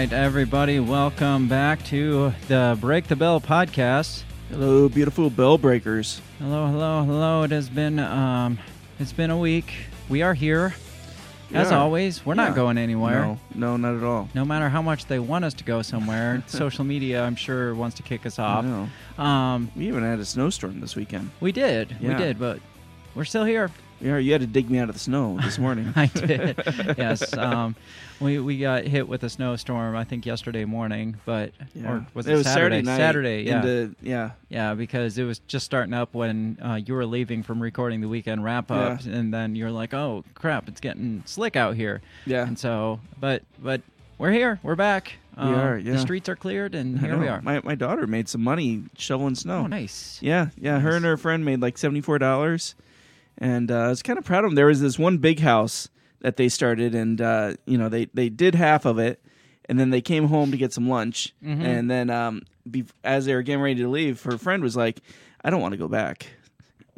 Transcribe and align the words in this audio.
right, 0.00 0.12
everybody, 0.14 0.80
welcome 0.80 1.46
back 1.46 1.84
to 1.84 2.32
the 2.48 2.74
Break 2.80 3.06
the 3.08 3.16
Bell 3.16 3.38
podcast. 3.38 4.22
Hello, 4.48 4.88
beautiful 4.88 5.28
bell 5.28 5.58
breakers. 5.58 6.22
Hello, 6.38 6.68
hello, 6.68 7.04
hello. 7.04 7.42
It 7.42 7.50
has 7.50 7.68
been 7.68 7.98
um, 7.98 8.58
it's 8.98 9.12
been 9.12 9.28
a 9.28 9.36
week. 9.36 9.70
We 10.08 10.22
are 10.22 10.32
here, 10.32 10.72
as 11.52 11.70
Yeah. 11.70 11.78
always. 11.80 12.24
We're 12.24 12.32
not 12.32 12.54
going 12.54 12.78
anywhere. 12.78 13.20
No, 13.26 13.38
no, 13.54 13.76
not 13.76 13.94
at 13.94 14.02
all. 14.02 14.30
No 14.34 14.46
matter 14.46 14.70
how 14.70 14.80
much 14.80 15.04
they 15.04 15.18
want 15.18 15.44
us 15.44 15.52
to 15.52 15.64
go 15.64 15.82
somewhere, 15.82 16.42
social 16.46 16.84
media, 16.86 17.22
I'm 17.22 17.36
sure, 17.36 17.74
wants 17.74 17.96
to 17.96 18.02
kick 18.02 18.24
us 18.24 18.38
off. 18.38 18.64
Um, 19.18 19.70
We 19.76 19.86
even 19.88 20.02
had 20.02 20.18
a 20.18 20.24
snowstorm 20.24 20.80
this 20.80 20.96
weekend. 20.96 21.28
we 21.40 21.52
did, 21.52 21.94
we 22.00 22.14
did, 22.14 22.38
but 22.38 22.58
we're 23.14 23.26
still 23.26 23.44
here. 23.44 23.70
Yeah, 24.00 24.16
you 24.18 24.32
had 24.32 24.40
to 24.40 24.46
dig 24.46 24.70
me 24.70 24.78
out 24.78 24.88
of 24.88 24.94
the 24.94 25.00
snow 25.00 25.38
this 25.42 25.58
morning. 25.58 25.92
I 25.96 26.06
did. 26.06 26.60
yes. 26.96 27.36
Um, 27.36 27.76
we 28.20 28.38
we 28.38 28.58
got 28.58 28.84
hit 28.84 29.06
with 29.08 29.22
a 29.24 29.28
snowstorm. 29.30 29.94
I 29.96 30.04
think 30.04 30.24
yesterday 30.26 30.64
morning, 30.64 31.16
but 31.24 31.52
Yeah. 31.74 31.90
or 31.92 32.06
was 32.14 32.26
it, 32.26 32.34
was 32.34 32.46
Saturday? 32.46 32.82
night. 32.82 32.96
Saturday. 32.96 33.42
Yeah. 33.46 33.56
Into, 33.60 33.94
yeah. 34.02 34.30
Yeah, 34.48 34.74
because 34.74 35.18
it 35.18 35.24
was 35.24 35.38
just 35.40 35.64
starting 35.66 35.94
up 35.94 36.14
when 36.14 36.58
uh, 36.62 36.80
you 36.84 36.94
were 36.94 37.06
leaving 37.06 37.42
from 37.42 37.62
recording 37.62 38.00
the 38.00 38.08
weekend 38.08 38.42
wrap 38.44 38.70
up, 38.70 39.02
and 39.04 39.32
then 39.32 39.54
you're 39.54 39.70
like, 39.70 39.92
"Oh 39.94 40.24
crap, 40.34 40.68
it's 40.68 40.80
getting 40.80 41.22
slick 41.26 41.56
out 41.56 41.76
here." 41.76 42.00
Yeah. 42.26 42.46
And 42.46 42.58
so, 42.58 43.00
but 43.20 43.42
but 43.58 43.80
we're 44.18 44.32
here, 44.32 44.60
we're 44.62 44.76
back. 44.76 45.14
We 45.36 45.44
Uh, 45.44 45.50
are, 45.54 45.80
The 45.80 45.98
streets 45.98 46.28
are 46.28 46.36
cleared, 46.36 46.74
and 46.74 46.98
here 47.00 47.16
we 47.16 47.26
are. 47.28 47.40
My, 47.40 47.60
my 47.64 47.74
daughter 47.74 48.06
made 48.06 48.28
some 48.28 48.42
money 48.42 48.82
shoveling 48.98 49.34
snow. 49.34 49.60
oh, 49.60 49.66
nice. 49.66 50.18
Yeah, 50.20 50.48
yeah. 50.58 50.80
Her 50.80 50.96
and 50.96 51.04
her 51.06 51.16
friend 51.16 51.44
made 51.44 51.60
like 51.62 51.78
seventy 51.78 52.02
four 52.02 52.18
dollars, 52.18 52.74
and 53.40 53.70
uh, 53.70 53.78
I 53.78 53.88
was 53.88 54.02
kind 54.02 54.18
of 54.18 54.24
proud 54.24 54.44
of 54.44 54.50
them. 54.50 54.54
There 54.56 54.66
was 54.66 54.80
this 54.80 54.98
one 54.98 55.18
big 55.18 55.40
house 55.40 55.88
that 56.20 56.36
they 56.36 56.48
started, 56.48 56.94
and 56.94 57.20
uh, 57.20 57.54
you 57.66 57.78
know 57.78 57.88
they 57.88 58.06
they 58.14 58.28
did 58.28 58.54
half 58.54 58.84
of 58.84 58.98
it, 58.98 59.22
and 59.68 59.78
then 59.80 59.90
they 59.90 60.00
came 60.02 60.26
home 60.28 60.50
to 60.50 60.56
get 60.56 60.72
some 60.72 60.88
lunch, 60.88 61.32
Mhm. 61.44 61.62
and 61.64 61.90
then 61.90 62.10
um, 62.10 62.42
be- 62.70 62.84
as 63.04 63.24
they 63.26 63.34
were 63.34 63.42
getting 63.42 63.62
ready 63.62 63.80
to 63.82 63.88
leave, 63.88 64.22
her 64.24 64.36
friend 64.38 64.62
was 64.62 64.76
like, 64.76 65.00
"I 65.42 65.50
don't 65.50 65.60
want 65.62 65.72
to 65.72 65.78
go 65.78 65.88
back." 65.88 66.26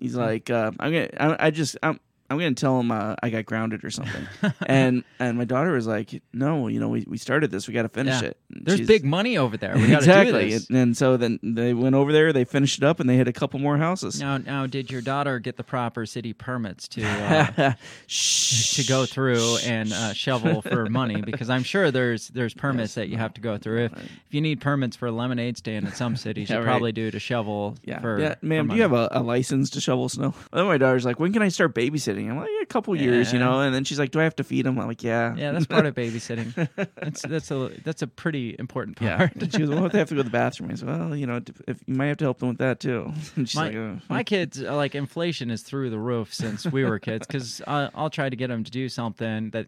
He's 0.01 0.17
like, 0.17 0.51
uh, 0.51 0.73
"I'm 0.81 0.93
gonna, 0.93 1.09
I, 1.19 1.47
I 1.47 1.51
just." 1.51 1.77
I'm, 1.83 2.01
I'm 2.33 2.39
gonna 2.39 2.55
tell 2.55 2.81
him 2.81 2.91
uh, 2.91 3.15
I 3.23 3.31
got 3.31 3.45
grounded 3.45 3.85
or 3.85 3.91
something, 3.91 4.27
and 4.67 5.05
and 5.19 5.39
my 5.39 5.45
daughter 5.45 5.73
was 5.73 5.87
like, 5.87 6.23
"No, 6.33 6.69
you 6.69 6.81
know, 6.81 6.89
we, 6.89 7.05
we 7.09 7.19
started 7.19 7.51
this, 7.51 7.69
we 7.69 7.75
got 7.75 7.83
to 7.83 7.89
finish 7.89 8.21
Yeah. 8.23 8.29
it." 8.31 8.37
And 8.55 8.67
There's 8.67 8.81
big 8.87 9.05
money 9.05 9.39
over 9.39 9.57
there. 9.57 9.75
We 9.77 9.95
exactly, 9.95 10.45
do 10.47 10.51
this. 10.51 10.69
And, 10.69 10.79
and 10.79 10.97
so 10.97 11.17
then 11.17 11.39
they 11.43 11.75
went 11.75 11.95
over 11.95 12.13
there, 12.13 12.33
they 12.33 12.45
finished 12.45 12.79
it 12.79 12.85
up, 12.85 12.99
and 13.01 13.09
they 13.09 13.17
hit 13.17 13.29
a 13.29 13.33
couple 13.33 13.61
more 13.61 13.77
houses. 13.79 14.21
Now, 14.21 14.39
now, 14.39 14.67
did 14.67 14.91
your 14.91 15.01
daughter 15.03 15.39
get 15.39 15.57
the 15.57 15.65
proper 15.65 16.07
city 16.07 16.33
permits 16.33 16.89
to 16.89 17.05
uh, 17.05 17.73
to 18.09 18.85
go 18.89 19.07
through 19.07 19.59
and 19.65 19.93
uh, 19.93 20.13
shovel 20.13 20.63
for 20.63 20.89
money? 20.89 21.21
Because 21.21 21.51
I'm 21.51 21.63
sure 21.63 21.91
there's 21.91 22.29
there's 22.29 22.55
permits 22.63 22.95
that 22.95 23.09
you 23.09 23.17
have 23.17 23.35
to 23.35 23.41
go 23.41 23.59
through. 23.59 23.85
If 23.87 23.93
if 23.93 24.35
you 24.35 24.41
need 24.41 24.61
permits 24.61 24.97
for 24.97 25.07
a 25.07 25.13
lemonade 25.13 25.57
stand 25.59 25.87
in 25.87 25.93
some 25.93 26.17
cities, 26.17 26.51
Yeah, 26.51 26.57
you 26.57 26.63
right. 26.63 26.69
probably 26.69 26.93
do 26.93 27.11
to 27.11 27.19
shovel. 27.19 27.77
Yeah, 27.85 28.01
for, 28.01 28.19
yeah, 28.21 28.35
ma'am. 28.43 28.69
Do 28.69 28.77
you 28.77 28.83
have 28.83 28.93
a, 28.93 29.09
a 29.13 29.23
license 29.23 29.71
to 29.71 29.81
shovel 29.81 30.09
snow? 30.09 30.35
Then 30.53 30.67
my 30.67 30.79
daughter's 30.79 31.05
like, 31.05 31.19
"When 31.21 31.33
can 31.33 31.43
I 31.43 31.49
start 31.49 31.75
babysitting?" 31.75 32.22
I'm 32.31 32.37
like, 32.39 32.49
"A 32.63 32.67
couple 32.67 32.95
years, 32.97 33.33
you 33.33 33.39
know." 33.39 33.61
And 33.61 33.75
then 33.75 33.85
she's 33.85 33.99
like, 33.99 34.11
"Do 34.11 34.21
I 34.21 34.25
have 34.25 34.37
to 34.37 34.45
feed 34.45 34.67
him?" 34.67 34.79
I'm 34.79 34.87
like, 34.87 35.03
"Yeah." 35.03 35.35
Yeah, 35.37 35.53
that's 35.53 35.67
part 35.67 35.87
of 35.87 35.95
babysitting. 36.03 36.69
That's 36.97 37.23
that's 37.23 37.51
a 37.51 37.71
that's 37.85 38.03
a 38.03 38.07
pretty 38.07 38.57
important 38.59 39.01
Yeah. 39.01 39.17
part. 39.17 39.37
And 39.37 39.53
she 39.53 39.59
goes, 39.61 39.71
"Well, 39.71 39.87
if 39.87 39.93
they 39.93 39.99
have 39.99 40.09
to 40.09 40.15
go 40.15 40.19
to 40.21 40.25
the 40.25 40.31
bathroom." 40.31 40.71
I 40.71 40.75
said, 40.75 40.89
"Well, 40.89 41.17
you 41.17 41.27
know, 41.27 41.41
if 41.69 41.81
you 41.87 41.95
might 41.95 42.07
have 42.07 42.17
to 42.19 42.25
help 42.25 42.39
them 42.39 42.49
with 42.51 42.59
that 42.59 42.81
too." 42.81 43.13
And 43.37 43.49
she's 43.49 43.55
my, 43.57 43.67
like, 43.69 43.77
"Oh." 43.77 44.01
my 44.09 44.23
kids 44.25 44.63
uh, 44.63 44.75
like 44.77 44.95
inflation 44.95 45.51
is 45.51 45.63
through 45.63 45.91
the 45.91 45.99
roof 45.99 46.33
since 46.35 46.67
we 46.67 46.85
were 46.85 46.99
kids 46.99 47.27
because 47.27 47.61
I'll 47.67 48.11
try 48.11 48.29
to 48.29 48.37
get 48.37 48.49
them 48.49 48.65
to 48.65 48.71
do 48.71 48.89
something 48.89 49.51
that 49.51 49.67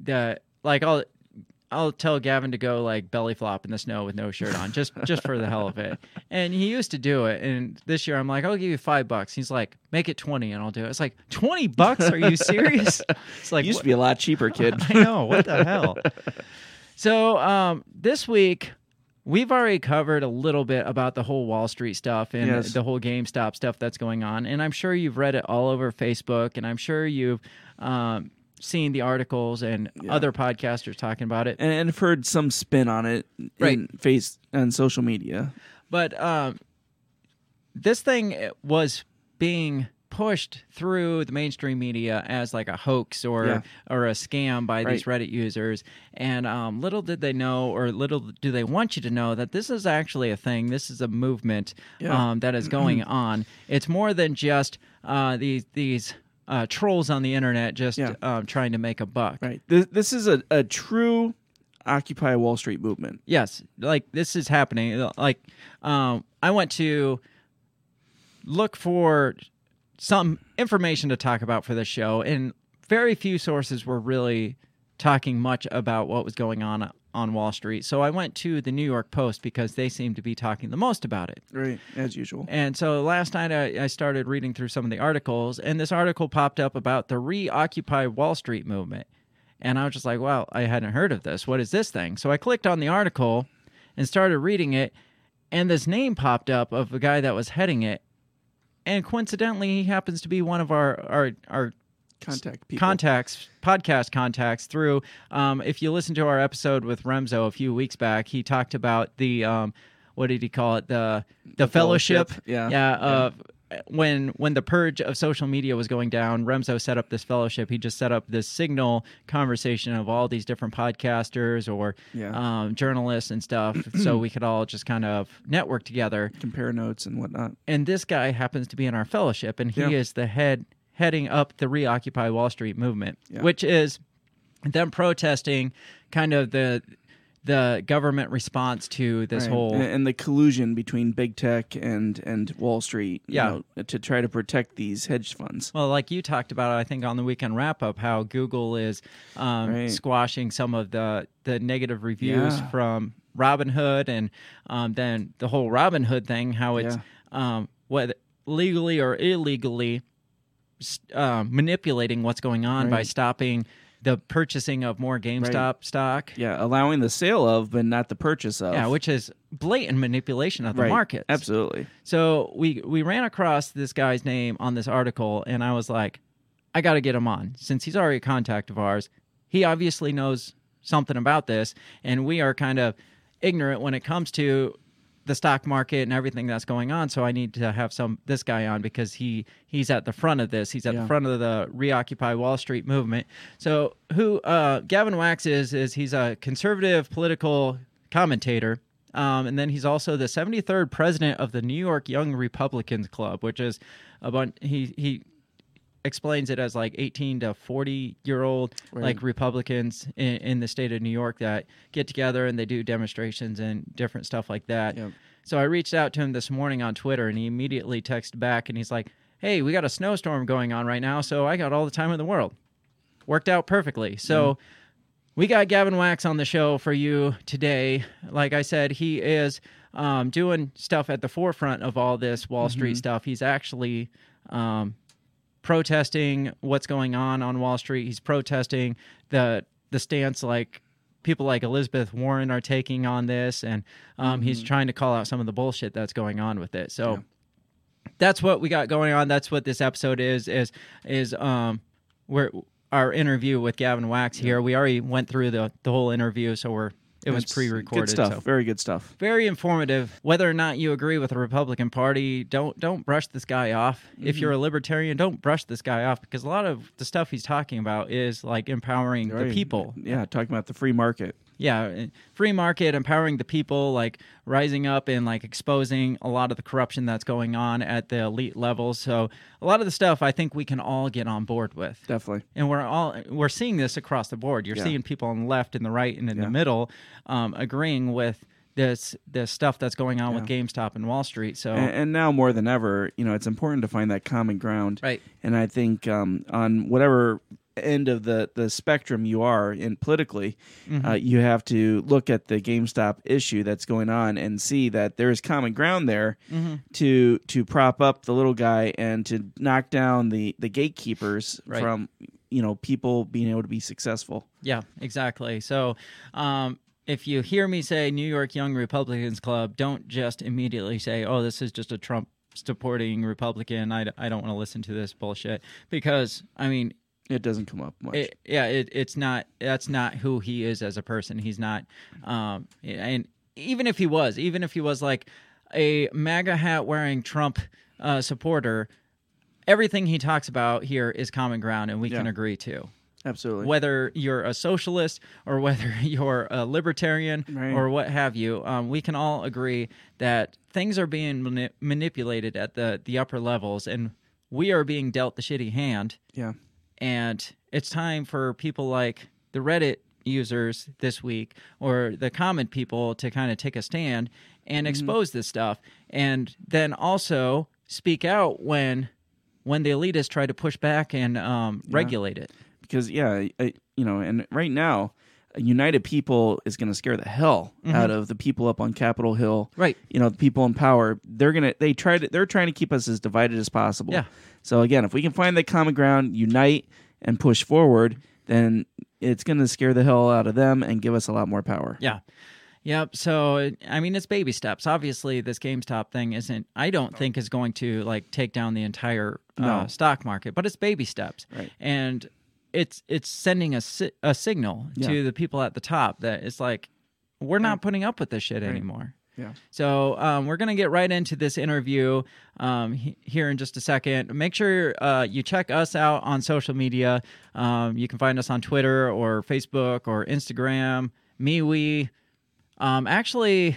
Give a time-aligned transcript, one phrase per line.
[0.00, 1.04] that like I'll
[1.70, 4.72] I'll tell Gavin to go like belly flop in the snow with no shirt on
[4.72, 5.98] just just for the hell of it.
[6.30, 7.42] And he used to do it.
[7.42, 9.32] And this year I'm like I'll give you five bucks.
[9.34, 10.88] He's like make it 20 and I'll do it.
[10.88, 12.10] It's like 20 bucks?
[12.10, 13.00] Are you serious?
[13.40, 14.74] It's like It used what- to be a lot cheaper, kid.
[14.88, 15.24] I know.
[15.26, 15.96] What the hell.
[16.96, 18.72] So um, this week
[19.24, 22.72] we've already covered a little bit about the whole Wall Street stuff and Yes.
[22.72, 25.92] the whole GameStop stuff that's going on, and I'm sure you've read it all over
[25.92, 27.38] Facebook, and I'm sure you've
[27.78, 28.30] um,
[28.60, 30.12] seen the articles and Yeah.
[30.14, 31.56] other podcasters talking about it.
[31.58, 33.26] and, and I've heard some spin on it
[33.58, 33.74] Right.
[33.78, 35.52] in face on social media.
[35.90, 36.58] But um,
[37.74, 39.04] this thing was
[39.38, 43.60] being pushed through the mainstream media as like a hoax or Yeah.
[43.90, 48.20] or a scam by these Reddit users, and um, little did they know, or little
[48.40, 50.68] do they want you to know, that this is actually a thing.
[50.70, 52.30] This is a movement Yeah.
[52.30, 53.44] um, that is going on.
[53.68, 56.14] It's more than just uh, these these.
[56.48, 58.14] Uh, trolls on the internet just Yeah.
[58.22, 59.38] um, trying to make a buck.
[59.42, 59.60] Right.
[59.68, 61.34] This, this is a, a true
[61.84, 63.20] Occupy Wall Street movement.
[63.26, 65.08] Yes, like this is happening.
[65.18, 65.38] Like,
[65.82, 67.20] um, I went to
[68.44, 69.34] look for
[69.98, 72.52] some information to talk about for this show, and
[72.88, 74.56] very few sources were really
[74.98, 77.84] talking much about what was going on on Wall Street.
[77.84, 80.76] So I went to the New York Post because they seem to be talking the
[80.76, 81.42] most about it.
[81.52, 81.80] Right.
[81.96, 82.46] As usual.
[82.48, 85.92] And so last night I, I started reading through some of the articles, and this
[85.92, 89.06] article popped up about the Reoccupy Wall Street movement.
[89.60, 91.46] And I was just like, wow, I hadn't heard of this.
[91.46, 92.16] What is this thing?
[92.16, 93.46] So I clicked on the article
[93.96, 94.92] and started reading it,
[95.50, 98.02] and this name popped up of a guy that was heading it.
[98.86, 101.72] And coincidentally, he happens to be one of our, our, our
[102.20, 102.80] Contact people.
[102.86, 105.02] contacts, podcast contacts through.
[105.30, 108.74] Um, if you listen to our episode with Remzo a few weeks back, he talked
[108.74, 109.72] about the um,
[110.14, 110.88] what did he call it?
[110.88, 111.24] The
[111.56, 112.28] the, fellowship.
[112.28, 112.68] fellowship, yeah.
[112.70, 112.90] yeah.
[112.92, 113.30] Uh,
[113.88, 117.68] when when the purge of social media was going down, Remzo set up this fellowship.
[117.68, 122.32] He just set up this signal conversation of all these different podcasters or Yeah.
[122.62, 127.04] um, journalists and stuff, so we could all just kind of network together Compare notes
[127.04, 127.52] and whatnot.
[127.66, 129.88] and this guy happens to be in our fellowship and he Yeah.
[129.90, 130.64] is the head
[130.98, 133.42] heading up the reoccupy wall street movement Yeah.
[133.42, 134.00] which is
[134.64, 135.72] them protesting
[136.10, 136.82] kind of the
[137.44, 139.52] the government response to this Right.
[139.52, 143.60] whole and, and the collusion between big tech and and Wall Street, you Yeah.
[143.76, 145.72] know, to try to protect these hedge funds.
[145.72, 149.00] well, like you talked about, I think on the weekend wrap up, how Google is
[149.36, 149.90] um, Right.
[149.90, 152.66] squashing some of the the negative reviews Yeah.
[152.68, 154.30] from Robinhood, and
[154.68, 156.98] um, then the whole Robinhood thing, how it's
[157.32, 158.14] um, whether
[158.46, 160.02] legally or illegally
[161.14, 163.66] um, manipulating what's going on by stopping
[164.02, 166.32] the purchasing of more GameStop stock.
[166.36, 168.74] Yeah, allowing the sale of, but not the purchase of.
[168.74, 170.88] Yeah, which is blatant manipulation of the right.
[170.88, 171.24] market.
[171.28, 171.86] Absolutely.
[172.04, 176.20] So we we ran across this guy's name on this article, and I was like,
[176.74, 179.08] I got to get him on since he's already a contact of ours.
[179.48, 182.94] He obviously knows something about this, and we are kind of
[183.40, 184.74] ignorant when it comes to
[185.28, 187.08] the stock market and everything that's going on.
[187.08, 190.40] So I need to have some this guy on because he he's at the front
[190.40, 190.72] of this.
[190.72, 191.02] He's at Yeah.
[191.02, 193.26] the front of the reoccupy Wall Street movement.
[193.58, 197.78] So who uh, Gavin Wax is is he's a conservative political
[198.10, 198.80] commentator.
[199.14, 203.42] Um, and then he's also the 73rd president of the New York Young Republicans Club,
[203.42, 203.80] which is
[204.20, 204.56] a bunch.
[204.60, 205.22] He he
[206.08, 209.04] explains it as like 18 to 40 year old Right.
[209.04, 212.82] like Republicans in, in the state of New York that get together and they do
[212.82, 214.96] demonstrations and different stuff like that.
[214.96, 215.12] Yep.
[215.44, 218.68] So I reached out to him this morning on Twitter and he immediately texted back
[218.68, 219.06] and he's like,
[219.38, 222.10] "Hey, we got a snowstorm going on right now, so I got all the time
[222.10, 222.54] in the world."
[223.26, 224.16] Worked out perfectly.
[224.16, 224.58] So
[225.36, 228.04] we got Gavin Wax on the show for you today.
[228.28, 229.60] Like I said, he is
[229.94, 233.24] um, doing stuff at the forefront of all this Wall Street stuff.
[233.24, 234.08] He's actually
[234.50, 234.94] um,
[235.68, 238.06] protesting what's going on on Wall Street.
[238.06, 238.96] He's protesting
[239.28, 240.80] the the stance like
[241.22, 243.84] people like Elizabeth Warren are taking on this, and
[244.16, 246.90] um, he's trying to call out some of the bullshit that's going on with it.
[246.90, 247.12] So.
[247.12, 247.18] Yeah.
[248.16, 249.28] That's what we got going on.
[249.28, 250.48] That's what this episode is.
[250.48, 250.72] Is
[251.04, 251.80] is um,
[252.26, 252.50] we're
[252.90, 254.60] our interview with Gavin Wax here.
[254.62, 256.90] We already went through the the whole interview, so we're
[257.28, 258.06] it was pre-recorded.
[258.06, 258.34] Good stuff.
[258.34, 259.14] so Very good stuff.
[259.18, 260.18] very informative.
[260.22, 264.04] Whether or not you agree with the Republican Party, don't don't brush this guy off.
[264.20, 264.42] If mm-hmm.
[264.42, 267.42] you're a libertarian, don't brush this guy off because a lot of the stuff he's
[267.42, 269.94] talking about is like empowering the people.
[269.96, 271.36] Yeah, talking about the free market.
[271.58, 276.50] Yeah, uh, free market, empowering the people, like rising up and like exposing a lot
[276.52, 278.98] of the corruption that's going on at the elite levels.
[278.98, 279.28] So
[279.60, 282.44] a lot of the stuff I think we can all get on board with Definitely.
[282.54, 284.66] and we're all we're seeing this across the board.
[284.66, 284.84] You're Yeah.
[284.84, 286.44] seeing people on the left and the right and in Yeah.
[286.44, 286.90] the middle
[287.26, 288.44] um, agreeing with
[288.76, 291.56] this this stuff that's going on with GameStop and Wall Street.
[291.58, 294.58] So And, and now more than ever, you know, it's important to find that common
[294.58, 295.00] ground.
[295.02, 297.40] right, And I think um, on whatever
[297.84, 300.56] end of the, the spectrum you are in politically,
[300.88, 301.06] Mm-hmm.
[301.06, 305.16] uh, you have to look at the GameStop issue that's going on and see that
[305.16, 306.74] there is common ground there Mm-hmm.
[306.94, 311.80] to to prop up the little guy and to knock down the the gatekeepers Right.
[311.82, 312.08] from
[312.50, 314.46] you know people being able to be successful.
[314.62, 315.60] yeah, exactly.
[315.60, 315.96] So
[316.34, 321.24] um, if you hear me say New York Young Republicans Club, don't just immediately say,
[321.24, 324.92] "Oh, this is just a Trump." Supporting Republican, I, I don't want to listen to
[324.92, 326.92] this bullshit because I mean
[327.28, 328.14] It doesn't come up much.
[328.14, 329.46] it, yeah, it, it's not.
[329.60, 331.38] That's not who he is as a person.
[331.38, 331.84] He's not.
[332.24, 335.26] Um, and even if he was, even if he was like
[335.74, 337.58] a MAGA hat wearing Trump
[338.00, 338.88] uh, supporter,
[339.66, 342.88] everything he talks about here is common ground, and we can agree to.
[343.24, 343.66] Absolutely.
[343.66, 347.72] Whether you're a socialist or whether you're a libertarian Right.
[347.72, 349.88] or what have you, um, we can all agree
[350.18, 354.12] that things are being mani- manipulated at the the upper levels, and
[354.50, 356.52] we are being dealt the shitty hand yeah.
[356.98, 363.14] And it's time for people like the Reddit users this week or the common people
[363.14, 364.30] to kind of take a stand
[364.66, 365.80] and expose this stuff
[366.10, 369.08] and then also speak out when
[369.64, 372.52] when the elitists try to push back and um, regulate it.
[372.80, 375.12] Because yeah, I, you know, and right now,
[375.58, 379.34] united people is going to scare the hell out of the people up on Capitol
[379.34, 379.70] Hill.
[379.76, 379.96] Right.
[380.10, 381.20] You know, the people in power.
[381.24, 384.12] They're gonna they try to they're trying to keep us as divided as possible.
[384.14, 384.24] Yeah.
[384.62, 386.86] So again, if we can find the common ground, unite
[387.22, 388.86] and push forward, then
[389.20, 391.62] it's going to scare the hell out of them and give us a lot more
[391.62, 391.96] power.
[392.00, 392.20] yeah
[392.84, 393.16] Yep.
[393.16, 394.86] So I mean, it's baby steps.
[394.86, 396.66] Obviously, this GameStop thing isn't.
[396.76, 399.86] I don't think is going to like take down the entire uh, No.
[399.88, 401.46] stock market, but it's baby steps.
[401.54, 401.70] Right.
[401.80, 402.26] And
[402.72, 405.08] it's it's sending a si- a signal Yeah.
[405.08, 406.88] to the people at the top that it's like
[407.40, 409.14] we're not putting up with this shit anymore.
[409.36, 409.52] Yeah.
[409.70, 412.22] So um, we're gonna get right into this interview
[412.58, 414.34] um, he- here in just a second.
[414.34, 417.22] Make sure uh, you check us out on social media.
[417.54, 421.10] Um, you can find us on Twitter or Facebook or Instagram.
[421.40, 422.10] MeWe.
[422.78, 423.76] Um, actually,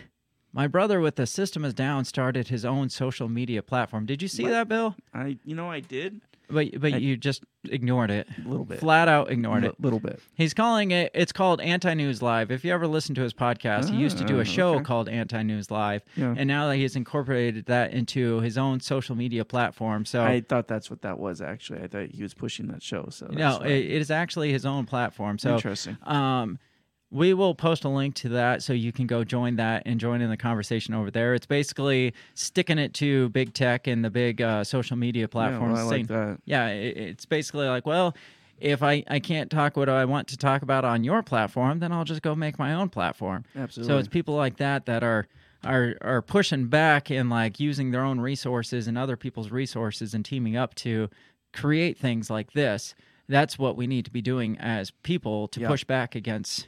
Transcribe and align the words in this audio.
my 0.52 0.66
brother 0.68 1.00
with 1.00 1.16
the 1.16 1.28
System 1.28 1.64
is 1.64 1.74
Down 1.76 2.06
started 2.06 2.48
his 2.48 2.66
own 2.66 2.90
social 2.90 3.30
media 3.30 3.62
platform. 3.62 4.06
Did 4.08 4.22
you 4.24 4.28
see 4.28 4.48
that, 4.48 4.68
Bill? 4.68 4.96
I 5.14 5.38
you 5.46 5.56
know 5.56 5.70
I 5.70 5.80
did 5.80 6.22
But 6.52 6.80
but 6.80 7.02
you 7.02 7.18
just 7.18 7.44
ignored 7.70 8.12
it. 8.12 8.28
a 8.44 8.48
little 8.48 8.66
bit. 8.66 8.80
Flat 8.80 9.08
out 9.08 9.32
ignored 9.32 9.64
a 9.64 9.70
it. 9.70 9.76
A 9.80 9.82
little 9.82 10.00
bit. 10.00 10.20
He's 10.36 10.54
calling 10.54 10.92
it. 10.92 11.12
It's 11.14 11.32
called 11.32 11.62
Anti 11.62 11.94
News 11.94 12.22
Live. 12.22 12.52
If 12.52 12.66
you 12.66 12.74
ever 12.74 12.88
listen 12.88 13.16
to 13.16 13.22
his 13.22 13.34
podcast, 13.34 13.90
he 13.90 13.96
used 13.98 14.18
to 14.18 14.24
do 14.26 14.38
Ah, 14.38 14.42
a 14.42 14.46
show 14.46 14.76
okay. 14.76 14.84
called 14.84 15.10
Anti 15.10 15.42
News 15.44 15.72
Live, 15.72 16.02
Yeah. 16.16 16.34
and 16.38 16.48
now 16.48 16.68
that 16.68 16.76
he's 16.78 16.96
incorporated 16.96 17.66
that 17.66 17.94
into 17.94 18.40
his 18.42 18.58
own 18.58 18.80
social 18.80 19.16
media 19.16 19.46
platform. 19.46 20.06
So 20.06 20.24
I 20.24 20.42
thought 20.42 20.68
that's 20.68 20.90
what 20.90 21.02
that 21.04 21.20
was 21.20 21.42
actually. 21.42 21.82
I 21.82 21.88
thought 21.88 22.10
he 22.12 22.24
was 22.24 22.34
pushing 22.34 22.68
that 22.68 22.84
show. 22.84 23.08
So 23.10 23.28
no, 23.32 23.60
it, 23.62 23.72
it 23.72 24.02
is 24.02 24.12
actually 24.12 24.52
his 24.52 24.66
own 24.66 24.86
platform. 24.86 25.38
So 25.40 25.56
interesting. 25.56 25.98
um, 26.04 26.60
we 27.12 27.34
will 27.34 27.54
post 27.54 27.84
a 27.84 27.90
link 27.90 28.16
to 28.16 28.30
that 28.30 28.64
so 28.64 28.72
you 28.74 28.92
can 28.94 29.06
go 29.06 29.24
join 29.24 29.58
that 29.58 29.84
and 29.86 30.00
join 30.00 30.22
in 30.22 30.30
the 30.30 30.38
conversation 30.38 30.94
over 30.94 31.12
there. 31.12 31.34
It's 31.34 31.46
basically 31.46 32.14
sticking 32.36 32.78
it 32.80 32.94
to 32.96 33.28
big 33.30 33.54
tech 33.54 33.86
and 33.88 34.04
the 34.04 34.10
big 34.10 34.42
uh, 34.42 34.64
social 34.64 34.96
media 34.96 35.24
Yeah, 35.24 35.28
platforms. 35.28 35.74
well, 35.74 35.88
I 35.88 35.90
saying, 35.90 36.08
like 36.10 36.38
yeah, 36.46 36.68
it, 36.68 36.96
it's 36.98 37.26
basically 37.26 37.68
like, 37.68 37.86
well, 37.86 38.16
if 38.60 38.82
I, 38.82 39.04
I 39.10 39.20
can't 39.20 39.52
talk 39.52 39.76
what 39.76 39.90
I 39.90 40.06
want 40.06 40.28
to 40.30 40.38
talk 40.38 40.62
about 40.62 40.86
on 40.86 41.04
your 41.04 41.22
platform, 41.22 41.80
then 41.80 41.92
I'll 41.92 42.06
just 42.06 42.22
go 42.22 42.34
make 42.36 42.58
my 42.58 42.74
own 42.74 42.88
platform. 42.90 43.44
Absolutely. 43.58 43.92
So 43.94 43.98
it's 43.98 44.08
people 44.08 44.36
like 44.36 44.58
that 44.58 44.86
that 44.86 45.04
are 45.04 45.28
are 45.64 45.96
are 46.02 46.22
pushing 46.22 46.68
back 46.68 47.10
and 47.12 47.30
like 47.30 47.60
using 47.60 47.92
their 47.92 48.04
own 48.04 48.20
resources 48.22 48.88
and 48.88 48.98
other 48.98 49.18
people's 49.18 49.52
resources 49.52 50.14
and 50.14 50.24
teaming 50.24 50.56
up 50.56 50.76
to 50.76 51.10
create 51.54 51.98
things 51.98 52.30
like 52.30 52.54
this. 52.54 52.96
That's 53.28 53.60
what 53.60 53.76
we 53.76 53.86
need 53.88 54.06
to 54.06 54.12
be 54.12 54.22
doing 54.22 54.58
as 54.60 54.92
people 54.92 55.48
to 55.50 55.60
Yeah. 55.62 55.68
push 55.68 55.84
back 55.84 56.16
against 56.16 56.68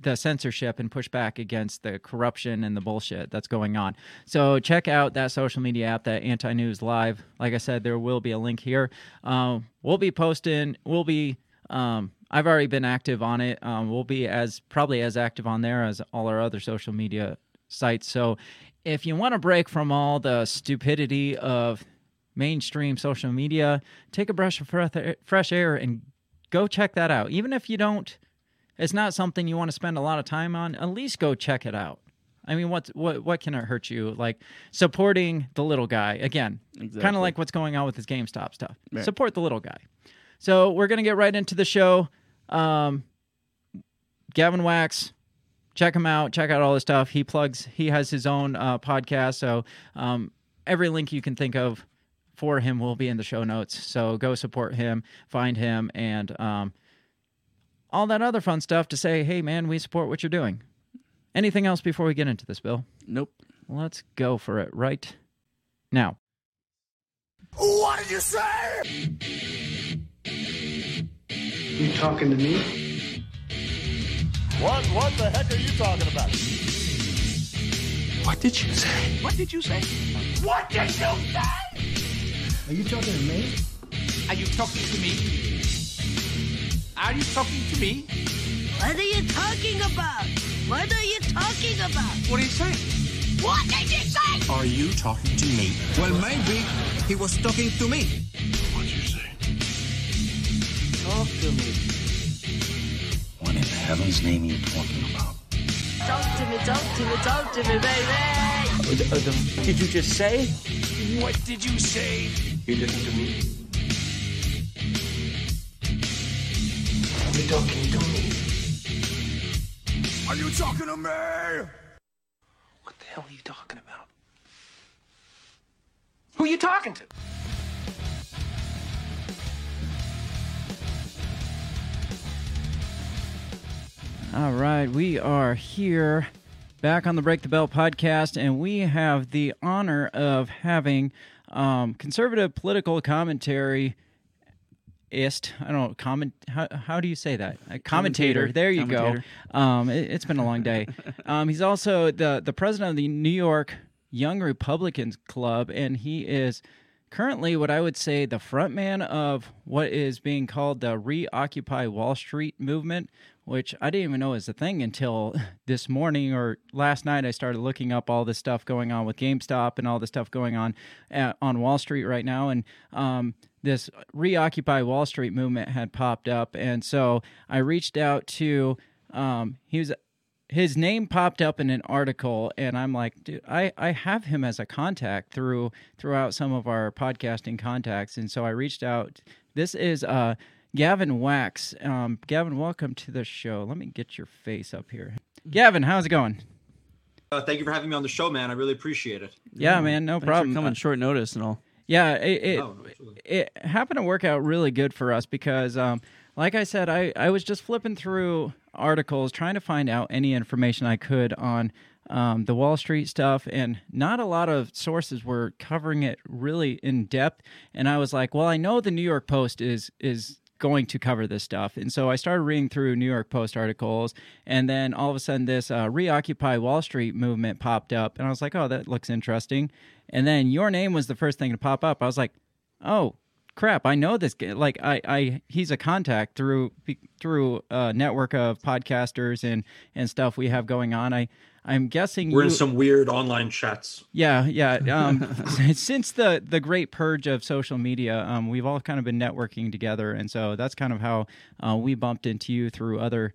the 0.00 0.16
censorship 0.16 0.78
and 0.78 0.90
push 0.90 1.08
back 1.08 1.38
against 1.38 1.82
the 1.82 1.98
corruption 1.98 2.64
and 2.64 2.76
the 2.76 2.80
bullshit 2.80 3.30
that's 3.30 3.48
going 3.48 3.76
on. 3.76 3.96
So 4.26 4.58
check 4.60 4.88
out 4.88 5.14
that 5.14 5.32
social 5.32 5.60
media 5.60 5.86
app, 5.86 6.04
that 6.04 6.22
Anti 6.22 6.52
News 6.52 6.82
Live. 6.82 7.22
Like 7.38 7.54
I 7.54 7.58
said, 7.58 7.82
there 7.82 7.98
will 7.98 8.20
be 8.20 8.30
a 8.30 8.38
link 8.38 8.60
here. 8.60 8.90
Um, 9.24 9.66
we'll 9.82 9.98
be 9.98 10.10
posting. 10.10 10.76
We'll 10.84 11.04
be. 11.04 11.36
Um, 11.70 12.12
I've 12.30 12.46
already 12.46 12.66
been 12.66 12.84
active 12.84 13.22
on 13.22 13.40
it. 13.40 13.58
Um, 13.62 13.90
we'll 13.90 14.04
be 14.04 14.26
as 14.26 14.60
probably 14.60 15.02
as 15.02 15.16
active 15.16 15.46
on 15.46 15.62
there 15.62 15.84
as 15.84 16.00
all 16.12 16.28
our 16.28 16.40
other 16.40 16.60
social 16.60 16.92
media 16.92 17.38
sites. 17.68 18.08
So 18.10 18.36
if 18.84 19.04
you 19.04 19.16
want 19.16 19.32
to 19.32 19.38
break 19.38 19.68
from 19.68 19.92
all 19.92 20.20
the 20.20 20.44
stupidity 20.44 21.36
of 21.36 21.84
mainstream 22.34 22.96
social 22.96 23.32
media, 23.32 23.82
take 24.12 24.30
a 24.30 24.34
brush 24.34 24.60
of 24.60 24.68
fresh 25.24 25.52
air 25.52 25.74
and 25.74 26.02
go 26.50 26.66
check 26.66 26.94
that 26.94 27.10
out. 27.10 27.30
Even 27.30 27.52
if 27.52 27.68
you 27.68 27.76
don't, 27.76 28.16
it's 28.78 28.92
not 28.92 29.14
something 29.14 29.48
you 29.48 29.56
want 29.56 29.68
to 29.68 29.74
spend 29.74 29.98
a 29.98 30.00
lot 30.00 30.18
of 30.18 30.24
time 30.24 30.54
on. 30.54 30.74
At 30.76 30.90
least 30.90 31.18
go 31.18 31.34
check 31.34 31.66
it 31.66 31.74
out. 31.74 32.00
I 32.46 32.54
mean, 32.54 32.70
what 32.70 32.88
what 32.94 33.24
what 33.24 33.40
can 33.40 33.54
it 33.54 33.64
hurt 33.64 33.90
you? 33.90 34.12
Like 34.12 34.40
supporting 34.70 35.48
the 35.54 35.62
little 35.62 35.86
guy 35.86 36.14
again, 36.14 36.60
exactly. 36.76 37.02
kind 37.02 37.16
of 37.16 37.22
like 37.22 37.36
what's 37.36 37.50
going 37.50 37.76
on 37.76 37.84
with 37.84 37.96
this 37.96 38.06
GameStop 38.06 38.54
stuff. 38.54 38.76
Right. 38.90 39.04
Support 39.04 39.34
the 39.34 39.40
little 39.40 39.60
guy. 39.60 39.76
So 40.38 40.70
we're 40.70 40.86
gonna 40.86 41.02
get 41.02 41.16
right 41.16 41.34
into 41.34 41.54
the 41.54 41.66
show. 41.66 42.08
Um, 42.48 43.04
Gavin 44.32 44.62
Wax, 44.62 45.12
check 45.74 45.94
him 45.94 46.06
out. 46.06 46.32
Check 46.32 46.50
out 46.50 46.62
all 46.62 46.72
his 46.74 46.82
stuff. 46.82 47.10
He 47.10 47.22
plugs. 47.22 47.68
He 47.74 47.88
has 47.88 48.08
his 48.08 48.26
own 48.26 48.56
uh, 48.56 48.78
podcast. 48.78 49.34
So 49.34 49.64
um, 49.94 50.32
every 50.66 50.88
link 50.88 51.12
you 51.12 51.20
can 51.20 51.36
think 51.36 51.54
of 51.54 51.84
for 52.34 52.60
him 52.60 52.78
will 52.78 52.96
be 52.96 53.08
in 53.08 53.16
the 53.16 53.22
show 53.22 53.44
notes. 53.44 53.78
So 53.78 54.16
go 54.16 54.34
support 54.34 54.74
him, 54.74 55.02
find 55.28 55.56
him, 55.56 55.90
and 55.94 56.38
um, 56.40 56.72
all 57.90 58.06
that 58.08 58.22
other 58.22 58.40
fun 58.40 58.60
stuff 58.60 58.88
to 58.88 58.96
say, 58.96 59.24
hey, 59.24 59.42
man, 59.42 59.68
we 59.68 59.78
support 59.78 60.08
what 60.08 60.22
you're 60.22 60.30
doing. 60.30 60.62
Anything 61.34 61.66
else 61.66 61.80
before 61.80 62.06
we 62.06 62.14
get 62.14 62.28
into 62.28 62.46
this, 62.46 62.60
Bill? 62.60 62.84
Nope. 63.06 63.32
Let's 63.68 64.02
go 64.16 64.38
for 64.38 64.58
it 64.60 64.70
right 64.74 65.14
now. 65.92 66.18
What 67.56 67.98
did 67.98 68.10
you 68.10 68.20
say? 68.20 68.38
You 71.78 71.92
talking 71.94 72.30
to 72.30 72.36
me? 72.36 73.24
What? 74.60 74.84
What 74.86 75.12
the 75.16 75.30
heck 75.30 75.50
are 75.50 75.56
you 75.56 75.68
talking 75.78 76.08
about? 76.08 76.30
What 78.26 78.40
did 78.40 78.60
you 78.60 78.74
say? 78.74 79.22
What 79.22 79.36
did 79.36 79.52
you 79.52 79.62
say? 79.62 79.80
What 80.44 80.68
did 80.68 80.82
you 80.82 80.88
say? 80.88 81.12
Are 82.68 82.72
you 82.72 82.84
talking 82.84 83.12
to 83.12 83.22
me? 83.22 83.54
Are 84.28 84.34
you 84.34 84.46
talking 84.46 84.82
to 84.82 85.00
me? 85.00 85.77
Are 87.00 87.12
you 87.12 87.22
talking 87.32 87.60
to 87.72 87.80
me? 87.80 88.04
What 88.78 88.96
are 88.96 89.00
you 89.00 89.22
talking 89.28 89.80
about? 89.80 90.26
What 90.66 90.92
are 90.92 91.04
you 91.04 91.20
talking 91.20 91.78
about? 91.78 92.16
What 92.28 92.40
are 92.40 92.42
you 92.42 92.48
saying? 92.48 93.40
What 93.40 93.62
did 93.68 93.90
you 93.90 94.02
say? 94.10 94.52
Are 94.52 94.64
you 94.64 94.92
talking 94.92 95.36
to 95.36 95.46
me? 95.46 95.76
Well, 95.96 96.12
maybe 96.20 96.64
he 97.06 97.14
was 97.14 97.38
talking 97.38 97.70
to 97.78 97.88
me. 97.88 98.26
What'd 98.74 98.90
you 98.90 99.02
say? 99.06 99.30
Talk 101.04 101.28
to 101.40 101.52
me. 101.52 101.72
What 103.40 103.54
in 103.54 103.62
heaven's 103.62 104.22
name 104.22 104.42
are 104.42 104.46
you 104.46 104.58
talking 104.66 105.04
about? 105.14 105.34
Talk 106.06 106.36
to 106.36 106.46
me, 106.46 106.58
talk 106.58 106.82
to 106.96 107.02
me, 107.04 107.16
talk 107.22 107.52
to 107.52 107.62
me, 107.62 107.78
baby. 107.78 109.64
Did 109.64 109.80
you 109.80 109.86
just 109.86 110.16
say? 110.16 110.46
What 111.22 111.38
did 111.44 111.64
you 111.64 111.78
say? 111.78 112.28
You 112.66 112.76
listen 112.76 113.10
to 113.10 113.16
me. 113.16 113.67
You 117.38 117.46
talking 117.46 117.92
to 117.92 117.98
me? 118.00 118.32
Are 120.28 120.34
you 120.34 120.50
talking 120.50 120.86
to 120.86 120.96
me? 120.96 121.68
What 122.82 122.98
the 122.98 123.04
hell 123.04 123.24
are 123.28 123.32
you 123.32 123.38
talking 123.44 123.78
about? 123.78 124.08
Who 126.34 126.44
are 126.44 126.48
you 126.48 126.58
talking 126.58 126.94
to? 126.94 127.04
All 134.34 134.52
right, 134.52 134.90
we 134.90 135.20
are 135.20 135.54
here 135.54 136.26
back 136.80 137.06
on 137.06 137.14
the 137.14 137.22
Break 137.22 137.42
the 137.42 137.48
Bell 137.48 137.68
podcast, 137.68 138.36
and 138.36 138.58
we 138.58 138.80
have 138.80 139.30
the 139.30 139.54
honor 139.62 140.08
of 140.08 140.48
having 140.48 141.12
um, 141.50 141.94
conservative 141.94 142.56
political 142.56 143.00
commentary. 143.00 143.94
Ist 145.10 145.52
I 145.60 145.64
don't 145.72 145.74
know 145.88 145.94
comment 145.96 146.32
how 146.48 146.68
how 146.70 147.00
do 147.00 147.08
you 147.08 147.14
say 147.16 147.36
that 147.36 147.56
a 147.70 147.78
commentator, 147.78 148.40
Commentator. 148.40 148.52
there 148.52 148.70
you 148.70 148.86
Commentator. 148.86 149.24
go 149.52 149.58
um 149.58 149.88
it, 149.88 150.10
has 150.10 150.24
been 150.24 150.38
a 150.38 150.44
long 150.44 150.62
day 150.62 150.86
um 151.26 151.48
he's 151.48 151.62
also 151.62 152.10
the 152.10 152.42
the 152.44 152.52
president 152.52 152.90
of 152.90 152.96
the 152.96 153.08
New 153.08 153.30
York 153.30 153.74
Young 154.10 154.40
Republicans 154.40 155.16
Club 155.28 155.70
and 155.70 155.96
he 155.98 156.20
is 156.26 156.62
currently 157.10 157.56
what 157.56 157.70
I 157.70 157.80
would 157.80 157.96
say 157.96 158.26
the 158.26 158.36
frontman 158.36 159.06
of 159.06 159.52
what 159.64 159.88
is 159.88 160.20
being 160.20 160.46
called 160.46 160.80
the 160.80 160.98
Reoccupy 160.98 161.86
Wall 161.86 162.14
Street 162.14 162.54
movement, 162.58 163.10
which 163.44 163.74
I 163.80 163.90
didn't 163.90 164.10
even 164.10 164.20
know 164.20 164.30
was 164.30 164.48
a 164.48 164.52
thing 164.52 164.82
until 164.82 165.34
this 165.66 165.88
morning 165.88 166.32
or 166.32 166.58
last 166.72 167.04
night. 167.04 167.24
I 167.24 167.30
started 167.30 167.58
looking 167.58 167.92
up 167.92 168.10
all 168.10 168.24
this 168.24 168.38
stuff 168.38 168.64
going 168.64 168.92
on 168.92 169.06
with 169.06 169.16
GameStop 169.16 169.78
and 169.78 169.88
all 169.88 169.98
the 169.98 170.06
stuff 170.06 170.30
going 170.30 170.56
on 170.56 170.74
at, 171.10 171.36
on 171.40 171.60
Wall 171.60 171.78
Street 171.78 172.04
right 172.04 172.24
now, 172.24 172.48
and 172.48 172.64
um, 172.92 173.34
this 173.62 173.90
Reoccupy 174.12 174.82
Wall 174.82 175.06
Street 175.06 175.32
movement 175.32 175.70
had 175.70 175.92
popped 175.92 176.28
up, 176.28 176.54
and 176.54 176.84
so 176.84 177.22
I 177.48 177.58
reached 177.58 177.96
out 177.96 178.26
to. 178.28 178.76
Um, 179.10 179.56
he 179.66 179.78
was 179.78 179.90
his 180.48 180.76
name 180.76 181.06
popped 181.06 181.42
up 181.42 181.60
in 181.60 181.68
an 181.70 181.82
article 181.84 182.50
and 182.56 182.76
i'm 182.78 182.92
like 182.92 183.22
dude 183.22 183.42
i 183.46 183.70
i 183.76 183.92
have 183.92 184.24
him 184.24 184.44
as 184.44 184.58
a 184.58 184.64
contact 184.66 185.32
through 185.32 185.70
throughout 185.98 186.32
some 186.34 186.52
of 186.52 186.66
our 186.66 186.90
podcasting 186.90 187.58
contacts. 187.58 188.16
And 188.16 188.30
so 188.30 188.44
i 188.44 188.50
reached 188.50 188.82
out. 188.82 189.20
This 189.54 189.74
is 189.74 190.02
uh 190.04 190.36
gavin 190.74 191.20
wax. 191.20 191.74
Um 191.82 192.18
gavin 192.26 192.56
welcome 192.58 192.94
to 192.94 193.10
the 193.10 193.24
show. 193.24 193.64
Let 193.68 193.76
me 193.76 193.86
get 193.86 194.16
your 194.16 194.26
face 194.26 194.72
up 194.72 194.90
here. 194.90 195.16
Gavin 195.50 195.82
how's 195.82 196.06
it 196.06 196.10
going? 196.10 196.42
Uh, 197.30 197.42
thank 197.42 197.58
you 197.58 197.64
for 197.66 197.72
having 197.72 197.90
me 197.90 197.94
on 197.96 198.02
the 198.02 198.08
show, 198.08 198.30
man. 198.30 198.50
I 198.50 198.54
really 198.54 198.72
appreciate 198.72 199.22
it. 199.22 199.34
yeah 199.52 199.80
man 199.80 200.06
no 200.06 200.14
Thanks 200.14 200.26
problem. 200.26 200.52
For 200.52 200.58
coming 200.60 200.74
short 200.74 200.98
notice 200.98 201.34
and 201.34 201.44
all. 201.44 201.62
Yeah, 201.86 202.14
it 202.14 202.42
it, 202.42 202.60
Oh, 202.60 202.76
it 203.24 203.50
happened 203.62 203.96
to 203.96 204.02
work 204.02 204.22
out 204.22 204.44
really 204.44 204.70
good 204.70 204.92
for 204.92 205.10
us 205.10 205.24
because, 205.24 205.76
um, 205.78 206.02
like 206.36 206.54
I 206.54 206.64
said, 206.64 206.90
I, 206.90 207.14
I 207.16 207.30
was 207.30 207.42
just 207.42 207.62
flipping 207.62 207.96
through 207.96 208.52
articles 208.78 209.32
trying 209.32 209.54
to 209.54 209.60
find 209.60 209.88
out 209.88 210.06
any 210.10 210.34
information 210.34 210.86
I 210.86 210.96
could 210.96 211.32
on 211.34 211.72
um, 212.10 212.46
the 212.46 212.54
Wall 212.54 212.76
Street 212.76 213.08
stuff, 213.08 213.46
and 213.50 213.80
not 213.92 214.20
a 214.20 214.24
lot 214.24 214.48
of 214.48 214.70
sources 214.74 215.24
were 215.24 215.52
covering 215.58 216.02
it 216.02 216.18
really 216.26 216.72
in 216.82 217.04
depth. 217.04 217.42
And 217.74 217.88
I 217.88 217.98
was 217.98 218.12
like, 218.12 218.34
well, 218.34 218.46
I 218.46 218.56
know 218.56 218.80
the 218.80 218.90
New 218.90 219.02
York 219.02 219.26
Post 219.26 219.60
is 219.60 219.90
is 220.00 220.38
going 220.58 220.86
to 220.86 220.98
cover 220.98 221.26
this 221.26 221.44
stuff. 221.44 221.76
And 221.76 221.92
so 221.92 222.10
I 222.10 222.16
started 222.16 222.42
reading 222.42 222.68
through 222.68 222.96
New 222.96 223.06
York 223.06 223.30
Post 223.30 223.56
articles, 223.56 224.14
and 224.46 224.68
then 224.68 224.94
all 224.94 225.10
of 225.10 225.16
a 225.16 225.20
sudden, 225.20 225.46
this 225.46 225.70
uh, 225.70 225.88
Reoccupy 225.90 226.56
Wall 226.56 226.82
Street 226.82 227.14
movement 227.14 227.60
popped 227.60 227.92
up, 227.92 228.18
and 228.18 228.26
I 228.26 228.30
was 228.30 228.42
like, 228.42 228.54
oh, 228.54 228.68
that 228.68 228.88
looks 228.88 229.10
interesting. 229.10 229.70
And 230.08 230.26
then 230.26 230.48
your 230.48 230.70
name 230.70 230.92
was 230.94 231.06
the 231.06 231.14
first 231.14 231.38
thing 231.38 231.52
to 231.52 231.58
pop 231.58 231.84
up. 231.84 232.02
I 232.02 232.06
was 232.06 232.16
like, 232.16 232.32
oh 232.82 233.16
crap, 233.58 233.84
I 233.84 233.96
know 233.96 234.16
this 234.16 234.34
guy. 234.34 234.52
Like, 234.52 234.78
I, 234.82 235.00
I, 235.04 235.42
he's 235.48 235.72
a 235.72 235.76
contact 235.76 236.36
through 236.36 236.70
through 237.20 237.64
a 237.70 237.92
network 237.92 238.32
of 238.32 238.60
podcasters 238.60 239.42
and 239.42 239.64
and 239.94 240.08
stuff 240.08 240.36
we 240.38 240.48
have 240.48 240.64
going 240.66 240.94
on. 240.94 241.12
I. 241.12 241.28
I'm 241.64 241.88
guessing 241.88 242.30
We're 242.30 242.44
you, 242.44 242.44
in 242.44 242.50
some 242.50 242.74
weird 242.76 243.10
online 243.10 243.50
chats. 243.50 244.04
yeah, 244.12 244.46
yeah. 244.46 244.78
Um, 244.88 245.34
since 245.74 246.12
the 246.12 246.42
the 246.42 246.60
great 246.60 246.90
purge 246.90 247.26
of 247.26 247.44
social 247.44 247.76
media, 247.76 248.24
um, 248.24 248.48
we've 248.48 248.64
all 248.64 248.80
kind 248.80 248.98
of 248.98 249.04
been 249.04 249.18
networking 249.18 249.70
together, 249.70 250.12
and 250.12 250.30
so 250.30 250.56
that's 250.56 250.74
kind 250.74 250.94
of 250.94 251.02
how 251.02 251.26
uh, 251.60 251.76
we 251.76 251.94
bumped 251.94 252.24
into 252.24 252.54
you 252.54 252.70
through 252.70 253.00
other 253.00 253.34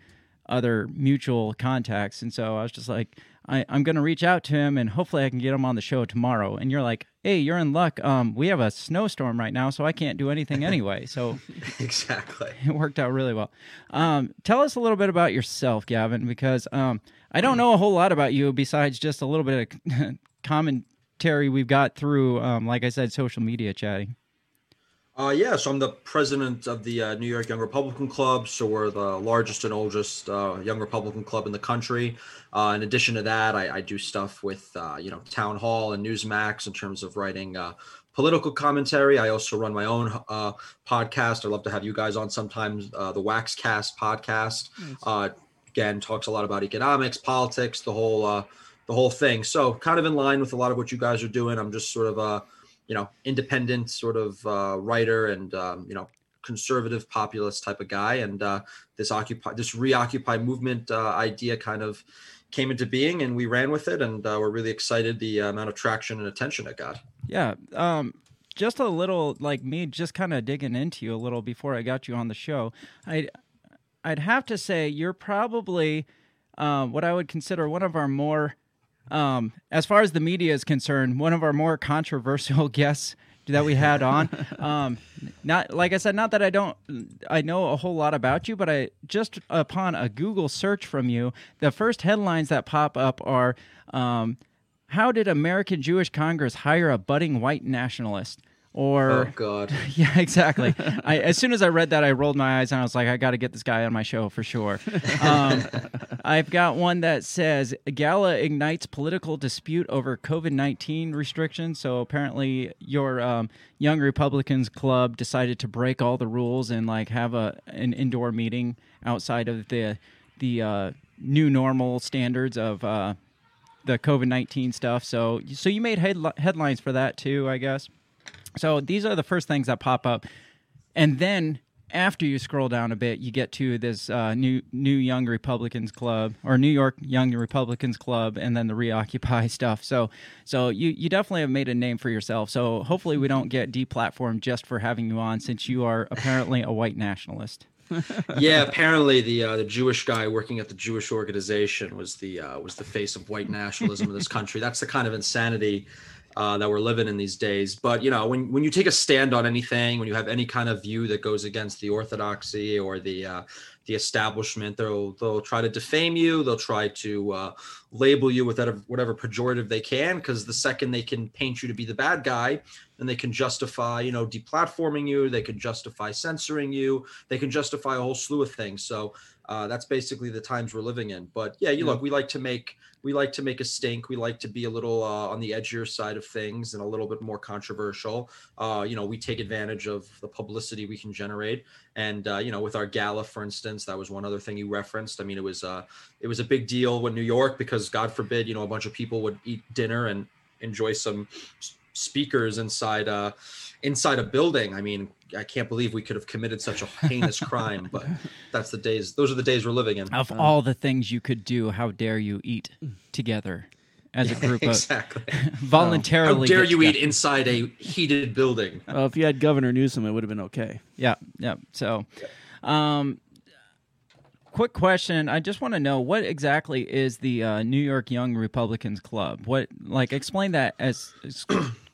other 0.50 0.88
mutual 0.88 1.54
contacts. 1.54 2.24
And 2.24 2.34
so 2.34 2.58
I 2.58 2.64
was 2.64 2.72
just 2.72 2.90
like, 2.90 3.20
I, 3.48 3.66
I'm 3.68 3.84
going 3.84 3.96
to 3.96 4.02
reach 4.02 4.24
out 4.24 4.44
to 4.46 4.54
him, 4.54 4.78
and 4.78 4.90
hopefully 4.90 5.26
I 5.26 5.30
can 5.30 5.40
get 5.40 5.54
him 5.54 5.66
on 5.66 5.76
the 5.76 5.82
show 5.82 6.06
tomorrow. 6.06 6.56
And 6.56 6.72
you're 6.72 6.82
like, 6.82 7.08
Hey, 7.24 7.40
you're 7.40 7.58
in 7.58 7.74
luck. 7.74 8.04
Um, 8.04 8.36
we 8.36 8.48
have 8.48 8.60
a 8.60 8.72
snowstorm 8.72 9.40
right 9.40 9.54
now, 9.54 9.70
so 9.70 9.86
I 9.86 9.92
can't 9.92 10.18
do 10.18 10.30
anything 10.30 10.64
anyway. 10.66 11.06
So 11.06 11.40
exactly. 11.80 12.52
it 12.66 12.74
worked 12.74 13.00
out 13.00 13.12
really 13.12 13.34
well. 13.34 13.52
Um, 13.92 14.34
tell 14.44 14.62
us 14.62 14.76
a 14.76 14.80
little 14.80 14.98
bit 14.98 15.10
about 15.10 15.34
yourself, 15.34 15.86
Gavin, 15.86 16.26
because 16.26 16.68
um, 16.72 17.02
I 17.32 17.42
don't 17.42 17.58
know 17.58 17.74
a 17.74 17.78
whole 17.78 17.94
lot 17.94 18.12
about 18.12 18.34
you 18.34 18.52
besides 18.54 19.00
just 19.00 19.22
a 19.22 19.26
little 19.26 19.44
bit 19.44 19.74
of 19.86 20.18
commentary 20.44 21.50
we've 21.50 21.68
got 21.68 21.96
through, 21.96 22.42
um, 22.42 22.66
like 22.68 22.84
I 22.84 22.90
said, 22.90 23.14
social 23.14 23.42
media 23.42 23.74
chatting. 23.74 24.16
Uh, 25.16 25.30
yeah, 25.30 25.56
so 25.56 25.70
I'm 25.70 25.78
the 25.78 25.90
president 25.90 26.66
of 26.66 26.84
the 26.84 27.04
uh, 27.04 27.14
New 27.16 27.28
York 27.28 27.48
Young 27.48 27.60
Republican 27.60 28.08
Club. 28.08 28.48
So 28.48 28.66
we're 28.66 28.90
the 28.90 29.20
largest 29.20 29.64
and 29.64 29.72
oldest 29.72 30.28
uh, 30.28 30.58
young 30.64 30.80
Republican 30.80 31.24
club 31.24 31.46
in 31.46 31.52
the 31.52 31.60
country. 31.60 32.18
Uh, 32.52 32.74
in 32.76 32.82
addition 32.82 33.14
to 33.16 33.22
that, 33.22 33.56
I, 33.56 33.78
I 33.78 33.82
do 33.82 34.00
stuff 34.00 34.42
with 34.42 34.72
uh, 34.76 34.98
you 35.00 35.12
know 35.12 35.22
Townhall 35.30 35.94
and 35.94 36.04
Newsmax 36.04 36.66
in 36.66 36.74
terms 36.74 37.04
of 37.04 37.16
writing 37.16 37.56
uh, 37.56 37.74
political 38.16 38.52
commentary. 38.52 39.20
I 39.20 39.30
also 39.30 39.56
run 39.56 39.72
my 39.72 39.86
own 39.86 40.12
uh, 40.30 40.54
podcast. 40.88 41.46
I'd 41.46 41.52
love 41.52 41.64
to 41.64 41.72
have 41.72 41.84
you 41.84 41.94
guys 41.94 42.16
on 42.16 42.32
sometimes. 42.32 42.90
Uh, 42.92 43.12
the 43.12 43.22
Waxcast 43.22 43.92
podcast. 44.02 44.70
Uh, 45.04 45.30
again 45.68 46.00
talks 46.00 46.28
a 46.28 46.32
lot 46.32 46.46
about 46.46 46.64
economics, 46.64 47.18
politics, 47.18 47.82
the 47.82 47.92
whole 47.92 48.26
uh, 48.26 48.44
the 48.88 48.94
whole 48.94 49.10
thing. 49.10 49.44
So 49.44 49.74
kind 49.76 50.00
of 50.00 50.06
in 50.06 50.16
line 50.16 50.40
with 50.40 50.54
a 50.54 50.56
lot 50.56 50.72
of 50.72 50.78
what 50.78 50.92
you 50.92 50.98
guys 50.98 51.24
are 51.24 51.28
doing. 51.28 51.60
I'm 51.60 51.72
just 51.72 51.94
sort 51.94 52.08
of 52.08 52.18
a 52.18 52.44
you 52.88 52.96
know 52.96 53.10
independent 53.26 53.90
sort 53.90 54.18
of 54.18 54.46
uh, 54.46 54.78
writer 54.80 55.28
and 55.28 55.54
um, 55.54 55.86
you 55.88 55.96
know 55.96 56.08
conservative 56.42 57.10
populist 57.10 57.64
type 57.64 57.80
of 57.80 57.88
guy. 57.88 58.16
And 58.16 58.44
uh, 58.44 58.62
this 58.98 59.12
occupy 59.12 59.54
this 59.54 59.74
reoccupy 59.74 60.38
movement 60.38 60.92
uh, 60.92 61.14
idea 61.16 61.58
kind 61.58 61.82
of 61.82 62.04
came 62.52 62.70
into 62.70 62.86
being 62.86 63.24
and 63.24 63.36
we 63.36 63.46
ran 63.46 63.72
with 63.72 63.88
it. 63.88 64.02
And 64.02 64.26
uh, 64.26 64.38
we're 64.40 64.52
really 64.52 64.70
excited 64.70 65.20
the 65.20 65.40
amount 65.40 65.70
of 65.70 65.76
traction 65.76 66.20
and 66.20 66.28
attention 66.28 66.68
it 66.68 66.78
got. 66.78 67.00
Yeah 67.28 67.56
um 67.74 68.14
just 68.56 68.80
a 68.80 68.88
little 68.88 69.36
like 69.40 69.64
me 69.64 69.86
just 69.86 70.14
kind 70.14 70.34
of 70.34 70.46
digging 70.46 70.76
into 70.76 71.06
you 71.06 71.16
a 71.16 71.18
little 71.18 71.42
before 71.42 71.76
i 71.76 71.82
got 71.82 72.08
you 72.08 72.16
on 72.16 72.28
the 72.28 72.34
show. 72.34 72.72
I 73.06 73.30
i'd 74.04 74.20
have 74.20 74.46
to 74.48 74.58
say 74.58 74.88
you're 74.88 75.14
probably 75.14 76.06
uh, 76.58 76.86
what 76.86 77.04
i 77.04 77.14
would 77.14 77.28
consider 77.28 77.68
one 77.68 77.84
of 77.84 77.96
our 77.96 78.08
more 78.08 78.56
um, 79.12 79.54
as 79.72 79.86
far 79.86 80.02
as 80.02 80.12
the 80.12 80.20
media 80.20 80.54
is 80.54 80.64
concerned 80.64 81.20
one 81.20 81.34
of 81.34 81.44
our 81.44 81.54
more 81.54 81.78
controversial 81.78 82.68
guests 82.70 83.16
that 83.48 83.66
we 83.66 83.76
had 83.76 84.02
on. 84.02 84.30
Um, 84.58 84.98
not 85.44 85.74
like 85.74 85.92
I 85.92 85.98
said, 85.98 86.16
not 86.16 86.32
that 86.32 86.42
I 86.42 86.50
don't, 86.50 86.78
I 87.30 87.42
know 87.42 87.72
a 87.72 87.76
whole 87.76 87.96
lot 87.96 88.14
about 88.14 88.48
you, 88.48 88.56
but 88.56 88.70
I 88.70 88.90
just 89.06 89.40
upon 89.50 89.96
a 89.96 90.08
Google 90.08 90.48
search 90.48 90.86
from 90.86 91.10
you, 91.10 91.34
the 91.60 91.72
first 91.72 92.04
headlines 92.04 92.50
that 92.50 92.66
pop 92.66 92.96
up 92.96 93.20
are, 93.26 93.56
um, 93.92 94.38
"How 94.88 95.12
did 95.12 95.28
American 95.28 95.82
Jewish 95.82 96.10
Congress 96.10 96.56
hire 96.56 96.90
a 96.90 96.98
budding 96.98 97.42
white 97.42 97.66
nationalist?" 97.66 98.40
Or 98.76 99.12
oh 99.12 99.32
god, 99.36 99.72
yeah, 99.96 100.18
exactly. 100.18 100.74
I, 101.04 101.20
as 101.20 101.38
soon 101.38 101.54
as 101.54 101.62
I 101.62 101.70
read 101.70 101.92
that, 101.92 102.04
I 102.04 102.12
rolled 102.12 102.36
my 102.36 102.60
eyes 102.60 102.72
and 102.72 102.80
I 102.80 102.82
was 102.82 102.96
like, 102.96 103.08
I 103.08 103.18
got 103.18 103.32
to 103.32 103.38
get 103.38 103.52
this 103.54 103.62
guy 103.62 103.86
on 103.86 103.94
my 103.94 104.02
show 104.02 104.30
for 104.30 104.42
sure. 104.42 104.80
Um, 105.22 105.64
I've 106.26 106.50
got 106.50 106.76
one 106.76 107.02
that 107.02 107.24
says 107.24 107.76
Gala 107.94 108.36
ignites 108.38 108.88
political 108.88 109.38
dispute 109.38 109.86
over 109.90 110.18
COVID 110.18 110.52
nineteen 110.54 111.14
restrictions. 111.14 111.80
So 111.80 112.00
apparently, 112.00 112.74
your 112.80 113.22
um, 113.22 113.50
Young 113.78 114.00
Republicans 114.00 114.70
Club 114.70 115.18
decided 115.18 115.60
to 115.60 115.68
break 115.68 116.02
all 116.02 116.18
the 116.18 116.28
rules 116.28 116.72
and 116.72 116.88
like 116.88 117.10
have 117.10 117.36
a 117.36 117.60
an 117.68 117.94
indoor 117.94 118.32
meeting 118.32 118.76
outside 119.06 119.48
of 119.48 119.68
the 119.68 120.00
the 120.40 120.64
uh, 120.64 120.92
new 121.20 121.48
normal 121.48 122.00
standards 122.00 122.58
of 122.58 122.84
uh, 122.84 123.14
the 123.86 124.00
COVID 124.00 124.26
nineteen 124.26 124.72
stuff. 124.72 125.04
So 125.04 125.42
so 125.54 125.70
you 125.70 125.80
made 125.80 126.00
head- 126.00 126.18
headlines 126.38 126.80
for 126.80 126.92
that 126.92 127.18
too, 127.18 127.48
I 127.48 127.58
guess. 127.60 127.88
So 128.58 128.80
these 128.82 129.06
are 129.06 129.16
the 129.16 129.24
first 129.24 129.48
things 129.48 129.68
that 129.68 129.80
pop 129.80 130.06
up, 130.06 130.26
and 130.96 131.20
then 131.20 131.60
after 131.94 132.26
you 132.26 132.40
scroll 132.40 132.70
down 132.70 132.92
a 132.92 132.96
bit, 132.96 133.20
you 133.20 133.32
get 133.32 133.52
to 133.54 133.78
this 133.78 134.10
uh, 134.10 134.34
new 134.34 134.62
New 134.72 134.96
Young 134.96 135.26
Republicans 135.26 135.92
Club 135.92 136.34
or 136.44 136.58
New 136.58 136.68
York 136.68 136.96
Young 137.00 137.32
Republicans 137.32 137.98
Club, 137.98 138.38
and 138.38 138.58
then 138.58 138.68
the 138.68 138.76
Reoccupy 138.76 139.48
stuff. 139.48 139.84
So, 139.84 140.10
so 140.44 140.70
you 140.70 140.90
you 140.90 141.10
definitely 141.10 141.42
have 141.42 141.50
made 141.50 141.70
a 141.70 141.76
name 141.76 141.98
for 141.98 142.10
yourself. 142.10 142.50
So 142.50 142.84
hopefully 142.84 143.18
we 143.18 143.28
don't 143.28 143.50
get 143.50 143.72
deplatformed 143.72 144.42
just 144.42 144.66
for 144.66 144.80
having 144.80 145.08
you 145.08 145.20
on, 145.20 145.40
since 145.40 145.70
you 145.70 145.86
are 145.86 146.08
apparently 146.12 146.64
a 146.64 146.72
white 146.72 146.98
nationalist. 146.98 147.68
yeah, 148.38 148.64
apparently 148.64 149.22
the 149.22 149.44
uh, 149.44 149.58
the 149.58 149.64
Jewish 149.64 150.06
guy 150.06 150.28
working 150.28 150.60
at 150.60 150.68
the 150.68 150.76
Jewish 150.76 151.12
organization 151.12 151.96
was 151.96 152.16
the 152.16 152.40
uh, 152.40 152.60
was 152.60 152.76
the 152.76 152.84
face 152.84 153.16
of 153.16 153.30
white 153.30 153.50
nationalism 153.50 154.08
in 154.08 154.14
this 154.14 154.28
country. 154.28 154.60
That's 154.60 154.80
the 154.80 154.88
kind 154.88 155.08
of 155.08 155.14
insanity 155.14 155.86
uh, 156.36 156.58
that 156.58 156.70
we're 156.70 156.80
living 156.80 157.08
in 157.08 157.18
these 157.18 157.36
days. 157.36 157.76
But 157.76 158.04
you 158.04 158.12
know, 158.12 158.28
when 158.28 158.52
when 158.52 158.64
you 158.64 158.70
take 158.70 158.88
a 158.88 158.92
stand 158.92 159.34
on 159.34 159.46
anything, 159.46 160.00
when 160.00 160.08
you 160.08 160.14
have 160.14 160.28
any 160.28 160.46
kind 160.46 160.70
of 160.70 160.82
view 160.82 161.08
that 161.08 161.22
goes 161.22 161.44
against 161.44 161.80
the 161.82 161.90
orthodoxy 161.90 162.80
or 162.80 163.00
the 163.00 163.26
uh, 163.26 163.44
the 163.86 163.96
establishment, 163.96 164.78
they'll 164.78 165.12
they'll 165.14 165.42
try 165.42 165.62
to 165.62 165.70
defame 165.70 166.16
you. 166.16 166.44
They'll 166.44 166.56
try 166.56 166.88
to 166.88 167.32
uh, 167.32 167.52
label 167.92 168.32
you 168.32 168.46
with 168.46 168.58
whatever, 168.58 168.82
whatever 168.88 169.14
pejorative 169.14 169.70
they 169.70 169.82
can, 169.82 170.18
because 170.18 170.46
the 170.46 170.54
second 170.54 170.92
they 170.92 171.04
can 171.04 171.30
paint 171.30 171.62
you 171.62 171.68
to 171.68 171.74
be 171.74 171.86
the 171.86 171.94
bad 171.94 172.24
guy, 172.24 172.62
then 172.98 173.08
they 173.08 173.16
can 173.16 173.32
justify 173.32 174.02
you 174.02 174.12
know 174.12 174.26
deplatforming 174.26 175.08
you. 175.08 175.30
They 175.30 175.42
can 175.42 175.60
justify 175.60 176.12
censoring 176.12 176.72
you. 176.72 177.06
They 177.28 177.38
can 177.38 177.52
justify 177.52 177.96
a 177.96 178.02
whole 178.02 178.16
slew 178.16 178.42
of 178.42 178.54
things. 178.54 178.84
So 178.84 179.14
uh, 179.50 179.68
that's 179.68 179.86
basically 179.86 180.30
the 180.30 180.42
times 180.42 180.74
we're 180.74 180.82
living 180.82 181.10
in. 181.10 181.28
But 181.34 181.58
yeah, 181.60 181.72
you 181.72 181.86
yeah. 181.86 181.92
look, 181.92 182.02
we 182.02 182.10
like 182.10 182.28
to 182.30 182.40
make 182.40 182.78
we 183.04 183.12
like 183.12 183.34
to 183.34 183.42
make 183.42 183.60
a 183.60 183.66
stink. 183.66 184.08
We 184.08 184.16
like 184.16 184.40
to 184.40 184.48
be 184.48 184.64
a 184.64 184.70
little 184.70 185.04
uh, 185.04 185.28
on 185.28 185.42
the 185.42 185.52
edgier 185.52 185.86
side 185.88 186.16
of 186.16 186.26
things 186.26 186.74
and 186.74 186.82
a 186.82 186.86
little 186.86 187.08
bit 187.08 187.22
more 187.22 187.38
controversial. 187.38 188.30
Uh, 188.58 188.86
you 188.88 188.96
know, 188.96 189.06
we 189.06 189.18
take 189.18 189.42
advantage 189.42 189.88
of 189.88 190.08
the 190.22 190.28
publicity 190.28 190.86
we 190.86 190.98
can 190.98 191.12
generate. 191.12 191.66
And 191.98 192.28
uh, 192.28 192.38
you 192.38 192.52
know, 192.52 192.62
with 192.62 192.76
our 192.76 192.86
gala, 192.86 193.26
for 193.26 193.44
instance, 193.44 193.84
that 193.86 193.98
was 193.98 194.10
one 194.10 194.24
other 194.24 194.40
thing 194.40 194.58
you 194.58 194.70
referenced. 194.70 195.20
I 195.20 195.26
mean, 195.26 195.38
it 195.38 195.44
was 195.44 195.64
uh, 195.64 195.84
it 196.22 196.28
was 196.28 196.40
a 196.40 196.46
big 196.46 196.68
deal 196.68 197.02
with 197.02 197.14
New 197.14 197.22
York 197.22 197.58
because 197.58 197.90
God 197.90 198.12
forbid, 198.12 198.48
you 198.48 198.54
know, 198.54 198.64
a 198.64 198.68
bunch 198.68 198.86
of 198.86 198.94
people 198.94 199.22
would 199.22 199.38
eat 199.44 199.62
dinner 199.74 200.08
and 200.08 200.26
enjoy 200.62 200.94
some 200.94 201.28
speakers 201.94 202.58
inside 202.58 203.08
uh 203.08 203.32
inside 203.84 204.20
a 204.20 204.24
building 204.24 204.74
i 204.74 204.82
mean 204.82 205.10
i 205.38 205.44
can't 205.44 205.70
believe 205.70 205.94
we 205.94 206.02
could 206.02 206.16
have 206.16 206.26
committed 206.26 206.62
such 206.62 206.82
a 206.82 206.86
heinous 206.86 207.40
crime 207.52 207.88
but 207.92 208.06
that's 208.52 208.72
the 208.72 208.78
days 208.78 209.14
those 209.14 209.32
are 209.32 209.36
the 209.36 209.44
days 209.44 209.66
we're 209.66 209.72
living 209.72 209.98
in 209.98 210.14
of 210.14 210.32
all 210.32 210.62
the 210.62 210.74
things 210.74 211.12
you 211.12 211.22
could 211.22 211.44
do 211.44 211.70
how 211.70 211.92
dare 211.92 212.18
you 212.18 212.42
eat 212.44 212.70
together 213.12 213.68
as 214.16 214.32
a 214.32 214.36
group 214.36 214.62
exactly. 214.62 215.24
of 215.28 215.54
voluntarily 215.60 216.42
how 216.42 216.46
dare 216.46 216.64
you 216.64 216.82
eat 216.82 216.96
inside 216.96 217.48
a 217.48 217.68
heated 217.78 218.34
building 218.34 218.82
well 218.88 219.06
if 219.06 219.18
you 219.18 219.26
had 219.26 219.40
governor 219.40 219.72
newsom 219.72 220.06
it 220.06 220.12
would 220.12 220.24
have 220.24 220.30
been 220.30 220.40
okay 220.40 220.80
yeah 220.96 221.16
yeah 221.40 221.56
so 221.72 222.06
um 222.64 223.20
quick 224.54 224.72
question. 224.72 225.28
I 225.28 225.40
just 225.40 225.60
want 225.60 225.74
to 225.74 225.80
know 225.80 226.00
what 226.00 226.24
exactly 226.24 226.82
is 226.82 227.18
the 227.18 227.44
uh, 227.44 227.64
New 227.64 227.82
York 227.82 228.10
Young 228.10 228.36
Republicans 228.36 229.00
Club? 229.00 229.42
What 229.46 229.68
like 229.84 230.14
explain 230.14 230.52
that 230.54 230.76
as, 230.80 231.14
as 231.26 231.46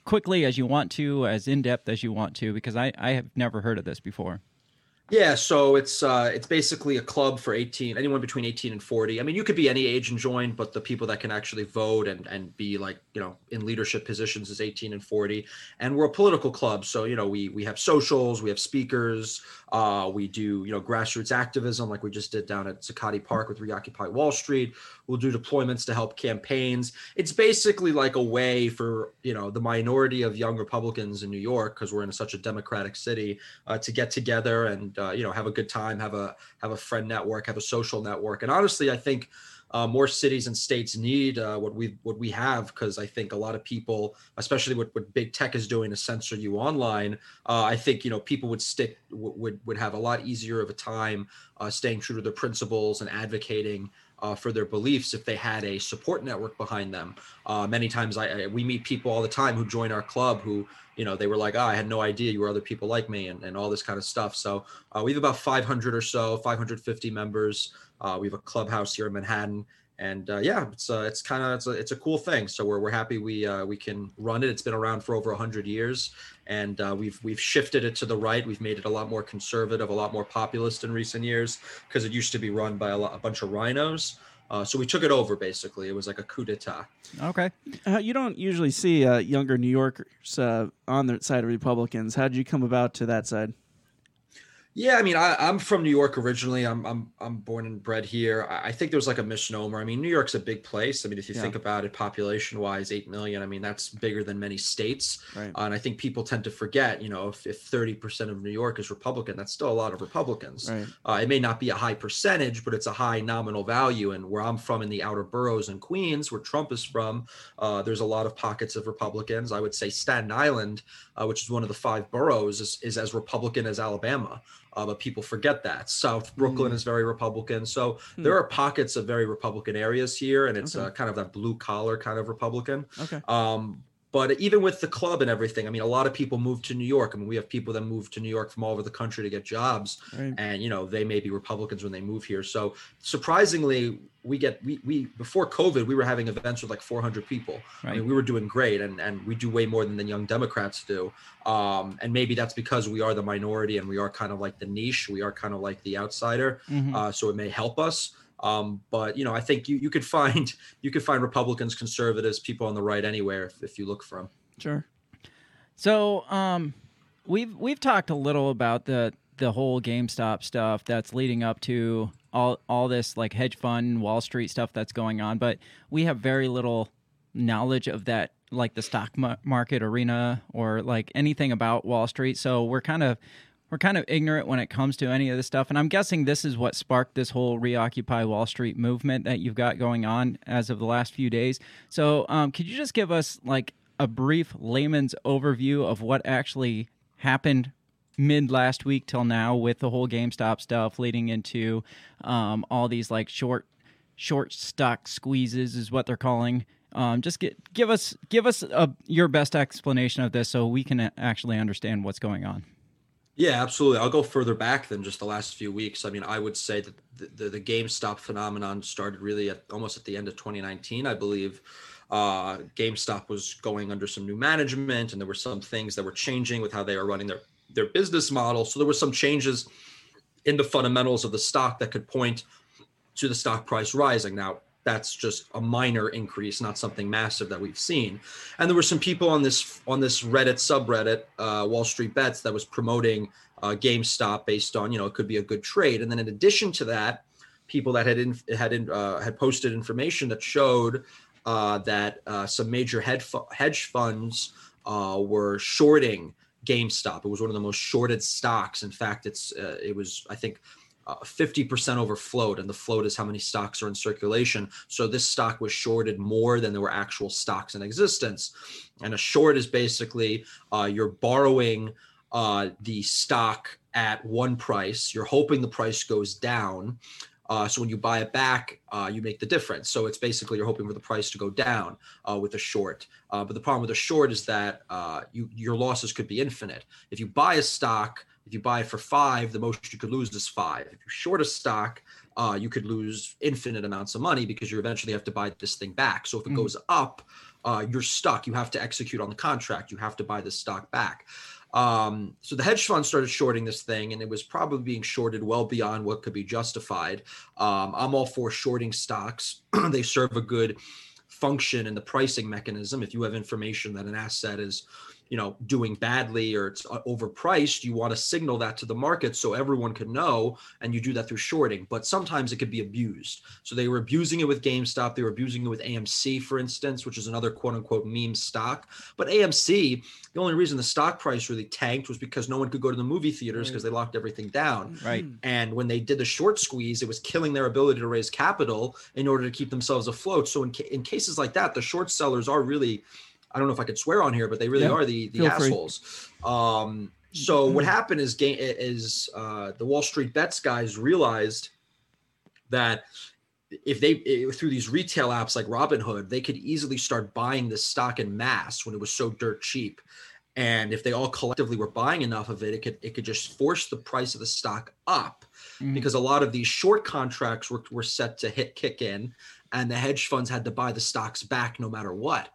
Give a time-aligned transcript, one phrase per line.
[0.10, 3.12] quickly as you want to, as in depth as you want to, because I I
[3.12, 4.42] have never heard of this before.
[5.12, 9.20] Yeah, so it's uh, it's basically a club for 18, anyone between 18 and 40.
[9.20, 11.64] I mean, you could be any age and join, but the people that can actually
[11.64, 15.46] vote and and be like you know in leadership positions is 18 and 40.
[15.80, 19.42] And we're a political club, so you know we we have socials, we have speakers,
[19.72, 23.50] uh, we do you know grassroots activism like we just did down at Zuccotti Park
[23.50, 24.74] with Reoccupy Wall Street.
[25.08, 26.94] We'll do deployments to help campaigns.
[27.16, 31.38] It's basically like a way for you know the minority of young Republicans in New
[31.38, 35.24] York because we're in such a democratic city uh, to get together and uh, you
[35.24, 38.44] know have a good time, have a have a friend network, have a social network.
[38.44, 39.30] And honestly, I think
[39.72, 43.34] uh, more cities and states need uh, what we what we have because I think
[43.34, 47.18] a lot of people, especially what, what big tech is doing to censor you online,
[47.46, 50.70] uh, I think you know people would stick would would have a lot easier of
[50.70, 51.28] a time
[51.58, 53.90] uh, staying true to their principles and advocating
[54.22, 57.16] uh, for their beliefs if they had a support network behind them.
[57.46, 60.42] Uh, many times I, I, we meet people all the time who join our club
[60.42, 62.88] who you know they were like oh, I had no idea you were other people
[62.88, 64.36] like me and, and all this kind of stuff.
[64.36, 64.66] So
[65.04, 67.74] we have about 500 or so, 550 members.
[68.02, 69.66] Uh, we have a clubhouse here in Manhattan.
[70.00, 72.48] And uh, yeah, it's uh, it's kind of it's a, it's a cool thing.
[72.48, 74.50] So we're, we're happy we we can run it.
[74.50, 76.12] It's been around for over hundred years,
[76.48, 78.48] and uh, we've we've shifted it to the right.
[78.48, 82.06] We've made it a lot more conservative, a lot more populist in recent years because
[82.06, 84.20] it used to be run by a, lot, a bunch of RINOs.
[84.50, 85.90] Uh, so we took it over basically.
[85.90, 86.86] It was like a coup d'état.
[87.22, 87.52] Okay.
[87.86, 92.16] Uh, you don't usually see uh, younger New Yorkers uh, on the side of Republicans.
[92.16, 93.54] How did you come about to that side?
[94.80, 96.66] Yeah, I mean, I, I'm from New York originally.
[96.66, 98.48] I'm I'm I'm born and bred here.
[98.50, 99.78] I, I think there's like a misnomer.
[99.78, 101.06] I mean, New York's a big place.
[101.06, 101.42] I mean, if you Yeah.
[101.42, 103.42] think about it, population wise, eight million.
[103.42, 105.22] I mean, that's bigger than many states.
[105.36, 105.52] Right.
[105.54, 107.02] Uh, and I think people tend to forget.
[107.02, 109.94] You know, if if 30 percent of New York is Republican, that's still a lot
[109.94, 110.72] of Republicans.
[110.72, 110.88] Right.
[111.04, 114.12] Uh, it may not be a high percentage, but it's a high nominal value.
[114.12, 117.26] And where I'm from in the outer boroughs and Queens, where Trump is from,
[117.58, 119.52] uh, there's a lot of pockets of Republicans.
[119.52, 120.84] I would say Staten Island,
[121.18, 124.42] uh, which is one of the five boroughs, is, is as Republican as Alabama.
[124.74, 125.90] Uh, but people forget that.
[125.90, 126.76] South Brooklyn Mm.
[126.76, 127.66] is very Republican.
[127.66, 128.24] So Hmm.
[128.24, 130.86] there are pockets of very Republican areas here, and it's Okay.
[130.86, 132.86] uh, kind of that blue collar kind of Republican.
[133.02, 133.22] Okay.
[133.28, 136.62] Um, but even with the club and everything, I mean, a lot of people move
[136.64, 137.12] to New York.
[137.14, 139.24] I mean, we have people that move to New York from all over the country
[139.24, 140.34] to get jobs, Right.
[140.38, 142.42] and you know they may be Republicans when they move here.
[142.42, 142.74] So
[143.20, 147.60] surprisingly, we get we we before COVID, we were having events with like 400 people.
[147.84, 150.26] I mean, we were doing great, and and we do way more than the Young
[150.26, 151.12] Democrats do.
[151.46, 154.58] Um, and maybe that's because we are the minority and we are kind of like
[154.60, 155.10] the niche.
[155.10, 156.62] We are kind of like the outsider.
[156.70, 156.96] Mhm.
[156.96, 158.12] Uh, so it may help us.
[158.42, 162.40] Um, but you know, I think you you could find you could find Republicans, conservatives,
[162.40, 164.30] people on the right anywhere if, if you look for them.
[164.58, 164.86] Sure.
[165.76, 166.74] So, um,
[167.26, 172.12] we've we've talked a little about the the whole GameStop stuff that's leading up to
[172.34, 175.58] all all this like hedge fund Wall Street stuff that's going on, but
[175.90, 176.90] we have very little
[177.34, 179.12] knowledge of that like the stock
[179.44, 182.38] market arena or like anything about Wall Street.
[182.38, 183.18] So we're kind of
[183.70, 185.70] we're kind of ignorant when it comes to any of this stuff.
[185.70, 189.56] And I'm guessing this is what sparked this whole reoccupy Wall Street movement that you've
[189.56, 191.60] got going on as of the last few days.
[191.90, 196.88] So, um, could you just give us like a brief layman's overview of what actually
[197.18, 197.72] happened
[198.18, 201.84] mid last week till now with the whole GameStop stuff leading into
[202.22, 203.66] um, all these like short
[204.16, 206.66] short stock squeezes is what they're calling.
[206.92, 210.84] Um, just get, give us give us a, your best explanation of this so we
[210.84, 212.66] can actually understand what's going on.
[213.40, 214.00] Yeah, absolutely.
[214.00, 216.04] I'll go further back than just the last few weeks.
[216.04, 219.96] I mean, I would say that the, the, the GameStop phenomenon started really at almost
[219.96, 221.62] at the end of 2019, I believe.
[222.12, 226.12] Uh, GameStop was going under some new management, and there were some things that were
[226.12, 227.40] changing with how they are running their
[227.74, 228.66] their business model.
[228.66, 229.70] So there were some changes
[230.44, 232.44] in the fundamentals of the stock that could point
[233.16, 234.36] to the stock price rising.
[234.36, 238.20] Now, that's just a minor increase, not something massive that we've seen.
[238.58, 242.42] And there were some people on this on this Reddit subreddit, uh, Wall Street Bets,
[242.42, 243.30] that was promoting
[243.62, 246.02] uh, GameStop based on you know it could be a good trade.
[246.02, 247.24] And then in addition to that,
[247.68, 251.04] people that had in, had in, uh, had posted information that showed
[251.46, 254.54] uh, that uh, some major hedge fu- hedge funds
[254.86, 256.34] uh, were shorting
[256.66, 257.26] GameStop.
[257.26, 258.84] It was one of the most shorted stocks.
[258.84, 260.62] In fact, it's it was I think
[261.18, 264.70] 50% over float, and the float is how many stocks are in circulation.
[264.88, 268.54] So this stock was shorted more than there were actual stocks in existence.
[269.02, 271.92] And a short is basically uh, you're borrowing
[272.32, 276.98] uh, the stock at one price, you're hoping the price goes down.
[277.50, 279.90] Uh, so when you buy it back, uh, you make the difference.
[279.90, 281.98] So it's basically you're hoping for the price to go down
[282.30, 283.08] uh, with a short.
[283.32, 286.40] Uh, but the problem with a short is that uh, you, your losses could be
[286.40, 286.86] infinite.
[287.10, 290.34] If you buy a stock, if you buy for five, the most you could lose
[290.34, 290.88] is five.
[290.88, 292.02] If you short a stock,
[292.36, 295.76] uh, you could lose infinite amounts of money because you eventually have to buy this
[295.76, 296.26] thing back.
[296.26, 296.56] So if it Mhm.
[296.56, 297.22] goes up,
[297.64, 298.48] uh, you're stuck.
[298.48, 299.92] You have to execute on the contract.
[299.92, 301.28] You have to buy the stock back.
[301.76, 305.44] Um, so the hedge fund started shorting this thing, and it was probably being shorted
[305.44, 307.22] well beyond what could be justified.
[307.58, 309.62] Um, I'm all for shorting stocks.
[309.92, 310.78] they serve a good
[311.28, 313.04] function in the pricing mechanism.
[313.04, 314.88] If you have information that an asset is,
[315.30, 318.96] you know, doing badly or it's uh, overpriced, you want to signal that to the
[318.96, 321.86] market so everyone can know, and you do that through shorting.
[321.90, 323.44] But sometimes it could be abused.
[323.64, 325.16] So they were abusing it with GameStop.
[325.16, 328.90] They were abusing it with AMC, for instance, which is another quote unquote meme stock.
[329.18, 332.82] But AMC, the only reason the stock price really tanked was because no one could
[332.82, 334.98] go to the movie theaters because they locked everything down.
[335.06, 335.26] Right.
[335.44, 338.96] And when they did the short squeeze, it was killing their ability to raise capital
[339.14, 340.48] in order to keep themselves afloat.
[340.48, 343.04] So in, ca- in cases like that, the short sellers are really,
[343.52, 345.30] I don't know if I could swear on here, but they really Yeah, are the
[345.30, 346.30] the assholes.
[346.44, 351.70] Um, so what happened is, is uh, the Wall Street bets guys realized
[352.70, 353.04] that
[353.86, 358.20] if they through these retail apps like Robinhood, they could easily start buying this stock
[358.20, 360.02] in mass when it was so dirt cheap.
[360.56, 363.58] And if they all collectively were buying enough of it, it could it could just
[363.58, 365.46] force the price of the stock up
[365.80, 365.94] Mhm.
[365.94, 369.34] because a lot of these short contracts were, were set to hit kick in
[369.72, 372.50] and the hedge funds had to buy the stocks back no matter what.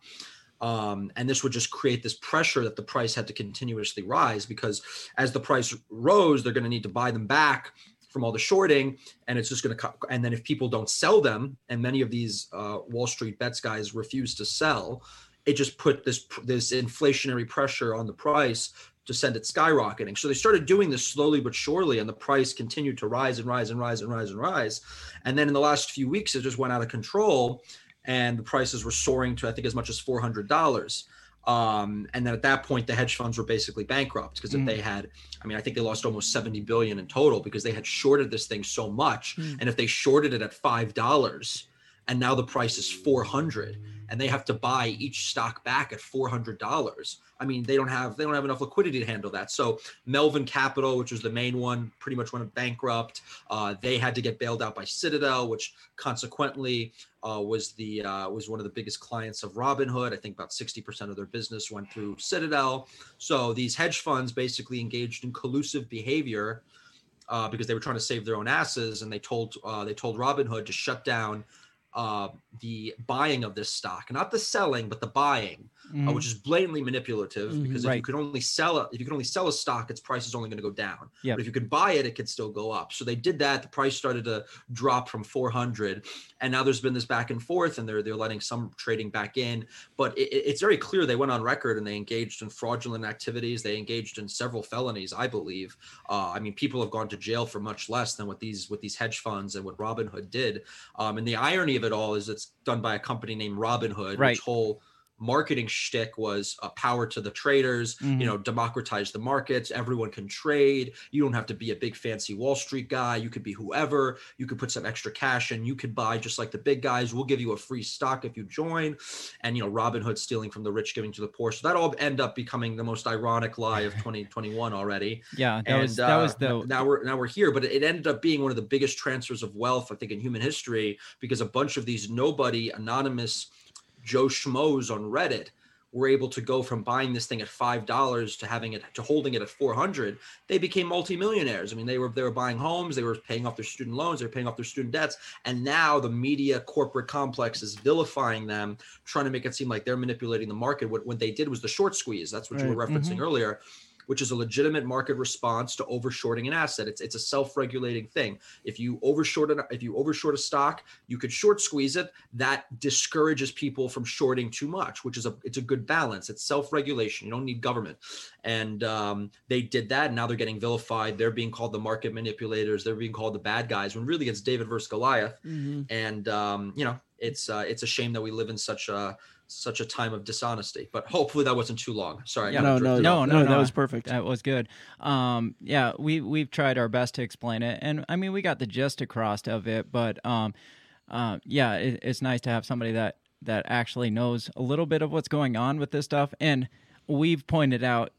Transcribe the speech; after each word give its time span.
Um, 0.64 1.10
and 1.16 1.28
this 1.28 1.42
would 1.42 1.52
just 1.52 1.70
create 1.70 2.02
this 2.02 2.14
pressure 2.14 2.64
that 2.64 2.74
the 2.74 2.82
price 2.82 3.14
had 3.14 3.26
to 3.26 3.34
continuously 3.34 4.02
rise 4.02 4.46
because 4.46 4.80
as 5.18 5.30
the 5.30 5.38
price 5.38 5.76
rose, 5.90 6.42
they're 6.42 6.54
going 6.54 6.64
to 6.64 6.70
need 6.70 6.84
to 6.84 6.88
buy 6.88 7.10
them 7.10 7.26
back 7.26 7.72
from 8.08 8.24
all 8.24 8.32
the 8.32 8.38
shorting, 8.38 8.96
and 9.28 9.38
it's 9.38 9.50
just 9.50 9.62
going 9.62 9.76
to. 9.76 9.92
And 10.08 10.24
then 10.24 10.32
if 10.32 10.42
people 10.42 10.68
don't 10.68 10.88
sell 10.88 11.20
them, 11.20 11.58
and 11.68 11.82
many 11.82 12.00
of 12.00 12.10
these 12.10 12.48
uh, 12.54 12.78
Wall 12.88 13.06
Street 13.06 13.38
bets 13.38 13.60
guys 13.60 13.94
refuse 13.94 14.34
to 14.36 14.46
sell, 14.46 15.02
it 15.44 15.52
just 15.52 15.76
put 15.76 16.02
this 16.02 16.24
this 16.44 16.72
inflationary 16.72 17.46
pressure 17.46 17.94
on 17.94 18.06
the 18.06 18.14
price 18.14 18.72
to 19.04 19.12
send 19.12 19.36
it 19.36 19.42
skyrocketing. 19.42 20.16
So 20.16 20.28
they 20.28 20.34
started 20.34 20.64
doing 20.64 20.88
this 20.88 21.06
slowly 21.06 21.40
but 21.40 21.54
surely, 21.54 21.98
and 21.98 22.08
the 22.08 22.14
price 22.14 22.54
continued 22.54 22.96
to 22.98 23.08
rise 23.08 23.38
and 23.38 23.46
rise 23.46 23.68
and 23.68 23.78
rise 23.78 24.00
and 24.00 24.10
rise 24.10 24.30
and 24.30 24.38
rise. 24.38 24.80
And 25.26 25.36
then 25.36 25.48
in 25.48 25.52
the 25.52 25.60
last 25.60 25.90
few 25.90 26.08
weeks, 26.08 26.34
it 26.34 26.40
just 26.40 26.56
went 26.56 26.72
out 26.72 26.80
of 26.80 26.88
control, 26.88 27.62
and 28.04 28.38
the 28.38 28.42
prices 28.42 28.84
were 28.84 28.90
soaring 28.90 29.36
to 29.36 29.48
I 29.48 29.52
think 29.52 29.66
as 29.66 29.74
much 29.74 29.88
as 29.88 29.98
four 29.98 30.20
hundred 30.20 30.48
dollars. 30.48 31.04
Um, 31.46 32.06
and 32.14 32.26
then 32.26 32.32
at 32.32 32.40
that 32.42 32.62
point, 32.62 32.86
the 32.86 32.94
hedge 32.94 33.16
funds 33.16 33.36
were 33.36 33.44
basically 33.44 33.84
bankrupt 33.84 34.36
because 34.36 34.54
if 34.54 34.64
they 34.64 34.80
had, 34.80 35.10
I 35.42 35.46
mean, 35.46 35.58
I 35.58 35.60
think 35.60 35.76
they 35.76 35.82
lost 35.82 36.06
almost 36.06 36.32
70 36.32 36.60
billion 36.62 36.98
in 36.98 37.06
total 37.06 37.40
because 37.40 37.62
they 37.62 37.72
had 37.72 37.86
shorted 37.86 38.30
this 38.30 38.46
thing 38.46 38.64
so 38.64 38.88
much. 38.90 39.36
And 39.60 39.68
if 39.68 39.76
they 39.76 39.84
shorted 39.86 40.32
it 40.32 40.40
at 40.40 40.54
five 40.54 40.94
dollars, 40.94 41.66
and 42.08 42.18
now 42.18 42.34
the 42.34 42.44
price 42.44 42.78
is 42.78 42.90
400 42.90 43.78
and 44.10 44.20
they 44.20 44.26
have 44.26 44.44
to 44.44 44.54
buy 44.54 44.88
each 44.98 45.28
stock 45.30 45.64
back 45.64 45.92
at 45.92 45.98
$400 45.98 47.16
i 47.40 47.44
mean 47.44 47.62
they 47.62 47.76
don't 47.76 47.88
have 47.88 48.16
they 48.16 48.24
don't 48.24 48.34
have 48.34 48.44
enough 48.44 48.60
liquidity 48.60 49.00
to 49.00 49.06
handle 49.06 49.30
that. 49.30 49.50
So 49.50 49.78
melvin 50.06 50.44
capital 50.44 50.98
which 50.98 51.12
was 51.12 51.22
the 51.22 51.30
main 51.30 51.58
one 51.58 51.90
pretty 51.98 52.16
much 52.16 52.32
went 52.32 52.54
bankrupt. 52.54 53.22
Uh, 53.50 53.74
they 53.80 53.98
had 53.98 54.14
to 54.14 54.22
get 54.22 54.38
bailed 54.38 54.62
out 54.62 54.74
by 54.74 54.84
citadel 54.84 55.48
which 55.48 55.74
consequently 55.96 56.92
uh, 57.22 57.40
was 57.40 57.72
the 57.72 58.02
uh, 58.02 58.28
was 58.28 58.48
one 58.48 58.60
of 58.60 58.64
the 58.64 58.70
biggest 58.70 59.00
clients 59.00 59.42
of 59.42 59.52
robinhood. 59.52 60.12
I 60.12 60.16
think 60.16 60.34
about 60.34 60.50
60% 60.50 61.08
of 61.08 61.16
their 61.16 61.26
business 61.26 61.70
went 61.70 61.90
through 61.90 62.16
citadel. 62.18 62.88
So 63.18 63.52
these 63.54 63.74
hedge 63.74 64.00
funds 64.00 64.30
basically 64.30 64.78
engaged 64.80 65.24
in 65.24 65.32
collusive 65.32 65.88
behavior 65.88 66.62
uh, 67.28 67.48
because 67.48 67.66
they 67.66 67.74
were 67.74 67.80
trying 67.80 67.96
to 67.96 68.00
save 68.00 68.24
their 68.24 68.36
own 68.36 68.48
asses, 68.48 69.02
and 69.02 69.10
they 69.10 69.18
told 69.18 69.56
uh, 69.64 69.84
they 69.84 69.94
told 69.94 70.18
Robinhood 70.18 70.66
to 70.66 70.72
shut 70.72 71.04
down 71.04 71.44
uh, 71.94 72.28
the 72.60 72.94
buying 73.06 73.44
of 73.44 73.54
this 73.54 73.70
stock, 73.70 74.12
not 74.12 74.30
the 74.30 74.38
selling, 74.38 74.88
but 74.88 75.00
the 75.00 75.06
buying, 75.06 75.70
uh, 75.94 76.12
which 76.12 76.26
is 76.26 76.34
blatantly 76.34 76.82
manipulative. 76.82 77.62
Because 77.62 77.84
if 77.84 77.94
you 77.94 78.02
could 78.02 78.14
only 78.16 78.40
sell 78.40 78.78
it, 78.78 78.88
if 78.92 78.98
you 78.98 79.06
could 79.06 79.12
only 79.12 79.24
sell 79.24 79.46
a 79.48 79.52
stock, 79.52 79.90
its 79.90 80.00
price 80.00 80.26
is 80.26 80.34
only 80.34 80.48
going 80.48 80.56
to 80.58 80.62
go 80.62 80.70
down. 80.70 81.08
Yep. 81.22 81.36
But 81.36 81.40
if 81.40 81.46
you 81.46 81.52
could 81.52 81.70
buy 81.70 81.92
it, 81.92 82.04
it 82.06 82.14
could 82.16 82.28
still 82.28 82.50
go 82.50 82.70
up. 82.72 82.92
So 82.92 83.04
they 83.04 83.14
did 83.14 83.38
that. 83.38 83.62
The 83.62 83.68
price 83.68 83.96
started 83.96 84.24
to 84.24 84.44
drop 84.72 85.08
from 85.08 85.22
400, 85.22 86.04
and 86.40 86.50
now 86.50 86.62
there's 86.62 86.80
been 86.80 86.94
this 86.94 87.04
back 87.04 87.30
and 87.30 87.42
forth, 87.42 87.78
and 87.78 87.88
they're 87.88 88.02
they're 88.02 88.16
letting 88.16 88.40
some 88.40 88.70
trading 88.76 89.10
back 89.10 89.36
in. 89.36 89.66
But 89.96 90.16
it, 90.18 90.32
it- 90.32 90.44
it's 90.54 90.60
very 90.60 90.76
clear 90.76 91.06
they 91.06 91.16
went 91.16 91.32
on 91.32 91.42
record 91.42 91.78
and 91.78 91.86
they 91.86 91.96
engaged 91.96 92.42
in 92.42 92.48
fraudulent 92.50 93.04
activities. 93.04 93.62
They 93.62 93.76
engaged 93.78 94.18
in 94.18 94.28
several 94.28 94.62
felonies, 94.62 95.12
I 95.12 95.26
believe. 95.26 95.76
Uh, 96.08 96.30
I 96.34 96.38
mean, 96.40 96.52
people 96.54 96.80
have 96.82 96.90
gone 96.90 97.08
to 97.08 97.16
jail 97.16 97.46
for 97.46 97.60
much 97.60 97.88
less 97.88 98.14
than 98.14 98.26
what 98.26 98.40
these 98.40 98.68
what 98.70 98.80
these 98.80 98.94
hedge 98.96 99.20
funds 99.20 99.56
and 99.56 99.64
what 99.64 99.76
Robinhood 99.78 100.30
did. 100.30 100.62
Um, 100.98 101.18
and 101.18 101.26
the 101.26 101.36
irony 101.36 101.76
of 101.76 101.84
it 101.84 101.92
all 101.92 102.14
is 102.14 102.28
it's 102.28 102.52
done 102.64 102.80
by 102.80 102.94
a 102.94 102.98
company 102.98 103.34
named 103.34 103.58
Robinhood, 103.58 104.18
Right. 104.18 104.30
which 104.32 104.40
whole 104.40 104.80
marketing 105.18 105.66
shtick 105.66 106.18
was 106.18 106.56
uh, 106.62 106.68
power 106.70 107.06
to 107.06 107.20
the 107.20 107.30
traders, 107.30 107.94
Mm-hmm. 107.96 108.20
you 108.20 108.26
know, 108.26 108.36
democratize 108.36 109.12
the 109.12 109.18
markets. 109.18 109.70
Everyone 109.70 110.10
can 110.10 110.26
trade. 110.26 110.92
You 111.10 111.22
don't 111.22 111.32
have 111.32 111.46
to 111.46 111.54
be 111.54 111.70
a 111.70 111.76
big 111.76 111.94
fancy 111.96 112.34
Wall 112.34 112.54
Street 112.54 112.88
guy. 112.88 113.16
You 113.16 113.30
could 113.30 113.42
be 113.42 113.52
whoever. 113.52 114.18
You 114.38 114.46
could 114.46 114.58
put 114.58 114.70
some 114.70 114.84
extra 114.84 115.12
cash 115.12 115.52
in. 115.52 115.64
You 115.64 115.76
could 115.76 115.94
buy 115.94 116.18
just 116.18 116.38
like 116.38 116.50
the 116.50 116.58
big 116.58 116.82
guys. 116.82 117.14
We'll 117.14 117.24
give 117.24 117.40
you 117.40 117.52
a 117.52 117.56
free 117.56 117.82
stock 117.82 118.24
if 118.24 118.36
you 118.36 118.44
join. 118.44 118.96
And, 119.42 119.56
you 119.56 119.62
know, 119.62 119.70
Robinhood 119.70 120.18
stealing 120.18 120.50
from 120.50 120.64
the 120.64 120.72
rich, 120.72 120.94
giving 120.94 121.12
to 121.12 121.20
the 121.20 121.28
poor. 121.28 121.52
So 121.52 121.66
that 121.68 121.76
all 121.76 121.94
end 121.98 122.20
up 122.20 122.34
becoming 122.34 122.76
the 122.76 122.84
most 122.84 123.06
ironic 123.06 123.56
lie 123.58 123.82
of 123.82 123.92
2021 123.98 124.72
already 124.72 125.22
Yeah, 125.36 125.62
that 125.64 125.70
and 125.70 125.82
was 125.82 125.96
that 125.96 126.10
uh, 126.10 126.22
was 126.22 126.34
the 126.34 126.64
now 126.66 126.84
we're 126.84 127.04
now 127.04 127.16
we're 127.16 127.26
here 127.26 127.50
but 127.52 127.64
it 127.64 127.82
ended 127.82 128.06
up 128.06 128.20
being 128.20 128.42
one 128.42 128.50
of 128.50 128.56
the 128.56 128.62
biggest 128.62 128.98
transfers 128.98 129.42
of 129.42 129.54
wealth 129.54 129.90
i 129.92 129.94
think 129.94 130.10
in 130.12 130.20
human 130.20 130.40
history 130.40 130.98
because 131.20 131.40
a 131.40 131.46
bunch 131.46 131.76
of 131.76 131.86
these 131.86 132.10
nobody 132.10 132.70
anonymous 132.70 133.50
joe 134.04 134.26
schmoes 134.26 134.90
on 134.90 135.02
reddit 135.02 135.48
were 135.94 136.08
able 136.08 136.28
to 136.28 136.40
go 136.40 136.60
from 136.60 136.82
buying 136.82 137.12
this 137.12 137.26
thing 137.26 137.40
at 137.40 137.46
five 137.46 137.86
dollars 137.86 138.36
to 138.36 138.46
having 138.46 138.72
it 138.72 138.82
to 138.94 139.00
holding 139.00 139.34
it 139.34 139.42
at 139.42 139.48
400 139.48 140.18
they 140.48 140.58
became 140.58 140.88
multimillionaires. 140.88 141.72
I 141.72 141.76
mean 141.76 141.86
they 141.86 141.98
were 141.98 142.08
they 142.08 142.22
were 142.22 142.32
buying 142.32 142.58
homes 142.58 142.96
they 142.96 143.04
were 143.04 143.14
paying 143.14 143.46
off 143.46 143.56
their 143.56 143.64
student 143.64 143.96
loans 143.96 144.18
they 144.18 144.26
were 144.26 144.32
paying 144.32 144.48
off 144.48 144.56
their 144.56 144.64
student 144.64 144.92
debts 144.92 145.16
and 145.44 145.62
now 145.62 146.00
the 146.00 146.10
media 146.10 146.60
corporate 146.60 147.06
complex 147.06 147.62
is 147.62 147.76
vilifying 147.76 148.46
them 148.46 148.76
trying 149.04 149.24
to 149.24 149.30
make 149.30 149.46
it 149.46 149.54
seem 149.54 149.68
like 149.68 149.84
they're 149.84 149.96
manipulating 149.96 150.48
the 150.48 150.54
market. 150.54 150.90
What, 150.90 151.06
what 151.06 151.20
they 151.20 151.30
did 151.30 151.48
was 151.48 151.60
the 151.60 151.68
short 151.68 151.94
squeeze. 151.94 152.30
That's 152.30 152.50
what 152.50 152.60
you 152.60 152.68
were 152.68 152.86
referencing 152.86 153.12
mm-hmm. 153.12 153.22
earlier 153.22 153.60
which 154.06 154.22
is 154.22 154.30
a 154.30 154.36
legitimate 154.36 154.84
market 154.84 155.14
response 155.14 155.76
to 155.76 155.84
overshorting 155.84 156.46
an 156.46 156.52
asset. 156.52 156.88
It's 156.88 157.00
it's 157.00 157.14
a 157.14 157.18
self-regulating 157.18 158.06
thing. 158.08 158.38
If 158.64 158.78
you 158.78 158.98
overshort 158.98 159.50
an 159.50 159.62
if 159.70 159.82
you 159.82 159.94
overshort 159.94 160.34
a 160.34 160.38
stock, 160.38 160.84
you 161.06 161.18
could 161.18 161.32
short 161.32 161.60
squeeze 161.60 161.96
it. 161.96 162.12
That 162.32 162.66
discourages 162.80 163.50
people 163.52 163.88
from 163.88 164.04
shorting 164.04 164.50
too 164.50 164.68
much, 164.68 165.04
which 165.04 165.16
is 165.16 165.26
a 165.26 165.34
it's 165.44 165.58
a 165.58 165.62
good 165.62 165.86
balance. 165.86 166.30
It's 166.30 166.44
self-regulation. 166.44 167.26
You 167.26 167.32
don't 167.32 167.44
need 167.44 167.60
government. 167.60 167.98
And 168.44 168.84
um, 168.84 169.30
they 169.48 169.62
did 169.62 169.88
that, 169.88 170.06
and 170.06 170.16
now 170.16 170.26
they're 170.26 170.36
getting 170.36 170.60
vilified. 170.60 171.16
They're 171.16 171.30
being 171.30 171.50
called 171.50 171.72
the 171.72 171.78
market 171.78 172.12
manipulators. 172.12 172.84
They're 172.84 172.94
being 172.94 173.12
called 173.12 173.34
the 173.34 173.38
bad 173.38 173.68
guys. 173.68 173.96
When 173.96 174.04
really 174.04 174.28
it's 174.28 174.40
David 174.40 174.68
versus 174.68 174.88
Goliath. 174.88 175.38
And 175.90 176.28
um, 176.28 176.72
you 176.76 176.84
know, 176.84 176.98
it's 177.18 177.48
uh, 177.48 177.64
it's 177.66 177.82
a 177.82 177.86
shame 177.86 178.12
that 178.12 178.20
we 178.20 178.30
live 178.30 178.50
in 178.50 178.58
such 178.58 178.88
a 178.88 179.16
such 179.46 179.80
a 179.80 179.84
time 179.84 180.12
of 180.12 180.24
dishonesty. 180.24 180.88
But 180.92 181.06
hopefully 181.06 181.44
that 181.44 181.56
wasn't 181.56 181.78
too 181.78 181.92
long. 181.92 182.22
Sorry. 182.24 182.52
Yeah. 182.52 182.62
No, 182.62 182.78
no, 182.78 182.96
no, 182.96 183.24
no, 183.24 183.24
no, 183.24 183.42
no, 183.42 183.50
that 183.50 183.58
was 183.58 183.70
perfect. 183.70 184.06
That 184.08 184.24
was 184.24 184.42
good. 184.42 184.68
Um, 185.00 185.54
yeah, 185.60 185.92
we 185.98 186.20
we've 186.20 186.50
tried 186.50 186.78
our 186.78 186.88
best 186.88 187.14
to 187.16 187.22
explain 187.22 187.62
it, 187.62 187.78
and 187.82 188.04
I 188.08 188.16
mean 188.16 188.32
we 188.32 188.42
got 188.42 188.58
the 188.58 188.66
gist 188.66 189.00
across 189.00 189.46
of 189.46 189.66
it. 189.66 189.90
But 189.90 190.24
um, 190.24 190.54
uh, 191.08 191.38
yeah, 191.44 191.74
it, 191.74 192.00
it's 192.02 192.22
nice 192.22 192.40
to 192.42 192.50
have 192.50 192.64
somebody 192.64 192.92
that 192.92 193.16
that 193.42 193.66
actually 193.68 194.10
knows 194.10 194.50
a 194.56 194.62
little 194.62 194.86
bit 194.86 195.02
of 195.02 195.12
what's 195.12 195.28
going 195.28 195.56
on 195.56 195.78
with 195.78 195.90
this 195.90 196.04
stuff. 196.04 196.34
And 196.40 196.68
we've 197.06 197.46
pointed 197.46 197.84
out 197.84 198.10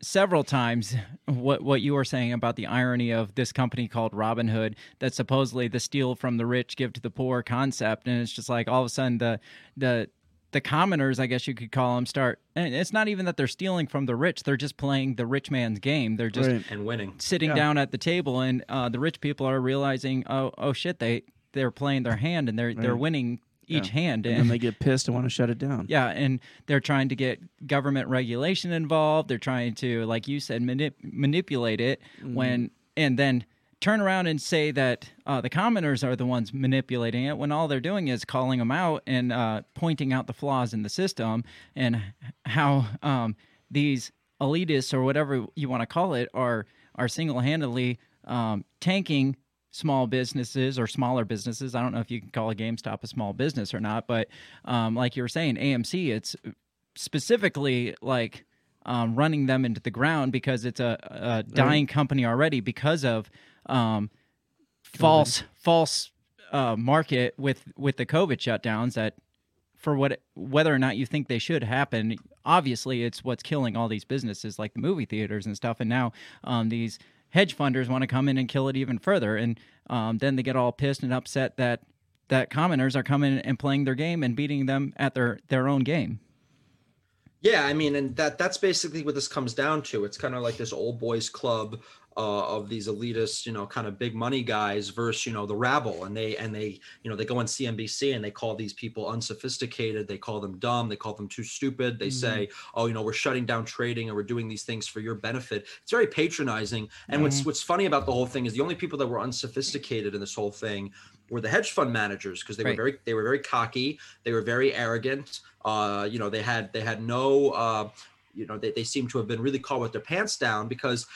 several 0.00 0.42
times 0.42 0.96
what 1.26 1.62
what 1.62 1.80
you 1.80 1.94
were 1.94 2.04
saying 2.04 2.32
about 2.32 2.56
the 2.56 2.66
irony 2.66 3.12
of 3.12 3.34
this 3.36 3.52
company 3.52 3.88
called 3.88 4.12
Robinhood 4.12 4.74
that 4.98 5.14
supposedly 5.14 5.68
the 5.68 5.80
steal 5.80 6.14
from 6.14 6.36
the 6.36 6.46
rich 6.46 6.76
give 6.76 6.92
to 6.94 7.00
the 7.00 7.10
poor 7.10 7.42
concept 7.42 8.08
and 8.08 8.20
it's 8.20 8.32
just 8.32 8.48
like 8.48 8.68
all 8.68 8.80
of 8.80 8.86
a 8.86 8.88
sudden 8.88 9.18
the 9.18 9.38
the 9.76 10.10
the 10.52 10.60
commoners 10.60 11.18
I 11.18 11.26
guess 11.26 11.46
you 11.46 11.54
could 11.54 11.72
call 11.72 11.96
them 11.96 12.06
start 12.06 12.38
and 12.54 12.74
it's 12.74 12.92
not 12.92 13.08
even 13.08 13.26
that 13.26 13.36
they're 13.36 13.46
stealing 13.48 13.86
from 13.86 14.06
the 14.06 14.14
rich 14.16 14.42
they're 14.44 14.56
just 14.56 14.76
playing 14.76 15.16
the 15.16 15.26
rich 15.26 15.50
man's 15.50 15.78
game 15.80 16.16
they're 16.16 16.30
just 16.30 16.50
Right. 16.50 16.64
and 16.70 16.86
winning. 16.86 17.14
sitting 17.18 17.50
Yeah. 17.50 17.56
down 17.56 17.78
at 17.78 17.90
the 17.90 17.98
table 17.98 18.40
and 18.40 18.64
uh, 18.68 18.88
the 18.88 19.00
rich 19.00 19.20
people 19.20 19.46
are 19.46 19.60
realizing 19.60 20.24
oh 20.28 20.52
oh 20.58 20.72
shit 20.72 20.98
they 20.98 21.22
they're 21.52 21.70
playing 21.70 22.04
their 22.04 22.16
hand 22.16 22.48
and 22.48 22.58
they're 22.58 22.72
they're 22.74 22.96
winning 22.96 23.40
each 23.68 23.88
Yeah. 23.88 23.92
hand 23.92 24.26
And 24.26 24.36
then 24.38 24.48
they 24.48 24.58
get 24.58 24.78
pissed 24.80 25.06
and 25.08 25.14
want 25.14 25.24
to 25.26 25.30
shut 25.30 25.48
it 25.48 25.56
down. 25.58 25.86
yeah, 25.88 26.08
and 26.08 26.40
they're 26.66 26.80
trying 26.80 27.08
to 27.10 27.16
get 27.16 27.40
government 27.66 28.08
regulation 28.08 28.72
involved. 28.72 29.28
They're 29.28 29.38
trying 29.38 29.74
to, 29.76 30.04
like 30.04 30.26
you 30.28 30.40
said, 30.40 30.62
manip- 30.62 30.94
manipulate 31.02 31.80
it 31.80 32.00
when, 32.24 32.70
and 32.96 33.18
then 33.18 33.44
turn 33.82 34.00
around 34.00 34.28
and 34.28 34.40
say 34.40 34.70
that 34.70 35.10
uh, 35.26 35.40
the 35.40 35.50
commoners 35.50 36.04
are 36.04 36.14
the 36.14 36.24
ones 36.24 36.54
manipulating 36.54 37.24
it 37.24 37.36
when 37.36 37.50
all 37.50 37.68
they're 37.68 37.80
doing 37.80 38.08
is 38.08 38.24
calling 38.24 38.58
them 38.58 38.70
out 38.70 39.02
and 39.06 39.32
uh, 39.32 39.60
pointing 39.74 40.12
out 40.12 40.26
the 40.26 40.32
flaws 40.32 40.72
in 40.72 40.82
the 40.82 40.88
system 40.88 41.44
and 41.74 42.00
how 42.46 42.86
um, 43.02 43.34
these 43.70 44.12
elitists 44.40 44.94
or 44.94 45.02
whatever 45.02 45.46
you 45.56 45.68
want 45.68 45.82
to 45.82 45.86
call 45.86 46.14
it 46.14 46.28
are 46.32 46.64
are 46.94 47.08
single 47.08 47.40
handedly 47.40 47.98
um, 48.24 48.64
tanking 48.80 49.36
small 49.70 50.06
businesses 50.06 50.78
or 50.78 50.86
smaller 50.86 51.24
businesses. 51.24 51.74
I 51.74 51.82
don't 51.82 51.92
know 51.92 52.00
if 52.00 52.10
you 52.10 52.20
can 52.20 52.30
call 52.30 52.50
a 52.50 52.54
GameStop 52.54 53.02
a 53.02 53.06
small 53.06 53.32
business 53.32 53.72
or 53.72 53.80
not, 53.80 54.06
but 54.06 54.28
um, 54.66 54.94
like 54.94 55.16
you 55.16 55.22
were 55.22 55.28
saying, 55.28 55.56
AMC, 55.56 56.10
it's 56.10 56.36
specifically 56.94 57.94
like 58.02 58.44
um, 58.84 59.16
running 59.16 59.46
them 59.46 59.64
into 59.64 59.80
the 59.80 59.90
ground 59.90 60.30
because 60.30 60.66
it's 60.66 60.80
a, 60.80 60.98
a 61.02 61.42
dying 61.42 61.86
company 61.86 62.26
already 62.26 62.60
because 62.60 63.04
of 63.04 63.30
um, 63.66 64.10
false 64.82 65.42
false 65.54 66.10
uh, 66.52 66.76
market 66.76 67.34
with 67.38 67.64
with 67.76 67.96
the 67.96 68.06
COVID 68.06 68.38
shutdowns 68.38 68.94
that 68.94 69.14
for 69.76 69.96
what 69.96 70.20
whether 70.34 70.72
or 70.74 70.78
not 70.78 70.96
you 70.96 71.06
think 71.06 71.28
they 71.28 71.38
should 71.38 71.64
happen 71.64 72.16
obviously 72.44 73.04
it's 73.04 73.24
what's 73.24 73.42
killing 73.42 73.76
all 73.76 73.88
these 73.88 74.04
businesses 74.04 74.58
like 74.58 74.74
the 74.74 74.80
movie 74.80 75.04
theaters 75.04 75.46
and 75.46 75.56
stuff. 75.56 75.80
And 75.80 75.88
now 75.88 76.12
um, 76.44 76.68
these 76.68 76.98
hedge 77.30 77.56
funders 77.56 77.88
want 77.88 78.02
to 78.02 78.06
come 78.06 78.28
in 78.28 78.38
and 78.38 78.48
kill 78.48 78.68
it 78.68 78.76
even 78.76 78.98
further. 78.98 79.36
And 79.36 79.58
um, 79.88 80.18
then 80.18 80.36
they 80.36 80.42
get 80.42 80.56
all 80.56 80.72
pissed 80.72 81.02
and 81.02 81.12
upset 81.12 81.56
that 81.56 81.82
that 82.28 82.50
commoners 82.50 82.96
are 82.96 83.02
coming 83.02 83.38
and 83.40 83.58
playing 83.58 83.84
their 83.84 83.94
game 83.94 84.22
and 84.22 84.34
beating 84.34 84.66
them 84.66 84.92
at 84.96 85.14
their 85.14 85.38
their 85.48 85.68
own 85.68 85.82
game. 85.82 86.20
Yeah, 87.40 87.66
I 87.66 87.72
mean, 87.72 87.96
and 87.96 88.14
that 88.16 88.38
that's 88.38 88.56
basically 88.56 89.02
what 89.02 89.14
this 89.14 89.28
comes 89.28 89.52
down 89.52 89.82
to. 89.82 90.04
It's 90.04 90.16
kind 90.16 90.34
of 90.34 90.42
like 90.42 90.56
this 90.56 90.72
old 90.72 91.00
boys 91.00 91.28
club 91.28 91.80
uh, 92.16 92.56
of 92.56 92.68
these 92.68 92.88
elitist, 92.88 93.46
you 93.46 93.52
know, 93.52 93.66
kind 93.66 93.86
of 93.86 93.98
big 93.98 94.14
money 94.14 94.42
guys 94.42 94.88
versus 94.90 95.26
you 95.26 95.32
know 95.32 95.46
the 95.46 95.54
rabble, 95.54 96.04
and 96.04 96.16
they 96.16 96.36
and 96.36 96.54
they 96.54 96.80
you 97.02 97.10
know 97.10 97.16
they 97.16 97.24
go 97.24 97.38
on 97.38 97.46
CNBC 97.46 98.14
and 98.14 98.24
they 98.24 98.30
call 98.30 98.54
these 98.54 98.72
people 98.72 99.08
unsophisticated. 99.08 100.08
They 100.08 100.18
call 100.18 100.40
them 100.40 100.58
dumb. 100.58 100.88
They 100.88 100.96
call 100.96 101.14
them 101.14 101.28
too 101.28 101.44
stupid. 101.44 101.98
They 101.98 102.10
say, 102.10 102.48
oh, 102.74 102.86
you 102.86 102.94
know, 102.94 103.02
we're 103.02 103.12
shutting 103.12 103.46
down 103.46 103.64
trading 103.64 104.08
and 104.08 104.16
we're 104.16 104.22
doing 104.22 104.48
these 104.48 104.62
things 104.62 104.86
for 104.86 105.00
your 105.00 105.14
benefit. 105.14 105.66
It's 105.82 105.90
very 105.90 106.06
patronizing. 106.06 106.88
And 107.08 107.22
what's 107.22 107.44
what's 107.44 107.62
funny 107.62 107.86
about 107.86 108.06
the 108.06 108.12
whole 108.12 108.26
thing 108.26 108.46
is 108.46 108.52
the 108.52 108.60
only 108.60 108.74
people 108.74 108.98
that 108.98 109.06
were 109.06 109.20
unsophisticated 109.20 110.14
in 110.14 110.20
this 110.20 110.34
whole 110.34 110.52
thing 110.52 110.92
were 111.30 111.40
the 111.40 111.48
hedge 111.48 111.70
fund 111.72 111.92
managers 111.92 112.42
because 112.42 112.56
they 112.56 112.64
Right. 112.64 112.72
were 112.72 112.84
very 112.84 112.98
they 113.04 113.14
were 113.14 113.22
very 113.22 113.38
cocky. 113.38 113.98
They 114.24 114.32
were 114.32 114.42
very 114.42 114.74
arrogant. 114.74 115.40
Uh, 115.64 116.08
you 116.10 116.18
know, 116.18 116.28
they 116.28 116.42
had 116.42 116.72
they 116.72 116.80
had 116.80 117.02
no 117.02 117.50
uh, 117.50 117.88
you 118.34 118.46
know 118.46 118.58
they, 118.58 118.70
they 118.72 118.84
seem 118.84 119.08
to 119.08 119.18
have 119.18 119.26
been 119.26 119.40
really 119.40 119.58
caught 119.58 119.80
with 119.80 119.92
their 119.92 120.00
pants 120.00 120.36
down 120.36 120.68
because 120.68 121.06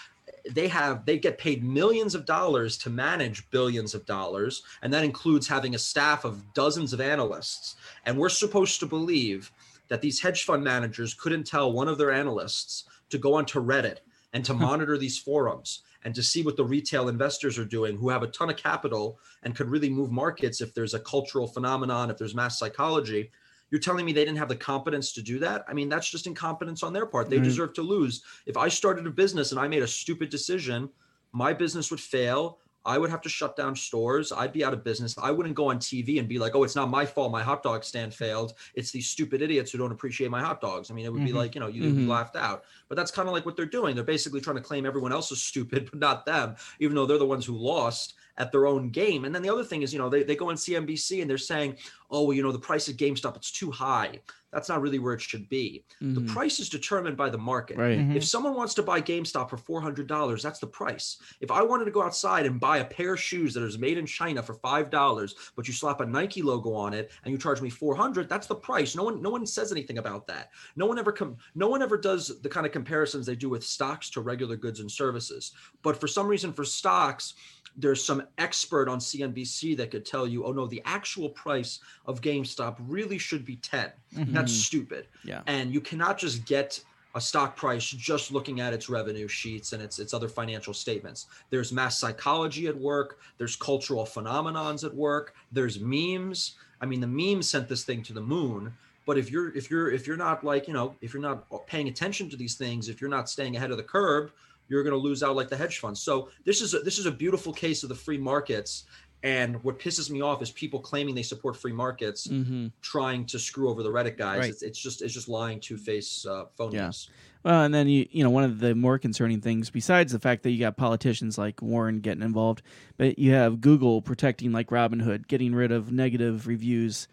they 0.50 0.68
have 0.68 1.04
they 1.06 1.18
get 1.18 1.38
paid 1.38 1.64
millions 1.64 2.14
of 2.14 2.24
dollars 2.24 2.76
to 2.78 2.90
manage 2.90 3.48
billions 3.50 3.94
of 3.94 4.06
dollars 4.06 4.62
and 4.82 4.92
that 4.92 5.04
includes 5.04 5.48
having 5.48 5.74
a 5.74 5.78
staff 5.78 6.24
of 6.24 6.54
dozens 6.54 6.92
of 6.92 7.00
analysts. 7.00 7.76
And 8.04 8.18
we're 8.18 8.28
supposed 8.28 8.80
to 8.80 8.86
believe 8.86 9.50
that 9.88 10.00
these 10.00 10.20
hedge 10.20 10.44
fund 10.44 10.64
managers 10.64 11.14
couldn't 11.14 11.46
tell 11.46 11.72
one 11.72 11.88
of 11.88 11.98
their 11.98 12.12
analysts 12.12 12.84
to 13.10 13.18
go 13.18 13.34
onto 13.34 13.62
reddit 13.62 13.98
and 14.32 14.44
to 14.44 14.54
monitor 14.68 14.98
these 14.98 15.18
forums 15.18 15.82
and 16.04 16.14
to 16.14 16.22
see 16.22 16.42
what 16.42 16.56
the 16.56 16.64
retail 16.64 17.08
investors 17.08 17.58
are 17.58 17.64
doing 17.64 17.96
who 17.96 18.08
have 18.08 18.22
a 18.22 18.28
ton 18.28 18.50
of 18.50 18.56
capital 18.56 19.18
and 19.42 19.56
could 19.56 19.68
really 19.68 19.90
move 19.90 20.10
markets 20.10 20.60
if 20.60 20.74
there's 20.74 20.94
a 20.94 21.00
cultural 21.00 21.46
phenomenon 21.46 22.10
if 22.10 22.18
there's 22.18 22.34
mass 22.34 22.58
psychology 22.58 23.30
you're 23.76 23.82
telling 23.82 24.06
me 24.06 24.12
they 24.12 24.24
didn't 24.24 24.38
have 24.38 24.48
the 24.48 24.56
competence 24.56 25.12
to 25.12 25.22
do 25.22 25.38
that? 25.40 25.62
I 25.68 25.74
mean, 25.74 25.90
that's 25.90 26.08
just 26.10 26.26
incompetence 26.26 26.82
on 26.82 26.94
their 26.94 27.04
part. 27.04 27.28
They 27.28 27.36
Right. 27.36 27.44
deserve 27.44 27.74
to 27.74 27.82
lose. 27.82 28.24
If 28.46 28.56
I 28.56 28.68
started 28.68 29.06
a 29.06 29.10
business 29.10 29.50
and 29.52 29.60
I 29.60 29.68
made 29.68 29.82
a 29.82 29.86
stupid 29.88 30.30
decision, 30.30 30.88
my 31.32 31.52
business 31.52 31.90
would 31.90 32.00
fail. 32.00 32.60
I 32.86 32.98
would 32.98 33.10
have 33.10 33.20
to 33.22 33.28
shut 33.28 33.56
down 33.56 33.74
stores. 33.74 34.30
I'd 34.32 34.52
be 34.52 34.64
out 34.64 34.72
of 34.72 34.84
business. 34.84 35.18
I 35.18 35.32
wouldn't 35.32 35.56
go 35.56 35.68
on 35.70 35.78
TV 35.80 36.20
and 36.20 36.28
be 36.28 36.38
like, 36.38 36.54
"Oh, 36.54 36.62
it's 36.62 36.76
not 36.76 36.88
my 36.88 37.04
fault. 37.04 37.32
My 37.32 37.42
hot 37.42 37.62
dog 37.64 37.82
stand 37.84 38.14
failed. 38.14 38.54
It's 38.74 38.92
these 38.92 39.08
stupid 39.10 39.42
idiots 39.42 39.72
who 39.72 39.78
don't 39.78 39.90
appreciate 39.92 40.30
my 40.30 40.40
hot 40.40 40.60
dogs." 40.60 40.90
I 40.90 40.94
mean, 40.94 41.04
it 41.04 41.12
would 41.12 41.22
be 41.24 41.32
Mhm. 41.32 41.34
like, 41.34 41.54
you 41.56 41.60
know, 41.60 41.66
you'd 41.66 41.96
be 41.96 42.04
Mhm. 42.04 42.06
laughed 42.06 42.36
out. 42.36 42.64
But 42.88 42.94
that's 42.96 43.10
kind 43.10 43.28
of 43.28 43.34
like 43.34 43.44
what 43.44 43.56
they're 43.56 43.66
doing. 43.66 43.94
They're 43.96 44.04
basically 44.04 44.40
trying 44.40 44.56
to 44.56 44.62
claim 44.62 44.86
everyone 44.86 45.12
else 45.12 45.32
is 45.32 45.42
stupid, 45.42 45.86
but 45.90 45.98
not 45.98 46.26
them, 46.26 46.54
even 46.78 46.94
though 46.94 47.06
they're 47.06 47.18
the 47.18 47.26
ones 47.26 47.44
who 47.44 47.56
lost 47.56 48.14
at 48.38 48.52
their 48.52 48.66
own 48.66 48.90
game. 48.90 49.24
And 49.24 49.34
then 49.34 49.42
the 49.42 49.50
other 49.50 49.64
thing 49.64 49.82
is, 49.82 49.92
you 49.92 49.98
know, 49.98 50.08
they, 50.08 50.22
they 50.22 50.36
go 50.36 50.50
on 50.50 50.56
CNBC 50.56 51.20
and 51.20 51.30
they're 51.30 51.38
saying, 51.38 51.76
oh, 52.10 52.24
well, 52.24 52.36
you 52.36 52.42
know, 52.42 52.52
the 52.52 52.58
price 52.58 52.88
of 52.88 52.96
GameStop, 52.96 53.36
it's 53.36 53.50
too 53.50 53.70
high. 53.70 54.20
That's 54.52 54.68
not 54.68 54.80
really 54.80 54.98
where 55.00 55.12
it 55.12 55.20
should 55.20 55.48
be. 55.48 55.84
The 56.00 56.20
Mhm. 56.20 56.28
price 56.32 56.60
is 56.60 56.70
determined 56.70 57.16
by 57.16 57.28
the 57.28 57.36
market. 57.36 57.76
Right. 57.76 57.98
Mhm. 57.98 58.14
If 58.16 58.24
someone 58.24 58.54
wants 58.54 58.74
to 58.74 58.82
buy 58.82 59.02
GameStop 59.02 59.50
for 59.50 59.56
$400, 59.58 60.42
that's 60.42 60.60
the 60.60 60.66
price. 60.68 61.18
If 61.40 61.50
I 61.50 61.62
wanted 61.62 61.84
to 61.86 61.90
go 61.90 62.02
outside 62.02 62.46
and 62.46 62.60
buy 62.60 62.78
a 62.78 62.84
pair 62.84 63.14
of 63.14 63.20
shoes 63.20 63.52
that 63.54 63.62
is 63.64 63.76
made 63.76 63.98
in 63.98 64.06
China 64.06 64.42
for 64.42 64.54
$5, 64.54 65.34
but 65.56 65.66
you 65.66 65.74
slap 65.74 66.00
a 66.00 66.06
Nike 66.06 66.42
logo 66.42 66.72
on 66.72 66.94
it 66.94 67.10
and 67.24 67.32
you 67.32 67.38
charge 67.38 67.60
me 67.60 67.68
400, 67.68 68.28
that's 68.28 68.46
the 68.46 68.54
price. 68.54 68.94
No 68.94 69.02
one 69.04 69.20
no 69.20 69.30
one 69.30 69.44
says 69.46 69.72
anything 69.72 69.98
about 69.98 70.26
that. 70.28 70.50
No 70.76 70.86
one 70.86 70.98
ever 70.98 71.12
com- 71.12 71.36
no 71.54 71.68
one 71.68 71.82
ever 71.82 71.98
does 71.98 72.40
the 72.40 72.48
kind 72.48 72.64
of 72.66 72.72
comparisons 72.72 73.26
they 73.26 73.36
do 73.36 73.48
with 73.48 73.64
stocks 73.64 74.08
to 74.10 74.20
regular 74.20 74.56
goods 74.56 74.80
and 74.80 74.90
services. 74.90 75.52
But 75.82 75.98
for 76.00 76.06
some 76.06 76.28
reason 76.28 76.52
for 76.52 76.64
stocks, 76.64 77.34
there's 77.76 78.02
some 78.02 78.22
expert 78.38 78.88
on 78.88 78.98
CNBC 78.98 79.76
that 79.76 79.90
could 79.90 80.06
tell 80.06 80.26
you, 80.26 80.44
oh 80.44 80.52
no, 80.52 80.66
the 80.66 80.82
actual 80.84 81.28
price 81.30 81.80
of 82.06 82.20
GameStop 82.20 82.76
really 82.80 83.18
should 83.18 83.44
be 83.44 83.56
10. 83.56 83.90
Mm-hmm. 84.16 84.32
That's 84.32 84.52
stupid. 84.52 85.06
Yeah. 85.24 85.42
And 85.46 85.72
you 85.72 85.80
cannot 85.80 86.18
just 86.18 86.46
get 86.46 86.80
a 87.14 87.20
stock 87.20 87.56
price 87.56 87.88
just 87.88 88.30
looking 88.30 88.60
at 88.60 88.74
its 88.74 88.90
revenue 88.90 89.26
sheets 89.26 89.72
and 89.72 89.82
its 89.82 89.98
its 89.98 90.12
other 90.12 90.28
financial 90.28 90.74
statements. 90.74 91.26
There's 91.48 91.72
mass 91.72 91.98
psychology 91.98 92.66
at 92.66 92.76
work, 92.76 93.18
there's 93.38 93.56
cultural 93.56 94.04
phenomenons 94.04 94.84
at 94.84 94.94
work, 94.94 95.34
there's 95.50 95.80
memes. 95.80 96.56
I 96.80 96.84
mean, 96.84 97.00
the 97.00 97.06
memes 97.06 97.48
sent 97.48 97.68
this 97.68 97.84
thing 97.84 98.02
to 98.04 98.12
the 98.12 98.20
moon. 98.20 98.72
But 99.06 99.16
if 99.16 99.30
you're 99.30 99.56
if 99.56 99.70
you're 99.70 99.90
if 99.90 100.06
you're 100.06 100.18
not 100.18 100.44
like, 100.44 100.68
you 100.68 100.74
know, 100.74 100.94
if 101.00 101.14
you're 101.14 101.22
not 101.22 101.46
paying 101.66 101.88
attention 101.88 102.28
to 102.28 102.36
these 102.36 102.54
things, 102.54 102.88
if 102.90 103.00
you're 103.00 103.08
not 103.08 103.30
staying 103.30 103.56
ahead 103.56 103.70
of 103.70 103.78
the 103.78 103.82
curve, 103.82 104.32
you're 104.68 104.82
going 104.82 104.92
to 104.92 104.98
lose 104.98 105.22
out 105.22 105.36
like 105.36 105.48
the 105.48 105.56
hedge 105.56 105.78
funds. 105.78 106.00
So 106.00 106.28
this 106.44 106.60
is 106.60 106.74
a, 106.74 106.80
this 106.80 106.98
is 106.98 107.06
a 107.06 107.12
beautiful 107.12 107.52
case 107.52 107.82
of 107.82 107.88
the 107.88 107.94
free 107.94 108.18
markets. 108.18 108.84
And 109.22 109.62
what 109.64 109.78
pisses 109.78 110.10
me 110.10 110.20
off 110.20 110.42
is 110.42 110.50
people 110.50 110.78
claiming 110.78 111.14
they 111.14 111.22
support 111.22 111.56
free 111.56 111.72
markets, 111.72 112.26
Mhm. 112.26 112.70
trying 112.82 113.24
to 113.26 113.38
screw 113.38 113.70
over 113.70 113.82
the 113.82 113.88
Reddit 113.88 114.16
guys. 114.18 114.38
Right. 114.38 114.50
It's, 114.50 114.62
it's 114.62 114.78
just 114.78 115.02
it's 115.02 115.14
just 115.14 115.28
lying 115.28 115.58
two 115.58 115.76
face 115.78 116.24
uh, 116.26 116.44
phonies. 116.58 117.08
Well, 117.42 117.62
and 117.64 117.72
then 117.74 117.88
you 117.88 118.06
you 118.10 118.22
know 118.22 118.30
one 118.30 118.44
of 118.44 118.58
the 118.60 118.74
more 118.74 118.98
concerning 118.98 119.40
things, 119.40 119.70
besides 119.70 120.12
the 120.12 120.18
fact 120.20 120.42
that 120.42 120.50
you 120.50 120.58
got 120.60 120.76
politicians 120.76 121.38
like 121.38 121.62
Warren 121.62 122.00
getting 122.00 122.22
involved, 122.22 122.62
but 122.98 123.18
you 123.18 123.32
have 123.32 123.60
Google 123.60 124.02
protecting 124.02 124.52
like 124.52 124.68
Robinhood, 124.68 125.28
getting 125.28 125.54
rid 125.54 125.72
of 125.72 125.90
negative 125.90 126.46
reviews, 126.46 127.08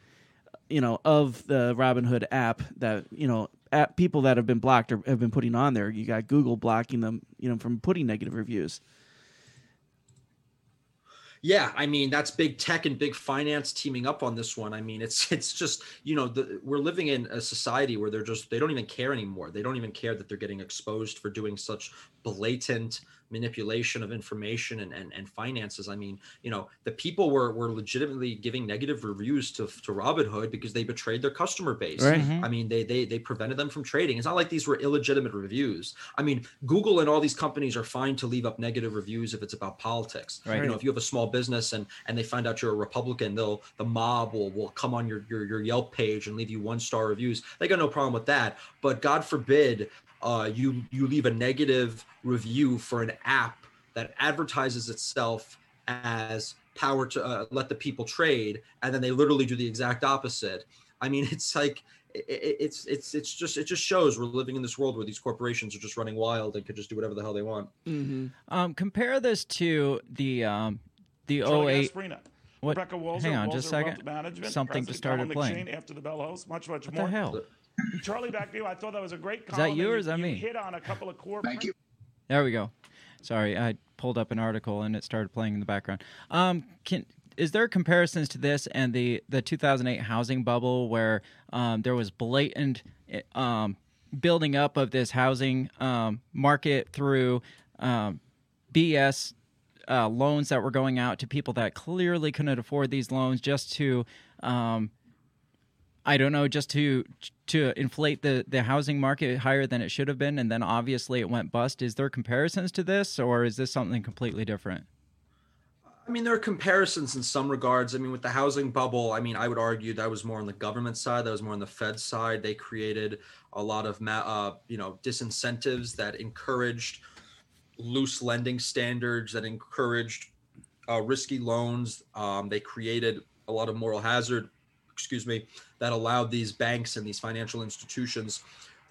you 0.69 0.81
know, 0.81 0.99
of 1.05 1.47
the 1.47 1.73
Robinhood 1.75 2.25
app 2.31 2.61
that 2.77 3.05
you 3.11 3.27
know 3.27 3.47
app 3.73 3.97
people 3.97 4.21
that 4.21 4.37
have 4.37 4.45
been 4.45 4.59
blocked 4.59 4.91
or 4.91 5.01
have 5.05 5.19
been 5.19 5.31
putting 5.31 5.55
on 5.55 5.73
there. 5.73 5.89
You 5.89 6.05
got 6.05 6.27
Google 6.27 6.55
blocking 6.55 7.01
them, 7.01 7.21
you 7.39 7.49
know, 7.49 7.57
from 7.57 7.79
putting 7.79 8.05
negative 8.05 8.33
reviews. 8.33 8.81
Yeah, 11.45 11.73
I 11.75 11.87
mean 11.87 12.09
that's 12.09 12.31
big 12.31 12.57
tech 12.57 12.85
and 12.85 12.97
big 12.97 13.13
finance 13.13 13.73
teaming 13.73 14.07
up 14.07 14.23
on 14.23 14.33
this 14.33 14.55
one. 14.55 14.73
I 14.73 14.79
mean 14.79 15.01
it's 15.01 15.29
it's 15.33 15.51
just 15.51 15.83
you 16.03 16.15
know 16.15 16.27
the, 16.27 16.61
we're 16.63 16.77
living 16.77 17.07
in 17.07 17.25
a 17.27 17.41
society 17.41 17.97
where 17.97 18.09
they're 18.09 18.23
just 18.23 18.49
they 18.49 18.59
don't 18.59 18.71
even 18.71 18.85
care 18.85 19.11
anymore. 19.11 19.51
They 19.51 19.61
don't 19.61 19.75
even 19.75 19.91
care 19.91 20.15
that 20.15 20.29
they're 20.29 20.37
getting 20.37 20.61
exposed 20.61 21.19
for 21.19 21.29
doing 21.29 21.57
such 21.57 21.91
blatant 22.23 23.01
manipulation 23.33 24.03
of 24.03 24.11
information 24.11 24.79
and, 24.79 24.93
and, 24.93 25.11
and 25.13 25.27
finances. 25.27 25.89
I 25.89 25.95
mean, 25.95 26.19
you 26.43 26.51
know, 26.51 26.69
the 26.85 26.91
people 26.91 27.31
were, 27.31 27.51
were 27.51 27.71
legitimately 27.71 28.35
giving 28.35 28.65
negative 28.65 29.03
reviews 29.03 29.51
to, 29.53 29.67
to 29.67 29.91
Robinhood 29.91 30.51
because 30.51 30.71
they 30.71 30.85
betrayed 30.85 31.21
their 31.21 31.31
customer 31.31 31.73
base. 31.73 32.01
Right. 32.01 32.21
Mhm. 32.21 32.45
I 32.45 32.47
mean, 32.47 32.69
they, 32.69 32.83
they 32.83 33.03
they 33.05 33.19
prevented 33.19 33.57
them 33.57 33.69
from 33.69 33.83
trading. 33.83 34.17
It's 34.17 34.25
not 34.25 34.35
like 34.35 34.49
these 34.49 34.67
were 34.67 34.79
illegitimate 34.79 35.33
reviews. 35.33 35.95
I 36.17 36.21
mean, 36.21 36.45
Google 36.65 36.99
and 37.01 37.09
all 37.09 37.19
these 37.19 37.35
companies 37.45 37.75
are 37.75 37.83
fine 37.83 38.15
to 38.17 38.27
leave 38.27 38.45
up 38.45 38.59
negative 38.59 38.93
reviews 38.93 39.33
if 39.33 39.41
it's 39.43 39.53
about 39.53 39.79
politics. 39.79 40.41
Right. 40.45 40.61
You 40.61 40.67
know, 40.69 40.75
if 40.75 40.83
you 40.83 40.89
have 40.89 40.97
a 40.97 41.01
small 41.11 41.27
business 41.27 41.73
and 41.73 41.85
and 42.05 42.17
they 42.17 42.23
find 42.23 42.47
out 42.47 42.61
you're 42.61 42.71
a 42.71 42.75
Republican, 42.75 43.35
they'll 43.35 43.63
the 43.77 43.85
mob 43.85 44.33
will 44.33 44.51
will 44.51 44.69
come 44.69 44.93
on 44.93 45.07
your 45.07 45.25
your, 45.29 45.45
your 45.45 45.61
Yelp 45.61 45.91
page 45.91 46.27
and 46.27 46.35
leave 46.35 46.49
you 46.49 46.61
one 46.61 46.79
star 46.79 47.07
reviews. 47.07 47.41
They 47.59 47.67
got 47.67 47.79
no 47.79 47.87
problem 47.87 48.13
with 48.13 48.27
that. 48.27 48.57
But 48.81 49.01
God 49.01 49.25
forbid 49.25 49.89
uh, 50.23 50.49
you 50.53 50.83
you 50.91 51.05
leave 51.07 51.25
a 51.25 51.31
negative 51.31 52.05
review 52.23 52.77
for 52.77 53.03
an 53.03 53.11
app 53.25 53.65
that 53.93 54.13
advertises 54.19 54.89
itself 54.89 55.57
as 55.87 56.55
power 56.75 57.05
to 57.05 57.23
uh, 57.23 57.45
let 57.51 57.69
the 57.69 57.75
people 57.75 58.05
trade, 58.05 58.61
and 58.81 58.93
then 58.93 59.01
they 59.01 59.11
literally 59.11 59.45
do 59.45 59.55
the 59.55 59.67
exact 59.67 60.03
opposite. 60.03 60.65
I 61.01 61.09
mean, 61.09 61.27
it's 61.31 61.55
like 61.55 61.83
it, 62.15 62.25
it- 62.29 62.57
it's 62.59 62.85
it's 62.85 63.13
it's 63.13 63.33
just 63.33 63.57
it 63.57 63.65
just 63.65 63.83
shows 63.83 64.17
we're 64.17 64.25
living 64.25 64.55
in 64.55 64.61
this 64.61 64.77
world 64.77 64.95
where 64.97 65.05
these 65.05 65.19
corporations 65.19 65.75
are 65.75 65.79
just 65.79 65.97
running 65.97 66.15
wild 66.15 66.55
and 66.55 66.65
could 66.65 66.75
just 66.75 66.89
do 66.89 66.95
whatever 66.95 67.13
the 67.13 67.21
hell 67.21 67.33
they 67.33 67.41
want. 67.41 67.69
Mm-hmm. 67.85 68.27
Um, 68.47 68.73
compare 68.73 69.19
this 69.19 69.45
to 69.45 69.99
the 70.13 70.45
um, 70.45 70.79
the 71.27 71.41
Charlie 71.41 71.73
08 71.73 71.93
Gasparino. 71.93 72.17
What- 72.61 72.77
Rebecca 72.77 72.95
Walzer, 72.95 73.21
hang 73.23 73.35
on 73.35 73.49
Walzer 73.49 73.53
just 73.53 73.67
a 73.67 73.69
second. 73.71 73.97
Something 74.49 74.85
just 74.85 74.93
President 74.93 74.95
started 74.95 75.21
Connell 75.27 75.33
playing. 75.33 75.65
McShane 75.67 75.75
after 75.77 75.93
the 75.93 75.99
bell 75.99 76.19
host, 76.21 76.47
much, 76.47 76.69
much 76.69 76.85
What 76.85 76.95
more. 76.95 77.05
the 77.07 77.11
hell? 77.11 77.41
Charlie, 78.01 78.29
back 78.31 78.51
to 78.51 78.57
you. 78.57 78.65
I 78.65 78.75
thought 78.75 78.93
that 78.93 79.01
was 79.01 79.11
a 79.11 79.17
great 79.17 79.43
Is 79.49 79.55
that 79.57 79.75
you 79.75 79.85
and 79.85 79.93
or 79.93 79.97
is 79.97 80.05
that 80.05 80.17
you 80.17 80.23
me? 80.23 80.35
hit 80.35 80.55
on 80.55 80.75
a 80.75 80.81
couple 80.81 81.09
of 81.09 81.17
core. 81.17 81.41
Thank 81.43 81.63
you. 81.63 81.73
There 82.27 82.43
we 82.43 82.51
go. 82.51 82.71
Sorry, 83.21 83.57
I 83.57 83.75
pulled 83.97 84.17
up 84.17 84.31
an 84.31 84.39
article 84.39 84.81
and 84.81 84.95
it 84.95 85.03
started 85.03 85.31
playing 85.31 85.53
in 85.53 85.59
the 85.59 85.65
background. 85.65 86.03
Um, 86.29 86.65
can 86.83 87.05
is 87.35 87.51
there 87.51 87.67
comparisons 87.67 88.29
to 88.29 88.37
this 88.37 88.67
and 88.67 88.93
the 88.93 89.23
the 89.29 89.41
2008 89.41 90.01
housing 90.01 90.43
bubble 90.43 90.89
where 90.89 91.21
um, 91.51 91.81
there 91.81 91.95
was 91.95 92.11
blatant 92.11 92.83
um, 93.33 93.77
building 94.19 94.55
up 94.55 94.77
of 94.77 94.91
this 94.91 95.11
housing 95.11 95.69
um, 95.79 96.21
market 96.33 96.89
through 96.91 97.41
um, 97.79 98.19
BS 98.73 99.33
uh, 99.89 100.07
loans 100.07 100.49
that 100.49 100.61
were 100.61 100.71
going 100.71 100.99
out 100.99 101.19
to 101.19 101.27
people 101.27 101.53
that 101.53 101.73
clearly 101.73 102.31
couldn't 102.31 102.59
afford 102.59 102.91
these 102.91 103.11
loans 103.11 103.41
just 103.41 103.73
to 103.73 104.05
um, 104.41 104.91
I 106.05 106.17
don't 106.17 106.31
know, 106.31 106.47
just 106.47 106.69
to 106.71 107.05
to 107.47 107.73
inflate 107.77 108.21
the 108.21 108.45
the 108.47 108.63
housing 108.63 108.99
market 108.99 109.39
higher 109.39 109.65
than 109.65 109.81
it 109.81 109.89
should 109.89 110.07
have 110.07 110.17
been, 110.17 110.37
and 110.37 110.51
then 110.51 110.61
obviously 110.61 111.21
it 111.21 111.29
went 111.29 111.51
bust. 111.51 111.81
Is 111.81 111.95
there 111.95 112.09
comparisons 112.09 112.71
to 112.73 112.83
this, 112.83 113.19
or 113.19 113.45
is 113.45 113.55
this 113.55 113.71
something 113.71 114.03
completely 114.03 114.43
different? 114.43 114.85
I 116.05 116.11
mean, 116.11 116.25
there 116.25 116.33
are 116.33 116.39
comparisons 116.39 117.15
in 117.15 117.23
some 117.23 117.49
regards. 117.49 117.95
I 117.95 117.97
mean, 117.97 118.11
with 118.11 118.21
the 118.21 118.29
housing 118.29 118.71
bubble, 118.71 119.13
I 119.13 119.21
mean, 119.21 119.37
I 119.37 119.47
would 119.47 119.57
argue 119.57 119.93
that 119.93 120.09
was 120.09 120.25
more 120.25 120.39
on 120.39 120.45
the 120.45 120.51
government 120.53 120.97
side. 120.97 121.23
That 121.23 121.31
was 121.31 121.41
more 121.41 121.53
on 121.53 121.59
the 121.59 121.67
Fed 121.67 121.97
side. 121.97 122.43
They 122.43 122.53
created 122.53 123.19
a 123.53 123.63
lot 123.63 123.85
of, 123.85 124.05
uh, 124.05 124.55
you 124.67 124.75
know, 124.77 124.99
disincentives 125.01 125.95
that 125.95 126.15
encouraged 126.15 127.03
loose 127.77 128.21
lending 128.21 128.59
standards, 128.59 129.31
that 129.31 129.45
encouraged 129.45 130.31
uh, 130.89 131.01
risky 131.01 131.39
loans. 131.39 132.03
Um, 132.15 132.49
they 132.49 132.59
created 132.59 133.21
a 133.47 133.51
lot 133.53 133.69
of 133.69 133.77
moral 133.77 134.01
hazard, 134.01 134.49
excuse 134.93 135.27
me, 135.27 135.45
that 135.79 135.91
allowed 135.91 136.31
these 136.31 136.51
banks 136.51 136.95
and 136.95 137.05
these 137.05 137.19
financial 137.19 137.63
institutions 137.63 138.43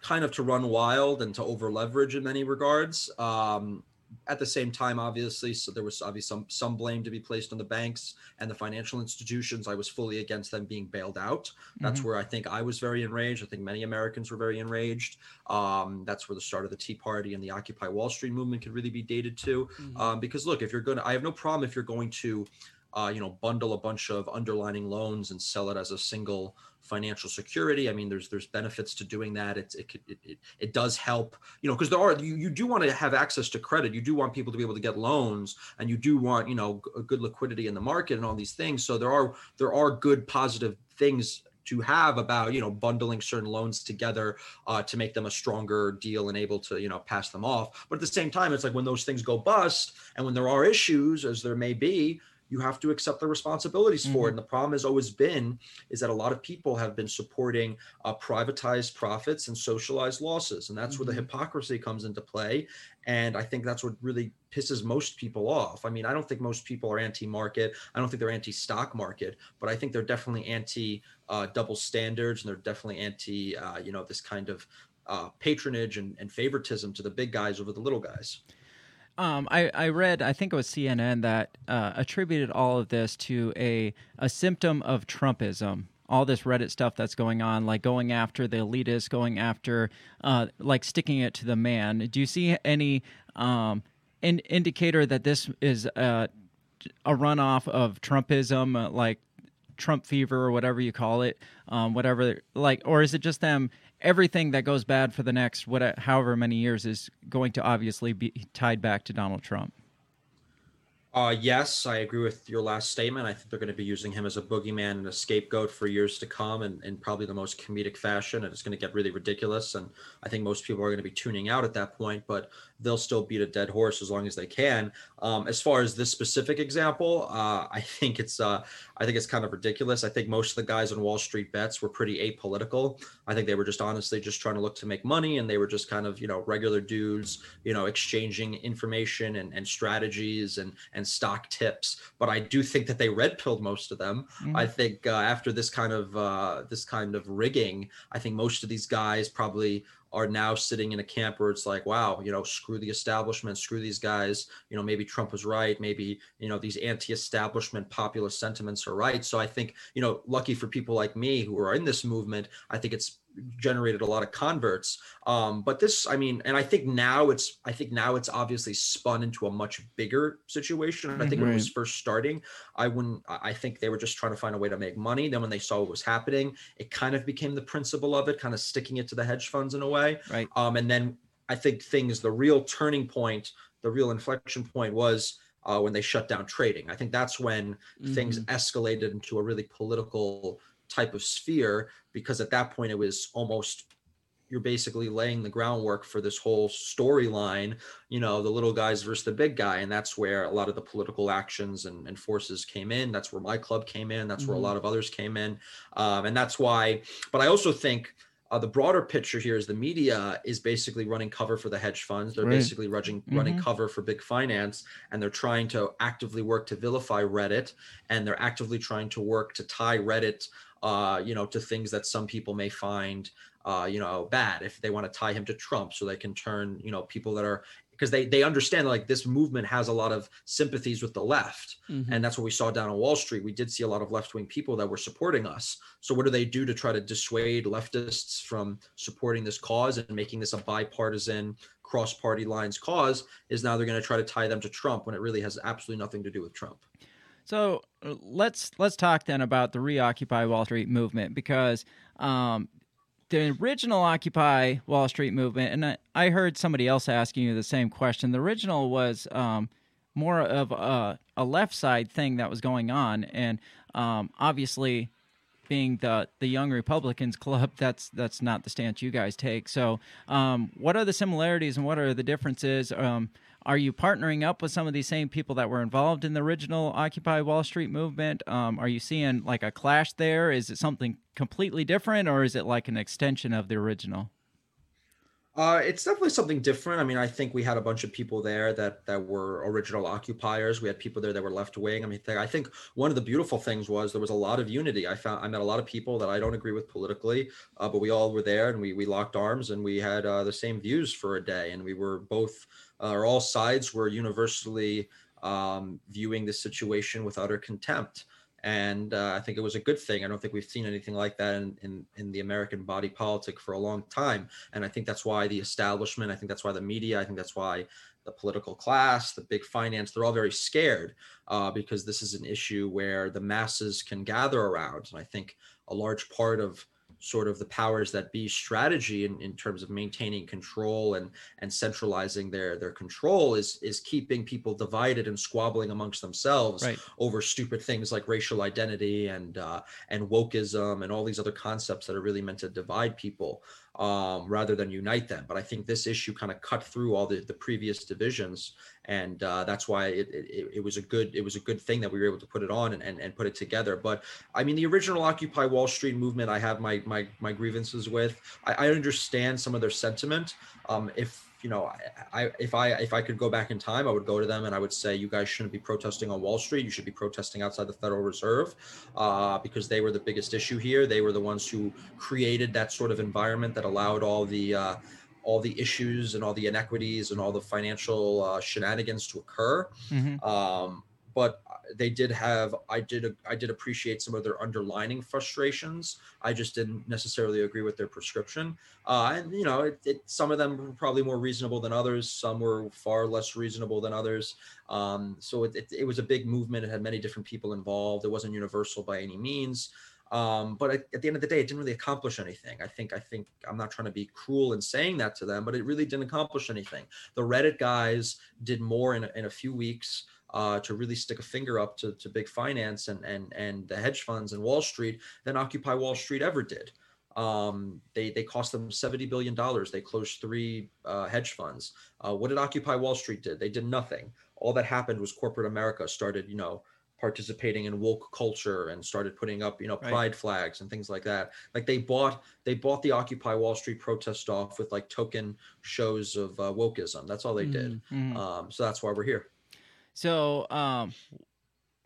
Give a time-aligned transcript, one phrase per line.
[0.02, 3.10] kind of to run wild and to over leverage in many regards.
[3.18, 3.82] Um,
[4.26, 7.52] at the same time, obviously, so there was obviously some some blame to be placed
[7.52, 9.66] on the banks and the financial institutions.
[9.66, 11.50] I was fully against them being bailed out.
[11.80, 13.42] That's where I think I was very enraged.
[13.42, 15.16] I think many Americans were very enraged.
[15.48, 18.62] Um, that's where the start of the Tea Party and the Occupy Wall Street movement
[18.62, 19.68] could really be dated to.
[19.96, 22.46] Um, because look, if you're going to, I have no problem if you're going to
[22.94, 26.56] uh, you know, bundle a bunch of underlining loans and sell it as a single
[26.80, 27.88] financial security.
[27.88, 29.56] I mean, there's there's benefits to doing that.
[29.56, 32.66] It's it it it, it does help, you know, because there are you, you do
[32.66, 33.94] want to have access to credit.
[33.94, 36.54] You do want people to be able to get loans, and you do want you
[36.54, 38.84] know a good liquidity in the market and all these things.
[38.84, 43.48] So there are there are good positive things to have about you know bundling certain
[43.48, 44.36] loans together
[44.66, 47.86] uh, to make them a stronger deal and able to you know pass them off
[47.88, 50.48] but at the same time it's like when those things go bust and when there
[50.48, 52.20] are issues as there may be
[52.52, 54.32] you have to accept the responsibilities for it.
[54.32, 57.78] And the problem has always been is that a lot of people have been supporting
[58.04, 62.68] uh, privatized profits and socialized losses, and that's where the hypocrisy comes into play.
[63.06, 65.86] And I think that's what really pisses most people off.
[65.86, 67.74] I mean, I don't think most people are anti-market.
[67.94, 72.42] I don't think they're anti-stock market, but I think they're definitely anti uh, double standards,
[72.42, 74.66] and they're definitely anti, uh, you know, this kind of
[75.06, 78.40] uh, patronage and, and favoritism to the big guys over the little guys.
[79.22, 83.14] Um, I, I read, I think it was CNN that uh, attributed all of this
[83.18, 85.84] to a a symptom of Trumpism.
[86.08, 89.90] All this Reddit stuff that's going on, like going after the elitists, going after,
[90.24, 92.00] uh, like sticking it to the man.
[92.10, 93.04] Do you see any
[93.36, 93.84] um,
[94.22, 96.26] in, indicator that this is uh,
[97.06, 99.20] a runoff of Trumpism, uh, like
[99.76, 103.70] Trump fever or whatever you call it, um, whatever, like, or is it just them
[104.02, 108.12] everything that goes bad for the next what however many years is going to obviously
[108.12, 109.72] be tied back to Donald Trump.
[111.14, 113.26] Uh, yes, I agree with your last statement.
[113.26, 115.86] I think they're going to be using him as a boogeyman and a scapegoat for
[115.86, 118.44] years to come, and in probably the most comedic fashion.
[118.44, 119.74] And it's going to get really ridiculous.
[119.74, 119.90] And
[120.22, 122.50] I think most people are going to be tuning out at that point, but
[122.80, 124.90] they'll still beat a dead horse as long as they can.
[125.20, 128.64] Um, as far as this specific example, uh, I think it's uh,
[128.96, 130.04] I think it's kind of ridiculous.
[130.04, 133.02] I think most of the guys on Wall Street bets were pretty apolitical.
[133.26, 135.58] I think they were just honestly just trying to look to make money, and they
[135.58, 140.58] were just kind of you know regular dudes, you know, exchanging information and, and strategies
[140.58, 142.00] and and stock tips.
[142.18, 144.26] But I do think that they red pilled most of them.
[144.42, 144.56] Mm-hmm.
[144.56, 148.62] I think uh, after this kind of uh, this kind of rigging, I think most
[148.62, 152.30] of these guys probably are now sitting in a camp where it's like, wow, you
[152.30, 154.46] know, screw the establishment, screw these guys.
[154.68, 155.80] You know, maybe Trump was right.
[155.80, 159.24] Maybe, you know, these anti establishment populist sentiments are right.
[159.24, 162.48] So I think, you know, lucky for people like me who are in this movement,
[162.70, 163.20] I think it's
[163.58, 164.98] generated a lot of converts.
[165.26, 168.74] Um, but this, I mean, and I think now it's, I think now it's obviously
[168.74, 171.10] spun into a much bigger situation.
[171.10, 171.46] And I think right.
[171.46, 172.42] when it was first starting,
[172.76, 175.28] I wouldn't, I think they were just trying to find a way to make money.
[175.28, 178.38] Then when they saw what was happening, it kind of became the principle of it,
[178.38, 180.20] kind of sticking it to the hedge funds in a way.
[180.30, 180.48] Right.
[180.56, 181.16] Um, and then
[181.48, 183.52] I think things, the real turning point,
[183.82, 186.90] the real inflection point was uh, when they shut down trading.
[186.90, 188.14] I think that's when mm-hmm.
[188.14, 190.60] things escalated into a really political
[190.92, 193.84] type of sphere because at that point it was almost
[194.48, 197.74] you're basically laying the groundwork for this whole storyline
[198.10, 200.74] you know the little guys versus the big guy and that's where a lot of
[200.74, 204.42] the political actions and, and forces came in that's where my club came in that's
[204.42, 204.52] mm-hmm.
[204.52, 204.66] where a mm-hmm.
[204.66, 205.58] lot of others came in
[205.96, 207.00] um, and that's why
[207.32, 208.14] but i also think
[208.52, 212.02] uh, the broader picture here is the media is basically running cover for the hedge
[212.02, 212.34] funds.
[212.34, 212.50] They're right.
[212.50, 213.38] basically running mm-hmm.
[213.38, 217.72] running cover for big finance, and they're trying to actively work to vilify Reddit,
[218.10, 220.48] and they're actively trying to work to tie Reddit
[220.82, 223.30] uh, you know, to things that some people may find,
[223.64, 226.34] uh, you know, bad if they want to tie him to Trump, so they can
[226.34, 229.92] turn, you know, people that are because they they understand like this movement has a
[229.92, 232.12] lot of sympathies with the left, mm-hmm.
[232.12, 233.44] and that's what we saw down on Wall Street.
[233.44, 235.76] We did see a lot of left wing people that were supporting us.
[236.00, 240.10] So what do they do to try to dissuade leftists from supporting this cause and
[240.10, 243.22] making this a bipartisan cross party lines cause?
[243.50, 245.56] Is now they're going to try to tie them to Trump when it really has
[245.62, 246.78] absolutely nothing to do with Trump.
[247.44, 251.84] So let's let's talk then about the reoccupy Wall Street movement because
[252.18, 252.68] um,
[253.32, 257.62] the original Occupy Wall Street movement, and I, I, heard somebody else asking you the
[257.62, 258.30] same question.
[258.30, 259.70] The original was um,
[260.14, 263.58] more of a, a, left side thing that was going on, and
[263.94, 265.08] um, obviously,
[265.66, 269.68] being the the Young Republicans Club, that's that's not the stance you guys take.
[269.68, 272.92] So, um, what are the similarities and what are the differences?
[273.64, 276.42] Are you partnering up with some of these same people that were involved in the
[276.42, 278.42] original Occupy Wall Street movement?
[278.48, 280.50] Um, are you seeing like a clash there?
[280.50, 284.30] Is it something completely different, or is it like an extension of the original?
[285.54, 286.98] Uh, it's definitely something different.
[286.98, 290.06] I mean, I think we had a bunch of people there that that were original
[290.06, 290.80] occupiers.
[290.80, 292.04] We had people there that were left wing.
[292.04, 294.70] I mean, I think one of the beautiful things was there was a lot of
[294.70, 295.06] unity.
[295.06, 297.88] I found I met a lot of people that I don't agree with politically, uh,
[297.90, 300.52] but we all were there and we we locked arms and we had uh, the
[300.52, 302.66] same views for a day, and we were both
[303.02, 305.08] or all sides were universally
[305.42, 308.24] um, viewing the situation with utter contempt.
[308.64, 310.24] And uh, I think it was a good thing.
[310.24, 313.58] I don't think we've seen anything like that in, in, in the American body politic
[313.58, 314.48] for a long time.
[314.72, 317.36] And I think that's why the establishment, I think that's why the media, I think
[317.36, 317.86] that's why
[318.24, 321.14] the political class, the big finance, they're all very scared
[321.48, 325.08] uh, because this is an issue where the masses can gather around.
[325.10, 325.56] And I think
[325.88, 326.86] a large part of
[327.22, 331.72] sort of the powers that be strategy in, in terms of maintaining control and and
[331.72, 336.98] centralizing their their control is is keeping people divided and squabbling amongst themselves Right.
[337.18, 342.06] over stupid things like racial identity and uh, and wokeism and all these other concepts
[342.06, 343.62] that are really meant to divide people
[343.96, 345.44] um, rather than unite them.
[345.46, 348.74] But I think this issue kind of cut through all the, the previous divisions,
[349.06, 352.00] and uh, that's why it, it, it was a good it was a good thing
[352.00, 353.96] that we were able to put it on and, and, and put it together.
[353.96, 354.22] But
[354.54, 358.40] I mean, the original Occupy Wall Street movement, I have my my my grievances with.
[358.64, 360.54] I, I understand some of their sentiment.
[360.88, 361.92] Um, if you know,
[362.32, 364.64] I, if I if I could go back in time, I would go to them
[364.64, 366.84] and I would say, you guys shouldn't be protesting on Wall Street.
[366.84, 368.74] You should be protesting outside the Federal Reserve,
[369.16, 371.06] uh, because they were the biggest issue here.
[371.06, 374.96] They were the ones who created that sort of environment that allowed all the uh,
[375.42, 379.88] all the issues and all the inequities and all the financial uh, shenanigans to occur.
[380.10, 380.44] Mhm.
[380.46, 381.02] Um,
[381.34, 381.62] but
[381.96, 386.18] they did have i did i did appreciate some of their underlining frustrations.
[386.40, 388.76] I just didn't necessarily agree with their prescription.
[389.06, 392.30] Uh, and you know it, it, some of them were probably more reasonable than others.
[392.30, 394.56] Some were far less reasonable than others.
[394.88, 396.84] Um, so it, it, it was a big movement.
[396.84, 398.24] It had many different people involved.
[398.24, 399.90] It wasn't universal by any means
[400.32, 402.78] um, but at, at the end of the day, it didn't really accomplish anything.
[402.82, 405.64] I think I think I'm not trying to be cruel in saying that to them,
[405.64, 407.04] but it really didn't accomplish anything.
[407.34, 410.24] The Reddit guys did more in a, in a few weeks
[410.54, 413.96] uh, to really stick a finger up to, to big finance and and and the
[413.96, 416.92] hedge funds and Wall Street than Occupy Wall Street ever did.
[417.36, 419.90] Um, they they cost them seventy billion dollars.
[419.90, 421.92] They closed three uh, hedge funds.
[422.22, 423.60] Uh, what did Occupy Wall Street did?
[423.60, 424.32] They did nothing.
[424.56, 426.84] All that happened was corporate America started, you know,
[427.22, 430.10] participating in woke culture and started putting up, you know, Right.
[430.10, 431.52] pride flags and things like that.
[431.72, 436.34] Like they bought they bought the Occupy Wall Street protest off with like token shows
[436.34, 437.28] of uh, wokeism.
[437.28, 438.02] That's all they did.
[438.12, 438.36] Mhm.
[438.36, 439.46] Um, so that's why we're here.
[440.14, 441.14] So, um,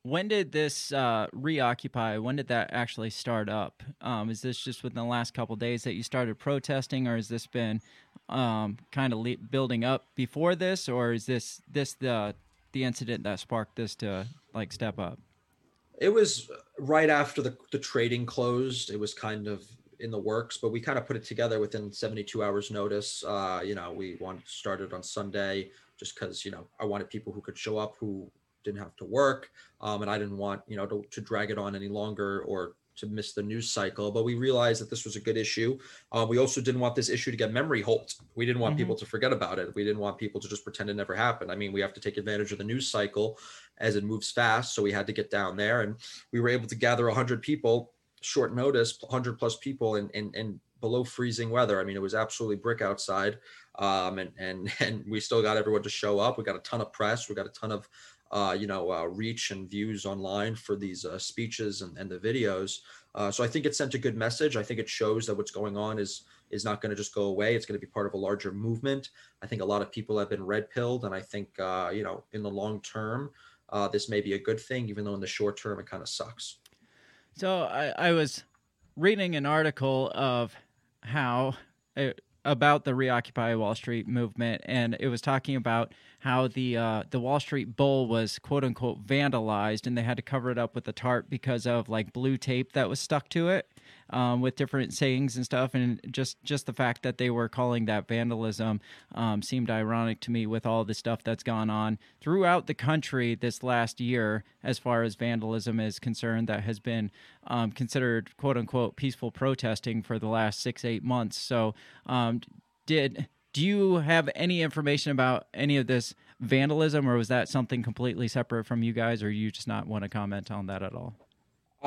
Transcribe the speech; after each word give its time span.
when 0.03 0.29
did 0.29 0.53
this 0.53 0.93
uh, 0.93 1.27
reoccupy? 1.33 2.19
When 2.19 2.37
did 2.37 2.49
that 2.49 2.71
actually 2.75 3.11
start 3.11 3.49
up? 3.49 3.83
Um, 4.03 4.29
is 4.29 4.43
this 4.43 4.63
just 4.63 4.85
within 4.85 4.97
the 4.97 5.05
last 5.05 5.33
couple 5.35 5.57
days 5.57 5.83
that 5.85 5.95
you 5.95 6.03
started 6.03 6.39
protesting, 6.39 7.09
or 7.09 7.17
has 7.17 7.29
this 7.29 7.47
been 7.47 7.81
um, 8.29 8.77
kind 8.93 9.13
of 9.15 9.19
le- 9.21 9.39
building 9.39 9.83
up 9.83 10.05
before 10.15 10.55
this, 10.55 10.89
or 10.91 11.13
is 11.15 11.25
this 11.25 11.63
this 11.73 11.95
the 11.95 12.35
the 12.77 12.85
incident 12.85 13.25
that 13.25 13.41
sparked 13.41 13.75
this 13.77 13.95
to 13.97 14.27
like 14.53 14.71
step 14.71 14.99
up? 14.99 15.19
It 15.99 16.11
was 16.11 16.51
right 16.79 17.09
after 17.09 17.41
the, 17.41 17.57
the 17.73 17.79
trading 17.79 18.27
closed. 18.27 18.91
It 18.91 19.01
was 19.01 19.15
kind 19.15 19.49
of 19.49 19.65
in 19.99 20.11
the 20.11 20.19
works, 20.19 20.59
but 20.59 20.71
we 20.71 20.79
kind 20.79 20.99
of 20.99 21.07
put 21.07 21.17
it 21.17 21.25
together 21.25 21.59
within 21.59 21.91
72 21.91 22.45
hours 22.45 22.71
notice. 22.71 23.25
Uh, 23.27 23.63
you 23.65 23.75
know, 23.75 23.93
we 23.93 24.19
wanted 24.21 24.47
started 24.47 24.93
on 24.93 25.03
Sunday 25.03 25.71
just 25.99 26.15
because, 26.15 26.45
you 26.45 26.51
know, 26.51 26.67
I 26.79 26.85
wanted 26.85 27.09
people 27.09 27.33
who 27.33 27.41
could 27.41 27.57
show 27.57 27.79
up 27.79 27.95
who 27.99 28.31
didn't 28.63 28.81
have 28.81 28.95
to 28.97 29.07
work. 29.07 29.49
Um, 29.81 30.03
and 30.03 30.11
I 30.11 30.19
didn't 30.19 30.37
want, 30.37 30.61
you 30.67 30.77
know, 30.77 30.85
to, 30.85 31.03
to 31.11 31.21
drag 31.23 31.51
it 31.51 31.57
on 31.57 31.75
any 31.75 31.89
longer 31.89 32.43
or 32.43 32.75
to 32.97 33.07
miss 33.07 33.33
the 33.33 33.43
news 33.43 33.71
cycle. 33.71 34.11
But 34.11 34.25
we 34.25 34.35
realized 34.35 34.81
that 34.81 34.91
this 34.91 35.05
was 35.05 35.17
a 35.17 35.21
good 35.21 35.37
issue. 35.37 35.79
Uh, 36.13 36.27
we 36.29 36.39
also 36.39 36.61
didn't 36.61 36.81
want 36.81 36.95
this 36.95 37.09
issue 37.09 37.31
to 37.31 37.37
get 37.37 37.53
memory 37.53 37.83
hold. 37.83 38.15
We 38.35 38.47
didn't 38.47 38.61
want 38.61 38.75
Mhm. 38.75 38.79
people 38.79 38.97
to 38.97 39.07
forget 39.07 39.33
about 39.33 39.59
it. 39.59 39.75
We 39.75 39.85
didn't 39.85 40.01
want 40.01 40.19
people 40.19 40.41
to 40.41 40.49
just 40.49 40.65
pretend 40.65 40.91
it 40.91 40.95
never 40.95 41.15
happened. 41.15 41.53
I 41.53 41.57
mean, 41.57 41.73
we 41.73 41.81
have 41.81 41.93
to 41.95 42.01
take 42.01 42.17
advantage 42.17 42.53
of 42.53 42.59
the 42.59 42.65
news 42.65 42.91
cycle 42.91 43.39
as 43.79 43.97
it 43.97 44.05
moves 44.05 44.31
fast. 44.31 44.75
So 44.75 44.83
we 44.83 44.93
had 44.93 45.07
to 45.07 45.13
get 45.13 45.31
down 45.31 45.57
there 45.57 45.83
and 45.83 45.97
we 46.33 46.41
were 46.41 46.49
able 46.49 46.67
to 46.69 46.75
gather 46.75 47.07
100 47.09 47.43
people, 47.43 47.93
short 48.23 48.55
notice, 48.55 48.99
100 49.03 49.39
plus 49.39 49.57
people 49.57 49.97
in, 49.97 50.09
in, 50.11 50.33
in 50.35 50.61
below 50.81 51.05
freezing 51.05 51.51
weather. 51.51 51.81
I 51.81 51.85
mean, 51.85 51.97
it 51.97 52.03
was 52.03 52.15
absolutely 52.15 52.57
brick 52.57 52.83
outside. 52.83 53.39
Um, 53.79 54.19
and, 54.19 54.33
and, 54.39 54.73
and 54.81 55.05
we 55.09 55.21
still 55.21 55.43
got 55.43 55.57
everyone 55.57 55.83
to 55.83 55.91
show 55.91 56.19
up. 56.19 56.39
We 56.39 56.45
got 56.45 56.57
a 56.57 56.61
ton 56.61 56.81
of 56.81 56.93
press. 56.93 57.29
We 57.29 57.35
got 57.35 57.47
a 57.47 57.51
ton 57.51 57.73
of, 57.73 57.89
uh, 58.33 58.57
you 58.59 58.67
know, 58.67 58.91
uh, 58.91 59.05
reach 59.05 59.51
and 59.51 59.71
views 59.71 60.05
online 60.05 60.55
for 60.55 60.77
these 60.77 61.05
uh, 61.05 61.19
speeches 61.19 61.83
and, 61.83 61.97
and 61.97 62.11
the 62.11 62.19
videos. 62.19 62.79
Uh, 63.15 63.31
so 63.31 63.43
I 63.43 63.47
think 63.47 63.65
it 63.65 63.75
sent 63.75 63.95
a 63.95 63.99
good 63.99 64.17
message. 64.17 64.57
I 64.57 64.63
think 64.63 64.79
it 64.81 64.89
shows 64.89 65.27
that 65.27 65.37
what's 65.37 65.51
going 65.51 65.77
on 65.77 65.99
is 65.99 66.25
is 66.51 66.65
not 66.65 66.81
going 66.81 66.91
to 66.91 66.97
just 66.97 67.15
go 67.15 67.25
away. 67.25 67.57
It's 67.57 67.67
going 67.67 67.79
to 67.81 67.85
be 67.85 67.91
part 67.91 68.07
of 68.07 68.15
a 68.15 68.17
larger 68.17 68.53
movement. 68.53 69.11
I 69.43 69.47
think 69.47 69.63
a 69.63 69.65
lot 69.65 69.83
of 69.83 69.91
people 69.91 70.19
have 70.19 70.31
been 70.31 70.45
red 70.45 70.71
pilled, 70.71 71.05
and 71.05 71.15
I 71.15 71.21
think 71.21 71.49
uh, 71.59 71.91
you 71.93 72.03
know, 72.03 72.25
in 72.33 72.43
the 72.43 72.51
long 72.51 72.81
term, 72.83 73.31
uh, 73.71 73.89
this 73.89 74.09
may 74.09 74.21
be 74.21 74.35
a 74.35 74.39
good 74.39 74.61
thing, 74.61 74.89
even 74.89 75.05
though 75.05 75.15
in 75.15 75.21
the 75.21 75.27
short 75.27 75.57
term 75.57 75.81
it 75.81 75.87
kind 75.87 76.03
of 76.03 76.09
sucks. 76.09 76.59
So 77.35 77.63
I, 77.65 77.93
I 77.99 78.13
was 78.13 78.45
reading 78.97 79.37
an 79.37 79.45
article 79.45 80.11
of 80.15 80.55
how 81.01 81.55
uh, 81.97 82.11
about 82.47 82.85
the 82.85 82.95
reoccupy 82.95 83.55
Wall 83.55 83.75
Street 83.75 84.07
movement, 84.09 84.63
and 84.65 84.97
it 85.01 85.09
was 85.09 85.21
talking 85.21 85.57
about 85.57 85.93
how 86.21 86.49
the 86.49 86.77
uh, 86.77 87.03
the 87.11 87.21
Wall 87.21 87.41
Street 87.41 87.77
Bull 87.77 88.07
was 88.07 88.39
quote 88.39 88.65
unquote 88.65 89.07
vandalized, 89.07 89.87
and 89.87 89.99
they 89.99 90.03
had 90.03 90.17
to 90.17 90.23
cover 90.23 90.51
it 90.51 90.59
up 90.59 90.75
with 90.75 90.89
a 90.89 90.93
tarp 90.93 91.29
because 91.29 91.67
of 91.67 91.89
like 91.89 92.13
blue 92.13 92.37
tape 92.37 92.73
that 92.73 92.89
was 92.89 93.01
stuck 93.01 93.29
to 93.31 93.49
it 93.49 93.69
um, 94.11 94.41
with 94.41 94.57
different 94.57 94.93
sayings 94.93 95.37
and 95.37 95.45
stuff, 95.45 95.75
and 95.75 96.01
just 96.11 96.43
just 96.45 96.67
the 96.67 96.73
fact 96.73 97.03
that 97.03 97.19
they 97.19 97.31
were 97.31 97.49
calling 97.49 97.87
that 97.87 98.09
vandalism 98.09 98.81
um, 99.15 99.43
seemed 99.43 99.71
ironic 99.71 100.21
to 100.21 100.31
me 100.31 100.47
with 100.47 100.67
all 100.67 100.85
the 100.85 100.95
stuff 100.95 101.23
that's 101.23 101.43
gone 101.43 101.71
on 101.71 101.99
throughout 102.21 102.67
the 102.67 102.75
country 102.75 103.35
this 103.35 103.63
last 103.63 104.01
year 104.01 104.45
as 104.63 104.79
far 104.79 105.03
as 105.03 105.15
vandalism 105.15 105.81
is 105.81 105.99
concerned 105.99 106.49
that 106.49 106.63
has 106.63 106.79
been 106.79 107.11
um, 107.47 107.73
considered 107.73 108.37
quote 108.37 108.57
unquote 108.57 108.97
peaceful 108.97 109.31
protesting 109.31 110.03
for 110.03 110.19
the 110.19 110.29
last 110.29 110.61
six 110.61 110.85
eight 110.85 111.03
months. 111.03 111.37
So 111.37 111.75
um, 112.07 112.41
did 112.87 113.29
do 113.53 113.67
you 113.67 113.97
have 113.97 114.29
any 114.35 114.61
information 114.61 115.13
about 115.13 115.47
any 115.55 115.79
of 115.79 115.87
this 115.87 116.15
vandalism, 116.41 117.09
or 117.09 117.17
was 117.17 117.29
that 117.29 117.49
something 117.49 117.83
completely 117.83 118.29
separate 118.29 118.65
from 118.65 118.83
you 118.83 118.93
guys, 118.93 119.23
or 119.23 119.31
you 119.31 119.51
just 119.51 119.67
not 119.67 119.87
want 119.87 120.03
to 120.05 120.11
comment 120.11 120.51
on 120.51 120.67
that 120.67 120.83
at 120.83 120.93
all? 120.93 121.15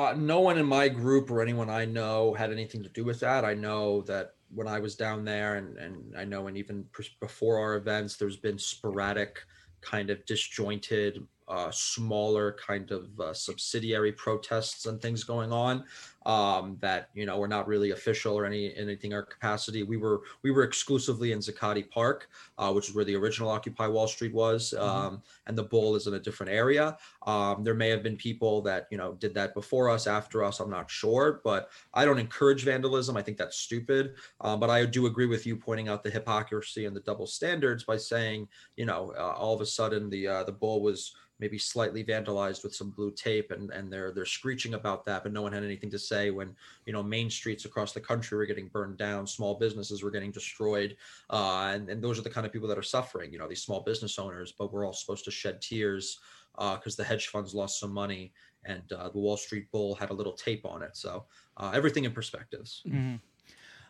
Uh, 0.00 0.14
no 0.14 0.40
one 0.40 0.56
in 0.56 0.64
my 0.64 0.88
group 0.88 1.30
or 1.30 1.42
anyone 1.42 1.68
I 1.68 1.84
know 1.84 2.32
had 2.32 2.50
anything 2.50 2.82
to 2.82 2.88
do 2.88 3.04
with 3.04 3.20
that. 3.20 3.44
I 3.44 3.52
know 3.52 4.00
that 4.02 4.32
when 4.54 4.66
I 4.66 4.80
was 4.80 4.96
down 4.96 5.26
there, 5.26 5.56
and, 5.56 5.76
and 5.76 6.16
I 6.16 6.24
know, 6.24 6.46
and 6.46 6.56
even 6.56 6.86
before 7.20 7.58
our 7.58 7.76
events, 7.76 8.16
there's 8.16 8.38
been 8.38 8.58
sporadic, 8.58 9.40
kind 9.82 10.08
of 10.08 10.24
disjointed, 10.24 11.26
uh, 11.48 11.70
smaller 11.70 12.56
kind 12.66 12.90
of 12.92 13.08
uh, 13.20 13.34
subsidiary 13.34 14.12
protests 14.12 14.86
and 14.86 15.02
things 15.02 15.22
going 15.22 15.52
on 15.52 15.84
um, 16.26 16.76
that 16.80 17.08
you 17.14 17.26
know 17.26 17.38
were 17.38 17.48
not 17.48 17.66
really 17.66 17.92
official 17.92 18.38
or 18.38 18.44
any 18.44 18.74
anything 18.76 19.14
our 19.14 19.22
capacity. 19.22 19.82
We 19.82 19.96
were 19.96 20.22
we 20.42 20.50
were 20.50 20.64
exclusively 20.64 21.32
in 21.32 21.38
Zuccotti 21.38 21.88
Park, 21.88 22.28
uh, 22.58 22.72
which 22.72 22.88
is 22.88 22.94
where 22.94 23.04
the 23.04 23.16
original 23.16 23.48
Occupy 23.50 23.86
Wall 23.86 24.06
Street 24.06 24.34
was, 24.34 24.74
um, 24.74 25.22
and 25.46 25.56
the 25.56 25.64
Bull 25.64 25.96
is 25.96 26.06
in 26.06 26.14
a 26.14 26.20
different 26.20 26.52
area. 26.52 26.96
Um, 27.26 27.64
there 27.64 27.74
may 27.74 27.88
have 27.88 28.02
been 28.02 28.16
people 28.16 28.60
that 28.62 28.86
you 28.90 28.98
know 28.98 29.14
did 29.14 29.34
that 29.34 29.54
before 29.54 29.88
us, 29.88 30.06
after 30.06 30.44
us. 30.44 30.60
I'm 30.60 30.70
not 30.70 30.90
sure, 30.90 31.40
but 31.44 31.70
I 31.94 32.04
don't 32.04 32.18
encourage 32.18 32.64
vandalism. 32.64 33.16
I 33.16 33.22
think 33.22 33.38
that's 33.38 33.56
stupid. 33.56 34.14
Um, 34.40 34.60
but 34.60 34.70
I 34.70 34.84
do 34.84 35.06
agree 35.06 35.26
with 35.26 35.46
you 35.46 35.56
pointing 35.56 35.88
out 35.88 36.02
the 36.02 36.10
hypocrisy 36.10 36.86
and 36.86 36.94
the 36.94 37.00
double 37.00 37.26
standards 37.26 37.84
by 37.84 37.96
saying, 37.96 38.48
you 38.76 38.86
know, 38.86 39.12
uh, 39.18 39.32
all 39.32 39.54
of 39.54 39.60
a 39.60 39.66
sudden 39.66 40.10
the 40.10 40.26
uh, 40.26 40.44
the 40.44 40.52
bull 40.52 40.82
was 40.82 41.14
maybe 41.40 41.58
slightly 41.58 42.04
vandalized 42.04 42.62
with 42.62 42.74
some 42.74 42.90
blue 42.90 43.10
tape, 43.10 43.50
and 43.50 43.70
and 43.70 43.92
they're 43.92 44.12
they're 44.12 44.26
screeching 44.26 44.74
about 44.74 45.04
that, 45.06 45.22
but 45.22 45.32
no 45.32 45.42
one 45.42 45.52
had 45.52 45.64
anything 45.64 45.90
to 45.90 45.98
say 46.10 46.30
when 46.30 46.54
you 46.86 46.92
know 46.92 47.02
main 47.02 47.30
streets 47.30 47.64
across 47.64 47.92
the 47.92 48.00
country 48.00 48.36
were 48.36 48.46
getting 48.46 48.68
burned 48.68 48.98
down, 48.98 49.26
small 49.26 49.54
businesses 49.54 50.02
were 50.02 50.10
getting 50.10 50.30
destroyed, 50.30 50.96
uh, 51.30 51.70
and 51.72 51.88
and 51.88 52.02
those 52.02 52.18
are 52.18 52.22
the 52.22 52.30
kind 52.36 52.46
of 52.46 52.52
people 52.52 52.68
that 52.68 52.78
are 52.78 52.82
suffering. 52.82 53.32
You 53.32 53.38
know, 53.38 53.48
these 53.48 53.62
small 53.62 53.80
business 53.80 54.18
owners. 54.18 54.52
But 54.58 54.72
we're 54.72 54.84
all 54.86 54.92
supposed 54.92 55.24
to 55.24 55.30
shed 55.30 55.62
tears 55.62 56.18
because 56.58 56.96
the 56.96 57.04
hedge 57.04 57.28
funds 57.28 57.54
lost 57.54 57.80
some 57.80 57.92
money 57.92 58.32
and 58.64 58.92
uh, 58.92 59.08
the 59.08 59.18
Wall 59.18 59.36
Street 59.36 59.70
Bull 59.70 59.94
had 59.94 60.10
a 60.10 60.12
little 60.14 60.32
tape 60.32 60.64
on 60.66 60.82
it. 60.82 60.96
So 60.96 61.24
uh, 61.56 61.72
everything 61.74 62.04
in 62.04 62.12
perspectives. 62.12 62.82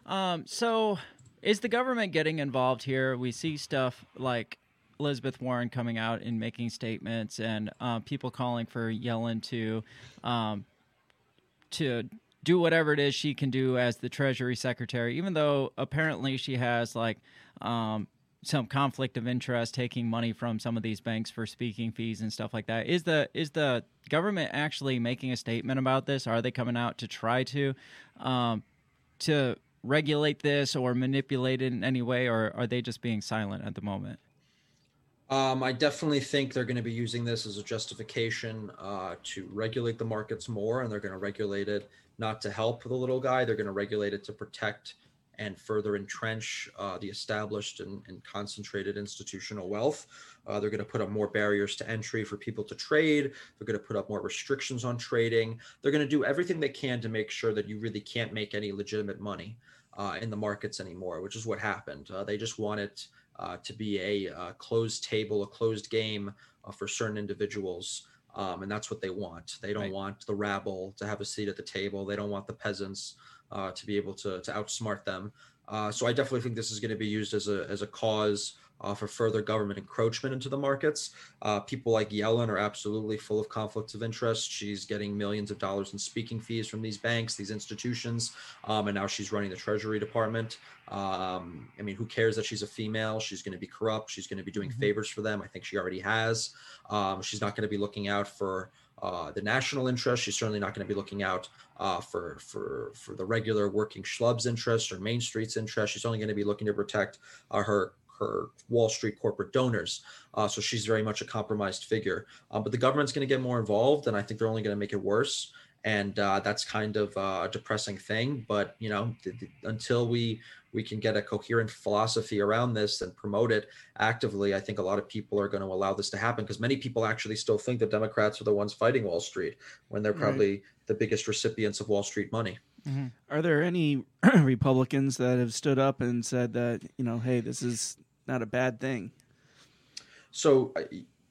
Um, 0.06 0.44
so 0.46 0.98
is 1.42 1.60
the 1.60 1.68
government 1.68 2.12
getting 2.12 2.38
involved 2.38 2.82
here? 2.82 3.16
We 3.16 3.32
see 3.32 3.56
stuff 3.56 4.04
like 4.16 4.58
Elizabeth 4.98 5.40
Warren 5.40 5.68
coming 5.68 5.98
out 5.98 6.20
and 6.20 6.38
making 6.38 6.70
statements, 6.70 7.40
and 7.40 7.70
uh, 7.80 8.00
people 8.00 8.30
calling 8.30 8.66
for 8.66 8.92
Yellen 8.92 9.42
to 9.44 9.82
um, 10.22 10.64
to 11.72 12.04
do 12.42 12.58
whatever 12.58 12.92
it 12.92 12.98
is 12.98 13.14
she 13.14 13.34
can 13.34 13.50
do 13.50 13.78
as 13.78 13.98
the 13.98 14.08
Treasury 14.08 14.56
Secretary, 14.56 15.16
even 15.16 15.34
though 15.34 15.72
apparently 15.76 16.36
she 16.36 16.56
has 16.56 16.96
like 16.96 17.18
um, 17.60 18.08
some 18.42 18.66
conflict 18.66 19.16
of 19.16 19.28
interest 19.28 19.74
taking 19.74 20.08
money 20.08 20.32
from 20.32 20.58
some 20.58 20.76
of 20.76 20.82
these 20.82 21.00
banks 21.00 21.30
for 21.30 21.46
speaking 21.46 21.92
fees 21.92 22.20
and 22.20 22.32
stuff 22.32 22.54
like 22.54 22.66
that. 22.66 22.86
Is 22.86 23.02
the 23.02 23.28
is 23.34 23.50
the 23.50 23.84
government 24.08 24.50
actually 24.54 24.98
making 24.98 25.32
a 25.32 25.36
statement 25.36 25.78
about 25.78 26.06
this? 26.06 26.26
Are 26.26 26.40
they 26.40 26.50
coming 26.50 26.76
out 26.76 26.98
to 26.98 27.08
try 27.08 27.44
to 27.44 27.74
um, 28.18 28.62
to 29.20 29.56
regulate 29.82 30.42
this 30.42 30.74
or 30.74 30.94
manipulate 30.94 31.60
it 31.60 31.72
in 31.72 31.84
any 31.84 32.02
way, 32.02 32.26
or 32.26 32.52
are 32.56 32.66
they 32.66 32.80
just 32.80 33.02
being 33.02 33.20
silent 33.20 33.64
at 33.64 33.74
the 33.74 33.82
moment? 33.82 34.18
Um, 35.30 35.62
I 35.62 35.70
definitely 35.70 36.18
think 36.18 36.52
they're 36.52 36.64
going 36.64 36.76
to 36.76 36.82
be 36.82 36.92
using 36.92 37.24
this 37.24 37.46
as 37.46 37.56
a 37.56 37.62
justification 37.62 38.70
uh, 38.80 39.14
to 39.22 39.48
regulate 39.52 39.96
the 39.96 40.04
markets 40.04 40.48
more, 40.48 40.82
and 40.82 40.90
they're 40.90 40.98
going 40.98 41.12
to 41.12 41.18
regulate 41.18 41.68
it 41.68 41.88
not 42.18 42.40
to 42.42 42.50
help 42.50 42.82
the 42.82 42.94
little 42.94 43.20
guy. 43.20 43.44
They're 43.44 43.54
going 43.54 43.66
to 43.66 43.72
regulate 43.72 44.12
it 44.12 44.24
to 44.24 44.32
protect 44.32 44.94
and 45.38 45.56
further 45.58 45.96
entrench 45.96 46.68
uh, 46.78 46.98
the 46.98 47.08
established 47.08 47.80
and, 47.80 48.02
and, 48.08 48.22
concentrated 48.24 48.98
institutional 48.98 49.70
wealth. 49.70 50.06
Uh, 50.46 50.60
they're 50.60 50.68
going 50.68 50.84
to 50.84 50.84
put 50.84 51.00
up 51.00 51.08
more 51.08 51.28
barriers 51.28 51.76
to 51.76 51.88
entry 51.88 52.24
for 52.24 52.36
people 52.36 52.62
to 52.64 52.74
trade. 52.74 53.32
They're 53.58 53.66
going 53.66 53.78
to 53.78 53.84
put 53.84 53.96
up 53.96 54.10
more 54.10 54.20
restrictions 54.20 54.84
on 54.84 54.98
trading. 54.98 55.58
They're 55.80 55.92
going 55.92 56.04
to 56.04 56.08
do 56.08 56.26
everything 56.26 56.60
they 56.60 56.68
can 56.68 57.00
to 57.00 57.08
make 57.08 57.30
sure 57.30 57.54
that 57.54 57.66
you 57.66 57.78
really 57.78 58.00
can't 58.00 58.34
make 58.34 58.54
any 58.54 58.70
legitimate 58.70 59.18
money 59.18 59.56
uh, 59.96 60.18
in 60.20 60.28
the 60.28 60.36
markets 60.36 60.78
anymore, 60.78 61.22
which 61.22 61.36
is 61.36 61.46
what 61.46 61.58
happened. 61.58 62.10
Uh, 62.10 62.22
they 62.22 62.36
just 62.36 62.58
want 62.58 62.80
it 62.80 63.06
uh, 63.40 63.56
to 63.64 63.72
be 63.72 64.00
a 64.00 64.32
uh, 64.32 64.52
closed 64.52 65.02
table, 65.02 65.42
a 65.42 65.46
closed 65.46 65.90
game 65.90 66.32
uh, 66.64 66.70
for 66.70 66.86
certain 66.86 67.16
individuals. 67.16 68.06
Um, 68.36 68.62
and 68.62 68.70
that's 68.70 68.90
what 68.90 69.00
they 69.00 69.10
want. 69.10 69.56
They 69.60 69.72
don't 69.72 69.84
right. 69.84 69.92
want 69.92 70.26
the 70.26 70.34
rabble 70.34 70.94
to 70.98 71.06
have 71.06 71.20
a 71.20 71.24
seat 71.24 71.48
at 71.48 71.56
the 71.56 71.64
table. 71.64 72.04
They 72.04 72.14
don't 72.14 72.30
want 72.30 72.46
the 72.46 72.52
peasants 72.52 73.16
uh, 73.50 73.72
to 73.72 73.86
be 73.86 73.96
able 73.96 74.14
to, 74.14 74.40
to 74.40 74.52
outsmart 74.52 75.04
them. 75.04 75.32
so 75.90 76.06
I 76.06 76.12
definitely 76.12 76.42
think 76.42 76.54
this 76.54 76.70
is 76.70 76.78
going 76.78 76.92
to 76.92 76.96
be 76.96 77.08
used 77.08 77.34
as 77.34 77.48
a, 77.48 77.66
as 77.68 77.82
a 77.82 77.88
cause 77.88 78.54
uh, 78.80 78.94
for 78.94 79.06
further 79.06 79.42
government 79.42 79.78
encroachment 79.78 80.32
into 80.32 80.48
the 80.48 80.56
markets. 80.56 81.10
Uh, 81.42 81.60
people 81.60 81.92
like 81.92 82.10
Yellen 82.10 82.48
are 82.48 82.58
absolutely 82.58 83.16
full 83.16 83.40
of 83.40 83.48
conflicts 83.48 83.94
of 83.94 84.02
interest. 84.02 84.50
She's 84.50 84.84
getting 84.84 85.16
millions 85.16 85.50
of 85.50 85.58
dollars 85.58 85.92
in 85.92 85.98
speaking 85.98 86.40
fees 86.40 86.68
from 86.68 86.82
these 86.82 86.98
banks, 86.98 87.34
these 87.34 87.50
institutions, 87.50 88.32
um, 88.64 88.88
and 88.88 88.94
now 88.94 89.06
she's 89.06 89.32
running 89.32 89.50
the 89.50 89.56
Treasury 89.56 89.98
Department. 89.98 90.58
Um, 90.88 91.68
I 91.78 91.82
mean, 91.82 91.94
who 91.96 92.06
cares 92.06 92.34
that 92.36 92.44
she's 92.44 92.62
a 92.62 92.66
female? 92.66 93.20
She's 93.20 93.42
going 93.42 93.52
to 93.52 93.58
be 93.58 93.66
corrupt. 93.66 94.10
She's 94.10 94.26
going 94.26 94.38
to 94.38 94.44
be 94.44 94.50
doing 94.50 94.70
mm-hmm. 94.70 94.80
favors 94.80 95.08
for 95.08 95.22
them. 95.22 95.40
I 95.42 95.46
think 95.46 95.64
she 95.64 95.76
already 95.76 96.00
has. 96.00 96.50
Um, 96.88 97.22
she's 97.22 97.40
not 97.40 97.54
going 97.54 97.62
to 97.62 97.68
be 97.68 97.78
looking 97.78 98.08
out 98.08 98.26
for 98.26 98.70
uh, 99.02 99.30
the 99.30 99.40
national 99.40 99.88
interest. 99.88 100.22
She's 100.22 100.36
certainly 100.36 100.60
not 100.60 100.74
going 100.74 100.86
to 100.86 100.92
be 100.92 100.96
looking 100.96 101.22
out 101.22 101.48
uh, 101.78 102.00
for 102.00 102.38
for 102.40 102.92
for 102.94 103.14
the 103.14 103.24
regular 103.24 103.68
working 103.70 104.02
schlubs 104.02 104.46
interest 104.46 104.92
or 104.92 105.00
Main 105.00 105.20
Street's 105.20 105.56
interest. 105.56 105.94
She's 105.94 106.04
only 106.04 106.18
going 106.18 106.28
to 106.28 106.34
be 106.34 106.44
looking 106.44 106.66
to 106.66 106.74
protect 106.74 107.18
uh, 107.50 107.62
her 107.62 107.92
her 108.20 108.50
Wall 108.68 108.88
Street 108.88 109.20
corporate 109.20 109.52
donors. 109.52 110.02
Uh, 110.34 110.46
so 110.46 110.60
she's 110.60 110.86
very 110.86 111.02
much 111.02 111.20
a 111.20 111.24
compromised 111.24 111.84
figure. 111.84 112.26
Um, 112.50 112.62
but 112.62 112.72
the 112.72 112.78
government's 112.78 113.12
going 113.12 113.26
to 113.26 113.34
get 113.34 113.40
more 113.40 113.58
involved, 113.58 114.06
and 114.06 114.16
I 114.16 114.22
think 114.22 114.38
they're 114.38 114.48
only 114.48 114.62
going 114.62 114.74
to 114.74 114.78
make 114.78 114.92
it 114.92 115.02
worse. 115.02 115.52
And 115.82 116.18
uh, 116.18 116.40
that's 116.40 116.64
kind 116.64 116.96
of 116.96 117.16
uh, 117.16 117.42
a 117.44 117.48
depressing 117.50 117.96
thing. 117.96 118.44
But 118.46 118.76
you 118.78 118.90
know, 118.90 119.14
th- 119.24 119.38
th- 119.40 119.50
until 119.64 120.08
we 120.08 120.40
we 120.72 120.82
can 120.82 121.00
get 121.00 121.16
a 121.16 121.22
coherent 121.22 121.70
philosophy 121.70 122.40
around 122.40 122.74
this 122.74 123.00
and 123.00 123.16
promote 123.16 123.50
it 123.50 123.68
actively, 123.98 124.54
I 124.54 124.60
think 124.60 124.78
a 124.78 124.82
lot 124.82 124.98
of 124.98 125.08
people 125.08 125.40
are 125.40 125.48
going 125.48 125.62
to 125.62 125.66
allow 125.66 125.94
this 125.94 126.10
to 126.10 126.18
happen 126.18 126.44
because 126.44 126.60
many 126.60 126.76
people 126.76 127.04
actually 127.04 127.36
still 127.36 127.58
think 127.58 127.80
the 127.80 127.86
Democrats 127.86 128.40
are 128.40 128.44
the 128.44 128.54
ones 128.54 128.72
fighting 128.72 129.04
Wall 129.04 129.20
Street 129.20 129.56
when 129.88 130.02
they're 130.02 130.12
probably 130.12 130.50
right. 130.50 130.62
the 130.86 130.94
biggest 130.94 131.26
recipients 131.26 131.80
of 131.80 131.88
Wall 131.88 132.02
Street 132.02 132.30
money. 132.30 132.58
Mm-hmm. 132.88 133.06
Are 133.30 133.42
there 133.42 133.62
any 133.62 134.04
Republicans 134.36 135.16
that 135.16 135.38
have 135.38 135.52
stood 135.52 135.78
up 135.78 136.00
and 136.00 136.24
said 136.24 136.52
that 136.54 136.82
you 136.96 137.04
know, 137.04 137.18
hey, 137.18 137.40
this 137.40 137.62
is 137.62 137.96
not 138.30 138.42
a 138.42 138.46
bad 138.46 138.80
thing. 138.80 139.10
So, 140.30 140.72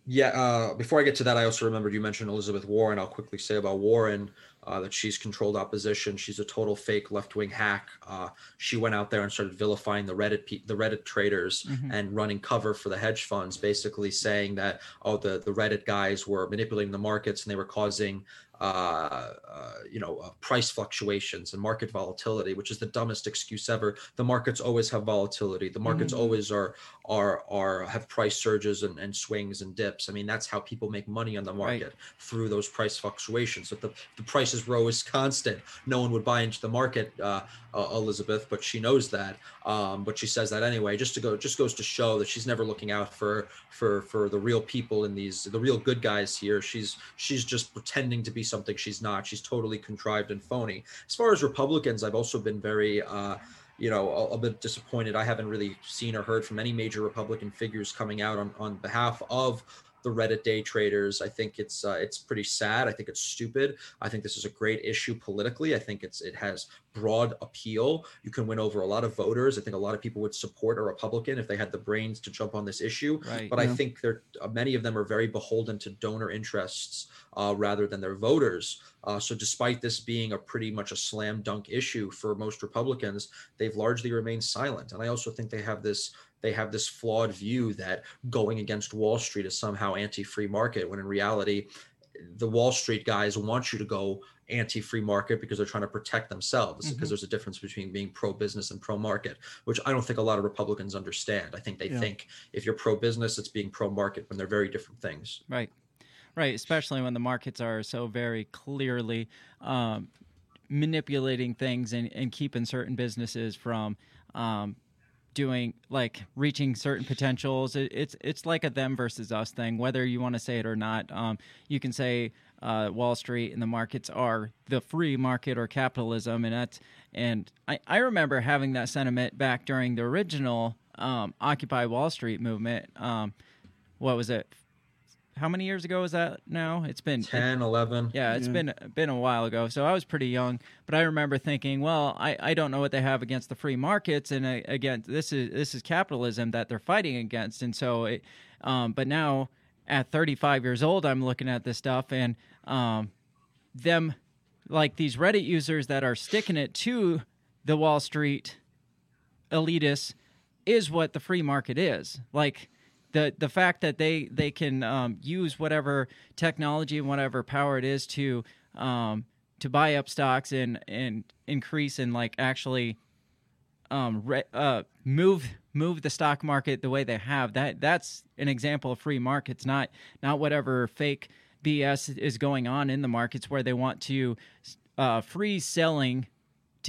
yeah. 0.05 0.29
Uh, 0.29 0.73
before 0.73 0.99
I 0.99 1.03
get 1.03 1.15
to 1.15 1.23
that, 1.23 1.37
I 1.37 1.45
also 1.45 1.65
remembered 1.65 1.93
you 1.93 2.01
mentioned 2.01 2.29
Elizabeth 2.29 2.65
Warren. 2.65 2.99
I'll 2.99 3.07
quickly 3.07 3.37
say 3.37 3.55
about 3.55 3.79
Warren 3.79 4.29
uh, 4.67 4.81
that 4.81 4.93
she's 4.93 5.17
controlled 5.17 5.55
opposition. 5.55 6.17
She's 6.17 6.39
a 6.39 6.45
total 6.45 6.75
fake 6.75 7.09
left-wing 7.11 7.49
hack. 7.49 7.89
Uh, 8.05 8.29
she 8.57 8.75
went 8.75 8.93
out 8.93 9.09
there 9.09 9.21
and 9.21 9.31
started 9.31 9.53
vilifying 9.53 10.05
the 10.05 10.13
Reddit 10.13 10.45
pe- 10.45 10.63
the 10.65 10.75
Reddit 10.75 11.05
traders 11.05 11.63
mm-hmm. 11.63 11.91
and 11.91 12.13
running 12.13 12.39
cover 12.39 12.73
for 12.73 12.89
the 12.89 12.97
hedge 12.97 13.23
funds, 13.23 13.55
basically 13.55 14.11
saying 14.11 14.55
that 14.55 14.81
oh 15.03 15.15
the 15.15 15.39
the 15.39 15.51
Reddit 15.51 15.85
guys 15.85 16.27
were 16.27 16.49
manipulating 16.49 16.91
the 16.91 16.97
markets 16.97 17.43
and 17.43 17.51
they 17.51 17.55
were 17.55 17.65
causing 17.65 18.25
uh, 18.61 19.33
uh, 19.49 19.73
you 19.89 19.99
know, 19.99 20.17
uh, 20.17 20.29
price 20.41 20.69
fluctuations 20.69 21.53
and 21.53 21.61
market 21.61 21.89
volatility, 21.91 22.53
which 22.53 22.71
is 22.71 22.77
the 22.77 22.85
dumbest 22.87 23.25
excuse 23.25 23.69
ever. 23.69 23.97
The 24.17 24.23
markets 24.23 24.59
always 24.59 24.89
have 24.89 25.03
volatility. 25.03 25.69
The 25.69 25.79
markets 25.79 26.13
mm-hmm. 26.13 26.21
always 26.21 26.51
are 26.51 26.75
are 27.05 27.43
are 27.49 27.85
have 27.85 28.09
price 28.09 28.35
surges 28.35 28.83
and, 28.83 28.99
and 28.99 29.15
swings 29.15 29.61
and 29.61 29.75
dips. 29.75 30.09
I 30.09 30.13
mean, 30.13 30.25
that's 30.25 30.45
how 30.45 30.59
people 30.59 30.89
make 30.89 31.07
money 31.07 31.37
on 31.37 31.43
the 31.43 31.53
market 31.53 31.83
right. 31.83 31.93
through 32.19 32.49
those 32.49 32.67
price 32.67 32.97
fluctuations. 32.97 33.71
If 33.71 33.79
the 33.79 33.91
the 34.17 34.23
prices 34.23 34.67
rose 34.67 35.03
constant, 35.03 35.59
no 35.85 36.01
one 36.01 36.11
would 36.11 36.25
buy 36.25 36.41
into 36.41 36.59
the 36.59 36.69
market, 36.69 37.13
uh, 37.21 37.41
uh, 37.73 37.87
Elizabeth. 37.93 38.47
But 38.49 38.63
she 38.63 38.79
knows 38.79 39.09
that. 39.09 39.37
Um, 39.65 40.03
but 40.03 40.17
she 40.17 40.27
says 40.27 40.49
that 40.49 40.63
anyway, 40.63 40.97
just 40.97 41.13
to 41.13 41.21
go, 41.21 41.37
just 41.37 41.57
goes 41.57 41.73
to 41.75 41.83
show 41.83 42.19
that 42.19 42.27
she's 42.27 42.47
never 42.47 42.65
looking 42.65 42.91
out 42.91 43.13
for 43.13 43.47
for 43.69 44.01
for 44.01 44.27
the 44.27 44.39
real 44.39 44.61
people 44.61 45.05
in 45.05 45.15
these, 45.15 45.45
the 45.45 45.59
real 45.59 45.77
good 45.77 46.01
guys 46.01 46.35
here. 46.35 46.61
She's 46.61 46.97
she's 47.15 47.45
just 47.45 47.73
pretending 47.73 48.21
to 48.23 48.31
be 48.31 48.43
something 48.49 48.75
she's 48.75 49.01
not. 49.01 49.25
She's 49.25 49.41
totally 49.41 49.77
contrived 49.77 50.31
and 50.31 50.41
phony. 50.41 50.83
As 51.07 51.15
far 51.15 51.31
as 51.31 51.43
Republicans, 51.43 52.03
I've 52.03 52.15
also 52.15 52.39
been 52.39 52.59
very. 52.59 53.01
Uh, 53.01 53.35
you 53.77 53.89
know, 53.89 54.09
a, 54.09 54.25
a, 54.33 54.37
bit 54.37 54.59
disappointed. 54.59 55.15
I 55.15 55.23
haven't 55.23 55.47
really 55.47 55.77
seen 55.81 56.13
or 56.13 56.21
heard 56.21 56.43
from 56.43 56.59
any 56.59 56.73
major 56.73 57.01
Republican 57.01 57.49
figures 57.49 57.93
coming 57.93 58.21
out 58.21 58.37
on, 58.37 58.53
on 58.59 58.75
behalf 58.75 59.23
of 59.29 59.63
the 60.03 60.09
Reddit 60.09 60.43
day 60.43 60.61
traders. 60.61 61.21
I 61.21 61.29
think 61.29 61.59
it's 61.59 61.85
uh, 61.85 61.97
it's 61.99 62.17
pretty 62.17 62.43
sad. 62.43 62.87
I 62.87 62.91
think 62.91 63.09
it's 63.09 63.21
stupid. 63.21 63.77
I 64.01 64.09
think 64.09 64.23
this 64.23 64.37
is 64.37 64.45
a 64.45 64.49
great 64.49 64.81
issue 64.83 65.15
politically. 65.15 65.75
I 65.75 65.79
think 65.79 66.03
it's 66.03 66.21
it 66.21 66.35
has 66.35 66.67
broad 66.93 67.33
appeal. 67.41 68.05
You 68.23 68.31
can 68.31 68.47
win 68.47 68.59
over 68.59 68.81
a 68.81 68.85
lot 68.85 69.03
of 69.03 69.15
voters. 69.15 69.57
I 69.57 69.61
think 69.61 69.75
a 69.75 69.79
lot 69.79 69.93
of 69.93 70.01
people 70.01 70.21
would 70.21 70.35
support 70.35 70.77
a 70.77 70.81
Republican 70.81 71.37
if 71.37 71.47
they 71.47 71.55
had 71.55 71.71
the 71.71 71.77
brains 71.77 72.19
to 72.21 72.31
jump 72.31 72.55
on 72.55 72.65
this 72.65 72.81
issue. 72.81 73.21
Right, 73.27 73.49
but 73.49 73.59
yeah. 73.59 73.65
I 73.65 73.67
think 73.67 74.01
there 74.01 74.23
uh, 74.41 74.47
many 74.47 74.75
of 74.75 74.83
them 74.83 74.97
are 74.97 75.03
very 75.03 75.27
beholden 75.27 75.77
to 75.79 75.91
donor 75.91 76.31
interests 76.31 77.07
uh, 77.37 77.53
rather 77.57 77.87
than 77.87 78.01
their 78.01 78.15
voters. 78.15 78.81
Uh, 79.03 79.19
so 79.19 79.33
despite 79.33 79.81
this 79.81 79.99
being 79.99 80.33
a 80.33 80.37
pretty 80.37 80.71
much 80.71 80.91
a 80.91 80.95
slam 80.95 81.41
dunk 81.41 81.69
issue 81.69 82.11
for 82.11 82.35
most 82.35 82.61
Republicans, 82.61 83.29
they've 83.57 83.75
largely 83.75 84.11
remained 84.11 84.43
silent. 84.43 84.91
And 84.91 85.01
I 85.01 85.07
also 85.07 85.31
think 85.31 85.49
they 85.49 85.61
have 85.61 85.81
this 85.81 86.11
they 86.41 86.51
have 86.53 86.71
this 86.71 86.87
flawed 86.87 87.31
view 87.31 87.73
that 87.75 88.03
going 88.29 88.59
against 88.59 88.93
Wall 88.93 89.19
Street 89.19 89.45
is 89.45 89.57
somehow 89.57 89.95
anti-free 89.95 90.47
market 90.47 90.89
when 90.89 90.99
in 90.99 91.05
reality 91.05 91.67
the 92.37 92.49
Wall 92.49 92.71
Street 92.71 93.05
guys 93.05 93.37
want 93.37 93.71
you 93.71 93.79
to 93.79 93.85
go 93.85 94.21
anti-free 94.49 95.01
market 95.01 95.39
because 95.41 95.57
they're 95.57 95.67
trying 95.67 95.81
to 95.81 95.87
protect 95.87 96.29
themselves 96.29 96.85
mm-hmm. 96.85 96.95
because 96.95 97.09
there's 97.09 97.23
a 97.23 97.27
difference 97.27 97.59
between 97.59 97.91
being 97.91 98.09
pro-business 98.09 98.71
and 98.71 98.81
pro-market 98.81 99.37
which 99.65 99.79
i 99.85 99.91
don't 99.91 100.03
think 100.03 100.17
a 100.17 100.21
lot 100.21 100.37
of 100.37 100.43
republicans 100.43 100.95
understand 100.95 101.53
i 101.53 101.59
think 101.59 101.77
they 101.77 101.89
yeah. 101.89 101.99
think 101.99 102.27
if 102.53 102.65
you're 102.65 102.75
pro-business 102.75 103.37
it's 103.37 103.47
being 103.47 103.69
pro-market 103.69 104.27
when 104.29 104.37
they're 104.37 104.47
very 104.47 104.67
different 104.67 104.99
things 105.01 105.41
right 105.49 105.69
right 106.35 106.55
especially 106.55 107.01
when 107.01 107.13
the 107.13 107.19
markets 107.19 107.61
are 107.61 107.83
so 107.83 108.07
very 108.07 108.45
clearly 108.45 109.27
um, 109.61 110.07
manipulating 110.69 111.53
things 111.53 111.93
and, 111.93 112.11
and 112.13 112.31
keeping 112.31 112.65
certain 112.65 112.95
businesses 112.95 113.55
from 113.55 113.95
um, 114.35 114.75
doing 115.33 115.73
like 115.89 116.23
reaching 116.35 116.75
certain 116.75 117.05
potentials. 117.05 117.75
It, 117.75 117.91
it's 117.93 118.15
it's 118.21 118.45
like 118.45 118.63
a 118.63 118.69
them 118.69 118.95
versus 118.95 119.31
us 119.31 119.51
thing, 119.51 119.77
whether 119.77 120.05
you 120.05 120.19
want 120.19 120.33
to 120.33 120.39
say 120.39 120.59
it 120.59 120.65
or 120.65 120.75
not. 120.75 121.11
Um, 121.11 121.37
you 121.67 121.79
can 121.79 121.91
say 121.91 122.31
uh, 122.61 122.89
Wall 122.91 123.15
Street 123.15 123.53
and 123.53 123.61
the 123.61 123.67
markets 123.67 124.09
are 124.09 124.51
the 124.67 124.81
free 124.81 125.17
market 125.17 125.57
or 125.57 125.67
capitalism, 125.67 126.45
and 126.45 126.53
that's 126.53 126.79
and 127.13 127.51
I, 127.67 127.79
I 127.87 127.97
remember 127.97 128.41
having 128.41 128.73
that 128.73 128.89
sentiment 128.89 129.37
back 129.37 129.65
during 129.65 129.95
the 129.95 130.03
original 130.03 130.75
um, 130.95 131.33
Occupy 131.39 131.85
Wall 131.85 132.09
Street 132.09 132.41
movement. 132.41 132.89
Um, 132.97 133.33
what 133.97 134.15
was 134.15 134.29
it? 134.29 134.53
How 135.39 135.49
many 135.49 135.65
years 135.65 135.85
ago 135.85 136.01
was 136.01 136.11
that 136.11 136.41
now? 136.45 136.83
It's 136.83 137.01
been 137.01 137.23
10, 137.23 137.61
11. 137.61 138.11
Yeah, 138.13 138.35
it's 138.35 138.47
Yeah. 138.47 138.53
been 138.53 138.73
been 138.93 139.09
a 139.09 139.15
while 139.17 139.45
ago. 139.45 139.67
So 139.69 139.85
I 139.85 139.93
was 139.93 140.03
pretty 140.05 140.27
young, 140.27 140.59
but 140.85 140.95
I 140.95 141.01
remember 141.01 141.37
thinking, 141.37 141.81
well, 141.81 142.15
I, 142.19 142.37
I 142.39 142.53
don't 142.53 142.71
know 142.71 142.79
what 142.79 142.91
they 142.91 143.01
have 143.01 143.21
against 143.21 143.49
the 143.49 143.55
free 143.55 143.75
markets, 143.75 144.31
and 144.31 144.45
uh, 144.45 144.59
again, 144.65 145.03
this 145.07 145.31
is 145.33 145.51
this 145.51 145.73
is 145.73 145.81
capitalism 145.81 146.51
that 146.51 146.69
they're 146.69 146.79
fighting 146.79 147.15
against, 147.17 147.61
and 147.61 147.75
so, 147.75 148.05
it, 148.05 148.23
um, 148.61 148.91
but 148.93 149.07
now 149.07 149.49
at 149.87 150.11
35 150.11 150.63
years 150.63 150.83
old, 150.83 151.05
I'm 151.05 151.23
looking 151.23 151.49
at 151.49 151.63
this 151.63 151.77
stuff, 151.77 152.11
and 152.11 152.35
um, 152.65 153.11
them 153.73 154.13
like 154.67 154.97
these 154.97 155.15
Reddit 155.15 155.43
users 155.45 155.87
that 155.87 156.03
are 156.03 156.15
sticking 156.15 156.57
it 156.57 156.73
to 156.75 157.21
the 157.65 157.75
Wall 157.77 157.99
Street 157.99 158.57
elitists 159.51 160.13
is 160.65 160.91
what 160.91 161.13
the 161.13 161.19
free 161.19 161.41
market 161.41 161.77
is. 161.77 162.21
Like 162.33 162.69
the 163.11 163.33
the 163.37 163.49
fact 163.49 163.81
that 163.81 163.97
they 163.97 164.25
they 164.31 164.51
can 164.51 164.83
um, 164.83 165.17
use 165.21 165.59
whatever 165.59 166.07
technology 166.35 166.97
and 166.97 167.07
whatever 167.07 167.43
power 167.43 167.77
it 167.77 167.85
is 167.85 168.05
to 168.07 168.43
um, 168.75 169.25
to 169.59 169.69
buy 169.69 169.95
up 169.95 170.09
stocks 170.09 170.51
and 170.51 170.79
and 170.87 171.23
increase 171.47 171.99
and 171.99 172.13
like 172.13 172.35
actually 172.37 172.97
um, 173.91 174.21
re- 174.25 174.43
uh, 174.53 174.83
move 175.03 175.47
move 175.73 176.01
the 176.01 176.09
stock 176.09 176.43
market 176.43 176.81
the 176.81 176.89
way 176.89 177.03
they 177.03 177.17
have. 177.17 177.53
That 177.53 177.81
that's 177.81 178.23
an 178.37 178.47
example 178.47 178.91
of 178.91 178.99
free 178.99 179.19
markets 179.19 179.65
not 179.65 179.89
not 180.21 180.39
whatever 180.39 180.87
fake 180.87 181.29
BS 181.63 182.17
is 182.17 182.37
going 182.37 182.67
on 182.67 182.89
in 182.89 183.01
the 183.01 183.07
markets 183.07 183.49
where 183.49 183.63
they 183.63 183.73
want 183.73 184.01
to 184.01 184.37
uh, 184.97 185.21
freeze 185.21 185.65
selling 185.65 186.27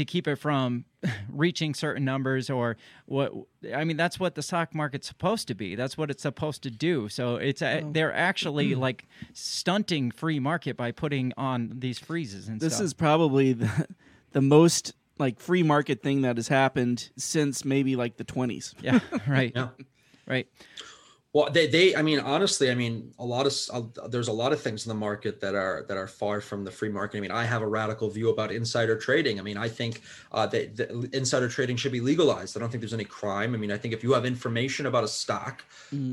to 0.01 0.05
keep 0.05 0.27
it 0.27 0.37
from 0.37 0.85
reaching 1.33 1.73
certain 1.75 2.05
numbers 2.05 2.51
or 2.51 2.77
what 3.07 3.33
I 3.75 3.85
mean 3.85 3.97
that's 3.97 4.19
what 4.19 4.35
the 4.35 4.43
stock 4.43 4.75
market's 4.75 5.07
supposed 5.07 5.47
to 5.49 5.55
be 5.55 5.75
that's 5.77 5.97
what 5.97 6.11
it's 6.11 6.23
supposed 6.23 6.63
to 6.65 6.71
do 6.71 7.09
so 7.09 7.37
it's 7.37 7.63
uh, 7.63 7.83
a, 7.85 7.91
they're 7.93 8.13
actually 8.15 8.75
like 8.75 9.07
stunting 9.33 10.11
free 10.11 10.39
market 10.41 10.77
by 10.77 10.93
putting 10.93 11.33
on 11.37 11.73
these 11.79 11.99
freezes 11.99 12.49
and 12.49 12.61
This 12.61 12.75
stuff. 12.75 12.85
is 12.85 12.95
probably 12.95 13.53
the 13.55 13.87
the 14.33 14.41
most 14.43 14.95
like 15.19 15.39
free 15.41 15.63
market 15.63 16.03
thing 16.03 16.23
that 16.23 16.37
has 16.37 16.49
happened 16.49 17.11
since 17.17 17.65
maybe 17.65 17.95
like 17.97 18.17
the 18.17 18.25
20s. 18.25 18.75
yeah 18.83 19.01
right 19.29 19.53
Yeah. 19.55 19.69
right 20.27 20.47
Well, 21.33 21.49
they, 21.49 21.68
they, 21.68 21.95
I 21.95 22.03
mean, 22.03 22.18
honestly, 22.18 22.72
I 22.72 22.74
mean, 22.74 23.14
a 23.20 23.24
lot 23.24 23.47
of, 23.47 23.55
uh, 23.72 24.09
there's 24.09 24.26
a 24.26 24.33
lot 24.33 24.53
of 24.53 24.61
things 24.61 24.85
in 24.85 24.89
the 24.89 24.97
market 24.97 25.41
that 25.41 25.55
are, 25.55 25.85
that 25.87 25.97
are 25.97 26.09
far 26.09 26.41
from 26.41 26.64
the 26.64 26.72
free 26.72 26.89
market. 26.89 27.18
I 27.18 27.20
mean, 27.20 27.31
I 27.31 27.45
have 27.45 27.62
a 27.62 27.68
radical 27.68 28.11
view 28.11 28.31
about 28.31 28.51
insider 28.51 28.97
trading. 28.99 29.39
I 29.39 29.43
mean, 29.45 29.57
I 29.57 29.68
think 29.68 30.03
uh, 30.33 30.49
that, 30.49 30.76
that 30.76 30.91
insider 31.14 31.49
trading 31.49 31.76
should 31.76 31.93
be 31.93 32.01
legalized. 32.01 32.57
I 32.57 32.61
don't 32.61 32.68
think 32.68 32.81
there's 32.81 32.95
any 32.95 33.05
crime. 33.05 33.55
I 33.55 33.59
mean, 33.59 33.70
I 33.70 33.78
think 33.78 33.95
if 33.95 34.03
you 34.03 34.12
have 34.12 34.26
information 34.26 34.87
about 34.87 35.05
a 35.05 35.09
stock 35.09 35.64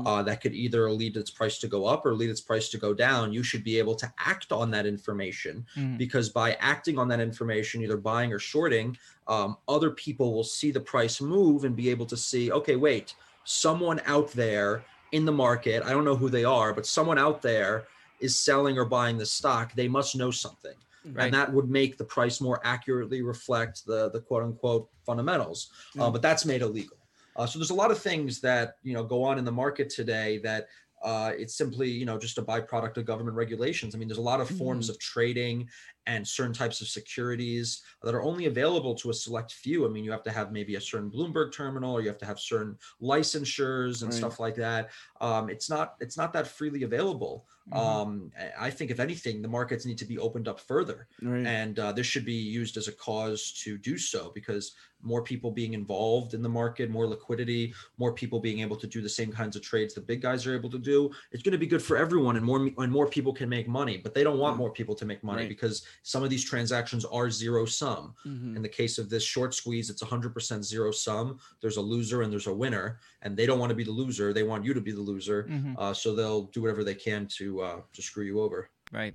uh, 0.06 0.22
that 0.22 0.40
could 0.40 0.54
either 0.54 0.88
lead 0.92 1.16
its 1.16 1.32
price 1.32 1.58
to 1.58 1.66
go 1.66 1.84
up 1.86 2.06
or 2.06 2.14
lead 2.14 2.30
its 2.30 2.40
price 2.40 2.68
to 2.68 2.78
go 2.78 2.94
down, 2.94 3.32
you 3.32 3.42
should 3.42 3.64
be 3.64 3.76
able 3.76 3.96
to 3.96 4.12
act 4.18 4.52
on 4.52 4.70
that 4.70 4.86
information 4.86 5.66
Mhm. 5.76 5.98
because 5.98 6.28
by 6.28 6.52
acting 6.60 6.96
on 6.96 7.08
that 7.08 7.18
information, 7.20 7.82
either 7.82 7.96
buying 7.96 8.32
or 8.32 8.38
shorting, 8.38 8.96
um, 9.26 9.56
other 9.66 9.90
people 9.90 10.32
will 10.32 10.44
see 10.44 10.70
the 10.70 10.80
price 10.80 11.20
move 11.20 11.64
and 11.64 11.74
be 11.74 11.90
able 11.90 12.06
to 12.06 12.16
see, 12.16 12.52
okay, 12.52 12.76
wait, 12.76 13.14
someone 13.44 14.00
out 14.06 14.30
there 14.32 14.84
in 15.12 15.24
the 15.24 15.32
market, 15.32 15.82
I 15.84 15.90
don't 15.90 16.04
know 16.04 16.16
who 16.16 16.28
they 16.28 16.44
are, 16.44 16.72
but 16.72 16.86
someone 16.86 17.18
out 17.18 17.42
there 17.42 17.84
is 18.20 18.38
selling 18.38 18.78
or 18.78 18.84
buying 18.84 19.16
the 19.16 19.26
stock. 19.26 19.72
They 19.74 19.88
must 19.88 20.16
know 20.16 20.30
something. 20.30 20.74
Right. 21.12 21.26
And 21.26 21.34
that 21.34 21.52
would 21.52 21.70
make 21.70 21.96
the 21.96 22.04
price 22.04 22.40
more 22.40 22.60
accurately 22.64 23.22
reflect 23.22 23.86
the, 23.86 24.10
the 24.10 24.20
quote 24.20 24.42
unquote 24.42 24.88
fundamentals. 25.06 25.70
Uh, 25.98 26.10
but 26.10 26.20
that's 26.20 26.44
made 26.44 26.60
illegal. 26.60 26.98
Uh, 27.36 27.46
so 27.46 27.58
there's 27.58 27.70
a 27.70 27.74
lot 27.74 27.90
of 27.90 27.98
things 27.98 28.40
that 28.40 28.76
you 28.82 28.92
know 28.92 29.04
go 29.04 29.22
on 29.22 29.38
in 29.38 29.44
the 29.44 29.52
market 29.52 29.88
today 29.88 30.38
that 30.38 30.66
uh, 31.04 31.30
it's 31.36 31.54
simply 31.54 31.88
you 31.88 32.04
know 32.04 32.18
just 32.18 32.36
a 32.38 32.42
byproduct 32.42 32.96
of 32.96 33.04
government 33.04 33.36
regulations. 33.36 33.94
I 33.94 33.98
mean, 33.98 34.08
there's 34.08 34.18
a 34.18 34.22
lot 34.22 34.40
of 34.40 34.50
forms 34.50 34.88
of 34.88 34.98
trading 34.98 35.68
and 36.08 36.26
certain 36.26 36.54
types 36.54 36.80
of 36.80 36.88
securities 36.88 37.82
that 38.02 38.14
are 38.14 38.22
only 38.22 38.46
available 38.46 38.94
to 38.94 39.10
a 39.10 39.14
select 39.14 39.52
few. 39.52 39.86
I 39.86 39.90
mean, 39.90 40.04
you 40.04 40.10
have 40.10 40.22
to 40.24 40.30
have 40.32 40.50
maybe 40.52 40.74
a 40.76 40.80
certain 40.80 41.10
Bloomberg 41.10 41.52
terminal, 41.52 41.92
or 41.92 42.00
you 42.00 42.08
have 42.08 42.18
to 42.18 42.26
have 42.26 42.40
certain 42.40 42.76
licensures 43.00 44.02
and 44.02 44.10
Right. 44.10 44.18
stuff 44.18 44.40
like 44.40 44.54
that. 44.56 44.90
Um, 45.20 45.50
it's 45.50 45.68
not 45.68 45.96
it's 46.00 46.16
not 46.16 46.32
that 46.32 46.46
freely 46.48 46.82
available. 46.84 47.46
Um, 47.70 48.32
I- 48.38 48.68
I 48.68 48.70
think 48.70 48.90
if 48.90 48.98
anything, 48.98 49.42
the 49.42 49.48
markets 49.48 49.84
need 49.84 49.98
to 49.98 50.06
be 50.06 50.16
opened 50.18 50.48
up 50.48 50.58
further 50.58 51.06
Right. 51.20 51.46
and 51.46 51.78
uh, 51.78 51.92
this 51.92 52.06
should 52.06 52.24
be 52.24 52.32
used 52.60 52.78
as 52.78 52.88
a 52.88 52.92
cause 52.92 53.52
to 53.64 53.76
do 53.76 53.98
so 53.98 54.32
because 54.34 54.72
more 55.02 55.22
people 55.22 55.50
being 55.50 55.74
involved 55.74 56.32
in 56.32 56.40
the 56.42 56.48
market 56.48 56.88
more 56.90 57.06
liquidity 57.06 57.72
more 57.98 58.12
people 58.12 58.40
being 58.40 58.60
able 58.60 58.74
to 58.76 58.86
do 58.86 59.00
the 59.02 59.08
same 59.20 59.30
kinds 59.30 59.54
of 59.54 59.62
trades 59.62 59.92
the 59.94 60.00
big 60.00 60.20
guys 60.22 60.44
are 60.46 60.54
able 60.56 60.70
to 60.70 60.78
do 60.78 61.08
it's 61.30 61.42
going 61.42 61.52
to 61.52 61.58
be 61.66 61.66
good 61.74 61.82
for 61.82 61.96
everyone 61.96 62.36
and 62.36 62.44
more 62.44 62.68
and 62.78 62.90
more 62.90 63.06
people 63.06 63.32
can 63.32 63.48
make 63.50 63.68
money 63.68 63.96
but 63.98 64.12
they 64.14 64.24
don't 64.24 64.38
want 64.38 64.56
more 64.56 64.72
people 64.72 64.94
to 64.96 65.04
make 65.04 65.22
money 65.22 65.42
Right. 65.42 65.48
because 65.56 65.84
some 66.02 66.22
of 66.22 66.30
these 66.30 66.44
transactions 66.44 67.04
are 67.04 67.30
zero 67.30 67.64
sum. 67.64 68.14
Mhm. 68.26 68.56
in 68.56 68.62
the 68.62 68.68
case 68.68 68.98
of 68.98 69.08
this 69.10 69.22
short 69.24 69.54
squeeze 69.54 69.90
it's 69.90 70.02
100% 70.02 70.64
zero 70.64 70.90
sum. 70.90 71.38
There's 71.60 71.76
a 71.76 71.80
loser 71.80 72.22
and 72.22 72.32
there's 72.32 72.46
a 72.46 72.54
winner 72.54 72.98
and 73.22 73.36
they 73.36 73.46
don't 73.46 73.58
want 73.58 73.70
to 73.70 73.76
be 73.76 73.84
the 73.84 73.90
loser. 73.90 74.32
They 74.32 74.42
want 74.42 74.64
you 74.64 74.74
to 74.74 74.80
be 74.80 74.92
the 74.92 75.00
loser. 75.00 75.44
Mhm. 75.50 75.74
uh, 75.78 75.94
so 75.94 76.14
they'll 76.14 76.44
do 76.44 76.62
whatever 76.62 76.84
they 76.84 76.94
can 76.94 77.26
to 77.38 77.60
uh, 77.62 77.80
to 77.92 78.02
screw 78.02 78.24
you 78.24 78.40
over. 78.40 78.70
Right 78.92 79.14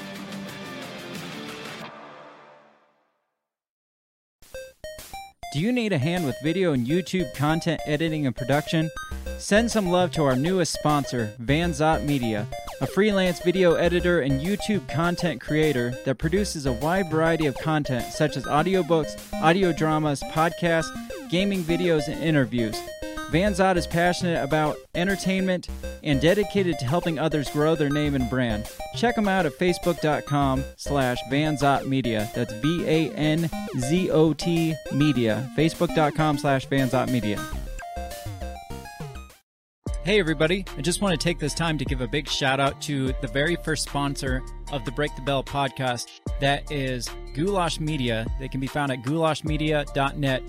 Do 5.51 5.59
you 5.59 5.73
need 5.73 5.91
a 5.91 5.97
hand 5.97 6.25
with 6.25 6.39
video 6.41 6.71
and 6.71 6.87
YouTube 6.87 7.35
content 7.35 7.81
editing 7.85 8.25
and 8.25 8.33
production? 8.33 8.89
Send 9.37 9.69
some 9.69 9.89
love 9.89 10.11
to 10.11 10.23
our 10.23 10.37
newest 10.37 10.71
sponsor, 10.71 11.33
Van 11.39 11.71
Vanzot 11.73 12.05
Media, 12.05 12.47
a 12.79 12.87
freelance 12.87 13.41
video 13.41 13.73
editor 13.73 14.21
and 14.21 14.39
YouTube 14.39 14.87
content 14.89 15.41
creator 15.41 15.93
that 16.05 16.19
produces 16.19 16.67
a 16.67 16.71
wide 16.71 17.11
variety 17.11 17.47
of 17.47 17.57
content 17.57 18.13
such 18.13 18.37
as 18.37 18.45
audiobooks, 18.45 19.21
audio 19.41 19.73
dramas, 19.73 20.23
podcasts, 20.31 20.89
gaming 21.29 21.63
videos, 21.63 22.07
and 22.07 22.23
interviews. 22.23 22.79
Vanzot 23.31 23.77
is 23.77 23.87
passionate 23.87 24.43
about 24.43 24.75
entertainment 24.93 25.69
and 26.03 26.19
dedicated 26.19 26.77
to 26.79 26.85
helping 26.85 27.17
others 27.17 27.49
grow 27.49 27.75
their 27.75 27.89
name 27.89 28.13
and 28.13 28.29
brand. 28.29 28.69
Check 28.97 29.15
them 29.15 29.29
out 29.29 29.45
at 29.45 29.53
facebook.com 29.53 30.65
slash 30.75 31.17
Vanzot 31.31 31.85
Media. 31.85 32.29
That's 32.35 32.51
V-A-N-Z-O-T 32.55 33.15
Media. 34.91 35.49
Facebook.com 35.57 36.37
slash 36.39 36.67
Vanzot 36.67 37.09
Media. 37.09 37.41
Hey 40.03 40.19
everybody, 40.19 40.65
I 40.77 40.81
just 40.81 40.99
want 40.99 41.17
to 41.17 41.23
take 41.23 41.37
this 41.37 41.53
time 41.53 41.77
to 41.77 41.85
give 41.85 42.01
a 42.01 42.07
big 42.07 42.27
shout 42.27 42.59
out 42.59 42.81
to 42.81 43.13
the 43.21 43.27
very 43.27 43.55
first 43.63 43.83
sponsor 43.83 44.41
of 44.71 44.83
the 44.83 44.91
Break 44.91 45.15
the 45.15 45.21
Bell 45.21 45.43
podcast. 45.43 46.07
That 46.39 46.69
is 46.71 47.07
Goulash 47.35 47.79
Media. 47.79 48.25
They 48.39 48.47
can 48.47 48.59
be 48.59 48.67
found 48.67 48.91
at 48.91 49.03
goulashmedia.net. 49.03 50.43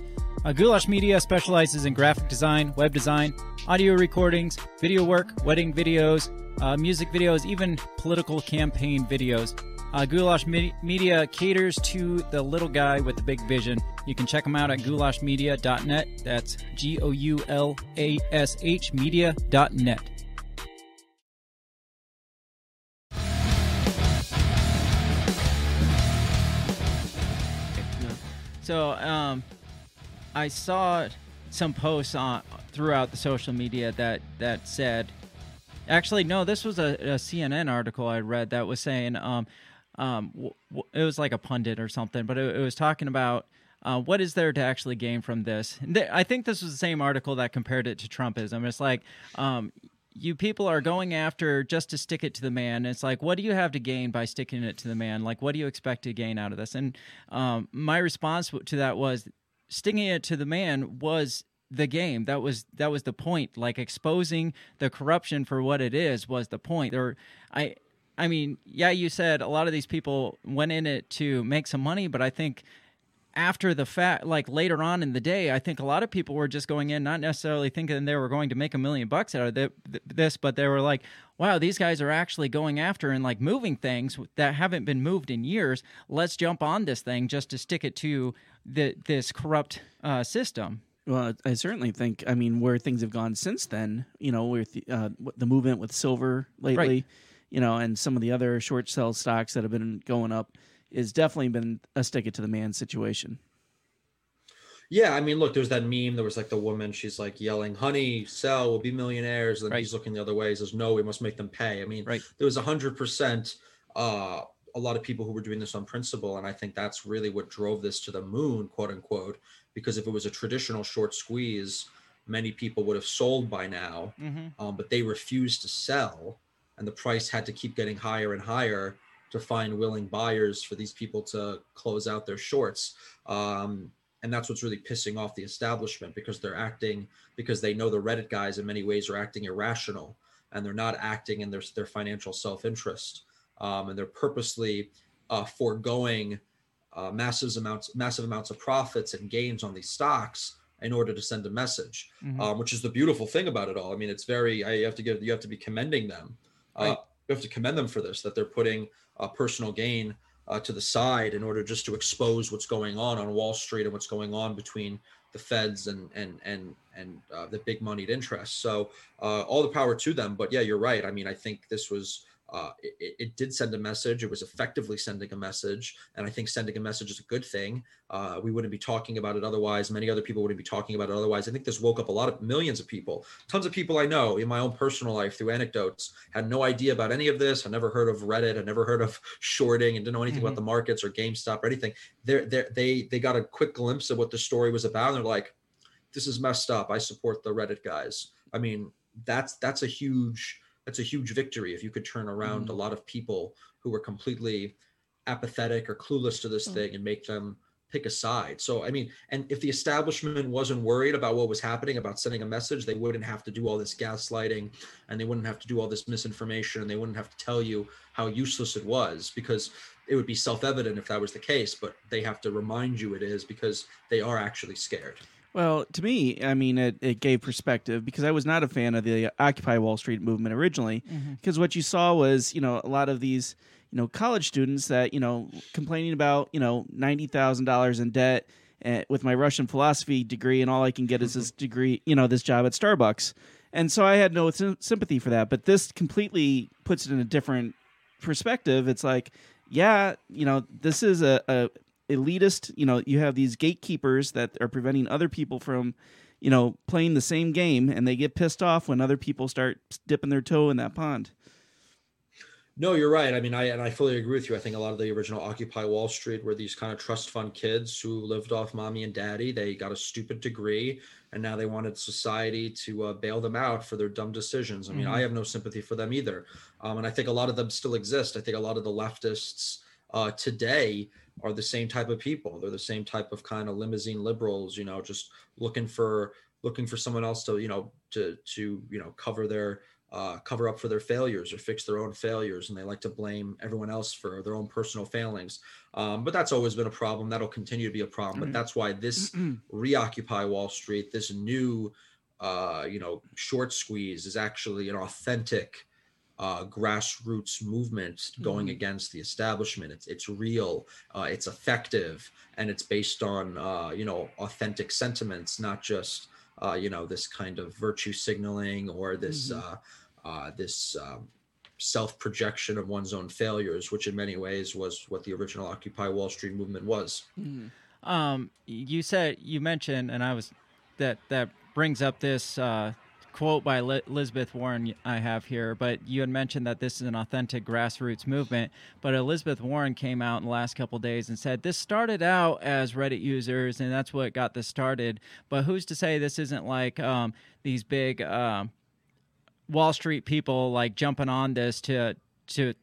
Uh, 0.45 0.53
Goulash 0.53 0.89
Media 0.89 1.20
specializes 1.20 1.85
in 1.85 1.95
graphic 1.95 2.28
design, 2.28 2.72
web 2.76 2.93
design, 2.93 3.35
audio 3.68 3.95
recordings, 3.95 4.59
video 4.80 5.05
work, 5.05 5.45
wedding 5.45 5.72
videos, 5.72 6.30
uh, 6.61 6.76
music 6.76 7.09
videos, 7.12 7.45
even 7.47 7.78
political 7.97 8.41
campaign 8.41 9.05
videos. 9.07 9.59
Uh, 9.93 10.07
Goulash 10.07 10.47
Me- 10.47 10.72
Media 10.83 11.26
caters 11.26 11.76
to 11.83 12.18
the 12.30 12.41
little 12.43 12.68
guy 12.68 13.01
with 13.01 13.16
the 13.16 13.22
big 13.22 13.41
vision. 13.47 13.78
You 14.07 14.14
can 14.14 14.26
check 14.26 14.45
them 14.45 14.57
out 14.57 14.70
at 14.70 14.78
goulashmedia.net. 14.80 16.09
That's 16.24 16.57
G 16.74 16.99
O 17.01 17.11
U 17.11 17.45
L 17.49 17.76
A 17.99 18.18
S 18.33 18.57
H 18.62 18.93
media.net. 18.93 20.01
So, 28.62 28.93
um, 28.93 29.43
I 30.35 30.49
saw 30.49 31.09
some 31.51 31.74
posts 31.74 32.14
on 32.14 32.43
throughout 32.72 33.11
the 33.11 33.16
social 33.16 33.53
media 33.53 33.93
that 33.93 34.22
that 34.39 34.66
said, 34.66 35.12
actually, 35.89 36.24
no, 36.24 36.45
this 36.45 36.64
was 36.64 36.78
a, 36.78 36.95
a 36.95 37.16
CNN 37.16 37.70
article 37.70 38.07
I 38.07 38.20
read 38.20 38.51
that 38.51 38.66
was 38.66 38.80
saying, 38.80 39.16
um, 39.16 39.47
um, 39.97 40.30
w- 40.35 40.55
w- 40.70 40.89
it 40.95 41.05
was 41.05 41.18
like 41.18 41.33
a 41.33 41.39
pundit 41.39 41.78
or 41.78 41.89
something, 41.89 42.24
but 42.24 42.39
it, 42.39 42.57
it 42.57 42.61
was 42.61 42.74
talking 42.74 43.09
about. 43.09 43.47
Uh, 43.85 44.01
what 44.01 44.20
is 44.20 44.35
there 44.35 44.53
to 44.53 44.61
actually 44.61 44.95
gain 44.95 45.20
from 45.20 45.43
this? 45.43 45.76
Th- 45.93 46.09
I 46.12 46.22
think 46.22 46.47
this 46.47 46.62
was 46.62 46.70
the 46.70 46.78
same 46.78 47.03
article 47.03 47.35
that 47.35 47.53
compared 47.53 47.89
it 47.89 47.99
to 47.99 48.09
Trumpism. 48.09 48.64
It's 48.64 48.78
like, 48.78 49.03
um, 49.35 49.72
you 50.14 50.35
people 50.35 50.68
are 50.68 50.80
going 50.80 51.14
after 51.14 51.64
just 51.64 51.91
to 51.91 51.99
stick 51.99 52.22
it 52.22 52.35
to 52.35 52.43
the 52.43 52.51
man. 52.51 52.87
It's 52.87 53.03
like, 53.03 53.22
what 53.22 53.37
do 53.37 53.43
you 53.43 53.55
have 53.55 53.72
to 53.72 53.80
gain 53.80 54.11
by 54.11 54.24
sticking 54.24 54.62
it 54.62 54.76
to 54.78 54.89
the 54.89 54.95
man? 54.95 55.24
Like, 55.24 55.43
what 55.43 55.53
do 55.53 55.59
you 55.59 55.66
expect 55.66 56.05
to 56.05 56.12
gain 56.12 56.39
out 56.39 56.53
of 56.53 56.59
this? 56.59 56.74
And 56.74 56.97
um, 57.30 57.68
my 57.72 57.99
response 57.99 58.53
to 58.66 58.76
that 58.76 58.97
was, 58.97 59.26
sticking 59.73 60.07
it 60.07 60.23
to 60.25 60.37
the 60.37 60.47
man 60.47 60.99
was 60.99 61.45
the 61.70 61.87
game. 61.87 62.27
That 62.27 62.43
was 62.43 62.66
that 62.75 62.91
was 62.91 63.05
the 63.05 63.12
point. 63.12 63.57
Like 63.57 63.79
exposing 63.79 64.53
the 64.79 64.91
corruption 64.91 65.45
for 65.45 65.62
what 65.62 65.81
it 65.81 65.95
is 65.95 66.29
was 66.29 66.49
the 66.49 66.59
point. 66.59 66.93
There, 66.93 67.16
I. 67.53 67.77
I 68.18 68.29
mean, 68.29 68.59
yeah, 68.66 68.91
you 68.91 69.09
said 69.09 69.41
a 69.41 69.49
lot 69.49 69.66
of 69.66 69.73
these 69.73 69.87
people 69.87 70.39
went 70.45 70.70
in 70.70 70.87
it 70.87 71.09
to 71.11 71.43
make 71.45 71.66
some 71.66 71.81
money, 71.81 72.09
but 72.09 72.20
I 72.20 72.29
think 72.29 72.62
after 73.35 73.74
the 73.74 73.87
fact, 73.87 74.24
like 74.26 74.49
later 74.49 74.83
on 74.83 75.03
in 75.03 75.12
the 75.12 75.20
day, 75.20 75.51
I 75.53 75.59
think 75.59 75.80
a 75.80 75.85
lot 75.85 76.03
of 76.03 76.11
people 76.11 76.35
were 76.35 76.49
just 76.49 76.68
going 76.68 76.91
in, 76.91 77.03
not 77.03 77.20
necessarily 77.20 77.70
thinking 77.70 78.05
they 78.05 78.16
were 78.16 78.28
going 78.28 78.49
to 78.51 78.55
make 78.55 78.74
a 78.74 78.78
million 78.78 79.09
bucks 79.09 79.35
out 79.35 79.47
of 79.49 79.55
th- 79.55 79.70
th- 79.91 80.03
this, 80.07 80.37
but 80.37 80.57
they 80.57 80.66
were 80.68 80.80
like, 80.80 81.03
wow, 81.39 81.59
these 81.59 81.78
guys 81.78 82.01
are 82.01 82.11
actually 82.11 82.49
going 82.49 82.78
after 82.78 83.11
and 83.11 83.24
like 83.24 83.41
moving 83.41 83.76
things 83.76 84.18
that 84.37 84.55
haven't 84.55 84.85
been 84.85 85.03
moved 85.03 85.30
in 85.30 85.45
years. 85.45 85.83
Let's 86.09 86.37
jump 86.37 86.62
on 86.62 86.85
this 86.85 87.01
thing 87.01 87.28
just 87.28 87.51
to 87.51 87.59
stick 87.59 87.85
it 87.85 87.97
to 87.97 88.35
the, 88.66 88.95
this 89.07 89.33
corrupt 89.33 89.80
uh, 90.05 90.22
system. 90.24 90.83
Well, 91.07 91.33
I 91.45 91.55
certainly 91.55 91.91
think. 91.91 92.22
I 92.28 92.35
mean, 92.35 92.61
where 92.61 92.78
things 92.78 93.01
have 93.01 93.11
gone 93.11 93.35
since 93.35 93.66
then, 93.66 94.07
you 94.20 94.30
know, 94.30 94.45
with 94.47 94.72
the, 94.72 94.85
uh, 94.89 95.09
the 95.37 95.47
movement 95.47 95.80
with 95.80 95.91
silver 95.93 96.47
lately, 96.61 96.87
Right. 96.89 97.05
you 97.51 97.61
know, 97.61 97.76
and 97.78 97.99
some 97.99 98.14
of 98.14 98.22
the 98.22 98.30
other 98.30 98.61
short 98.61 98.89
sell 98.89 99.12
stocks 99.12 99.55
that 99.55 99.64
have 99.64 99.72
been 99.72 100.01
going 100.07 100.30
up, 100.30 100.57
is 100.93 101.12
definitely 101.12 101.49
been 101.49 101.80
a 101.97 102.05
stick 102.05 102.26
it 102.26 102.34
to 102.34 102.43
the 102.43 102.49
man 102.49 102.72
situation. 102.72 103.38
Yeah, 104.90 105.14
I 105.14 105.20
mean, 105.20 105.38
look, 105.38 105.55
there's 105.55 105.70
that 105.70 105.84
meme. 105.84 106.16
There 106.16 106.24
was 106.24 106.36
like 106.36 106.51
the 106.51 106.57
woman, 106.59 106.93
she's 106.93 107.18
like 107.18 107.40
yelling, 107.40 107.74
"Honey, 107.74 108.26
sell, 108.26 108.68
we'll 108.70 108.78
be 108.78 108.93
millionaires." 108.93 109.62
And 109.62 109.70
then 109.70 109.76
Right. 109.76 109.80
he's 109.80 109.95
looking 109.95 110.12
the 110.12 110.20
other 110.20 110.34
way. 110.34 110.51
He 110.51 110.55
says, 110.57 110.74
"No, 110.74 110.93
we 110.93 111.03
must 111.03 111.22
make 111.22 111.36
them 111.38 111.49
pay." 111.49 111.80
I 111.80 111.86
mean, 111.86 112.05
Right. 112.05 112.20
there 112.36 112.45
was 112.45 112.59
a 112.59 112.62
hundred 112.62 112.97
percent 112.97 113.57
uh, 113.97 114.43
a 114.74 114.78
lot 114.78 114.97
of 114.97 115.03
people 115.03 115.26
who 115.26 115.32
were 115.32 115.43
doing 115.43 115.59
this 115.59 115.74
on 115.74 115.84
principle, 115.84 116.38
and 116.38 116.47
I 116.47 116.53
think 116.53 116.74
that's 116.74 117.05
really 117.05 117.28
what 117.28 117.51
drove 117.51 117.82
this 117.82 118.01
to 118.01 118.11
the 118.11 118.22
moon, 118.22 118.68
quote 118.68 118.90
unquote. 118.90 119.38
Because 119.74 119.99
if 119.99 120.07
it 120.07 120.11
was 120.11 120.24
a 120.26 120.30
traditional 120.30 120.82
short 120.82 121.14
squeeze, 121.14 121.88
many 122.26 122.53
people 122.53 122.82
would 122.84 122.97
have 122.97 123.05
sold 123.05 123.51
by 123.51 123.66
now, 123.66 124.14
um, 124.59 124.76
but 124.76 124.88
they 124.88 125.03
refused 125.03 125.61
to 125.62 125.68
sell, 125.68 126.40
and 126.78 126.86
the 126.86 126.93
price 126.93 127.28
had 127.28 127.45
to 127.47 127.53
keep 127.53 127.76
getting 127.76 127.97
higher 127.97 128.32
and 128.32 128.40
higher 128.43 128.97
to 129.33 129.41
find 129.41 129.76
willing 129.76 130.07
buyers 130.07 130.62
for 130.62 130.76
these 130.76 130.93
people 130.93 131.22
to 131.22 131.61
close 131.74 132.07
out 132.07 132.26
their 132.26 132.39
shorts. 132.39 132.95
Um, 133.26 133.91
and 134.22 134.33
that's 134.33 134.49
what's 134.49 134.62
really 134.62 134.78
pissing 134.78 135.18
off 135.18 135.35
the 135.35 135.43
establishment 135.43 136.14
because 136.14 136.39
they're 136.39 136.57
acting 136.57 137.09
because 137.35 137.61
they 137.61 137.74
know 137.74 137.91
the 137.91 138.01
Reddit 138.01 138.30
guys 138.30 138.59
in 138.59 138.66
many 138.66 138.85
ways 138.85 139.11
are 139.11 139.16
acting 139.16 139.45
irrational 139.45 140.16
and 140.53 140.64
they're 140.64 140.72
not 140.72 140.97
acting 141.01 141.41
in 141.41 141.51
their 141.51 141.62
their 141.74 141.87
financial 141.87 142.33
self 142.33 142.64
interest, 142.64 143.22
um, 143.61 143.89
and 143.89 143.99
they're 143.99 144.07
purposely 144.07 144.91
uh, 145.30 145.45
foregoing 145.45 146.39
uh, 146.95 147.11
massive 147.11 147.57
amounts 147.57 147.97
massive 147.97 148.24
amounts 148.24 148.51
of 148.51 148.59
profits 148.59 149.14
and 149.14 149.30
gains 149.30 149.64
on 149.64 149.74
these 149.74 149.91
stocks 149.91 150.57
in 150.83 150.93
order 150.93 151.12
to 151.14 151.22
send 151.22 151.47
a 151.47 151.51
message, 151.51 152.11
um, 152.41 152.59
which 152.59 152.72
is 152.72 152.83
the 152.83 152.89
beautiful 152.89 153.26
thing 153.26 153.49
about 153.49 153.68
it 153.68 153.76
all. 153.76 153.93
I 153.93 153.97
mean, 153.97 154.11
it's 154.11 154.24
very 154.24 154.62
I, 154.62 154.74
you 154.74 154.85
have 154.85 154.95
to 154.97 155.03
give 155.03 155.22
you 155.22 155.30
have 155.33 155.41
to 155.41 155.49
be 155.49 155.57
commending 155.57 156.07
them. 156.07 156.37
Uh, 156.76 156.85
Right. 156.85 156.99
You 157.28 157.37
have 157.37 157.43
to 157.43 157.49
commend 157.49 157.78
them 157.78 157.87
for 157.87 158.03
this 158.03 158.20
that 158.22 158.35
they're 158.35 158.45
putting 158.45 158.89
uh, 159.23 159.29
personal 159.29 159.73
gain 159.73 160.14
uh, 160.49 160.61
to 160.61 160.73
the 160.73 160.81
side 160.81 161.33
in 161.35 161.43
order 161.43 161.62
just 161.62 161.87
to 161.87 161.95
expose 161.95 162.53
what's 162.53 162.66
going 162.66 162.99
on 162.99 163.18
on 163.18 163.33
Wall 163.33 163.55
Street 163.55 163.85
and 163.85 163.93
what's 163.93 164.09
going 164.09 164.35
on 164.35 164.55
between 164.55 164.99
the 165.33 165.39
Feds 165.39 165.87
and 165.87 166.11
and 166.14 166.41
and 166.45 166.75
and 166.95 167.20
uh, 167.35 167.47
the 167.47 167.59
big 167.61 167.81
moneyed 167.81 168.11
interests. 168.11 168.57
So 168.57 168.91
uh, 169.23 169.43
all 169.43 169.62
the 169.62 169.68
power 169.68 169.95
to 169.95 170.12
them. 170.12 170.35
But 170.35 170.53
yeah, 170.53 170.61
you're 170.61 170.79
right. 170.79 171.05
I 171.05 171.11
mean, 171.11 171.27
I 171.27 171.35
think 171.35 171.68
this 171.68 171.91
was. 171.91 172.27
Uh, 172.53 172.70
it, 172.82 173.16
it 173.18 173.36
did 173.36 173.53
send 173.53 173.72
a 173.74 173.78
message. 173.78 174.22
It 174.22 174.30
was 174.30 174.42
effectively 174.42 174.98
sending 174.98 175.32
a 175.32 175.36
message, 175.36 175.96
and 176.16 176.26
I 176.26 176.30
think 176.30 176.48
sending 176.48 176.76
a 176.76 176.80
message 176.80 177.11
is 177.11 177.18
a 177.18 177.24
good 177.24 177.44
thing. 177.44 177.82
Uh, 178.11 178.40
we 178.42 178.50
wouldn't 178.50 178.70
be 178.70 178.78
talking 178.78 179.16
about 179.16 179.36
it 179.36 179.42
otherwise. 179.44 179.90
Many 179.90 180.11
other 180.11 180.20
people 180.20 180.42
wouldn't 180.42 180.59
be 180.59 180.64
talking 180.64 180.94
about 180.94 181.09
it 181.09 181.16
otherwise. 181.16 181.48
I 181.48 181.53
think 181.53 181.64
this 181.64 181.80
woke 181.80 181.98
up 181.98 182.11
a 182.11 182.12
lot 182.12 182.28
of 182.28 182.42
millions 182.42 182.78
of 182.78 182.86
people. 182.86 183.24
Tons 183.48 183.64
of 183.64 183.72
people 183.72 183.96
I 183.96 184.05
know 184.05 184.36
in 184.36 184.48
my 184.48 184.59
own 184.59 184.72
personal 184.72 185.14
life 185.14 185.38
through 185.38 185.50
anecdotes 185.50 186.12
had 186.32 186.50
no 186.50 186.62
idea 186.62 186.92
about 186.92 187.11
any 187.11 187.28
of 187.28 187.38
this. 187.38 187.66
I 187.66 187.70
never 187.70 187.88
heard 187.88 188.11
of 188.11 188.22
Reddit. 188.22 188.59
I 188.59 188.62
never 188.62 188.84
heard 188.84 189.00
of 189.00 189.18
shorting 189.40 189.96
and 189.96 190.05
didn't 190.05 190.14
know 190.14 190.22
anything 190.22 190.42
about 190.42 190.55
the 190.55 190.61
markets 190.61 191.03
or 191.03 191.11
GameStop 191.11 191.62
or 191.62 191.66
anything. 191.66 191.94
They're, 192.24 192.44
they're, 192.44 192.68
they 192.74 193.09
they 193.11 193.18
got 193.18 193.34
a 193.34 193.44
quick 193.44 193.74
glimpse 193.74 194.11
of 194.11 194.18
what 194.18 194.30
the 194.30 194.38
story 194.38 194.70
was 194.70 194.84
about, 194.84 195.09
and 195.09 195.16
they're 195.16 195.22
like, 195.24 195.55
"This 196.12 196.26
is 196.26 196.38
messed 196.38 196.70
up. 196.70 196.90
I 196.90 196.98
support 196.98 197.42
the 197.42 197.50
Reddit 197.50 197.82
guys." 197.82 198.28
I 198.53 198.59
mean, 198.59 198.90
that's 199.24 199.57
that's 199.57 199.82
a 199.82 199.86
huge 199.86 200.61
that's 200.85 200.99
a 200.99 201.03
huge 201.05 201.35
victory 201.35 201.74
if 201.74 201.83
you 201.83 201.91
could 201.91 202.05
turn 202.05 202.28
around 202.28 202.62
a 202.62 202.66
mm-hmm. 202.66 202.78
lot 202.78 202.93
of 202.93 203.07
people 203.07 203.55
who 203.80 203.91
were 203.91 204.01
completely 204.01 204.76
apathetic 205.26 205.89
or 205.89 205.95
clueless 205.95 206.41
to 206.41 206.49
this 206.49 206.68
mm. 206.68 206.74
thing 206.74 206.95
and 206.95 207.05
make 207.05 207.24
them 207.24 207.57
pick 207.93 208.07
a 208.07 208.11
side. 208.11 208.61
So 208.61 208.85
I 208.85 208.91
mean, 208.91 209.11
and 209.28 209.45
if 209.51 209.61
the 209.61 209.68
establishment 209.68 210.49
wasn't 210.49 210.83
worried 210.83 211.14
about 211.14 211.37
what 211.37 211.49
was 211.49 211.61
happening 211.61 211.99
about 211.99 212.18
sending 212.18 212.43
a 212.43 212.47
message, 212.47 212.87
they 212.87 212.95
wouldn't 212.95 213.24
have 213.24 213.45
to 213.45 213.51
do 213.51 213.68
all 213.68 213.76
this 213.76 213.95
gaslighting 213.95 214.70
and 215.09 215.20
they 215.20 215.24
wouldn't 215.24 215.47
have 215.47 215.59
to 215.61 215.68
do 215.68 215.78
all 215.78 215.89
this 215.89 216.09
misinformation 216.09 216.80
and 216.80 216.91
they 216.91 216.97
wouldn't 216.97 217.16
have 217.16 217.30
to 217.30 217.45
tell 217.45 217.61
you 217.61 217.87
how 218.14 218.26
useless 218.26 218.76
it 218.76 218.85
was 218.85 219.30
because 219.37 219.70
it 220.09 220.16
would 220.16 220.26
be 220.26 220.35
self-evident 220.35 220.99
if 220.99 221.07
that 221.07 221.20
was 221.20 221.33
the 221.33 221.39
case, 221.39 221.74
but 221.74 221.95
they 222.11 222.22
have 222.22 222.41
to 222.41 222.51
remind 222.51 223.01
you 223.01 223.14
it 223.14 223.22
is 223.22 223.45
because 223.45 223.87
they 224.11 224.20
are 224.20 224.39
actually 224.39 224.74
scared. 224.74 225.18
Well, 225.55 225.84
to 225.92 226.03
me, 226.03 226.42
I 226.42 226.55
mean, 226.55 226.78
it, 226.78 226.96
it 227.03 227.20
gave 227.20 227.42
perspective 227.42 228.05
because 228.05 228.24
I 228.24 228.30
was 228.30 228.46
not 228.46 228.62
a 228.62 228.68
fan 228.68 228.94
of 228.94 229.05
the 229.05 229.30
Occupy 229.38 229.78
Wall 229.78 229.96
Street 229.96 230.22
movement 230.22 230.55
originally. 230.55 231.03
Because 231.40 231.59
what 231.59 231.76
you 231.76 231.82
saw 231.82 232.14
was, 232.14 232.55
you 232.55 232.61
know, 232.61 232.80
a 232.82 232.88
lot 232.88 233.09
of 233.11 233.20
these, 233.20 233.55
you 233.90 233.98
know, 233.98 234.09
college 234.09 234.48
students 234.48 234.88
that, 234.88 235.12
you 235.12 235.20
know, 235.20 235.50
complaining 235.74 236.14
about, 236.14 236.48
you 236.53 236.61
know, 236.61 236.86
ninety 236.90 237.26
thousand 237.26 237.66
dollars 237.66 238.00
in 238.00 238.11
debt 238.11 238.48
uh, 238.84 239.03
with 239.11 239.24
my 239.24 239.34
Russian 239.34 239.66
philosophy 239.66 240.24
degree, 240.24 240.62
and 240.62 240.70
all 240.70 240.84
I 240.84 240.90
can 240.90 241.07
get 241.07 241.22
is 241.22 241.34
this 241.34 241.50
degree, 241.66 242.00
you 242.07 242.16
know, 242.16 242.26
this 242.26 242.42
job 242.42 242.64
at 242.64 242.72
Starbucks. 242.72 243.34
And 243.74 243.90
so 243.90 244.05
I 244.05 244.16
had 244.16 244.32
no 244.32 244.50
sym- 244.50 244.76
sympathy 244.80 245.18
for 245.18 245.30
that. 245.30 245.50
But 245.50 245.64
this 245.64 245.92
completely 245.92 246.70
puts 246.84 247.07
it 247.07 247.12
in 247.12 247.20
a 247.20 247.24
different 247.24 247.74
perspective. 248.20 248.88
It's 248.88 249.05
like, 249.05 249.32
yeah, 249.68 250.14
you 250.28 250.44
know, 250.44 250.64
this 250.80 251.03
is 251.03 251.22
a, 251.22 251.42
a 251.48 251.70
elitist 252.09 252.72
you 252.76 252.84
know 252.84 253.03
you 253.07 253.18
have 253.18 253.34
these 253.34 253.57
gatekeepers 253.57 254.32
that 254.32 254.50
are 254.61 254.68
preventing 254.68 255.09
other 255.09 255.28
people 255.28 255.61
from 255.61 255.94
you 256.40 256.50
know 256.50 256.76
playing 256.86 257.14
the 257.14 257.20
same 257.20 257.53
game 257.53 257.88
and 257.88 258.07
they 258.07 258.16
get 258.16 258.34
pissed 258.34 258.62
off 258.62 258.88
when 258.88 259.00
other 259.00 259.16
people 259.16 259.48
start 259.48 259.78
dipping 260.07 260.30
their 260.30 260.42
toe 260.42 260.70
in 260.70 260.76
that 260.76 260.94
pond 260.94 261.30
No, 262.78 262.94
you're 262.94 263.11
right. 263.11 263.34
I 263.34 263.40
mean, 263.40 263.53
I 263.53 263.64
and 263.64 263.82
I 263.82 263.90
fully 263.90 264.16
agree 264.16 264.32
with 264.32 264.48
you. 264.48 264.57
I 264.57 264.59
think 264.59 264.76
a 264.76 264.78
lot 264.78 264.94
of 264.94 264.98
the 264.98 265.11
original 265.11 265.42
Occupy 265.42 265.84
Wall 265.84 266.09
Street 266.09 266.42
were 266.42 266.55
these 266.55 266.74
kind 266.74 266.90
of 266.90 266.98
trust 266.98 267.28
fund 267.28 267.53
kids 267.53 268.00
who 268.00 268.24
lived 268.24 268.50
off 268.50 268.72
mommy 268.72 269.05
and 269.05 269.12
daddy. 269.12 269.53
They 269.53 269.74
got 269.74 269.92
a 269.92 269.96
stupid 269.96 270.40
degree, 270.40 271.00
and 271.32 271.42
now 271.42 271.55
they 271.55 271.66
wanted 271.66 271.98
society 271.98 272.70
to 272.70 273.05
uh, 273.05 273.12
bail 273.12 273.42
them 273.42 273.57
out 273.57 273.84
for 273.84 273.96
their 273.96 274.09
dumb 274.09 274.32
decisions. 274.32 274.88
I 274.88 274.94
mean, 274.94 275.07
I 275.07 275.20
have 275.20 275.32
no 275.32 275.42
sympathy 275.42 275.82
for 275.82 275.96
them 275.96 276.14
either, 276.14 276.46
um, 276.80 276.96
and 276.96 277.07
I 277.07 277.11
think 277.11 277.28
a 277.28 277.32
lot 277.32 277.50
of 277.50 277.57
them 277.57 277.68
still 277.68 277.94
exist. 277.94 278.38
I 278.38 278.40
think 278.40 278.57
a 278.57 278.61
lot 278.61 278.78
of 278.78 278.84
the 278.84 278.90
leftists 278.90 279.80
uh, 280.14 280.30
today 280.30 281.11
are 281.43 281.53
the 281.53 281.62
same 281.62 281.89
type 281.89 282.09
of 282.09 282.18
people. 282.18 282.59
They're 282.61 282.70
the 282.70 282.78
same 282.78 283.05
type 283.05 283.33
of 283.33 283.43
kind 283.43 283.68
of 283.68 283.76
limousine 283.76 284.22
liberals, 284.22 284.76
you 284.76 284.85
know, 284.85 285.01
just 285.01 285.30
looking 285.59 285.87
for 285.87 286.33
looking 286.62 286.87
for 286.87 286.97
someone 286.97 287.24
else 287.24 287.45
to, 287.45 287.59
you 287.59 287.68
know, 287.68 287.93
to 288.12 288.37
to 288.55 288.83
you 288.91 288.99
know 288.99 289.12
cover 289.16 289.47
their 289.47 289.80
uh, 290.12 290.37
cover 290.41 290.68
up 290.68 290.78
for 290.78 290.89
their 290.89 291.01
failures 291.01 291.53
or 291.53 291.59
fix 291.59 291.85
their 291.85 291.99
own 291.99 292.12
failures, 292.12 292.68
and 292.68 292.76
they 292.76 292.83
like 292.83 293.01
to 293.01 293.09
blame 293.09 293.57
everyone 293.62 293.91
else 293.91 294.12
for 294.12 294.43
their 294.43 294.55
own 294.55 294.66
personal 294.66 295.07
failings. 295.07 295.61
Um, 295.95 296.22
but 296.22 296.35
that's 296.35 296.53
always 296.53 296.74
been 296.74 296.87
a 296.87 296.91
problem. 296.91 297.30
That'll 297.30 297.49
continue 297.49 297.89
to 297.89 297.93
be 297.93 298.03
a 298.03 298.07
problem. 298.07 298.41
But 298.41 298.53
that's 298.53 298.76
why 298.76 298.93
this 298.93 299.35
reoccupy 299.70 300.45
Wall 300.45 300.68
Street, 300.68 301.11
this 301.12 301.33
new, 301.33 301.93
uh, 302.41 302.87
you 302.89 302.99
know, 302.99 303.22
short 303.37 303.72
squeeze 303.72 304.26
is 304.26 304.37
actually 304.37 304.91
an 304.91 304.97
authentic 304.97 305.87
uh, 306.43 306.64
grassroots 306.64 307.64
movement 307.64 308.32
going 308.43 308.70
against 308.70 309.12
the 309.12 309.20
establishment. 309.20 309.93
It's 309.93 310.09
it's 310.09 310.28
real, 310.28 310.88
uh, 311.14 311.28
it's 311.30 311.47
effective, 311.47 312.28
and 312.57 312.68
it's 312.68 312.82
based 312.82 313.22
on 313.22 313.57
uh, 313.57 313.90
you 313.95 314.05
know 314.05 314.28
authentic 314.40 314.90
sentiments, 314.90 315.61
not 315.61 315.82
just 315.82 316.26
uh, 316.61 316.72
you 316.72 316.90
know 316.90 317.07
this 317.07 317.28
kind 317.28 317.61
of 317.61 317.76
virtue 317.76 318.12
signaling 318.12 318.90
or 318.90 319.16
this 319.16 319.53
uh, 319.53 319.76
uh, 320.24 320.51
this 320.59 320.97
um, 321.01 321.28
self 321.78 322.18
projection 322.18 322.76
of 322.76 322.88
one's 322.88 323.14
own 323.14 323.28
failures, 323.28 323.93
which 323.93 324.09
in 324.09 324.16
many 324.16 324.36
ways 324.36 324.74
was 324.74 325.07
what 325.11 325.22
the 325.22 325.32
original 325.32 325.68
Occupy 325.68 326.09
Wall 326.09 326.28
Street 326.28 326.55
movement 326.55 326.84
was. 326.84 327.22
um, 328.03 328.51
you 328.66 329.03
said 329.03 329.36
you 329.40 329.61
mentioned, 329.61 330.11
and 330.11 330.24
I 330.24 330.34
was 330.34 330.51
that 330.97 331.18
that 331.28 331.51
brings 331.72 332.03
up 332.03 332.18
this 332.18 332.59
uh, 332.59 332.95
quote 333.33 333.64
by 333.64 333.80
Li- 333.80 334.03
Elizabeth 334.07 334.55
Warren 334.55 334.95
I 335.05 335.18
have 335.18 335.47
here. 335.47 335.74
But 335.74 336.07
you 336.07 336.20
had 336.20 336.28
mentioned 336.28 336.66
that 336.66 336.80
this 336.80 337.01
is 337.01 337.09
an 337.09 337.14
authentic 337.14 337.64
grassroots 337.64 338.26
movement. 338.26 338.72
But 339.01 339.14
Elizabeth 339.14 339.61
Warren 339.61 339.95
came 339.95 340.22
out 340.22 340.39
in 340.39 340.45
the 340.45 340.51
last 340.51 340.74
couple 340.74 340.99
days 340.99 341.28
and 341.28 341.39
said 341.39 341.62
this 341.62 341.78
started 341.78 342.22
out 342.22 342.62
as 342.62 342.93
Reddit 342.93 343.20
users, 343.20 343.80
and 343.80 343.93
that's 343.93 344.12
what 344.12 344.33
got 344.33 344.55
this 344.55 344.66
started. 344.66 345.20
But 345.49 345.64
who's 345.64 345.85
to 345.87 345.95
say 345.95 346.18
this 346.18 346.39
isn't 346.39 346.66
like 346.66 347.01
um, 347.01 347.35
these 347.62 347.83
big 347.83 348.22
um 348.22 348.70
Wall 349.68 349.93
Street 349.93 350.24
people 350.24 350.70
like 350.72 350.95
jumping 350.95 351.28
on 351.28 351.55
this 351.55 351.80
to 351.83 352.14
to 352.49 352.74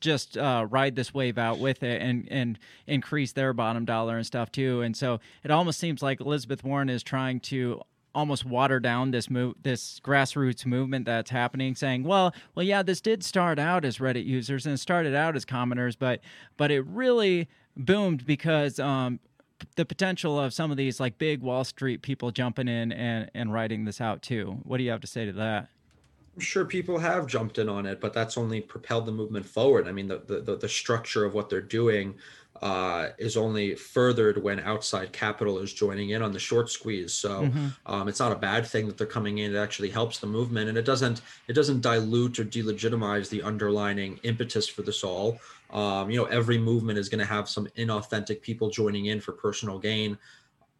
just 0.00 0.36
uh, 0.36 0.66
ride 0.68 0.94
this 0.94 1.14
wave 1.14 1.38
out 1.38 1.58
with 1.58 1.82
it 1.82 2.02
and 2.02 2.28
and 2.30 2.58
increase 2.86 3.32
their 3.32 3.52
bottom 3.52 3.84
dollar 3.84 4.16
and 4.16 4.26
stuff 4.26 4.52
too. 4.52 4.82
And 4.82 4.96
so 4.96 5.20
it 5.42 5.50
almost 5.50 5.80
seems 5.80 6.02
like 6.02 6.20
Elizabeth 6.20 6.62
Warren 6.62 6.90
is 6.90 7.02
trying 7.02 7.40
to 7.40 7.80
almost 8.16 8.46
water 8.46 8.80
down 8.80 9.10
this 9.10 9.28
move 9.28 9.54
this 9.62 10.00
grassroots 10.00 10.64
movement 10.64 11.04
that's 11.04 11.30
happening 11.30 11.74
saying 11.74 12.02
well 12.02 12.34
well 12.54 12.64
yeah 12.64 12.82
this 12.82 12.98
did 12.98 13.22
start 13.22 13.58
out 13.58 13.84
as 13.84 13.98
reddit 13.98 14.24
users 14.24 14.64
and 14.64 14.74
it 14.74 14.78
started 14.78 15.14
out 15.14 15.36
as 15.36 15.44
commoners 15.44 15.94
but 15.96 16.20
but 16.56 16.70
it 16.70 16.80
really 16.86 17.46
boomed 17.76 18.24
because 18.24 18.80
um 18.80 19.20
the 19.76 19.84
potential 19.84 20.40
of 20.40 20.54
some 20.54 20.70
of 20.70 20.78
these 20.78 20.98
like 20.98 21.18
big 21.18 21.42
wall 21.42 21.62
street 21.62 22.00
people 22.00 22.30
jumping 22.30 22.68
in 22.68 22.90
and 22.90 23.30
and 23.34 23.52
writing 23.52 23.84
this 23.84 24.00
out 24.00 24.22
too 24.22 24.58
what 24.62 24.78
do 24.78 24.82
you 24.82 24.90
have 24.90 25.02
to 25.02 25.06
say 25.06 25.26
to 25.26 25.32
that 25.32 25.68
I'm 26.34 26.40
sure 26.40 26.66
people 26.66 26.98
have 26.98 27.26
jumped 27.26 27.56
in 27.56 27.66
on 27.66 27.86
it, 27.86 27.98
but 27.98 28.12
that's 28.12 28.36
only 28.36 28.60
propelled 28.60 29.06
the 29.06 29.12
movement 29.12 29.46
forward. 29.46 29.88
I 29.88 29.92
mean, 29.92 30.06
the 30.06 30.18
the, 30.18 30.54
the 30.54 30.68
structure 30.68 31.24
of 31.24 31.32
what 31.32 31.48
they're 31.48 31.62
doing 31.62 32.14
uh, 32.62 33.08
is 33.18 33.36
only 33.36 33.74
furthered 33.74 34.42
when 34.42 34.60
outside 34.60 35.12
capital 35.12 35.58
is 35.58 35.72
joining 35.72 36.10
in 36.10 36.22
on 36.22 36.32
the 36.32 36.38
short 36.38 36.70
squeeze. 36.70 37.12
So 37.12 37.42
Mm-hmm. 37.42 37.68
um, 37.86 38.08
it's 38.08 38.18
not 38.20 38.32
a 38.32 38.36
bad 38.36 38.66
thing 38.66 38.86
that 38.86 38.96
they're 38.96 39.06
coming 39.06 39.38
in. 39.38 39.54
It 39.54 39.58
actually 39.58 39.90
helps 39.90 40.18
the 40.18 40.26
movement, 40.26 40.68
and 40.68 40.78
it 40.78 40.84
doesn't 40.84 41.22
it 41.48 41.52
doesn't 41.52 41.80
dilute 41.80 42.38
or 42.38 42.44
delegitimize 42.44 43.28
the 43.28 43.42
underlining 43.42 44.18
impetus 44.22 44.66
for 44.68 44.82
this 44.82 45.04
all. 45.04 45.38
Um, 45.70 46.10
you 46.10 46.16
know, 46.16 46.26
every 46.26 46.58
movement 46.58 46.98
is 46.98 47.08
going 47.08 47.18
to 47.18 47.26
have 47.26 47.48
some 47.48 47.66
inauthentic 47.76 48.40
people 48.40 48.70
joining 48.70 49.06
in 49.06 49.20
for 49.20 49.32
personal 49.32 49.78
gain 49.78 50.18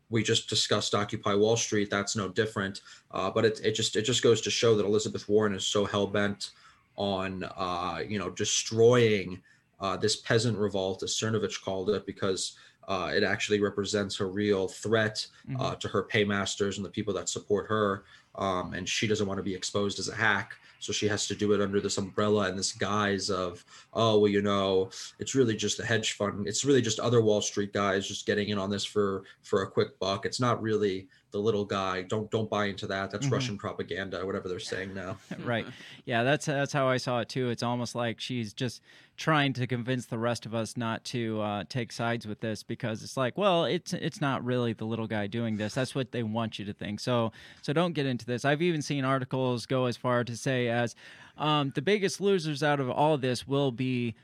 we 0.09 0.23
just 0.23 0.49
discussed 0.49 0.95
Occupy 0.95 1.35
Wall 1.35 1.57
Street. 1.57 1.91
That's 1.91 2.17
no 2.17 2.29
different. 2.29 2.83
Uh, 3.11 3.31
but 3.31 3.45
it, 3.45 3.61
it 3.65 3.73
just 3.73 3.97
it 3.97 4.03
just 4.03 4.23
goes 4.23 4.41
to 4.43 4.51
show 4.51 4.77
that 4.77 4.87
Elizabeth 4.87 5.29
Warren 5.29 5.55
is 5.55 5.67
so 5.67 5.85
hell 5.85 6.07
bent 6.07 6.51
on 6.97 7.45
uh, 7.57 8.01
you 8.07 8.19
know 8.19 8.31
destroying 8.31 9.43
uh, 9.81 9.97
this 9.97 10.17
peasant 10.17 10.59
revolt, 10.59 11.03
as 11.03 11.15
Cernovich 11.15 11.63
called 11.63 11.91
it, 11.91 12.07
because 12.07 12.57
uh, 12.89 13.11
it 13.15 13.23
actually 13.23 13.61
represents 13.61 14.21
a 14.21 14.25
real 14.25 14.69
threat 14.69 15.27
uh, 15.59 15.75
to 15.75 15.89
her 15.89 16.05
paymasters 16.05 16.77
and 16.77 16.87
the 16.87 16.91
people 16.91 17.13
that 17.15 17.29
support 17.29 17.67
her. 17.69 18.05
Um, 18.37 18.75
and 18.75 18.89
she 18.89 19.07
doesn't 19.07 19.27
want 19.27 19.39
to 19.39 19.43
be 19.43 19.55
exposed 19.55 19.99
as 19.99 20.09
a 20.09 20.15
hack. 20.15 20.55
So 20.79 20.93
she 20.93 21.09
has 21.09 21.27
to 21.27 21.35
do 21.35 21.53
it 21.53 21.61
under 21.61 21.81
this 21.81 21.99
umbrella 21.99 22.49
and 22.49 22.59
this 22.59 22.73
guise 22.73 23.31
of, 23.31 23.65
oh, 23.95 24.19
well, 24.21 24.31
you 24.31 24.43
know, 24.43 24.91
it's 25.19 25.35
really 25.35 25.57
just 25.57 25.81
a 25.81 25.85
hedge 25.85 26.13
fund. 26.13 26.47
It's 26.47 26.65
really 26.65 26.83
just 26.83 27.01
other 27.01 27.23
Wall 27.23 27.41
Street 27.41 27.73
guys 27.73 28.07
just 28.07 28.27
getting 28.27 28.51
in 28.51 28.59
on 28.59 28.71
this 28.71 28.85
for 28.85 29.25
for 29.43 29.63
a 29.63 29.71
quick 29.71 29.99
buck. 29.99 30.27
It's 30.27 30.41
not 30.41 30.63
really 30.63 31.09
the 31.37 31.43
little 31.43 31.65
guy. 31.65 32.03
Don't 32.03 32.31
don't 32.31 32.49
buy 32.49 32.67
into 32.67 32.87
that. 32.87 33.11
That's 33.11 33.29
Russian 33.29 33.59
propaganda, 33.59 34.25
whatever 34.25 34.49
they're 34.49 34.59
saying 34.59 34.95
now. 34.95 35.19
right 35.45 35.67
yeah 36.07 36.23
that's 36.23 36.47
that's 36.47 36.73
how 36.73 36.89
i 36.89 36.97
saw 36.97 37.21
it 37.21 37.29
too 37.29 37.51
it's 37.51 37.63
almost 37.63 37.95
like 37.95 38.21
she's 38.21 38.55
just 38.55 38.81
trying 39.17 39.53
to 39.53 39.67
convince 39.67 40.07
the 40.07 40.19
rest 40.19 40.47
of 40.47 40.55
us 40.55 40.77
not 40.77 41.03
to 41.05 41.41
uh, 41.41 41.65
take 41.69 41.91
sides 41.91 42.27
with 42.27 42.41
this 42.41 42.63
because 42.63 43.03
it's 43.03 43.17
like 43.17 43.37
well 43.37 43.65
it's 43.65 43.93
it's 43.93 44.21
not 44.21 44.45
really 44.45 44.73
the 44.73 44.85
little 44.85 45.07
guy 45.07 45.27
doing 45.27 45.57
this 45.57 45.75
that's 45.75 45.95
what 45.95 46.13
they 46.13 46.23
want 46.23 46.59
you 46.59 46.65
to 46.65 46.73
think 46.73 47.01
so 47.01 47.33
so 47.61 47.73
don't 47.73 47.93
get 47.93 48.07
into 48.07 48.25
this 48.25 48.45
i've 48.45 48.63
even 48.63 48.81
seen 48.81 49.05
articles 49.05 49.67
go 49.67 49.87
as 49.87 49.97
far 49.97 50.25
to 50.25 50.37
say 50.37 50.69
as 50.69 50.95
um, 51.39 51.71
the 51.75 51.83
biggest 51.83 52.19
losers 52.21 52.63
out 52.63 52.81
of 52.81 52.89
all 52.89 53.19
this 53.19 53.47
will 53.47 53.71
be 53.71 54.15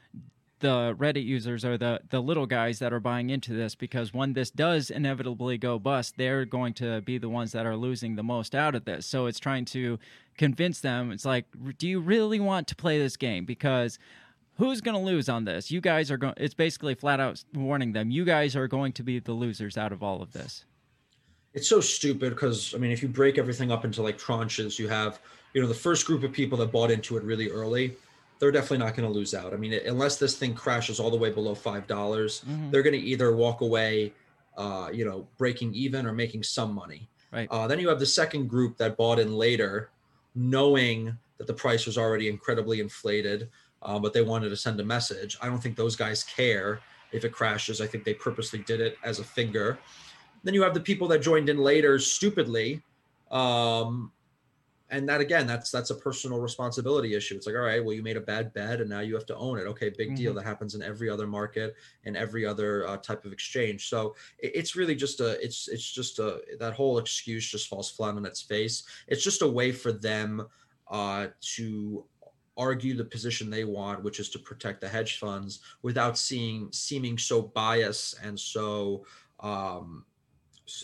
the 0.63 0.95
Reddit 0.99 1.25
users 1.25 1.65
are 1.65 1.77
the 1.77 2.01
the 2.09 2.21
little 2.21 2.47
guys 2.47 2.79
that 2.79 2.93
are 2.93 3.01
buying 3.01 3.29
into 3.29 3.53
this 3.53 3.75
because 3.75 4.15
when 4.15 4.33
this 4.33 4.51
does 4.51 4.91
inevitably 4.91 5.59
go 5.59 5.79
bust, 5.79 6.17
they're 6.17 6.47
going 6.47 6.73
to 6.75 7.03
be 7.03 7.19
the 7.19 7.29
ones 7.29 7.53
that 7.53 7.67
are 7.67 7.77
losing 7.77 8.15
the 8.15 8.23
most 8.23 8.55
out 8.55 8.75
of 8.75 8.85
this. 8.87 9.05
So 9.05 9.27
it's 9.27 9.41
trying 9.41 9.67
to 9.67 9.99
convince 10.39 10.81
them. 10.81 11.13
It's 11.13 11.25
like, 11.25 11.47
do 11.77 11.87
you 11.89 12.01
really 12.01 12.41
want 12.41 12.69
to 12.69 12.77
play 12.77 12.99
this 12.99 13.17
game? 13.17 13.45
Because 13.45 13.99
who's 14.57 14.81
going 14.81 14.97
to 14.97 15.03
lose 15.03 15.29
on 15.29 15.45
this? 15.45 15.71
You 15.71 15.81
guys 15.81 16.11
are 16.11 16.17
going. 16.17 16.35
It's 16.37 16.55
basically 16.55 16.95
flat 16.95 17.21
out 17.21 17.43
warning 17.53 17.93
them. 17.93 18.11
You 18.11 18.25
guys 18.25 18.55
are 18.57 18.69
going 18.69 18.93
to 18.95 19.03
be 19.03 19.19
the 19.19 19.33
losers 19.33 19.77
out 19.77 19.93
of 19.93 20.03
all 20.03 20.23
of 20.23 20.33
this. 20.33 20.65
it's 21.55 21.69
so 21.69 21.81
stupid 21.81 22.31
because 22.31 22.75
I 22.75 22.79
mean, 22.79 22.93
if 22.93 23.03
you 23.03 23.09
break 23.09 23.37
everything 23.37 23.71
up 23.73 23.85
into 23.85 24.03
like 24.03 24.19
tranches, 24.19 24.79
you 24.79 24.89
have 24.89 25.21
you 25.55 25.61
know 25.61 25.69
the 25.69 25.75
first 25.75 26.07
group 26.07 26.23
of 26.23 26.33
people 26.33 26.57
that 26.59 26.73
bought 26.73 26.91
into 26.91 27.17
it 27.17 27.25
really 27.25 27.51
early. 27.51 27.95
They're 28.43 28.51
definitely 28.51 28.79
not 28.79 28.97
going 28.97 29.09
to 29.09 29.15
lose 29.15 29.35
out. 29.35 29.55
I 29.55 29.57
mean, 29.57 29.73
unless 29.87 30.17
this 30.17 30.37
thing 30.37 30.53
crashes 30.53 30.99
all 30.99 31.13
the 31.13 31.17
way 31.17 31.31
below 31.31 31.55
five 31.55 31.87
dollars, 31.87 32.43
they're 32.73 32.83
going 32.83 33.01
to 33.01 33.07
either 33.07 33.37
walk 33.37 33.61
away, 33.61 34.13
uh, 34.57 34.91
you 34.93 35.05
know, 35.05 35.29
breaking 35.39 35.73
even 35.75 36.07
or 36.07 36.13
making 36.13 36.43
some 36.43 36.75
money. 36.75 37.09
Right. 37.31 37.47
Uh, 37.53 37.69
then 37.69 37.79
you 37.79 37.89
have 37.89 38.01
the 38.01 38.07
second 38.07 38.49
group 38.49 38.77
that 38.79 38.97
bought 38.97 39.21
in 39.21 39.33
later, 39.33 39.91
knowing 40.35 41.17
that 41.39 41.47
the 41.47 41.55
price 41.55 41.87
was 41.87 41.97
already 41.97 42.29
incredibly 42.29 42.81
inflated, 42.81 43.49
uh, 43.83 44.01
but 44.01 44.13
they 44.13 44.23
wanted 44.23 44.49
to 44.49 44.57
send 44.57 44.81
a 44.81 44.85
message. 44.85 45.39
I 45.41 45.47
don't 45.47 45.63
think 45.63 45.77
those 45.77 45.95
guys 45.95 46.25
care 46.25 46.81
if 47.13 47.25
it 47.25 47.31
crashes. 47.31 47.81
I 47.81 47.87
think 47.87 48.03
they 48.03 48.15
purposely 48.15 48.59
did 48.59 48.81
it 48.81 48.97
as 49.05 49.21
a 49.21 49.25
finger. 49.25 49.79
Then 50.43 50.53
you 50.53 50.63
have 50.63 50.75
the 50.75 50.81
people 50.81 51.07
that 51.09 51.21
joined 51.21 51.49
in 51.49 51.59
later 51.59 52.01
stupidly. 52.01 52.83
Um, 53.31 54.11
and 54.93 55.09
that 55.09 55.23
again, 55.23 55.47
that's 55.47 55.71
that's 55.71 55.89
a 55.89 55.95
personal 55.95 56.39
responsibility 56.39 57.15
issue. 57.15 57.35
It's 57.35 57.47
like, 57.47 57.57
all 57.57 57.63
right, 57.63 57.83
well, 57.83 57.95
you 57.95 58.03
made 58.03 58.19
a 58.19 58.21
bad 58.21 58.53
bet, 58.53 58.83
and 58.83 58.91
now 58.91 59.01
you 59.01 59.15
have 59.15 59.25
to 59.27 59.37
own 59.37 59.59
it. 59.59 59.63
Okay, 59.63 59.89
big 59.89 60.15
deal. 60.15 60.35
That 60.35 60.45
happens 60.45 60.75
in 60.75 60.83
every 60.83 61.09
other 61.09 61.27
market 61.27 61.75
and 62.05 62.15
every 62.15 62.45
other 62.45 62.87
uh, 62.87 62.99
type 62.99 63.25
of 63.25 63.33
exchange. 63.33 63.89
So 63.89 64.15
it, 64.39 64.53
it's 64.55 64.77
really 64.77 64.95
just 64.95 65.21
a, 65.21 65.43
it's 65.43 65.67
it's 65.69 65.91
just 65.91 66.19
a 66.19 66.43
that 66.61 66.75
whole 66.75 66.99
excuse 66.99 67.49
just 67.49 67.69
falls 67.69 67.91
flat 67.91 68.17
on 68.17 68.27
its 68.27 68.43
face. 68.43 68.85
It's 69.09 69.25
just 69.25 69.41
a 69.41 69.49
way 69.49 69.73
for 69.73 69.93
them 69.93 70.47
uh, 70.91 71.29
to 71.57 72.05
argue 72.59 72.95
the 72.95 73.05
position 73.05 73.49
they 73.49 73.65
want, 73.65 74.05
which 74.05 74.21
is 74.21 74.29
to 74.29 74.39
protect 74.39 74.83
the 74.83 74.89
hedge 74.89 75.19
funds, 75.19 75.61
without 75.81 76.19
seeing 76.19 76.69
seeming 76.71 77.17
so 77.17 77.41
biased 77.41 78.17
and 78.23 78.39
so 78.39 79.07
um, 79.41 80.05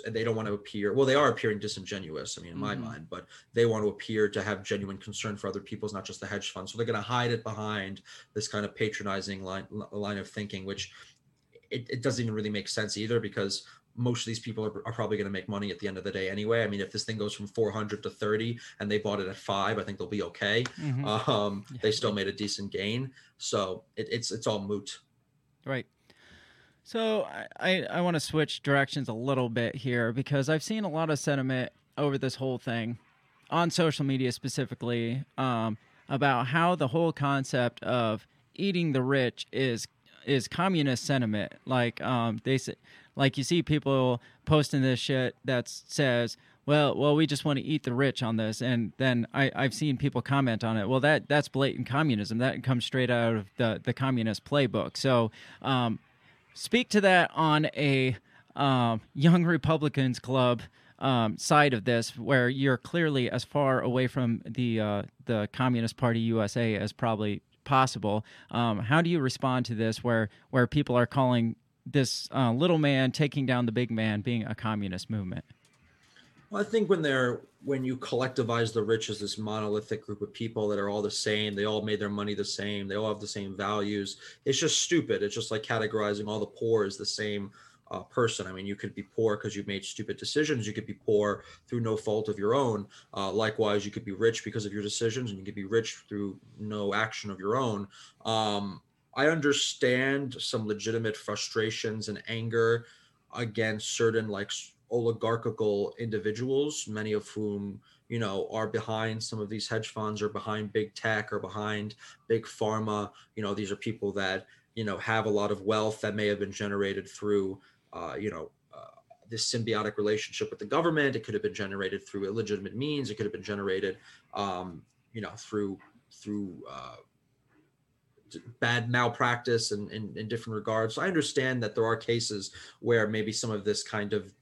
they 0.09 0.25
don't 0.25 0.35
want 0.35 0.49
to 0.49 0.55
appear 0.55 0.93
well 0.93 1.07
they 1.07 1.15
are 1.15 1.29
appearing 1.29 1.59
disingenuous 1.59 2.37
i 2.37 2.43
mean 2.43 2.53
in 2.53 2.59
my 2.59 2.75
mind 2.75 3.07
but 3.09 3.27
they 3.53 3.65
want 3.65 3.85
to 3.85 3.89
appear 3.89 4.29
to 4.29 4.43
have 4.43 4.63
genuine 4.63 4.99
concern 4.99 5.37
for 5.37 5.47
other 5.49 5.61
people's 5.61 5.95
not 5.95 6.05
just 6.05 6.21
the 6.21 6.27
hedge 6.27 6.51
funds 6.51 6.73
so 6.73 6.77
they're 6.77 6.87
going 6.87 6.97
to 6.97 7.03
hide 7.03 7.31
it 7.31 7.45
behind 7.45 8.03
this 8.35 8.49
kind 8.49 8.65
of 8.65 8.75
patronizing 8.75 9.43
line 9.43 9.67
line 9.93 10.19
of 10.19 10.29
thinking 10.29 10.65
which 10.65 10.91
it, 11.71 11.87
it 11.91 12.03
doesn't 12.03 12.25
even 12.25 12.35
really 12.35 12.51
make 12.51 12.69
sense 12.69 12.97
either 12.97 13.21
because 13.21 13.67
most 13.99 14.21
of 14.21 14.27
these 14.27 14.39
people 14.39 14.65
are, 14.65 14.87
are 14.87 14.93
probably 14.93 15.17
going 15.17 15.27
to 15.27 15.31
make 15.31 15.49
money 15.49 15.71
at 15.71 15.79
the 15.79 15.89
end 15.89 15.99
of 15.99 16.05
the 16.05 16.11
day 16.11 16.31
anyway. 16.31 16.63
I 16.63 16.69
mean, 16.69 16.81
if 16.81 16.93
this 16.93 17.05
thing 17.05 17.19
goes 17.19 17.35
from 17.35 17.49
400 17.49 18.03
to 18.05 18.11
30 18.11 18.59
and 18.79 18.91
they 18.91 18.99
bought 18.99 19.21
it 19.21 19.27
at 19.27 19.37
five, 19.37 19.79
I 19.79 19.83
think 19.83 19.99
they'll 19.99 20.07
be 20.07 20.23
okay. 20.23 20.65
Um, 21.27 21.65
they 21.83 21.91
still 21.91 22.13
made 22.13 22.29
a 22.29 22.33
decent 22.33 22.71
gain, 22.71 23.11
so 23.39 23.83
it, 23.97 24.09
it's 24.11 24.31
it's 24.31 24.47
all 24.47 24.61
moot. 24.61 25.01
Right. 25.65 25.87
So 26.89 27.29
I, 27.61 27.83
I, 27.83 28.01
want 28.01 28.15
to 28.15 28.21
switch 28.21 28.63
directions 28.63 29.11
a 29.11 29.13
little 29.13 29.51
bit 29.51 29.75
here 29.75 30.11
because 30.11 30.49
I've 30.49 30.63
seen 30.63 30.85
a 30.85 30.89
lot 30.89 31.11
of 31.11 31.19
sentiment 31.19 31.71
over 31.99 32.17
this 32.17 32.37
whole 32.37 32.57
thing 32.57 32.97
on 33.51 33.69
social 33.69 34.07
media 34.07 34.33
specifically 34.33 35.23
um, 35.37 35.77
about 36.09 36.47
how 36.47 36.77
the 36.77 36.89
whole 36.89 37.13
concept 37.13 37.83
of 37.83 38.27
eating 38.55 38.93
the 38.93 39.03
rich 39.03 39.47
is 39.53 39.87
is 40.25 40.49
communist 40.49 41.05
sentiment. 41.05 41.53
Like 41.67 42.01
um, 42.01 42.41
they 42.45 42.57
say, 42.57 42.77
like 43.17 43.37
you 43.37 43.45
see 43.45 43.63
people 43.63 44.23
posting 44.47 44.81
this 44.81 44.99
shit 44.99 45.37
that 45.45 45.69
says, 45.69 46.39
"Well, 46.65 46.97
well, 46.97 47.15
we 47.15 47.27
just 47.27 47.45
want 47.45 47.59
to 47.59 47.65
eat 47.67 47.83
the 47.83 47.93
rich 47.93 48.23
on 48.23 48.39
this," 48.39 48.63
and 48.63 48.95
then 48.97 49.27
I, 49.35 49.53
I've 49.55 49.75
seen 49.75 49.99
people 49.99 50.23
comment 50.23 50.65
on 50.65 50.79
it. 50.79 50.89
Well, 50.89 51.01
that 51.01 51.29
that's 51.29 51.49
blatant 51.49 51.87
communism. 51.87 52.39
That 52.39 52.63
comes 52.63 52.87
straight 52.87 53.11
out 53.11 53.35
of 53.35 53.47
the 53.59 53.79
the 53.85 53.93
communist 53.93 54.47
playbook. 54.47 54.97
So. 54.97 55.31
Um, 55.61 55.99
speak 56.59 56.89
to 56.91 57.01
that 57.01 57.31
on 57.35 57.67
a 57.77 58.17
um, 58.57 59.01
young 59.15 59.45
Republicans 59.45 60.19
club 60.19 60.63
um, 60.99 61.39
side 61.39 61.75
of 61.75 61.85
this, 61.85 62.17
where 62.19 62.49
you're 62.49 62.77
clearly 62.77 63.31
as 63.31 63.45
far 63.45 63.81
away 63.81 64.09
from 64.09 64.43
the 64.45 64.81
uh, 64.81 65.03
the 65.27 65.49
Communist 65.53 65.97
Party 65.97 66.21
USA 66.21 66.75
as 66.75 66.93
probably 66.93 67.41
possible. 67.65 68.25
Um, 68.51 68.81
how 68.81 69.01
do 69.03 69.09
you 69.09 69.21
respond 69.21 69.67
to 69.67 69.75
this, 69.75 70.03
where 70.03 70.29
where 70.51 70.67
people 70.67 70.97
are 70.97 71.07
calling 71.07 71.55
this 71.87 72.29
uh, 72.35 72.53
little 72.53 72.79
man 72.79 73.13
taking 73.13 73.47
down 73.47 73.67
the 73.67 73.73
big 73.73 73.91
man 73.91 74.21
being 74.23 74.45
a 74.45 74.55
communist 74.55 75.09
movement? 75.09 75.45
Well, 76.51 76.63
I 76.63 76.65
think 76.65 76.89
when 76.89 77.03
they're 77.03 77.43
when 77.65 77.85
you 77.85 77.97
collectivize 77.97 78.73
the 78.73 78.83
rich 78.83 79.11
as 79.11 79.21
this 79.21 79.37
monolithic 79.37 80.07
group 80.07 80.23
of 80.23 80.33
people 80.33 80.69
that 80.69 80.79
are 80.79 80.89
all 80.89 81.03
the 81.03 81.11
same, 81.11 81.55
they 81.55 81.67
all 81.67 81.83
made 81.83 82.01
their 82.01 82.09
money 82.09 82.35
the 82.35 82.45
same, 82.45 82.87
they 82.89 82.95
all 82.95 83.09
have 83.09 83.21
the 83.21 83.27
same 83.27 83.57
values. 83.57 84.17
It's 84.45 84.59
just 84.59 84.81
stupid. 84.81 85.23
It's 85.23 85.35
just 85.35 85.51
like 85.51 85.63
categorizing 85.63 86.29
all 86.29 86.39
the 86.39 86.47
poor 86.47 86.85
as 86.85 86.97
the 86.97 87.05
same 87.05 87.51
uh, 87.91 88.01
person. 88.01 88.47
I 88.47 88.53
mean, 88.53 88.67
you 88.67 88.77
could 88.77 88.95
be 88.95 89.03
poor 89.03 89.37
because 89.37 89.57
you've 89.57 89.67
made 89.67 89.85
stupid 89.85 90.17
decisions. 90.19 90.67
You 90.67 90.73
could 90.73 90.87
be 90.87 90.95
poor 90.95 91.45
through 91.67 91.81
no 91.81 91.97
fault 91.97 92.29
of 92.29 92.39
your 92.39 92.55
own. 92.55 92.87
Uh, 93.13 93.33
likewise, 93.33 93.85
you 93.85 93.91
could 93.91 94.05
be 94.05 94.13
rich 94.13 94.45
because 94.45 94.65
of 94.65 94.73
your 94.73 94.83
decisions, 94.83 95.31
and 95.31 95.39
you 95.39 95.45
could 95.45 95.55
be 95.55 95.65
rich 95.65 96.05
through 96.09 96.39
no 96.59 96.95
action 96.95 97.31
of 97.31 97.39
your 97.39 97.57
own. 97.57 97.89
Um, 98.25 98.81
I 99.15 99.27
understand 99.29 100.37
some 100.39 100.67
legitimate 100.67 101.17
frustrations 101.17 102.09
and 102.09 102.23
anger 102.29 102.87
against 103.35 103.97
certain 103.97 104.29
like 104.29 104.51
oligarchical 104.91 105.95
individuals, 105.99 106.87
many 106.89 107.13
of 107.13 107.29
whom 107.29 107.81
you 108.09 108.19
know 108.19 108.49
are 108.51 108.67
behind 108.67 109.23
some 109.23 109.41
of 109.41 109.49
these 109.49 109.69
hedge 109.69 109.89
funds 109.89 110.23
or 110.23 110.29
behind 110.29 110.73
big 110.73 110.95
tech 110.95 111.33
or 111.33 111.39
behind 111.39 111.95
big 112.27 112.45
pharma. 112.45 113.11
You 113.37 113.43
know, 113.43 113.55
these 113.55 113.71
are 113.71 113.77
people 113.77 114.13
that 114.13 114.47
you 114.75 114.85
know 114.85 114.97
have 114.99 115.27
a 115.27 115.31
lot 115.31 115.51
of 115.51 115.63
wealth 115.63 116.01
that 116.01 116.15
may 116.15 116.27
have 116.27 116.39
been 116.39 116.53
generated 116.53 117.09
through 117.09 117.61
uh, 117.93 118.17
you 118.19 118.31
know 118.31 118.51
uh, 118.75 119.01
this 119.29 119.53
symbiotic 119.53 119.97
relationship 119.97 120.51
with 120.51 120.59
the 120.59 120.67
government. 120.67 121.17
It 121.17 121.25
could 121.25 121.35
have 121.35 121.43
been 121.43 121.55
generated 121.55 122.07
through 122.07 122.27
illegitimate 122.27 122.77
means. 122.77 123.11
It 123.11 123.17
could 123.17 123.27
have 123.27 123.33
been 123.33 123.43
generated, 123.43 123.99
um, 124.35 124.83
you 125.13 125.21
know, 125.21 125.33
through 125.37 125.79
through 126.11 126.63
uh, 126.71 126.97
bad 128.61 128.91
malpractice 128.91 129.73
and 129.73 129.91
in, 129.91 130.13
in, 130.17 130.29
different 130.29 130.55
regards. 130.55 130.95
So 130.95 131.03
I 131.03 131.07
understand 131.07 131.63
that 131.63 131.75
there 131.75 131.85
are 131.85 131.97
cases 131.97 132.51
where 132.81 133.09
maybe 133.09 133.33
some 133.33 133.51
of 133.51 133.65
this 133.65 133.83
kind 133.83 134.13
of 134.13 134.33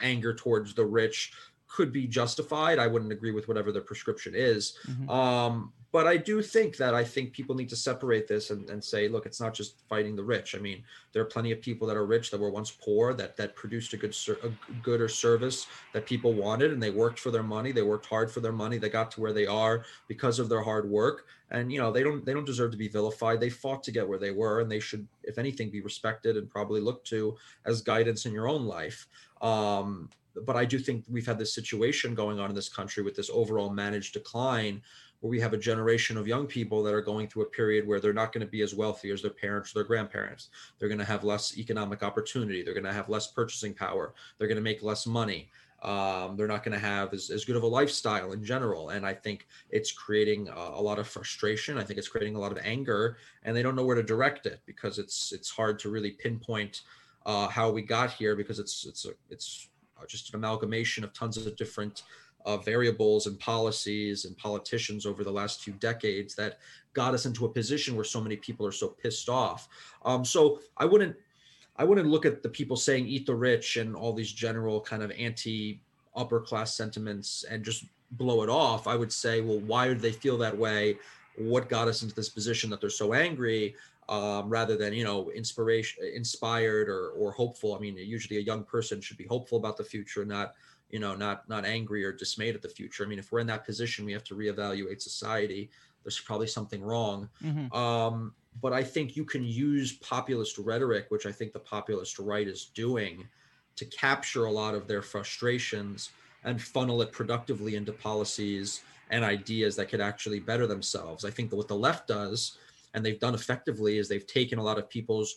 anger 0.00 0.34
towards 0.34 0.74
the 0.74 0.84
rich 0.84 1.32
could 1.68 1.92
be 1.92 2.06
justified. 2.06 2.78
I 2.78 2.86
wouldn't 2.86 3.12
agree 3.12 3.32
with 3.32 3.48
whatever 3.48 3.72
the 3.72 3.80
prescription 3.80 4.34
is. 4.34 4.78
Mm-hmm. 4.88 5.10
Um, 5.10 5.72
but 5.92 6.06
I 6.06 6.16
do 6.16 6.42
think 6.42 6.76
that 6.76 6.94
I 6.94 7.04
think 7.04 7.32
people 7.32 7.54
need 7.54 7.70
to 7.70 7.76
separate 7.76 8.28
this 8.28 8.50
and, 8.50 8.68
and 8.68 8.84
say, 8.84 9.08
look, 9.08 9.24
it's 9.24 9.40
not 9.40 9.54
just 9.54 9.80
fighting 9.88 10.14
the 10.14 10.22
rich. 10.22 10.54
I 10.54 10.58
mean, 10.58 10.82
there 11.12 11.22
are 11.22 11.26
plenty 11.26 11.52
of 11.52 11.62
people 11.62 11.86
that 11.88 11.96
are 11.96 12.04
rich 12.04 12.30
that 12.30 12.40
were 12.40 12.50
once 12.50 12.70
poor 12.70 13.14
that 13.14 13.36
that 13.38 13.56
produced 13.56 13.94
a 13.94 13.96
good 13.96 14.14
a 14.42 14.50
good 14.82 15.00
or 15.00 15.08
service 15.08 15.66
that 15.94 16.04
people 16.04 16.34
wanted, 16.34 16.72
and 16.72 16.82
they 16.82 16.90
worked 16.90 17.18
for 17.18 17.30
their 17.30 17.42
money. 17.42 17.72
They 17.72 17.82
worked 17.82 18.06
hard 18.06 18.30
for 18.30 18.40
their 18.40 18.52
money. 18.52 18.76
They 18.76 18.90
got 18.90 19.10
to 19.12 19.20
where 19.20 19.32
they 19.32 19.46
are 19.46 19.84
because 20.06 20.38
of 20.38 20.48
their 20.50 20.62
hard 20.62 20.86
work. 20.88 21.26
And 21.50 21.72
you 21.72 21.78
know, 21.78 21.90
they 21.90 22.02
don't 22.02 22.26
they 22.26 22.34
don't 22.34 22.44
deserve 22.44 22.72
to 22.72 22.76
be 22.76 22.88
vilified. 22.88 23.40
They 23.40 23.48
fought 23.48 23.82
to 23.84 23.92
get 23.92 24.06
where 24.06 24.18
they 24.18 24.32
were, 24.32 24.60
and 24.60 24.70
they 24.70 24.80
should, 24.80 25.06
if 25.22 25.38
anything, 25.38 25.70
be 25.70 25.80
respected 25.80 26.36
and 26.36 26.50
probably 26.50 26.80
looked 26.80 27.06
to 27.08 27.36
as 27.64 27.80
guidance 27.80 28.26
in 28.26 28.32
your 28.32 28.48
own 28.48 28.66
life. 28.66 29.06
Um, 29.40 30.10
but 30.44 30.56
I 30.56 30.64
do 30.64 30.78
think 30.78 31.04
we've 31.08 31.26
had 31.26 31.38
this 31.38 31.54
situation 31.54 32.14
going 32.14 32.38
on 32.38 32.50
in 32.50 32.56
this 32.56 32.68
country 32.68 33.02
with 33.02 33.16
this 33.16 33.30
overall 33.32 33.70
managed 33.70 34.12
decline 34.12 34.82
where 35.20 35.30
we 35.30 35.40
have 35.40 35.54
a 35.54 35.58
generation 35.58 36.16
of 36.16 36.28
young 36.28 36.46
people 36.46 36.82
that 36.82 36.92
are 36.92 37.00
going 37.00 37.26
through 37.26 37.44
a 37.44 37.50
period 37.50 37.86
where 37.86 38.00
they're 38.00 38.12
not 38.12 38.32
going 38.32 38.44
to 38.44 38.50
be 38.50 38.60
as 38.60 38.74
wealthy 38.74 39.10
as 39.10 39.22
their 39.22 39.30
parents 39.30 39.70
or 39.70 39.78
their 39.78 39.84
grandparents. 39.84 40.50
They're 40.78 40.88
going 40.88 40.98
to 40.98 41.04
have 41.04 41.24
less 41.24 41.56
economic 41.56 42.02
opportunity. 42.02 42.62
They're 42.62 42.74
going 42.74 42.84
to 42.84 42.92
have 42.92 43.08
less 43.08 43.28
purchasing 43.28 43.72
power. 43.72 44.14
They're 44.36 44.48
going 44.48 44.56
to 44.56 44.62
make 44.62 44.82
less 44.82 45.06
money. 45.06 45.48
Um, 45.82 46.36
they're 46.36 46.46
not 46.46 46.64
going 46.64 46.72
to 46.72 46.84
have 46.84 47.12
as, 47.12 47.30
as 47.30 47.44
good 47.44 47.56
of 47.56 47.62
a 47.62 47.66
lifestyle 47.66 48.32
in 48.32 48.42
general. 48.42 48.90
And 48.90 49.06
I 49.06 49.14
think 49.14 49.46
it's 49.70 49.92
creating 49.92 50.48
a, 50.48 50.52
a, 50.52 50.82
lot 50.82 50.98
of 50.98 51.06
frustration. 51.06 51.78
I 51.78 51.84
think 51.84 51.98
it's 51.98 52.08
creating 52.08 52.34
a 52.34 52.40
lot 52.40 52.50
of 52.50 52.58
anger, 52.62 53.18
and 53.44 53.54
they 53.54 53.62
don't 53.62 53.76
know 53.76 53.84
where 53.84 53.94
to 53.94 54.02
direct 54.02 54.46
it 54.46 54.60
because 54.64 54.98
it's 54.98 55.32
it's 55.32 55.50
hard 55.50 55.78
to 55.80 55.90
really 55.90 56.12
pinpoint 56.12 56.82
uh, 57.26 57.48
how 57.48 57.70
we 57.70 57.82
got 57.82 58.12
here 58.12 58.34
because 58.34 58.58
it's 58.58 58.86
it's 58.86 59.04
a, 59.04 59.10
it's 59.28 59.68
just 60.08 60.30
an 60.30 60.36
amalgamation 60.36 61.04
of 61.04 61.12
tons 61.12 61.36
of 61.36 61.56
different 61.56 62.04
uh, 62.46 62.56
variables 62.56 63.26
and 63.26 63.38
policies 63.40 64.24
and 64.24 64.36
politicians 64.38 65.04
over 65.04 65.24
the 65.24 65.30
last 65.30 65.62
few 65.62 65.72
decades 65.74 66.34
that 66.36 66.58
got 66.94 67.12
us 67.12 67.26
into 67.26 67.44
a 67.44 67.48
position 67.48 67.96
where 67.96 68.04
so 68.04 68.20
many 68.20 68.36
people 68.36 68.64
are 68.64 68.72
so 68.72 68.88
pissed 68.88 69.28
off. 69.28 69.68
Um, 70.04 70.24
so 70.24 70.60
I 70.76 70.84
wouldn't 70.84 71.16
I 71.76 71.84
wouldn't 71.84 72.08
look 72.08 72.24
at 72.24 72.42
the 72.42 72.48
people 72.48 72.76
saying 72.76 73.06
eat 73.06 73.26
the 73.26 73.34
rich 73.34 73.76
and 73.76 73.94
all 73.94 74.12
these 74.12 74.32
general 74.32 74.80
kind 74.80 75.02
of 75.02 75.10
anti 75.18 75.80
upper 76.14 76.40
class 76.40 76.74
sentiments 76.74 77.44
and 77.50 77.64
just 77.64 77.84
blow 78.12 78.42
it 78.42 78.48
off. 78.48 78.86
I 78.86 78.94
would 78.94 79.12
say, 79.12 79.40
well, 79.40 79.58
why 79.60 79.88
do 79.88 79.94
they 79.94 80.12
feel 80.12 80.38
that 80.38 80.56
way? 80.56 80.96
What 81.36 81.68
got 81.68 81.88
us 81.88 82.02
into 82.02 82.14
this 82.14 82.30
position 82.30 82.70
that 82.70 82.80
they're 82.80 82.88
so 82.88 83.12
angry? 83.12 83.74
Um, 84.08 84.48
rather 84.48 84.76
than 84.76 84.92
you 84.92 85.02
know 85.02 85.30
inspiration 85.32 86.04
inspired 86.14 86.88
or 86.88 87.10
or 87.10 87.32
hopeful. 87.32 87.74
I 87.74 87.80
mean 87.80 87.96
usually 87.96 88.38
a 88.38 88.42
young 88.42 88.62
person 88.62 89.00
should 89.00 89.16
be 89.16 89.26
hopeful 89.26 89.58
about 89.58 89.76
the 89.76 89.84
future 89.84 90.24
not 90.24 90.54
you 90.90 91.00
know 91.00 91.16
not 91.16 91.48
not 91.48 91.64
angry 91.64 92.04
or 92.04 92.12
dismayed 92.12 92.54
at 92.54 92.62
the 92.62 92.68
future. 92.68 93.04
I 93.04 93.08
mean 93.08 93.18
if 93.18 93.32
we're 93.32 93.40
in 93.40 93.48
that 93.48 93.64
position 93.64 94.04
we 94.04 94.12
have 94.12 94.24
to 94.24 94.34
reevaluate 94.34 95.02
society. 95.02 95.70
There's 96.04 96.20
probably 96.20 96.46
something 96.46 96.82
wrong. 96.82 97.28
Mm-hmm. 97.42 97.76
um, 97.76 98.32
but 98.62 98.72
i 98.72 98.82
think 98.82 99.16
you 99.16 99.24
can 99.24 99.44
use 99.44 99.98
populist 99.98 100.56
rhetoric 100.56 101.06
which 101.10 101.26
i 101.26 101.32
think 101.32 101.52
the 101.52 101.58
populist 101.58 102.18
right 102.18 102.48
is 102.48 102.70
doing 102.74 103.28
to 103.76 103.84
capture 103.84 104.46
a 104.46 104.50
lot 104.50 104.74
of 104.74 104.88
their 104.88 105.02
frustrations 105.02 106.10
and 106.44 106.60
funnel 106.60 107.02
it 107.02 107.12
productively 107.12 107.76
into 107.76 107.92
policies 107.92 108.82
and 109.10 109.24
ideas 109.24 109.76
that 109.76 109.88
could 109.88 110.00
actually 110.00 110.40
better 110.40 110.66
themselves. 110.66 111.24
I 111.24 111.30
think 111.30 111.50
that 111.50 111.56
what 111.56 111.68
the 111.68 111.76
left 111.76 112.08
does 112.08 112.58
and 112.96 113.04
they've 113.04 113.20
done 113.20 113.34
effectively 113.34 113.98
is 113.98 114.08
they've 114.08 114.26
taken 114.26 114.58
a 114.58 114.62
lot 114.62 114.78
of 114.78 114.88
people's 114.88 115.36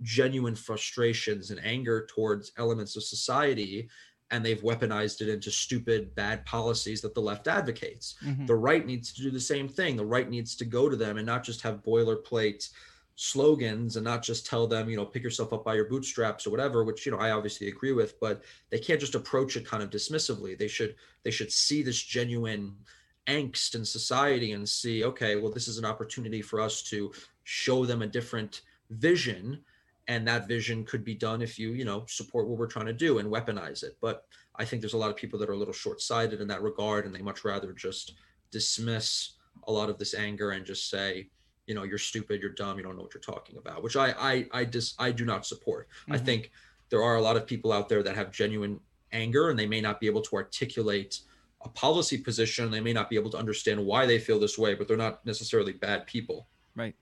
genuine 0.00 0.54
frustrations 0.54 1.50
and 1.50 1.60
anger 1.64 2.06
towards 2.08 2.52
elements 2.56 2.96
of 2.96 3.02
society 3.02 3.88
and 4.30 4.42
they've 4.42 4.62
weaponized 4.62 5.20
it 5.20 5.28
into 5.28 5.50
stupid 5.50 6.14
bad 6.14 6.46
policies 6.46 7.02
that 7.02 7.14
the 7.14 7.20
left 7.20 7.48
advocates. 7.48 8.14
Mm-hmm. 8.24 8.46
the 8.46 8.54
right 8.54 8.86
needs 8.86 9.12
to 9.12 9.22
do 9.22 9.30
the 9.30 9.38
same 9.38 9.68
thing. 9.68 9.94
The 9.94 10.06
right 10.06 10.28
needs 10.28 10.56
to 10.56 10.64
go 10.64 10.88
to 10.88 10.96
them 10.96 11.18
and 11.18 11.26
not 11.26 11.44
just 11.44 11.60
have 11.60 11.82
boilerplate 11.82 12.70
slogans 13.16 13.96
and 13.96 14.04
not 14.04 14.22
just 14.22 14.46
tell 14.46 14.66
them 14.66 14.88
you 14.88 14.96
know 14.96 15.04
pick 15.04 15.22
yourself 15.22 15.52
up 15.52 15.62
by 15.62 15.74
your 15.74 15.84
bootstraps 15.84 16.46
or 16.46 16.50
whatever 16.50 16.82
which 16.82 17.04
you 17.04 17.12
know 17.12 17.18
i 17.18 17.30
obviously 17.30 17.68
agree 17.68 17.92
with 17.92 18.18
but 18.20 18.42
they 18.70 18.78
can't 18.78 18.98
just 18.98 19.14
approach 19.14 19.54
it 19.54 19.66
kind 19.66 19.82
of 19.82 19.90
dismissively. 19.90 20.58
They 20.58 20.66
should 20.66 20.96
they 21.22 21.30
should 21.30 21.52
see 21.52 21.82
this 21.82 22.02
genuine 22.02 22.74
angst 23.28 23.74
in 23.74 23.84
society 23.84 24.52
and 24.52 24.68
see 24.68 25.04
okay 25.04 25.36
well 25.36 25.52
this 25.52 25.68
is 25.68 25.78
an 25.78 25.84
opportunity 25.84 26.42
for 26.42 26.60
us 26.60 26.82
to 26.82 27.12
show 27.44 27.84
them 27.86 28.02
a 28.02 28.06
different 28.06 28.62
vision. 28.90 29.60
And 30.08 30.26
that 30.26 30.48
vision 30.48 30.84
could 30.84 31.04
be 31.04 31.14
done 31.14 31.42
if 31.42 31.58
you 31.58 31.70
you 31.70 31.84
know 31.84 32.04
support 32.08 32.48
what 32.48 32.58
we're 32.58 32.66
trying 32.66 32.86
to 32.86 32.92
do 32.92 33.18
and 33.18 33.30
weaponize 33.30 33.82
it. 33.82 33.96
But 34.00 34.24
i 34.56 34.64
think 34.64 34.82
there's 34.82 34.92
a 34.92 34.98
lot 34.98 35.10
of 35.10 35.16
people 35.16 35.38
that 35.38 35.48
are 35.48 35.54
a 35.54 35.56
little 35.56 35.72
short-sighted 35.72 36.40
in 36.40 36.48
that 36.48 36.62
regard 36.62 37.06
and 37.06 37.14
they 37.14 37.22
much 37.22 37.44
rather 37.44 37.72
just 37.72 38.14
dismiss 38.50 39.32
a 39.66 39.72
lot 39.72 39.88
of 39.88 39.98
this 39.98 40.14
anger 40.14 40.50
and 40.50 40.66
just 40.66 40.90
say 40.90 41.28
you 41.66 41.74
know 41.74 41.84
you're 41.84 41.98
stupid 41.98 42.40
you're 42.40 42.50
dumb 42.50 42.76
you 42.76 42.82
don't 42.82 42.96
know 42.96 43.02
what 43.02 43.14
you're 43.14 43.20
talking 43.20 43.56
about 43.56 43.82
which 43.82 43.96
i 43.96 44.12
i 44.18 44.46
i 44.52 44.64
just 44.64 45.00
i 45.00 45.10
do 45.10 45.24
not 45.24 45.46
support. 45.46 45.88
Mm-hmm. 45.88 46.12
i 46.12 46.18
think 46.18 46.50
there 46.90 47.02
are 47.02 47.16
a 47.16 47.22
lot 47.22 47.36
of 47.36 47.46
people 47.46 47.72
out 47.72 47.88
there 47.88 48.02
that 48.02 48.14
have 48.14 48.30
genuine 48.30 48.78
anger 49.12 49.48
and 49.50 49.58
they 49.58 49.66
may 49.66 49.80
not 49.80 50.00
be 50.00 50.06
able 50.06 50.22
to 50.22 50.36
articulate 50.36 51.20
a 51.64 51.68
policy 51.68 52.18
position 52.18 52.70
they 52.70 52.80
may 52.80 52.92
not 52.92 53.08
be 53.08 53.16
able 53.16 53.30
to 53.30 53.38
understand 53.38 53.84
why 53.84 54.06
they 54.06 54.18
feel 54.18 54.38
this 54.38 54.58
way 54.58 54.74
but 54.74 54.88
they're 54.88 54.96
not 54.96 55.24
necessarily 55.24 55.72
bad 55.72 56.06
people 56.06 56.46
right 56.76 56.94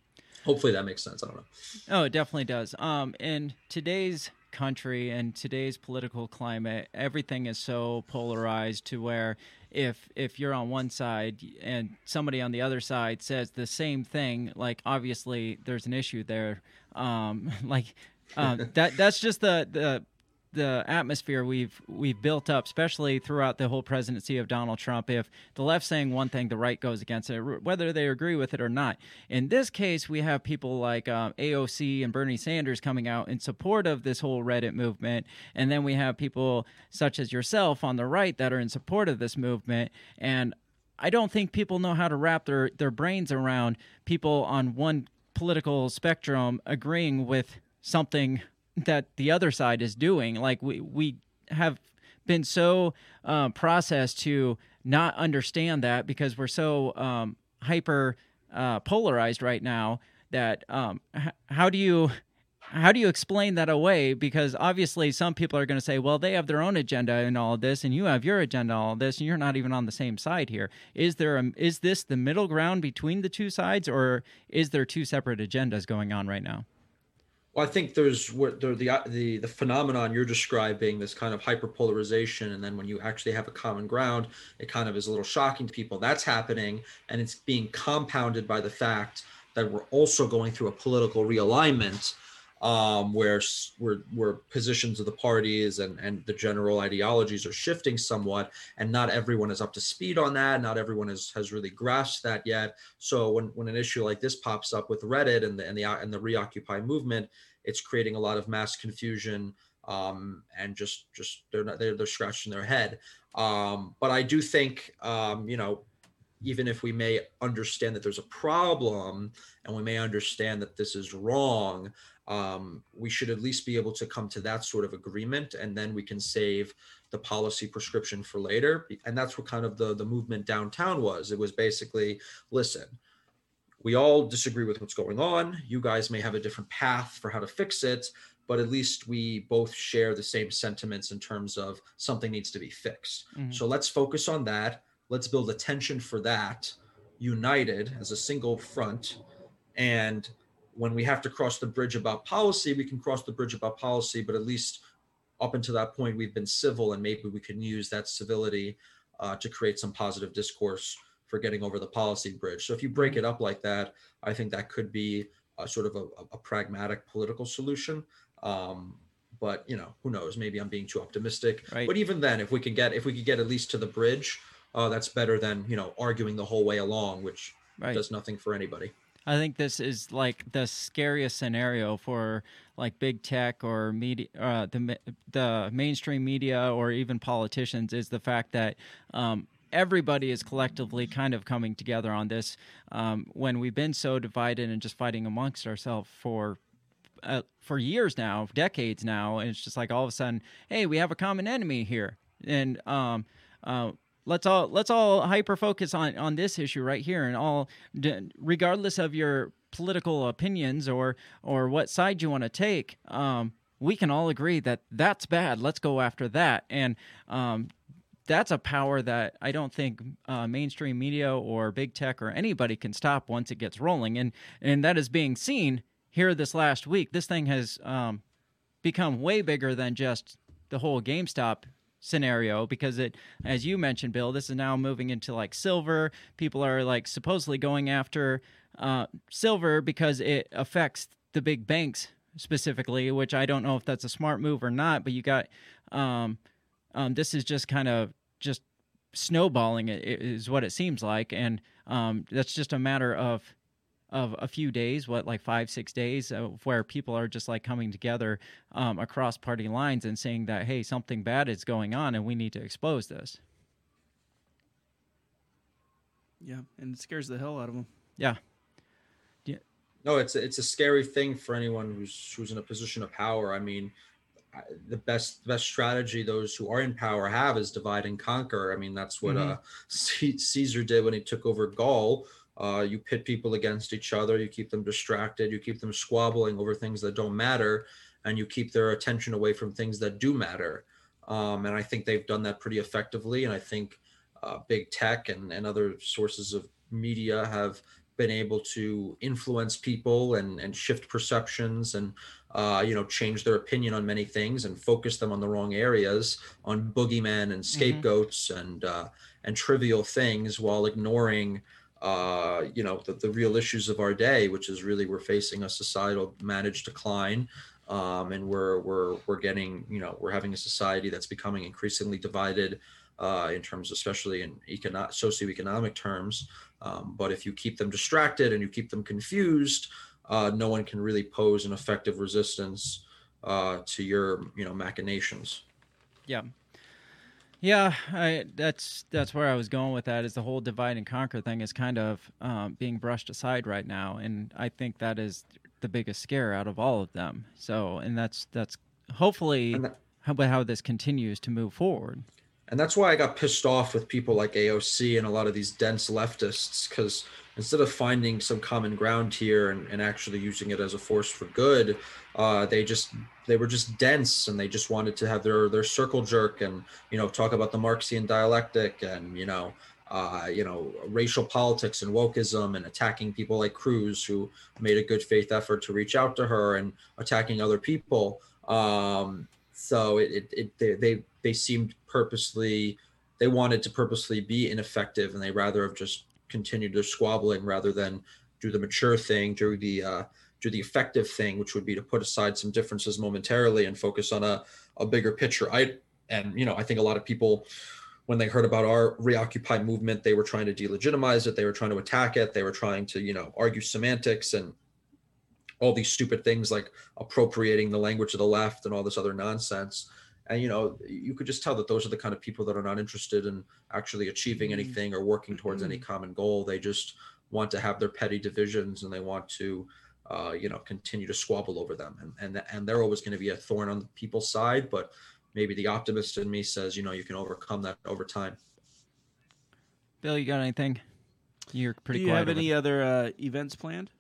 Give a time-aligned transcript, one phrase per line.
[0.44, 1.22] hopefully that makes sense.
[1.22, 1.44] I don't know.
[1.90, 2.74] Oh, it definitely does.
[2.78, 9.36] Um, in today's country and today's political climate, everything is so polarized to where
[9.70, 14.05] if if you're on one side and somebody on the other side says the same
[14.05, 16.62] thing, like obviously there's an issue there.
[16.94, 17.94] Um, like
[18.36, 20.05] um, that that's just the the
[20.52, 25.09] the atmosphere we've we've built up, especially throughout the whole presidency of Donald Trump.
[25.09, 28.52] If the left saying one thing, the right goes against it, whether they agree with
[28.55, 28.97] it or not.
[29.28, 33.39] In this case, we have people like um, AOC and Bernie Sanders coming out in
[33.39, 37.97] support of this whole Reddit movement, and then we have people such as yourself on
[37.97, 39.93] the right that are in support of this movement.
[40.18, 40.55] And
[40.98, 45.09] I don't think people know how to wrap their their brains around people on one
[45.35, 48.43] political spectrum agreeing with something
[48.85, 50.36] that the other side is doing.
[50.36, 51.16] Like we we
[51.51, 51.81] have
[52.27, 52.94] been so
[53.24, 58.16] uh, processed to not understand that because we're so um, hyper
[58.52, 60.01] uh, polarized right now.
[60.31, 62.11] That um, h- how do you
[62.61, 64.15] how do you explain that away?
[64.15, 67.36] Because obviously, some people are going to say, well, they have their own agenda in
[67.36, 69.57] all of this, and you have your agenda in all of this, and you're not
[69.57, 70.70] even on the same side here.
[70.94, 74.85] Is there a, is this the middle ground between the two sides, or is there
[74.85, 76.65] two separate agendas going on right now?
[77.52, 82.55] Well, I think there's the, the the the phenomenon you're describing, this kind of hyperpolarization,
[82.55, 84.28] and then when you actually have a common ground,
[84.60, 85.98] it kind of is a little shocking to people.
[85.98, 89.24] That's happening, and it's being compounded by the fact
[89.55, 92.14] that we're also going through a political realignment
[92.61, 93.41] um, where
[93.78, 98.93] where where positions of the parties and and the general ideologies are shifting somewhat, and
[98.93, 100.61] not everyone is up to speed on that.
[100.61, 102.77] Not everyone has has really grasped that yet.
[102.99, 105.85] So when when an issue like this pops up with Reddit and the and the
[105.85, 107.28] and the Reoccupy movement,
[107.65, 109.55] it's creating a lot of mass confusion
[109.89, 112.99] um, and just just they're not they're, they're scratching their head.
[113.35, 115.85] Um, but I do think um, you know
[116.43, 119.31] even if we may understand that there's a problem
[119.65, 121.93] and we may understand that this is wrong,
[122.31, 125.77] um, we should at least be able to come to that sort of agreement and
[125.77, 126.73] then we can save
[127.11, 128.86] the policy prescription for later.
[129.05, 131.32] And that's what kind of the the movement downtown was.
[131.32, 132.20] It was basically
[132.51, 132.86] listen
[133.82, 135.57] we all disagree with what's going on.
[135.66, 138.07] You guys may have a different path for how to fix it
[138.51, 142.59] but at least we both share the same sentiments in terms of something needs to
[142.59, 143.27] be fixed.
[143.39, 143.52] Mm-hmm.
[143.52, 144.82] so let's focus on that.
[145.09, 146.73] Let's build attention for that
[147.20, 149.19] united as a single front
[149.77, 150.28] and
[150.74, 153.78] when we have to cross the bridge about policy, we can cross the bridge about
[153.78, 154.80] policy, but at least
[155.40, 158.76] up until that point, we've been civil, and maybe we can use that civility
[159.20, 162.66] uh, to create some positive discourse for getting over the policy bridge.
[162.66, 165.26] So if you break it up like that, I think that could be
[165.59, 168.02] a sort of a, a pragmatic political solution.
[168.42, 168.97] Um,
[169.40, 170.36] but you know, who knows?
[170.36, 171.64] Maybe I'm being too optimistic.
[171.72, 171.86] Right.
[171.86, 173.86] But even then, if we can get if we could get at least to the
[173.86, 174.40] bridge,
[174.74, 177.94] uh, that's better than you know arguing the whole way along, which right.
[177.94, 178.92] does nothing for anybody.
[179.31, 182.43] I think this is like the scariest scenario for
[182.77, 184.98] like big tech or media, uh, the
[185.31, 188.74] the mainstream media or even politicians is the fact that
[189.15, 192.57] um, everybody is collectively kind of coming together on this
[192.90, 196.59] um, when we've been so divided and just fighting amongst ourselves for
[197.23, 200.86] uh, for years now, decades now, and it's just like all of a sudden, hey,
[200.86, 203.24] we have a common enemy here, and um,
[203.62, 203.93] uh,
[204.24, 207.68] let's all let's all hyper focus on on this issue right here and all
[208.38, 213.97] regardless of your political opinions or or what side you want to take um, we
[213.97, 215.60] can all agree that that's bad.
[215.60, 216.64] Let's go after that.
[216.70, 217.68] And um,
[218.26, 222.76] that's a power that I don't think uh, mainstream media or big tech or anybody
[222.76, 226.86] can stop once it gets rolling, and and that is being seen here this last
[226.86, 227.12] week.
[227.12, 228.22] This thing has um,
[228.82, 230.36] become way bigger than just
[230.68, 231.64] the whole GameStop
[232.01, 236.10] scenario because it as you mentioned bill this is now moving into like silver.
[236.36, 238.40] People are like supposedly going after
[238.78, 244.05] uh, silver because it affects the big banks specifically which i don't know if that's
[244.05, 245.47] a smart move or not but you got
[245.93, 246.39] um,
[246.94, 248.62] um, this is just kind of just
[249.12, 251.32] snowballing it is what it seems like.
[251.32, 253.43] And um, that's just a matter of
[254.11, 257.62] of a few days, what like five, six days, uh, where people are just like
[257.62, 258.39] coming together
[258.73, 262.35] um, across party lines and saying that hey, something bad is going on and we
[262.35, 263.39] need to expose this.
[266.41, 267.87] Yeah, and it scares the hell out of them.
[268.16, 268.37] Yeah.
[269.45, 269.57] Yeah.
[270.05, 273.12] No, it's a, it's a scary thing for anyone who's who's in a position of
[273.12, 273.55] power.
[273.55, 273.93] I mean,
[274.89, 278.73] the best best strategy those who are in power have is divide and conquer.
[278.73, 279.53] I mean, that's what mm-hmm.
[279.53, 279.57] uh,
[279.89, 282.27] Caesar did when he took over Gaul
[282.61, 286.59] uh, you pit people against each other, you keep them distracted, you keep them squabbling
[286.59, 287.87] over things that don't matter,
[288.24, 290.85] and you keep their attention away from things that do matter.
[291.27, 293.45] Um, and I think they've done that pretty effectively.
[293.45, 293.99] And I think
[294.43, 297.81] uh, big tech and, and other sources of media have
[298.16, 302.12] been able to influence people and, and shift perceptions and
[302.55, 305.73] uh, you know change their opinion on many things and focus them on the wrong
[305.74, 307.62] areas on boogeymen and mm-hmm.
[307.62, 308.61] scapegoats mm-hmm.
[308.61, 309.09] and uh,
[309.45, 311.62] and trivial things while ignoring
[312.02, 315.62] uh, you know, the, the real issues of our day, which is really we're facing
[315.64, 317.48] a societal managed decline.
[317.89, 322.18] Um, and we're, we're, we're getting, you know, we're having a society that's becoming increasingly
[322.18, 322.78] divided
[323.18, 326.48] uh, in terms, especially in economic, socioeconomic terms.
[326.82, 329.89] Um, but if you keep them distracted and you keep them confused,
[330.28, 333.05] uh, no one can really pose an effective resistance
[333.43, 335.62] uh, to your, you know, machinations.
[336.27, 336.43] Yeah,
[337.61, 340.24] yeah, I, that's that's where I was going with that.
[340.24, 343.87] Is the whole divide and conquer thing is kind of um, being brushed aside right
[343.87, 345.45] now, and I think that is
[345.81, 347.45] the biggest scare out of all of them.
[347.57, 348.77] So, and that's that's
[349.15, 352.23] hopefully that, how, how this continues to move forward.
[352.69, 355.55] And that's why I got pissed off with people like AOC and a lot of
[355.55, 357.24] these dense leftists because
[357.61, 361.31] instead of finding some common ground here and, and actually using it as a force
[361.31, 361.95] for good,
[362.37, 363.12] uh, they just
[363.47, 366.82] they were just dense and they just wanted to have their their circle jerk and
[367.11, 369.74] you know talk about the Marxian dialectic and you know
[370.11, 374.51] uh, you know, racial politics and wokeism and attacking people like Cruz, who
[374.81, 378.41] made a good faith effort to reach out to her and attacking other people.
[378.66, 382.99] Um, so it, it, it they, they, they seemed purposely,
[383.39, 387.93] they wanted to purposely be ineffective and they rather have just continued their squabbling rather
[387.93, 388.22] than
[388.60, 390.22] do the mature thing, do the, uh,
[390.60, 394.32] do the effective thing, which would be to put aside some differences momentarily and focus
[394.32, 394.62] on a,
[394.98, 395.72] a bigger picture.
[395.72, 395.94] I,
[396.28, 397.66] and, you know, I think a lot of people,
[398.27, 401.72] when they heard about our reoccupy movement they were trying to delegitimize it they were
[401.72, 404.72] trying to attack it they were trying to you know argue semantics and
[405.81, 409.32] all these stupid things like appropriating the language of the left and all this other
[409.32, 410.09] nonsense
[410.51, 412.77] and you know you could just tell that those are the kind of people that
[412.77, 417.14] are not interested in actually achieving anything or working towards any common goal they just
[417.51, 419.86] want to have their petty divisions and they want to
[420.31, 423.39] uh, you know continue to squabble over them and and, and they're always going to
[423.39, 425.12] be a thorn on the people's side but
[425.55, 428.56] maybe the optimist in me says, you know, you can overcome that over time.
[430.20, 431.01] Bill, you got anything?
[431.72, 432.20] You're pretty.
[432.20, 434.10] Do you quiet have over any other uh, events planned?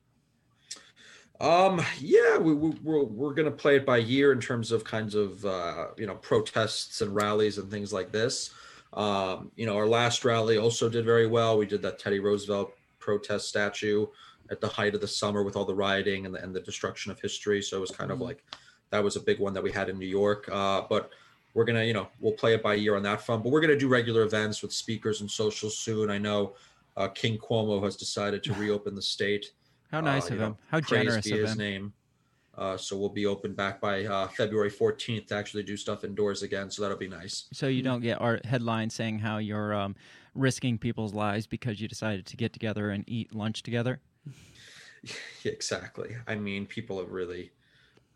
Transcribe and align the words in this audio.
Um, 1.40 1.80
yeah, 1.98 2.36
we, 2.36 2.52
we, 2.52 2.70
we're, 2.82 3.02
we're 3.02 3.32
going 3.34 3.46
to 3.46 3.56
play 3.56 3.76
it 3.76 3.86
by 3.86 3.96
year 3.96 4.32
in 4.32 4.40
terms 4.40 4.72
of 4.72 4.84
kinds 4.84 5.14
of, 5.14 5.44
uh, 5.46 5.88
you 5.96 6.06
know, 6.06 6.16
protests 6.16 7.00
and 7.00 7.14
rallies 7.14 7.56
and 7.56 7.70
things 7.70 7.92
like 7.92 8.12
this. 8.12 8.50
Um, 8.92 9.50
you 9.56 9.64
know, 9.64 9.76
our 9.76 9.86
last 9.86 10.24
rally 10.24 10.58
also 10.58 10.88
did 10.90 11.04
very 11.06 11.26
well. 11.26 11.56
We 11.56 11.64
did 11.64 11.80
that 11.82 11.98
Teddy 11.98 12.18
Roosevelt 12.20 12.74
protest 12.98 13.48
statue 13.48 14.06
at 14.50 14.60
the 14.60 14.68
height 14.68 14.94
of 14.94 15.00
the 15.00 15.08
summer 15.08 15.42
with 15.42 15.56
all 15.56 15.64
the 15.64 15.74
rioting 15.74 16.26
and 16.26 16.34
the, 16.34 16.42
and 16.42 16.54
the 16.54 16.60
destruction 16.60 17.10
of 17.10 17.18
history. 17.20 17.62
So 17.62 17.78
it 17.78 17.80
was 17.80 17.90
kind 17.90 18.10
of 18.10 18.18
Mhm. 18.18 18.22
like, 18.24 18.44
that 18.90 19.02
was 19.02 19.16
a 19.16 19.20
big 19.20 19.38
one 19.38 19.54
that 19.54 19.62
we 19.62 19.70
had 19.72 19.88
in 19.88 19.98
New 19.98 20.06
York. 20.08 20.46
Uh, 20.52 20.82
but 20.90 21.10
we're 21.54 21.64
gonna, 21.64 21.84
you 21.84 21.94
know, 21.94 22.08
we'll 22.20 22.32
play 22.34 22.52
it 22.54 22.62
by 22.62 22.74
year 22.74 22.96
on 22.96 23.02
that 23.04 23.24
front. 23.24 23.44
But 23.44 23.50
we're 23.50 23.60
gonna 23.60 23.78
do 23.78 23.88
regular 23.88 24.24
events 24.24 24.60
with 24.60 24.72
speakers 24.72 25.20
and 25.22 25.30
socials 25.30 25.78
soon. 25.78 26.10
I 26.10 26.18
know 26.18 26.54
uh, 26.96 27.08
King 27.08 27.38
Cuomo 27.38 27.82
has 27.84 27.96
decided 27.96 28.42
to 28.44 28.52
reopen 28.54 28.94
the 28.94 29.00
state. 29.02 29.52
How 29.90 30.00
nice 30.00 30.24
Uh, 30.30 30.34
of 30.34 30.40
you 30.40 30.46
him. 30.46 30.56
How 30.68 30.80
generous 30.80 31.26
of 31.30 31.38
his 31.38 31.52
him. 31.52 31.58
name. 31.58 31.92
Uh, 32.56 32.76
so 32.76 32.96
we'll 32.96 33.08
be 33.08 33.26
open 33.26 33.54
back 33.54 33.80
by 33.80 34.04
uh, 34.04 34.28
February 34.28 34.70
14th 34.70 35.28
to 35.28 35.34
actually 35.34 35.62
do 35.62 35.76
stuff 35.76 36.04
indoors 36.04 36.42
again. 36.42 36.70
So 36.70 36.82
that'll 36.82 36.96
be 36.98 37.08
nice. 37.08 37.46
So 37.52 37.68
you 37.68 37.82
don't 37.82 38.00
get 38.02 38.20
our 38.20 38.38
headlines 38.44 38.94
saying 38.94 39.20
how 39.20 39.38
you're 39.38 39.72
um, 39.72 39.96
risking 40.34 40.76
people's 40.76 41.14
lives 41.14 41.46
because 41.46 41.80
you 41.80 41.88
decided 41.88 42.26
to 42.26 42.36
get 42.36 42.52
together 42.52 42.90
and 42.90 43.04
eat 43.06 43.34
lunch 43.34 43.62
together. 43.62 44.00
Exactly. 45.44 46.16
I 46.26 46.34
mean, 46.34 46.66
people 46.66 46.98
have 46.98 47.10
really, 47.10 47.52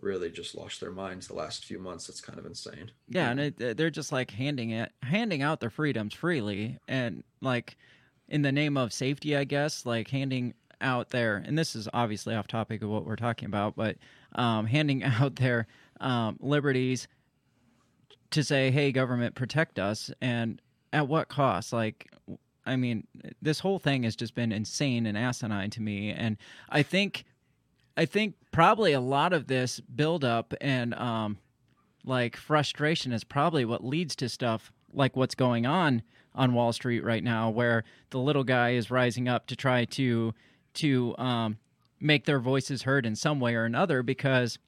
really 0.00 0.30
just 0.30 0.54
lost 0.54 0.80
their 0.80 0.90
minds 0.90 1.26
the 1.26 1.34
last 1.34 1.64
few 1.64 1.78
months. 1.78 2.08
It's 2.10 2.20
kind 2.20 2.38
of 2.38 2.46
insane. 2.46 2.90
Yeah, 3.08 3.30
and 3.30 3.40
it, 3.40 3.76
they're 3.76 3.90
just 3.90 4.12
like 4.12 4.30
handing 4.30 4.70
it, 4.70 4.92
handing 5.02 5.40
out 5.42 5.60
their 5.60 5.70
freedoms 5.70 6.12
freely, 6.12 6.78
and 6.86 7.24
like 7.40 7.76
in 8.28 8.42
the 8.42 8.52
name 8.52 8.76
of 8.76 8.92
safety, 8.92 9.36
I 9.36 9.44
guess, 9.44 9.86
like 9.86 10.08
handing 10.10 10.52
out 10.80 11.10
there, 11.10 11.42
and 11.44 11.58
this 11.58 11.74
is 11.74 11.88
obviously 11.92 12.34
off 12.34 12.46
topic 12.46 12.82
of 12.82 12.88
what 12.88 13.04
we're 13.04 13.16
talking 13.16 13.46
about, 13.46 13.76
but 13.76 13.96
um, 14.34 14.66
handing 14.66 15.02
out 15.04 15.36
their 15.36 15.66
um, 16.00 16.36
liberties 16.40 17.08
to 18.30 18.42
say, 18.42 18.70
"Hey, 18.70 18.92
government, 18.92 19.34
protect 19.34 19.78
us," 19.78 20.10
and 20.20 20.60
at 20.92 21.08
what 21.08 21.28
cost? 21.28 21.72
Like, 21.72 22.10
I 22.66 22.76
mean, 22.76 23.06
this 23.42 23.60
whole 23.60 23.78
thing 23.78 24.04
has 24.04 24.16
just 24.16 24.34
been 24.34 24.52
insane 24.52 25.06
and 25.06 25.16
asinine 25.18 25.70
to 25.70 25.82
me, 25.82 26.10
and 26.10 26.36
I 26.68 26.82
think, 26.82 27.24
I 27.96 28.04
think 28.06 28.34
probably 28.52 28.92
a 28.92 29.00
lot 29.00 29.32
of 29.32 29.46
this 29.46 29.80
buildup 29.80 30.54
and 30.60 30.94
um, 30.94 31.38
like 32.04 32.36
frustration 32.36 33.12
is 33.12 33.24
probably 33.24 33.64
what 33.64 33.84
leads 33.84 34.14
to 34.16 34.28
stuff 34.28 34.72
like 34.92 35.16
what's 35.16 35.34
going 35.34 35.66
on 35.66 36.02
on 36.34 36.54
Wall 36.54 36.72
Street 36.72 37.04
right 37.04 37.22
now, 37.22 37.50
where 37.50 37.84
the 38.10 38.18
little 38.18 38.44
guy 38.44 38.70
is 38.70 38.90
rising 38.90 39.28
up 39.28 39.46
to 39.46 39.56
try 39.56 39.84
to 39.84 40.34
to 40.74 41.14
um, 41.18 41.58
make 42.00 42.24
their 42.24 42.38
voices 42.38 42.82
heard 42.82 43.06
in 43.06 43.16
some 43.16 43.40
way 43.40 43.54
or 43.54 43.64
another 43.64 44.02
because 44.02 44.58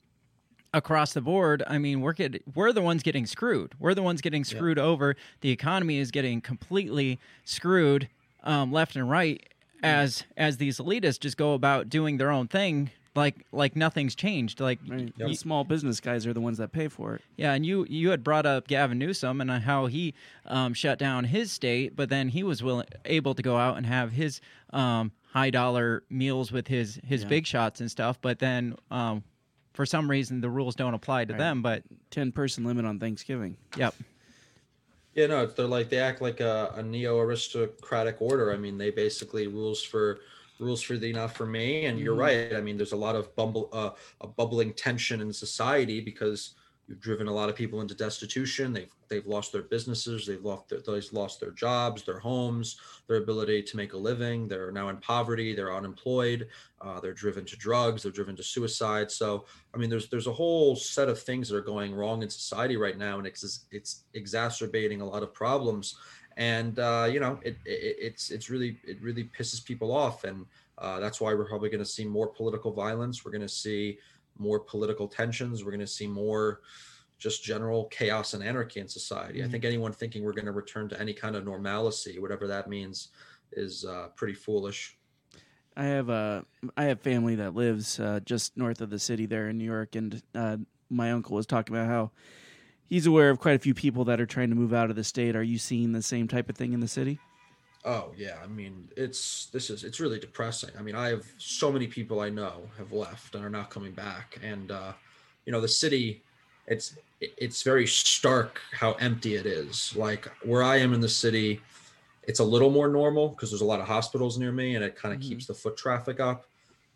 across 0.75 1.13
the 1.13 1.21
board, 1.21 1.63
I 1.67 1.79
mean, 1.79 2.01
we're 2.01 2.13
get, 2.13 2.43
we're 2.55 2.73
the 2.73 2.83
ones 2.83 3.03
getting 3.03 3.27
screwed. 3.27 3.75
We're 3.79 3.95
the 3.95 4.03
ones 4.03 4.21
getting 4.21 4.45
screwed 4.45 4.79
over. 4.79 5.17
The 5.41 5.51
economy 5.51 5.99
is 5.99 6.11
getting 6.11 6.41
completely 6.41 7.19
screwed 7.45 8.09
um, 8.43 8.73
left 8.73 8.97
and 8.97 9.11
right 9.11 9.43
as 9.83 10.25
as 10.37 10.57
these 10.57 10.79
elitists 10.79 11.21
just 11.21 11.37
go 11.37 11.53
about 11.53 11.91
doing 11.91 12.17
their 12.17 12.31
own 12.31 12.49
thing 12.49 12.91
like 13.17 13.47
like 13.51 13.75
nothing's 13.75 14.15
changed. 14.15 14.61
Like 14.61 14.79
Right. 14.87 15.13
y- 15.19 15.29
The 15.29 15.35
small 15.35 15.65
business 15.65 16.01
guys 16.01 16.27
are 16.27 16.33
the 16.35 16.41
ones 16.41 16.59
that 16.59 16.71
pay 16.73 16.89
for 16.89 17.17
it. 17.17 17.23
yeah, 17.37 17.53
and 17.55 17.65
you 17.67 17.87
you 17.89 18.11
had 18.11 18.23
brought 18.23 18.47
up 18.47 18.69
Gavin 18.69 18.99
Newsom 18.99 19.41
and 19.41 19.51
how 19.51 19.87
he 19.87 20.15
um, 20.45 20.75
shut 20.75 20.99
down 20.99 21.25
his 21.25 21.51
state, 21.51 21.97
but 21.97 22.09
then 22.11 22.29
he 22.29 22.43
was 22.43 22.63
willing 22.63 22.87
able 23.07 23.35
to 23.35 23.43
go 23.43 23.57
out 23.57 23.77
and 23.77 23.87
have 23.87 24.13
his 24.13 24.41
um, 24.71 25.11
high 25.33 25.51
dollar 25.51 26.03
meals 26.11 26.53
with 26.53 26.69
his 26.69 27.01
his 27.05 27.23
Yeah. 27.23 27.29
big 27.29 27.47
shots 27.47 27.81
and 27.81 27.91
stuff. 27.91 28.21
But 28.21 28.39
then 28.39 28.77
um, 28.91 29.25
for 29.73 29.85
some 29.87 30.11
reason 30.11 30.41
the 30.41 30.51
rules 30.51 30.75
don't 30.75 30.95
apply 30.95 31.25
to 31.25 31.33
Right. 31.33 31.39
them. 31.39 31.63
But 31.63 31.83
Ten 32.11 32.33
person 32.33 32.65
limit 32.65 32.85
on 32.85 32.99
Thanksgiving. 32.99 33.57
yep, 33.77 33.95
Yeah, 35.15 35.27
no, 35.27 35.47
they're 35.47 35.67
like 35.67 35.89
they 35.89 35.99
act 35.99 36.21
like 36.21 36.41
a, 36.41 36.73
a 36.77 36.83
neo 36.83 37.19
aristocratic 37.19 38.21
order. 38.21 38.53
I 38.53 38.57
mean, 38.57 38.77
they 38.79 38.91
basically 38.91 39.47
rules 39.47 39.83
for 39.83 40.19
rules 40.59 40.83
for 40.83 40.97
thee, 40.97 41.13
not 41.13 41.33
for 41.37 41.47
me. 41.47 41.87
And 41.87 41.99
you're 41.99 42.15
Mhm. 42.15 42.17
right. 42.17 42.55
I 42.55 42.61
mean, 42.61 42.77
there's 42.77 42.93
a 42.93 42.97
lot 42.97 43.17
of 43.17 43.35
bumble 43.37 43.69
uh, 43.73 43.91
a 44.21 44.27
bubbling 44.27 44.75
tension 44.75 45.21
in 45.21 45.33
society 45.33 46.01
because 46.01 46.55
you've 46.89 47.01
driven 47.01 47.27
a 47.27 47.33
lot 47.33 47.49
of 47.49 47.57
people 47.57 47.81
into 47.81 47.95
destitution. 47.95 48.73
They've 48.73 48.93
they've 49.09 49.27
lost 49.27 49.53
their 49.53 49.63
businesses. 49.63 50.27
They've 50.27 50.43
lost 50.45 50.69
their, 50.69 50.81
they've 50.81 51.13
lost 51.13 51.41
their 51.41 51.51
jobs, 51.53 52.05
their 52.05 52.19
homes, 52.21 52.81
their 53.09 53.19
ability 53.19 53.63
to 53.65 53.77
make 53.77 53.93
a 53.93 53.97
living. 53.99 54.49
They're 54.49 54.71
now 54.73 54.89
in 54.89 54.99
poverty. 54.99 55.55
They're 55.55 55.75
unemployed. 55.75 56.49
Uh, 56.81 57.01
they're 57.01 57.15
driven 57.15 57.45
to 57.47 57.57
drugs. 57.57 58.03
They're 58.03 58.13
driven 58.13 58.37
to 58.37 58.43
suicide. 58.43 59.11
So 59.11 59.47
I 59.75 59.79
mean, 59.79 59.91
there's 59.91 60.09
there's 60.09 60.27
a 60.27 60.33
whole 60.33 60.77
set 60.77 61.09
of 61.09 61.21
things 61.21 61.49
that 61.49 61.57
are 61.57 61.61
going 61.63 61.95
wrong 61.95 62.23
in 62.23 62.31
society 62.31 62.77
right 62.77 62.97
now, 62.97 63.19
and 63.19 63.27
it's 63.27 63.67
it's 63.71 64.05
exacerbating 64.15 65.01
a 65.01 65.07
lot 65.07 65.23
of 65.23 65.33
problems. 65.35 65.99
And 66.37 66.79
uh, 66.79 67.09
you 67.11 67.19
know, 67.21 67.41
it, 67.43 67.57
it 67.65 67.97
it's 67.99 68.31
it's 68.31 68.51
really 68.51 68.79
it 68.85 69.01
really 69.01 69.25
pisses 69.25 69.65
people 69.65 69.91
off, 69.93 70.25
and 70.25 70.45
uh, 70.79 71.01
that's 71.01 71.21
why 71.21 71.33
we're 71.33 71.49
probably 71.49 71.71
going 71.71 71.83
to 71.83 71.91
see 71.91 72.05
more 72.05 72.29
political 72.29 72.73
violence. 72.73 73.25
We're 73.25 73.31
going 73.31 73.41
to 73.43 73.49
see 73.49 73.99
more 74.39 74.61
political 74.61 75.09
tensions. 75.09 75.65
We're 75.65 75.71
going 75.71 75.81
to 75.81 75.87
see 75.87 76.07
more 76.07 76.61
just 77.19 77.43
general 77.43 77.87
chaos 77.87 78.35
and 78.35 78.45
anarchy 78.45 78.81
in 78.81 78.89
society. 78.89 79.43
I 79.43 79.47
Mhm. 79.47 79.51
think 79.53 79.65
anyone 79.65 79.93
thinking 79.93 80.23
we're 80.23 80.35
going 80.35 80.45
to 80.45 80.53
return 80.53 80.91
to 80.91 81.01
any 81.01 81.15
kind 81.15 81.35
of 81.35 81.47
normalcy, 81.47 82.19
whatever 82.19 82.47
that 82.49 82.69
means, 82.69 83.09
is 83.53 83.87
uh, 83.87 84.09
pretty 84.15 84.35
foolish. 84.35 84.99
I 85.75 85.85
have 85.85 86.11
a 86.11 86.45
I 86.77 86.85
have 86.85 87.01
family 87.01 87.35
that 87.37 87.55
lives 87.55 87.99
uh, 87.99 88.21
just 88.25 88.57
north 88.59 88.83
of 88.83 88.91
the 88.91 88.99
city 88.99 89.25
there 89.25 89.49
in 89.49 89.57
New 89.57 89.65
York, 89.65 89.95
and 89.95 90.23
uh, 90.35 90.59
my 90.91 91.13
uncle 91.13 91.37
was 91.37 91.47
talking 91.47 91.75
about 91.75 91.89
how 91.89 92.11
he's 92.89 93.07
aware 93.07 93.31
of 93.31 93.39
quite 93.39 93.55
a 93.57 93.59
few 93.59 93.75
people 93.75 94.05
that 94.07 94.21
are 94.21 94.27
trying 94.27 94.51
to 94.51 94.57
move 94.57 94.73
out 94.73 94.91
of 94.91 94.97
the 94.97 95.05
state. 95.05 95.37
Are 95.37 95.43
you 95.43 95.59
seeing 95.59 95.93
the 95.93 96.03
same 96.03 96.29
type 96.29 96.49
of 96.49 96.57
thing 96.57 96.73
in 96.73 96.81
the 96.81 96.89
city? 96.89 97.19
Oh 97.85 98.13
yeah, 98.17 98.41
I 98.43 98.47
mean 98.49 98.89
it's 98.97 99.47
this 99.47 99.71
is 99.71 99.85
it's 99.85 100.01
really 100.01 100.19
depressing. 100.19 100.71
I 100.79 100.83
mean 100.83 100.97
I 100.97 101.09
have 101.09 101.25
so 101.39 101.71
many 101.71 101.87
people 101.87 102.21
I 102.21 102.31
know 102.31 102.69
have 102.79 102.93
left 102.93 103.35
and 103.35 103.45
are 103.45 103.51
not 103.51 103.71
coming 103.71 103.93
back, 103.93 104.39
and 104.43 104.71
uh, 104.73 104.93
you 105.45 105.53
know 105.53 105.61
the 105.61 105.69
city, 105.69 106.25
it's 106.67 106.99
it's 107.21 107.63
very 107.63 107.87
stark 107.87 108.61
how 108.73 108.95
empty 108.95 109.37
it 109.37 109.47
is. 109.47 109.95
Like 109.95 110.27
where 110.45 110.65
I 110.65 110.77
am 110.79 110.95
in 110.95 111.01
the 111.01 111.09
city, 111.09 111.61
it's 112.25 112.41
a 112.41 112.45
little 112.45 112.71
more 112.71 112.89
normal 112.89 113.29
because 113.31 113.51
there's 113.51 113.61
a 113.61 113.67
lot 113.67 113.81
of 113.81 113.87
hospitals 113.87 114.37
near 114.37 114.51
me, 114.53 114.75
and 114.75 114.85
it 114.85 114.97
kind 114.97 115.15
of 115.15 115.21
Mhm. 115.21 115.29
keeps 115.29 115.47
the 115.47 115.55
foot 115.55 115.77
traffic 115.77 116.19
up. 116.19 116.47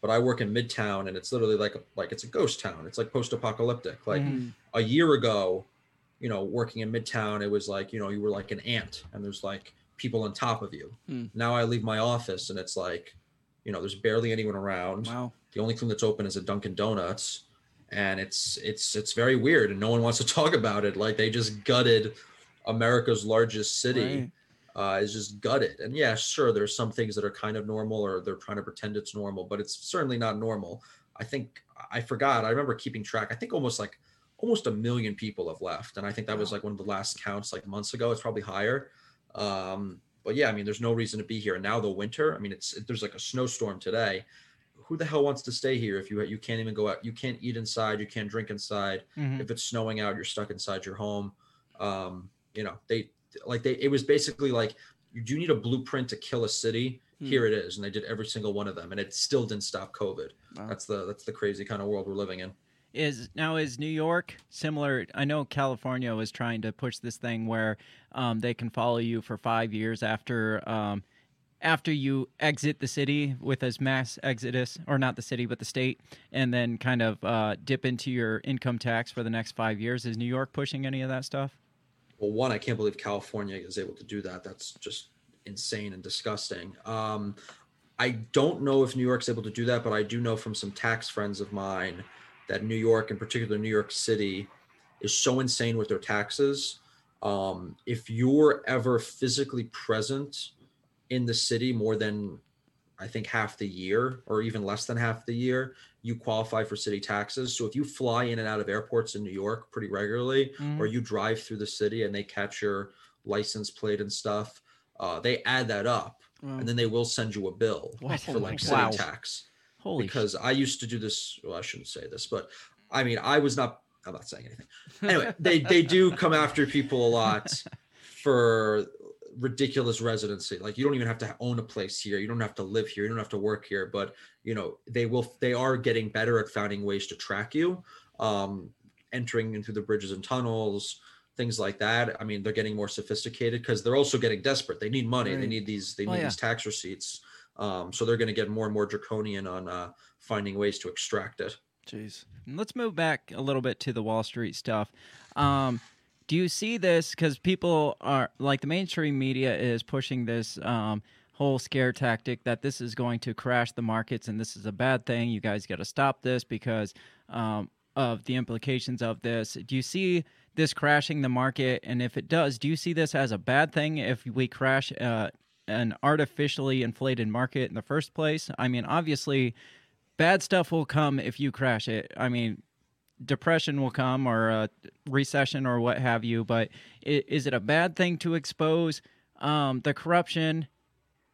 But 0.00 0.10
I 0.10 0.18
work 0.18 0.40
in 0.40 0.52
Midtown, 0.52 1.06
and 1.08 1.16
it's 1.16 1.30
literally 1.30 1.56
like 1.56 1.74
a, 1.76 1.82
like 1.94 2.10
it's 2.10 2.24
a 2.24 2.26
ghost 2.26 2.58
town. 2.60 2.86
It's 2.86 2.98
like 2.98 3.12
post-apocalyptic. 3.12 4.06
Like 4.06 4.22
Mhm. 4.22 4.54
a 4.74 4.80
year 4.80 5.12
ago, 5.12 5.66
you 6.20 6.28
know, 6.28 6.44
working 6.44 6.82
in 6.82 6.92
Midtown, 6.92 7.42
it 7.42 7.50
was 7.50 7.68
like, 7.68 7.92
you 7.92 7.98
know, 7.98 8.10
you 8.10 8.20
were 8.20 8.30
like 8.30 8.50
an 8.50 8.60
ant 8.60 9.04
and 9.12 9.24
there's 9.24 9.42
like 9.42 9.74
people 9.96 10.22
on 10.22 10.32
top 10.32 10.62
of 10.62 10.72
you. 10.72 10.94
Hmm. 11.06 11.26
Now 11.34 11.54
I 11.54 11.64
leave 11.64 11.82
my 11.82 11.98
office 11.98 12.50
and 12.50 12.58
it's 12.58 12.76
like, 12.76 13.14
you 13.64 13.72
know, 13.72 13.80
there's 13.80 13.94
barely 13.94 14.30
anyone 14.30 14.54
around. 14.54 15.06
Wow. 15.08 15.32
The 15.52 15.60
only 15.60 15.74
thing 15.74 15.88
that's 15.88 16.02
open 16.02 16.26
is 16.26 16.36
a 16.36 16.42
Dunkin' 16.42 16.74
Donuts. 16.74 17.44
And 17.92 18.20
it's 18.20 18.56
it's 18.58 18.94
it's 18.94 19.14
very 19.14 19.34
weird 19.34 19.72
and 19.72 19.80
no 19.80 19.90
one 19.90 20.02
wants 20.02 20.18
to 20.18 20.24
talk 20.40 20.54
about 20.54 20.84
it. 20.84 20.96
Like 20.96 21.16
they 21.16 21.28
just 21.30 21.64
gutted 21.64 22.14
America's 22.66 23.24
largest 23.24 23.80
city. 23.80 24.30
uh, 24.76 25.00
is 25.02 25.12
just 25.12 25.40
gutted. 25.40 25.80
And 25.80 25.96
yeah, 25.96 26.14
sure, 26.14 26.52
there's 26.52 26.76
some 26.76 26.92
things 26.92 27.16
that 27.16 27.24
are 27.24 27.30
kind 27.30 27.56
of 27.56 27.66
normal 27.66 28.00
or 28.00 28.20
they're 28.20 28.36
trying 28.36 28.58
to 28.58 28.62
pretend 28.62 28.96
it's 28.96 29.16
normal, 29.16 29.44
but 29.44 29.58
it's 29.60 29.74
certainly 29.74 30.16
not 30.16 30.38
normal. 30.38 30.82
I 31.16 31.24
think 31.24 31.62
I 31.90 32.00
forgot. 32.00 32.44
I 32.44 32.50
remember 32.50 32.74
keeping 32.74 33.02
track. 33.02 33.28
I 33.32 33.34
think 33.34 33.52
almost 33.52 33.80
like 33.80 33.98
almost 34.40 34.66
a 34.66 34.70
million 34.70 35.14
people 35.14 35.48
have 35.48 35.60
left, 35.60 35.96
and 35.98 36.06
I 36.06 36.12
think 36.12 36.26
that 36.26 36.38
was 36.38 36.50
like 36.50 36.64
one 36.64 36.72
of 36.72 36.78
the 36.78 36.84
last 36.84 37.22
counts 37.22 37.52
like 37.52 37.66
months 37.66 37.94
ago. 37.94 38.10
It's 38.10 38.22
probably 38.22 38.42
higher. 38.42 38.90
Um, 39.34 40.00
but 40.24 40.34
yeah, 40.34 40.48
I 40.48 40.52
mean, 40.52 40.64
there's 40.64 40.80
no 40.80 40.92
reason 40.92 41.18
to 41.18 41.24
be 41.24 41.38
here. 41.38 41.54
And 41.54 41.62
now 41.62 41.78
the 41.78 41.90
winter. 41.90 42.34
I 42.34 42.38
mean, 42.38 42.52
it's 42.52 42.72
there's 42.86 43.02
like 43.02 43.14
a 43.14 43.18
snowstorm 43.18 43.78
today. 43.78 44.24
Who 44.74 44.96
the 44.96 45.04
hell 45.04 45.22
wants 45.22 45.42
to 45.42 45.52
stay 45.52 45.78
here 45.78 45.98
if 45.98 46.10
you 46.10 46.20
you 46.22 46.38
can't 46.38 46.58
even 46.58 46.74
go 46.74 46.88
out? 46.88 47.04
You 47.04 47.12
can't 47.12 47.38
eat 47.40 47.56
inside. 47.56 48.00
You 48.00 48.06
can't 48.06 48.28
drink 48.28 48.50
inside. 48.50 49.04
Mhm. 49.16 49.40
If 49.40 49.50
it's 49.50 49.62
snowing 49.64 50.00
out, 50.00 50.16
you're 50.16 50.24
stuck 50.24 50.50
inside 50.50 50.84
your 50.84 50.96
home. 50.96 51.32
Um, 51.78 52.30
you 52.54 52.64
know, 52.64 52.74
they 52.88 53.10
like 53.46 53.62
they. 53.62 53.72
It 53.72 53.88
was 53.88 54.02
basically 54.02 54.50
like 54.50 54.74
you 55.12 55.22
do 55.22 55.34
you 55.34 55.38
need 55.38 55.50
a 55.50 55.54
blueprint 55.54 56.08
to 56.08 56.16
kill 56.16 56.44
a 56.44 56.48
city. 56.48 57.02
Hmm. 57.18 57.26
Here 57.26 57.44
it 57.46 57.52
is, 57.52 57.76
and 57.76 57.84
they 57.84 57.90
did 57.90 58.04
every 58.04 58.26
single 58.26 58.54
one 58.54 58.66
of 58.66 58.74
them, 58.74 58.92
and 58.92 59.00
it 59.00 59.12
still 59.12 59.44
didn't 59.44 59.64
stop 59.64 59.92
COVID. 59.94 60.30
Wow. 60.56 60.66
That's 60.66 60.86
the 60.86 61.04
that's 61.06 61.24
the 61.24 61.32
crazy 61.32 61.64
kind 61.64 61.82
of 61.82 61.88
world 61.88 62.06
we're 62.06 62.14
living 62.14 62.40
in. 62.40 62.52
Is 62.92 63.28
now 63.36 63.56
is 63.56 63.78
New 63.78 63.86
York 63.86 64.36
similar? 64.48 65.06
I 65.14 65.24
know 65.24 65.44
California 65.44 66.12
was 66.14 66.32
trying 66.32 66.62
to 66.62 66.72
push 66.72 66.98
this 66.98 67.16
thing 67.16 67.46
where 67.46 67.76
um, 68.12 68.40
they 68.40 68.52
can 68.52 68.68
follow 68.68 68.98
you 68.98 69.22
for 69.22 69.36
five 69.36 69.72
years 69.72 70.02
after 70.02 70.68
um, 70.68 71.04
after 71.62 71.92
you 71.92 72.28
exit 72.40 72.80
the 72.80 72.88
city 72.88 73.36
with 73.40 73.62
as 73.62 73.80
mass 73.80 74.18
exodus, 74.24 74.76
or 74.88 74.98
not 74.98 75.14
the 75.14 75.22
city 75.22 75.46
but 75.46 75.60
the 75.60 75.64
state, 75.64 76.00
and 76.32 76.52
then 76.52 76.78
kind 76.78 77.00
of 77.00 77.22
uh, 77.22 77.54
dip 77.62 77.84
into 77.84 78.10
your 78.10 78.40
income 78.42 78.78
tax 78.78 79.12
for 79.12 79.22
the 79.22 79.30
next 79.30 79.54
five 79.54 79.78
years. 79.78 80.04
Is 80.04 80.16
New 80.16 80.24
York 80.24 80.52
pushing 80.52 80.84
any 80.84 81.02
of 81.02 81.08
that 81.10 81.24
stuff? 81.24 81.56
Well, 82.18 82.32
one, 82.32 82.50
I 82.50 82.58
can't 82.58 82.76
believe 82.76 82.98
California 82.98 83.56
is 83.56 83.78
able 83.78 83.94
to 83.94 84.04
do 84.04 84.20
that. 84.22 84.42
That's 84.42 84.72
just 84.72 85.10
insane 85.46 85.92
and 85.92 86.02
disgusting. 86.02 86.76
Um, 86.84 87.36
I 88.00 88.10
don't 88.32 88.62
know 88.62 88.82
if 88.82 88.96
New 88.96 89.06
York's 89.06 89.28
able 89.28 89.42
to 89.44 89.50
do 89.50 89.64
that, 89.66 89.84
but 89.84 89.92
I 89.92 90.02
do 90.02 90.20
know 90.20 90.36
from 90.36 90.56
some 90.56 90.72
tax 90.72 91.08
friends 91.08 91.40
of 91.40 91.52
mine 91.52 92.02
that 92.50 92.64
New 92.64 92.74
York, 92.74 93.12
in 93.12 93.16
particular 93.16 93.56
New 93.58 93.68
York 93.68 93.92
City, 93.92 94.48
is 95.00 95.16
so 95.16 95.38
insane 95.38 95.78
with 95.78 95.88
their 95.88 95.98
taxes. 96.00 96.80
Um, 97.22 97.76
if 97.86 98.10
you're 98.10 98.62
ever 98.66 98.98
physically 98.98 99.64
present 99.64 100.50
in 101.10 101.26
the 101.26 101.34
city 101.34 101.72
more 101.72 101.94
than 101.96 102.40
I 102.98 103.06
think 103.06 103.26
half 103.28 103.56
the 103.56 103.68
year 103.68 104.22
or 104.26 104.42
even 104.42 104.64
less 104.64 104.84
than 104.84 104.96
half 104.96 105.24
the 105.26 105.34
year, 105.34 105.74
you 106.02 106.16
qualify 106.16 106.64
for 106.64 106.74
city 106.76 106.98
taxes. 107.00 107.56
So 107.56 107.66
if 107.66 107.74
you 107.76 107.84
fly 107.84 108.24
in 108.24 108.40
and 108.40 108.48
out 108.48 108.60
of 108.60 108.68
airports 108.68 109.14
in 109.14 109.22
New 109.22 109.30
York 109.30 109.70
pretty 109.70 109.88
regularly, 109.88 110.52
or 110.78 110.86
you 110.86 111.00
drive 111.00 111.40
through 111.40 111.58
the 111.58 111.66
city 111.66 112.02
and 112.02 112.12
they 112.14 112.24
catch 112.24 112.60
your 112.60 112.90
license 113.24 113.70
plate 113.70 114.00
and 114.00 114.12
stuff, 114.12 114.60
uh, 114.98 115.20
they 115.20 115.42
add 115.44 115.68
that 115.68 115.86
up 115.86 116.20
and 116.42 116.68
then 116.68 116.76
they 116.76 116.86
will 116.86 117.04
send 117.04 117.34
you 117.34 117.46
a 117.46 117.52
bill 117.52 117.94
What? 118.00 118.20
for 118.20 118.38
like 118.40 118.58
city 118.58 118.72
Wow. 118.72 118.90
tax. 118.90 119.49
Holy 119.80 120.04
because 120.06 120.34
I 120.36 120.50
used 120.50 120.80
to 120.80 120.86
do 120.86 120.98
this. 120.98 121.38
Well, 121.42 121.56
I 121.56 121.62
shouldn't 121.62 121.88
say 121.88 122.06
this, 122.10 122.26
but 122.26 122.48
I 122.90 123.02
mean, 123.04 123.18
I 123.22 123.38
was 123.38 123.56
not. 123.56 123.80
I'm 124.06 124.12
not 124.14 124.28
saying 124.28 124.46
anything. 124.46 124.66
Anyway, 125.02 125.34
they 125.40 125.60
they 125.60 125.82
do 125.82 126.10
come 126.12 126.32
after 126.32 126.66
people 126.66 127.06
a 127.06 127.10
lot 127.10 127.50
for 128.22 128.86
ridiculous 129.38 130.00
residency. 130.00 130.58
Like 130.58 130.76
you 130.76 130.84
don't 130.84 130.94
even 130.94 131.06
have 131.06 131.18
to 131.18 131.36
own 131.40 131.58
a 131.58 131.62
place 131.62 132.00
here. 132.00 132.18
You 132.18 132.28
don't 132.28 132.40
have 132.40 132.54
to 132.56 132.62
live 132.62 132.88
here. 132.88 133.04
You 133.04 133.08
don't 133.08 133.18
have 133.18 133.28
to 133.30 133.38
work 133.38 133.64
here. 133.64 133.86
But 133.86 134.14
you 134.44 134.54
know, 134.54 134.78
they 134.88 135.06
will. 135.06 135.36
They 135.40 135.54
are 135.54 135.76
getting 135.76 136.08
better 136.08 136.38
at 136.38 136.48
finding 136.50 136.84
ways 136.84 137.06
to 137.08 137.16
track 137.16 137.54
you, 137.54 137.82
um, 138.18 138.70
entering 139.12 139.54
into 139.54 139.72
the 139.72 139.80
bridges 139.82 140.12
and 140.12 140.22
tunnels. 140.22 141.00
Things 141.36 141.58
like 141.58 141.78
that. 141.78 142.20
I 142.20 142.24
mean, 142.24 142.42
they're 142.42 142.52
getting 142.52 142.76
more 142.76 142.88
sophisticated 142.88 143.62
because 143.62 143.82
they're 143.82 143.96
also 143.96 144.18
getting 144.18 144.42
desperate. 144.42 144.78
They 144.78 144.90
need 144.90 145.08
money. 145.08 145.34
They 145.36 145.46
need 145.46 145.64
these. 145.64 145.94
They 145.94 146.04
Oh, 146.06 146.12
need 146.12 146.18
yeah. 146.18 146.24
these 146.24 146.36
tax 146.36 146.66
receipts. 146.66 147.20
Um, 147.56 147.92
so 147.92 148.04
they're 148.04 148.16
going 148.16 148.28
to 148.28 148.34
get 148.34 148.48
more 148.48 148.64
and 148.64 148.74
more 148.74 148.86
draconian 148.86 149.46
on 149.46 149.68
uh, 149.68 149.90
finding 150.18 150.56
ways 150.58 150.78
to 150.80 150.88
extract 150.88 151.40
it. 151.40 151.56
Jeez. 151.86 152.24
Let's 152.46 152.74
move 152.74 152.94
back 152.94 153.32
a 153.34 153.40
little 153.40 153.62
bit 153.62 153.80
to 153.80 153.92
the 153.92 154.02
Wall 154.02 154.22
Street 154.22 154.56
stuff. 154.56 154.90
Um, 155.36 155.80
do 156.26 156.36
you 156.36 156.48
see 156.48 156.78
this? 156.78 157.10
Because 157.10 157.38
people 157.38 157.96
are 158.00 158.30
like 158.38 158.60
the 158.60 158.66
mainstream 158.66 159.18
media 159.18 159.56
is 159.56 159.82
pushing 159.82 160.24
this 160.24 160.58
um, 160.62 161.02
whole 161.32 161.58
scare 161.58 161.92
tactic 161.92 162.44
that 162.44 162.62
this 162.62 162.80
is 162.80 162.94
going 162.94 163.18
to 163.18 163.34
crash 163.34 163.72
the 163.72 163.82
markets 163.82 164.28
and 164.28 164.38
this 164.38 164.56
is 164.56 164.66
a 164.66 164.72
bad 164.72 165.06
thing. 165.06 165.30
You 165.30 165.40
guys 165.40 165.66
got 165.66 165.78
to 165.78 165.84
stop 165.84 166.22
this 166.22 166.44
because 166.44 166.94
um, 167.28 167.70
of 167.96 168.24
the 168.24 168.36
implications 168.36 169.02
of 169.02 169.22
this. 169.22 169.54
Do 169.66 169.74
you 169.74 169.82
see 169.82 170.24
this 170.54 170.72
crashing 170.72 171.22
the 171.22 171.28
market? 171.28 171.80
And 171.82 172.02
if 172.02 172.16
it 172.16 172.28
does, 172.28 172.58
do 172.58 172.68
you 172.68 172.76
see 172.76 172.92
this 172.92 173.14
as 173.14 173.32
a 173.32 173.38
bad 173.38 173.72
thing 173.72 173.98
if 173.98 174.24
we 174.26 174.46
crash 174.46 174.92
uh, 175.00 175.30
an 175.70 175.94
artificially 176.02 176.82
inflated 176.82 177.28
market 177.28 177.68
in 177.68 177.74
the 177.74 177.82
first 177.82 178.14
place? 178.14 178.50
I 178.58 178.68
mean, 178.68 178.84
obviously 178.84 179.54
bad 180.16 180.42
stuff 180.42 180.70
will 180.70 180.84
come 180.84 181.18
if 181.18 181.40
you 181.40 181.50
crash 181.50 181.88
it. 181.88 182.12
I 182.16 182.28
mean, 182.28 182.62
depression 183.24 183.80
will 183.80 183.90
come 183.90 184.26
or 184.26 184.50
a 184.50 184.70
recession 185.08 185.66
or 185.66 185.80
what 185.80 185.98
have 185.98 186.24
you. 186.24 186.44
But 186.44 186.68
is 187.02 187.46
it 187.46 187.54
a 187.54 187.60
bad 187.60 187.96
thing 187.96 188.18
to 188.18 188.34
expose 188.34 189.02
um, 189.40 189.80
the 189.80 189.94
corruption 189.94 190.66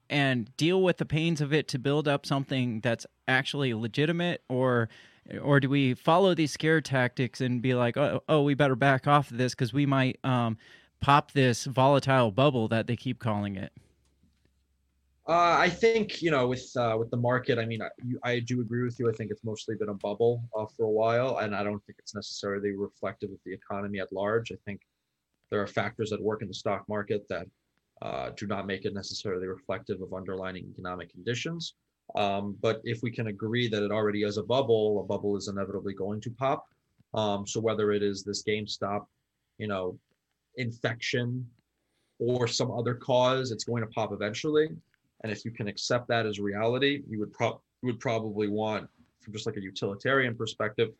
and 0.09 0.57
deal 0.57 0.83
with 0.83 0.99
the 0.99 1.05
pains 1.05 1.41
of 1.41 1.53
it 1.53 1.69
to 1.69 1.79
build 1.79 2.07
up 2.07 2.25
something 2.25 2.81
that's 2.81 3.07
actually 3.27 3.75
legitimate, 3.75 4.43
or 4.49 4.89
or 5.43 5.59
do 5.59 5.69
we 5.69 5.95
follow 5.95 6.35
these 6.35 6.53
scare 6.53 6.81
tactics 6.81 7.41
and 7.41 7.61
be 7.61 7.75
like, 7.75 7.97
oh, 7.97 8.23
oh 8.29 8.43
we 8.43 8.55
better 8.55 8.77
back 8.77 9.09
off 9.09 9.31
of 9.31 9.39
this 9.39 9.55
because 9.55 9.73
we 9.73 9.85
might 9.85 10.19
um, 10.23 10.57
pop 11.01 11.33
this 11.33 11.65
volatile 11.65 12.31
bubble 12.31 12.69
that 12.69 12.87
they 12.87 12.95
keep 12.95 13.19
calling 13.19 13.57
it? 13.57 13.73
Uh, 15.29 15.57
I 15.59 15.69
think 15.69 16.23
you 16.23 16.31
know 16.31 16.47
with 16.47 16.71
uh, 16.77 16.97
with 16.99 17.11
the 17.11 17.17
market. 17.17 17.59
I 17.59 17.67
mean, 17.67 17.83
I, 17.83 17.89
I 18.23 18.39
do 18.41 18.61
agree 18.61 18.85
with 18.85 18.99
you. 19.01 19.11
I 19.11 19.13
think 19.13 19.33
it's 19.33 19.43
mostly 19.43 19.75
been 19.75 19.89
a 19.89 19.95
bubble 19.95 20.45
uh, 20.57 20.67
for 20.77 20.85
a 20.85 20.91
while, 20.91 21.39
and 21.39 21.55
I 21.55 21.65
don't 21.65 21.85
think 21.85 21.99
it's 21.99 22.15
necessarily 22.15 22.73
reflective 22.77 23.31
of 23.31 23.39
the 23.45 23.53
economy 23.53 23.99
at 23.99 24.13
large. 24.13 24.53
I 24.53 24.57
think 24.65 24.83
there 25.51 25.61
are 25.61 25.67
factors 25.67 26.11
that 26.11 26.23
work 26.23 26.43
in 26.43 26.49
the 26.49 26.55
stock 26.55 26.89
market 26.89 27.27
that 27.29 27.49
uh, 28.03 28.31
do 28.37 28.47
not 28.47 28.67
make 28.67 28.85
it 28.85 28.95
necessarily 28.95 29.49
reflective 29.49 30.01
of 30.01 30.15
underlying 30.15 30.65
economic 30.71 31.11
conditions. 31.11 31.75
Um, 32.15 32.57
but 32.61 32.81
if 32.85 33.03
we 33.03 33.11
can 33.11 33.27
agree 33.27 33.69
that 33.69 33.83
it 33.83 33.91
already 33.91 34.23
is 34.23 34.37
a 34.37 34.43
bubble, 34.43 35.01
a 35.01 35.05
bubble 35.05 35.37
is 35.37 35.49
inevitably 35.49 35.95
going 35.95 36.21
to 36.21 36.31
pop. 36.31 36.67
Um, 37.15 37.47
so 37.47 37.61
whether 37.61 37.91
it 37.91 38.03
is 38.03 38.23
this 38.23 38.45
GameStop, 38.45 39.07
you 39.59 39.67
know, 39.67 39.99
infection 40.57 41.49
or 42.19 42.47
some 42.47 42.71
other 42.71 42.95
cause, 42.95 43.51
it's 43.51 43.65
going 43.65 43.83
to 43.83 43.89
pop 43.89 44.13
eventually. 44.13 44.69
And 45.23 45.33
if 45.33 45.45
you 45.45 45.51
can 45.51 45.69
accept 45.69 46.09
that 46.09 46.27
as 46.27 46.39
reality, 46.39 47.03
you 47.09 47.19
would 47.19 47.33
pro- 47.33 47.61
would 47.83 48.01
probably 48.01 48.49
want, 48.49 48.89
from 49.21 49.33
just 49.33 49.47
like 49.47 49.57
a 49.57 49.63
utilitarian 49.63 50.35
perspective, 50.35 50.91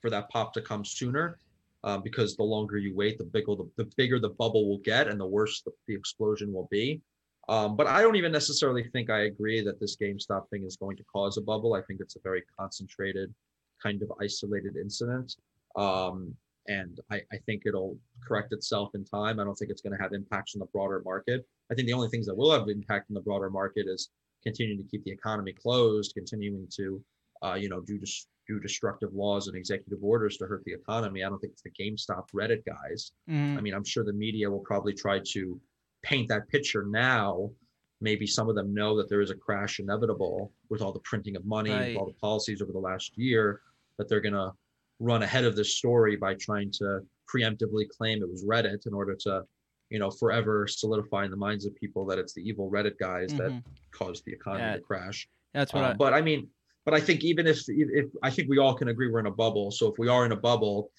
for 0.00 0.10
that 0.10 0.28
pop 0.30 0.52
to 0.54 0.60
come 0.60 0.84
sooner, 0.84 1.38
um, 1.84 2.02
because 2.02 2.36
the 2.36 2.42
longer 2.42 2.78
you 2.78 2.94
wait, 2.94 3.18
the 3.18 3.24
bigger 3.24 3.54
the, 3.56 3.68
the 3.76 3.90
bigger 3.96 4.18
the 4.18 4.30
bubble 4.30 4.68
will 4.68 4.78
get, 4.78 5.08
and 5.08 5.20
the 5.20 5.26
worse 5.26 5.62
the, 5.62 5.72
the 5.86 5.94
explosion 5.94 6.52
will 6.52 6.68
be. 6.70 7.00
Um, 7.48 7.76
but 7.76 7.86
I 7.86 8.02
don't 8.02 8.16
even 8.16 8.32
necessarily 8.32 8.84
think 8.84 9.08
I 9.08 9.20
agree 9.20 9.62
that 9.62 9.78
this 9.78 9.96
GameStop 9.96 10.48
thing 10.50 10.64
is 10.64 10.76
going 10.76 10.96
to 10.96 11.04
cause 11.04 11.36
a 11.36 11.40
bubble. 11.40 11.74
I 11.74 11.82
think 11.82 12.00
it's 12.00 12.16
a 12.16 12.20
very 12.20 12.42
concentrated, 12.58 13.32
kind 13.80 14.02
of 14.02 14.12
isolated 14.20 14.76
incident. 14.76 15.36
Um, 15.76 16.34
and 16.68 16.98
I, 17.10 17.16
I 17.32 17.38
think 17.46 17.62
it'll 17.66 17.96
correct 18.26 18.52
itself 18.52 18.90
in 18.94 19.04
time. 19.04 19.38
I 19.40 19.44
don't 19.44 19.54
think 19.54 19.70
it's 19.70 19.82
going 19.82 19.96
to 19.96 20.02
have 20.02 20.12
impacts 20.12 20.54
on 20.54 20.60
the 20.60 20.66
broader 20.66 21.02
market. 21.04 21.46
I 21.70 21.74
think 21.74 21.86
the 21.86 21.92
only 21.94 22.08
things 22.08 22.26
that 22.26 22.36
will 22.36 22.50
have 22.52 22.68
impact 22.68 23.10
on 23.10 23.14
the 23.14 23.20
broader 23.20 23.50
market 23.50 23.86
is 23.88 24.10
continuing 24.42 24.78
to 24.82 24.88
keep 24.90 25.04
the 25.04 25.10
economy 25.10 25.52
closed, 25.52 26.14
continuing 26.14 26.66
to, 26.76 27.02
uh, 27.42 27.54
you 27.54 27.68
know, 27.68 27.80
do 27.80 27.98
dis- 27.98 28.26
do 28.48 28.60
destructive 28.60 29.12
laws 29.12 29.48
and 29.48 29.56
executive 29.56 29.98
orders 30.02 30.36
to 30.36 30.46
hurt 30.46 30.62
the 30.64 30.72
economy. 30.72 31.24
I 31.24 31.28
don't 31.28 31.38
think 31.40 31.52
it's 31.52 31.62
the 31.62 31.70
GameStop 31.70 32.26
Reddit 32.32 32.64
guys. 32.64 33.10
Mm. 33.28 33.58
I 33.58 33.60
mean, 33.60 33.74
I'm 33.74 33.82
sure 33.84 34.04
the 34.04 34.12
media 34.12 34.48
will 34.48 34.60
probably 34.60 34.92
try 34.94 35.20
to 35.32 35.60
paint 36.04 36.28
that 36.28 36.48
picture 36.48 36.84
now. 36.88 37.50
Maybe 38.00 38.24
some 38.26 38.48
of 38.48 38.54
them 38.54 38.72
know 38.72 38.96
that 38.98 39.08
there 39.08 39.20
is 39.20 39.30
a 39.30 39.34
crash 39.34 39.80
inevitable 39.80 40.52
with 40.70 40.80
all 40.80 40.92
the 40.92 41.00
printing 41.00 41.34
of 41.34 41.44
money, 41.44 41.70
Right. 41.72 41.96
all 41.96 42.06
the 42.06 42.12
policies 42.20 42.62
over 42.62 42.70
the 42.70 42.78
last 42.78 43.12
year, 43.18 43.62
that 43.98 44.08
they're 44.08 44.20
going 44.20 44.34
to 44.34 44.52
run 44.98 45.22
ahead 45.22 45.44
of 45.44 45.56
this 45.56 45.76
story 45.76 46.16
by 46.16 46.34
trying 46.34 46.70
to 46.72 47.00
preemptively 47.32 47.88
claim 47.88 48.22
it 48.22 48.28
was 48.30 48.44
Reddit 48.44 48.86
in 48.86 48.94
order 48.94 49.14
to, 49.20 49.42
you 49.90 49.98
know, 49.98 50.10
forever 50.10 50.66
solidify 50.66 51.24
in 51.24 51.30
the 51.30 51.36
minds 51.36 51.66
of 51.66 51.74
people 51.74 52.06
that 52.06 52.18
it's 52.18 52.32
the 52.32 52.40
evil 52.48 52.70
Reddit 52.70 52.98
guys 52.98 53.30
that 53.34 53.50
Mhm. 53.52 53.62
caused 53.90 54.24
the 54.24 54.32
economy 54.32 54.64
Yeah. 54.64 54.76
to 54.76 54.80
crash. 54.80 55.28
That's 55.52 55.72
what 55.72 55.84
Uh, 55.84 55.88
I. 55.88 55.92
but 55.94 56.14
I 56.14 56.22
mean, 56.22 56.48
but 56.84 56.94
I 56.94 57.00
think 57.00 57.24
even 57.24 57.46
if, 57.46 57.58
if 57.68 57.88
if 58.04 58.06
I 58.22 58.30
think 58.30 58.48
we 58.48 58.58
all 58.58 58.74
can 58.74 58.88
agree 58.88 59.08
we're 59.10 59.20
in 59.20 59.26
a 59.26 59.30
bubble. 59.30 59.70
So 59.70 59.90
if 59.90 59.98
we 59.98 60.08
are 60.08 60.24
in 60.24 60.32
a 60.32 60.36
bubble, 60.36 60.90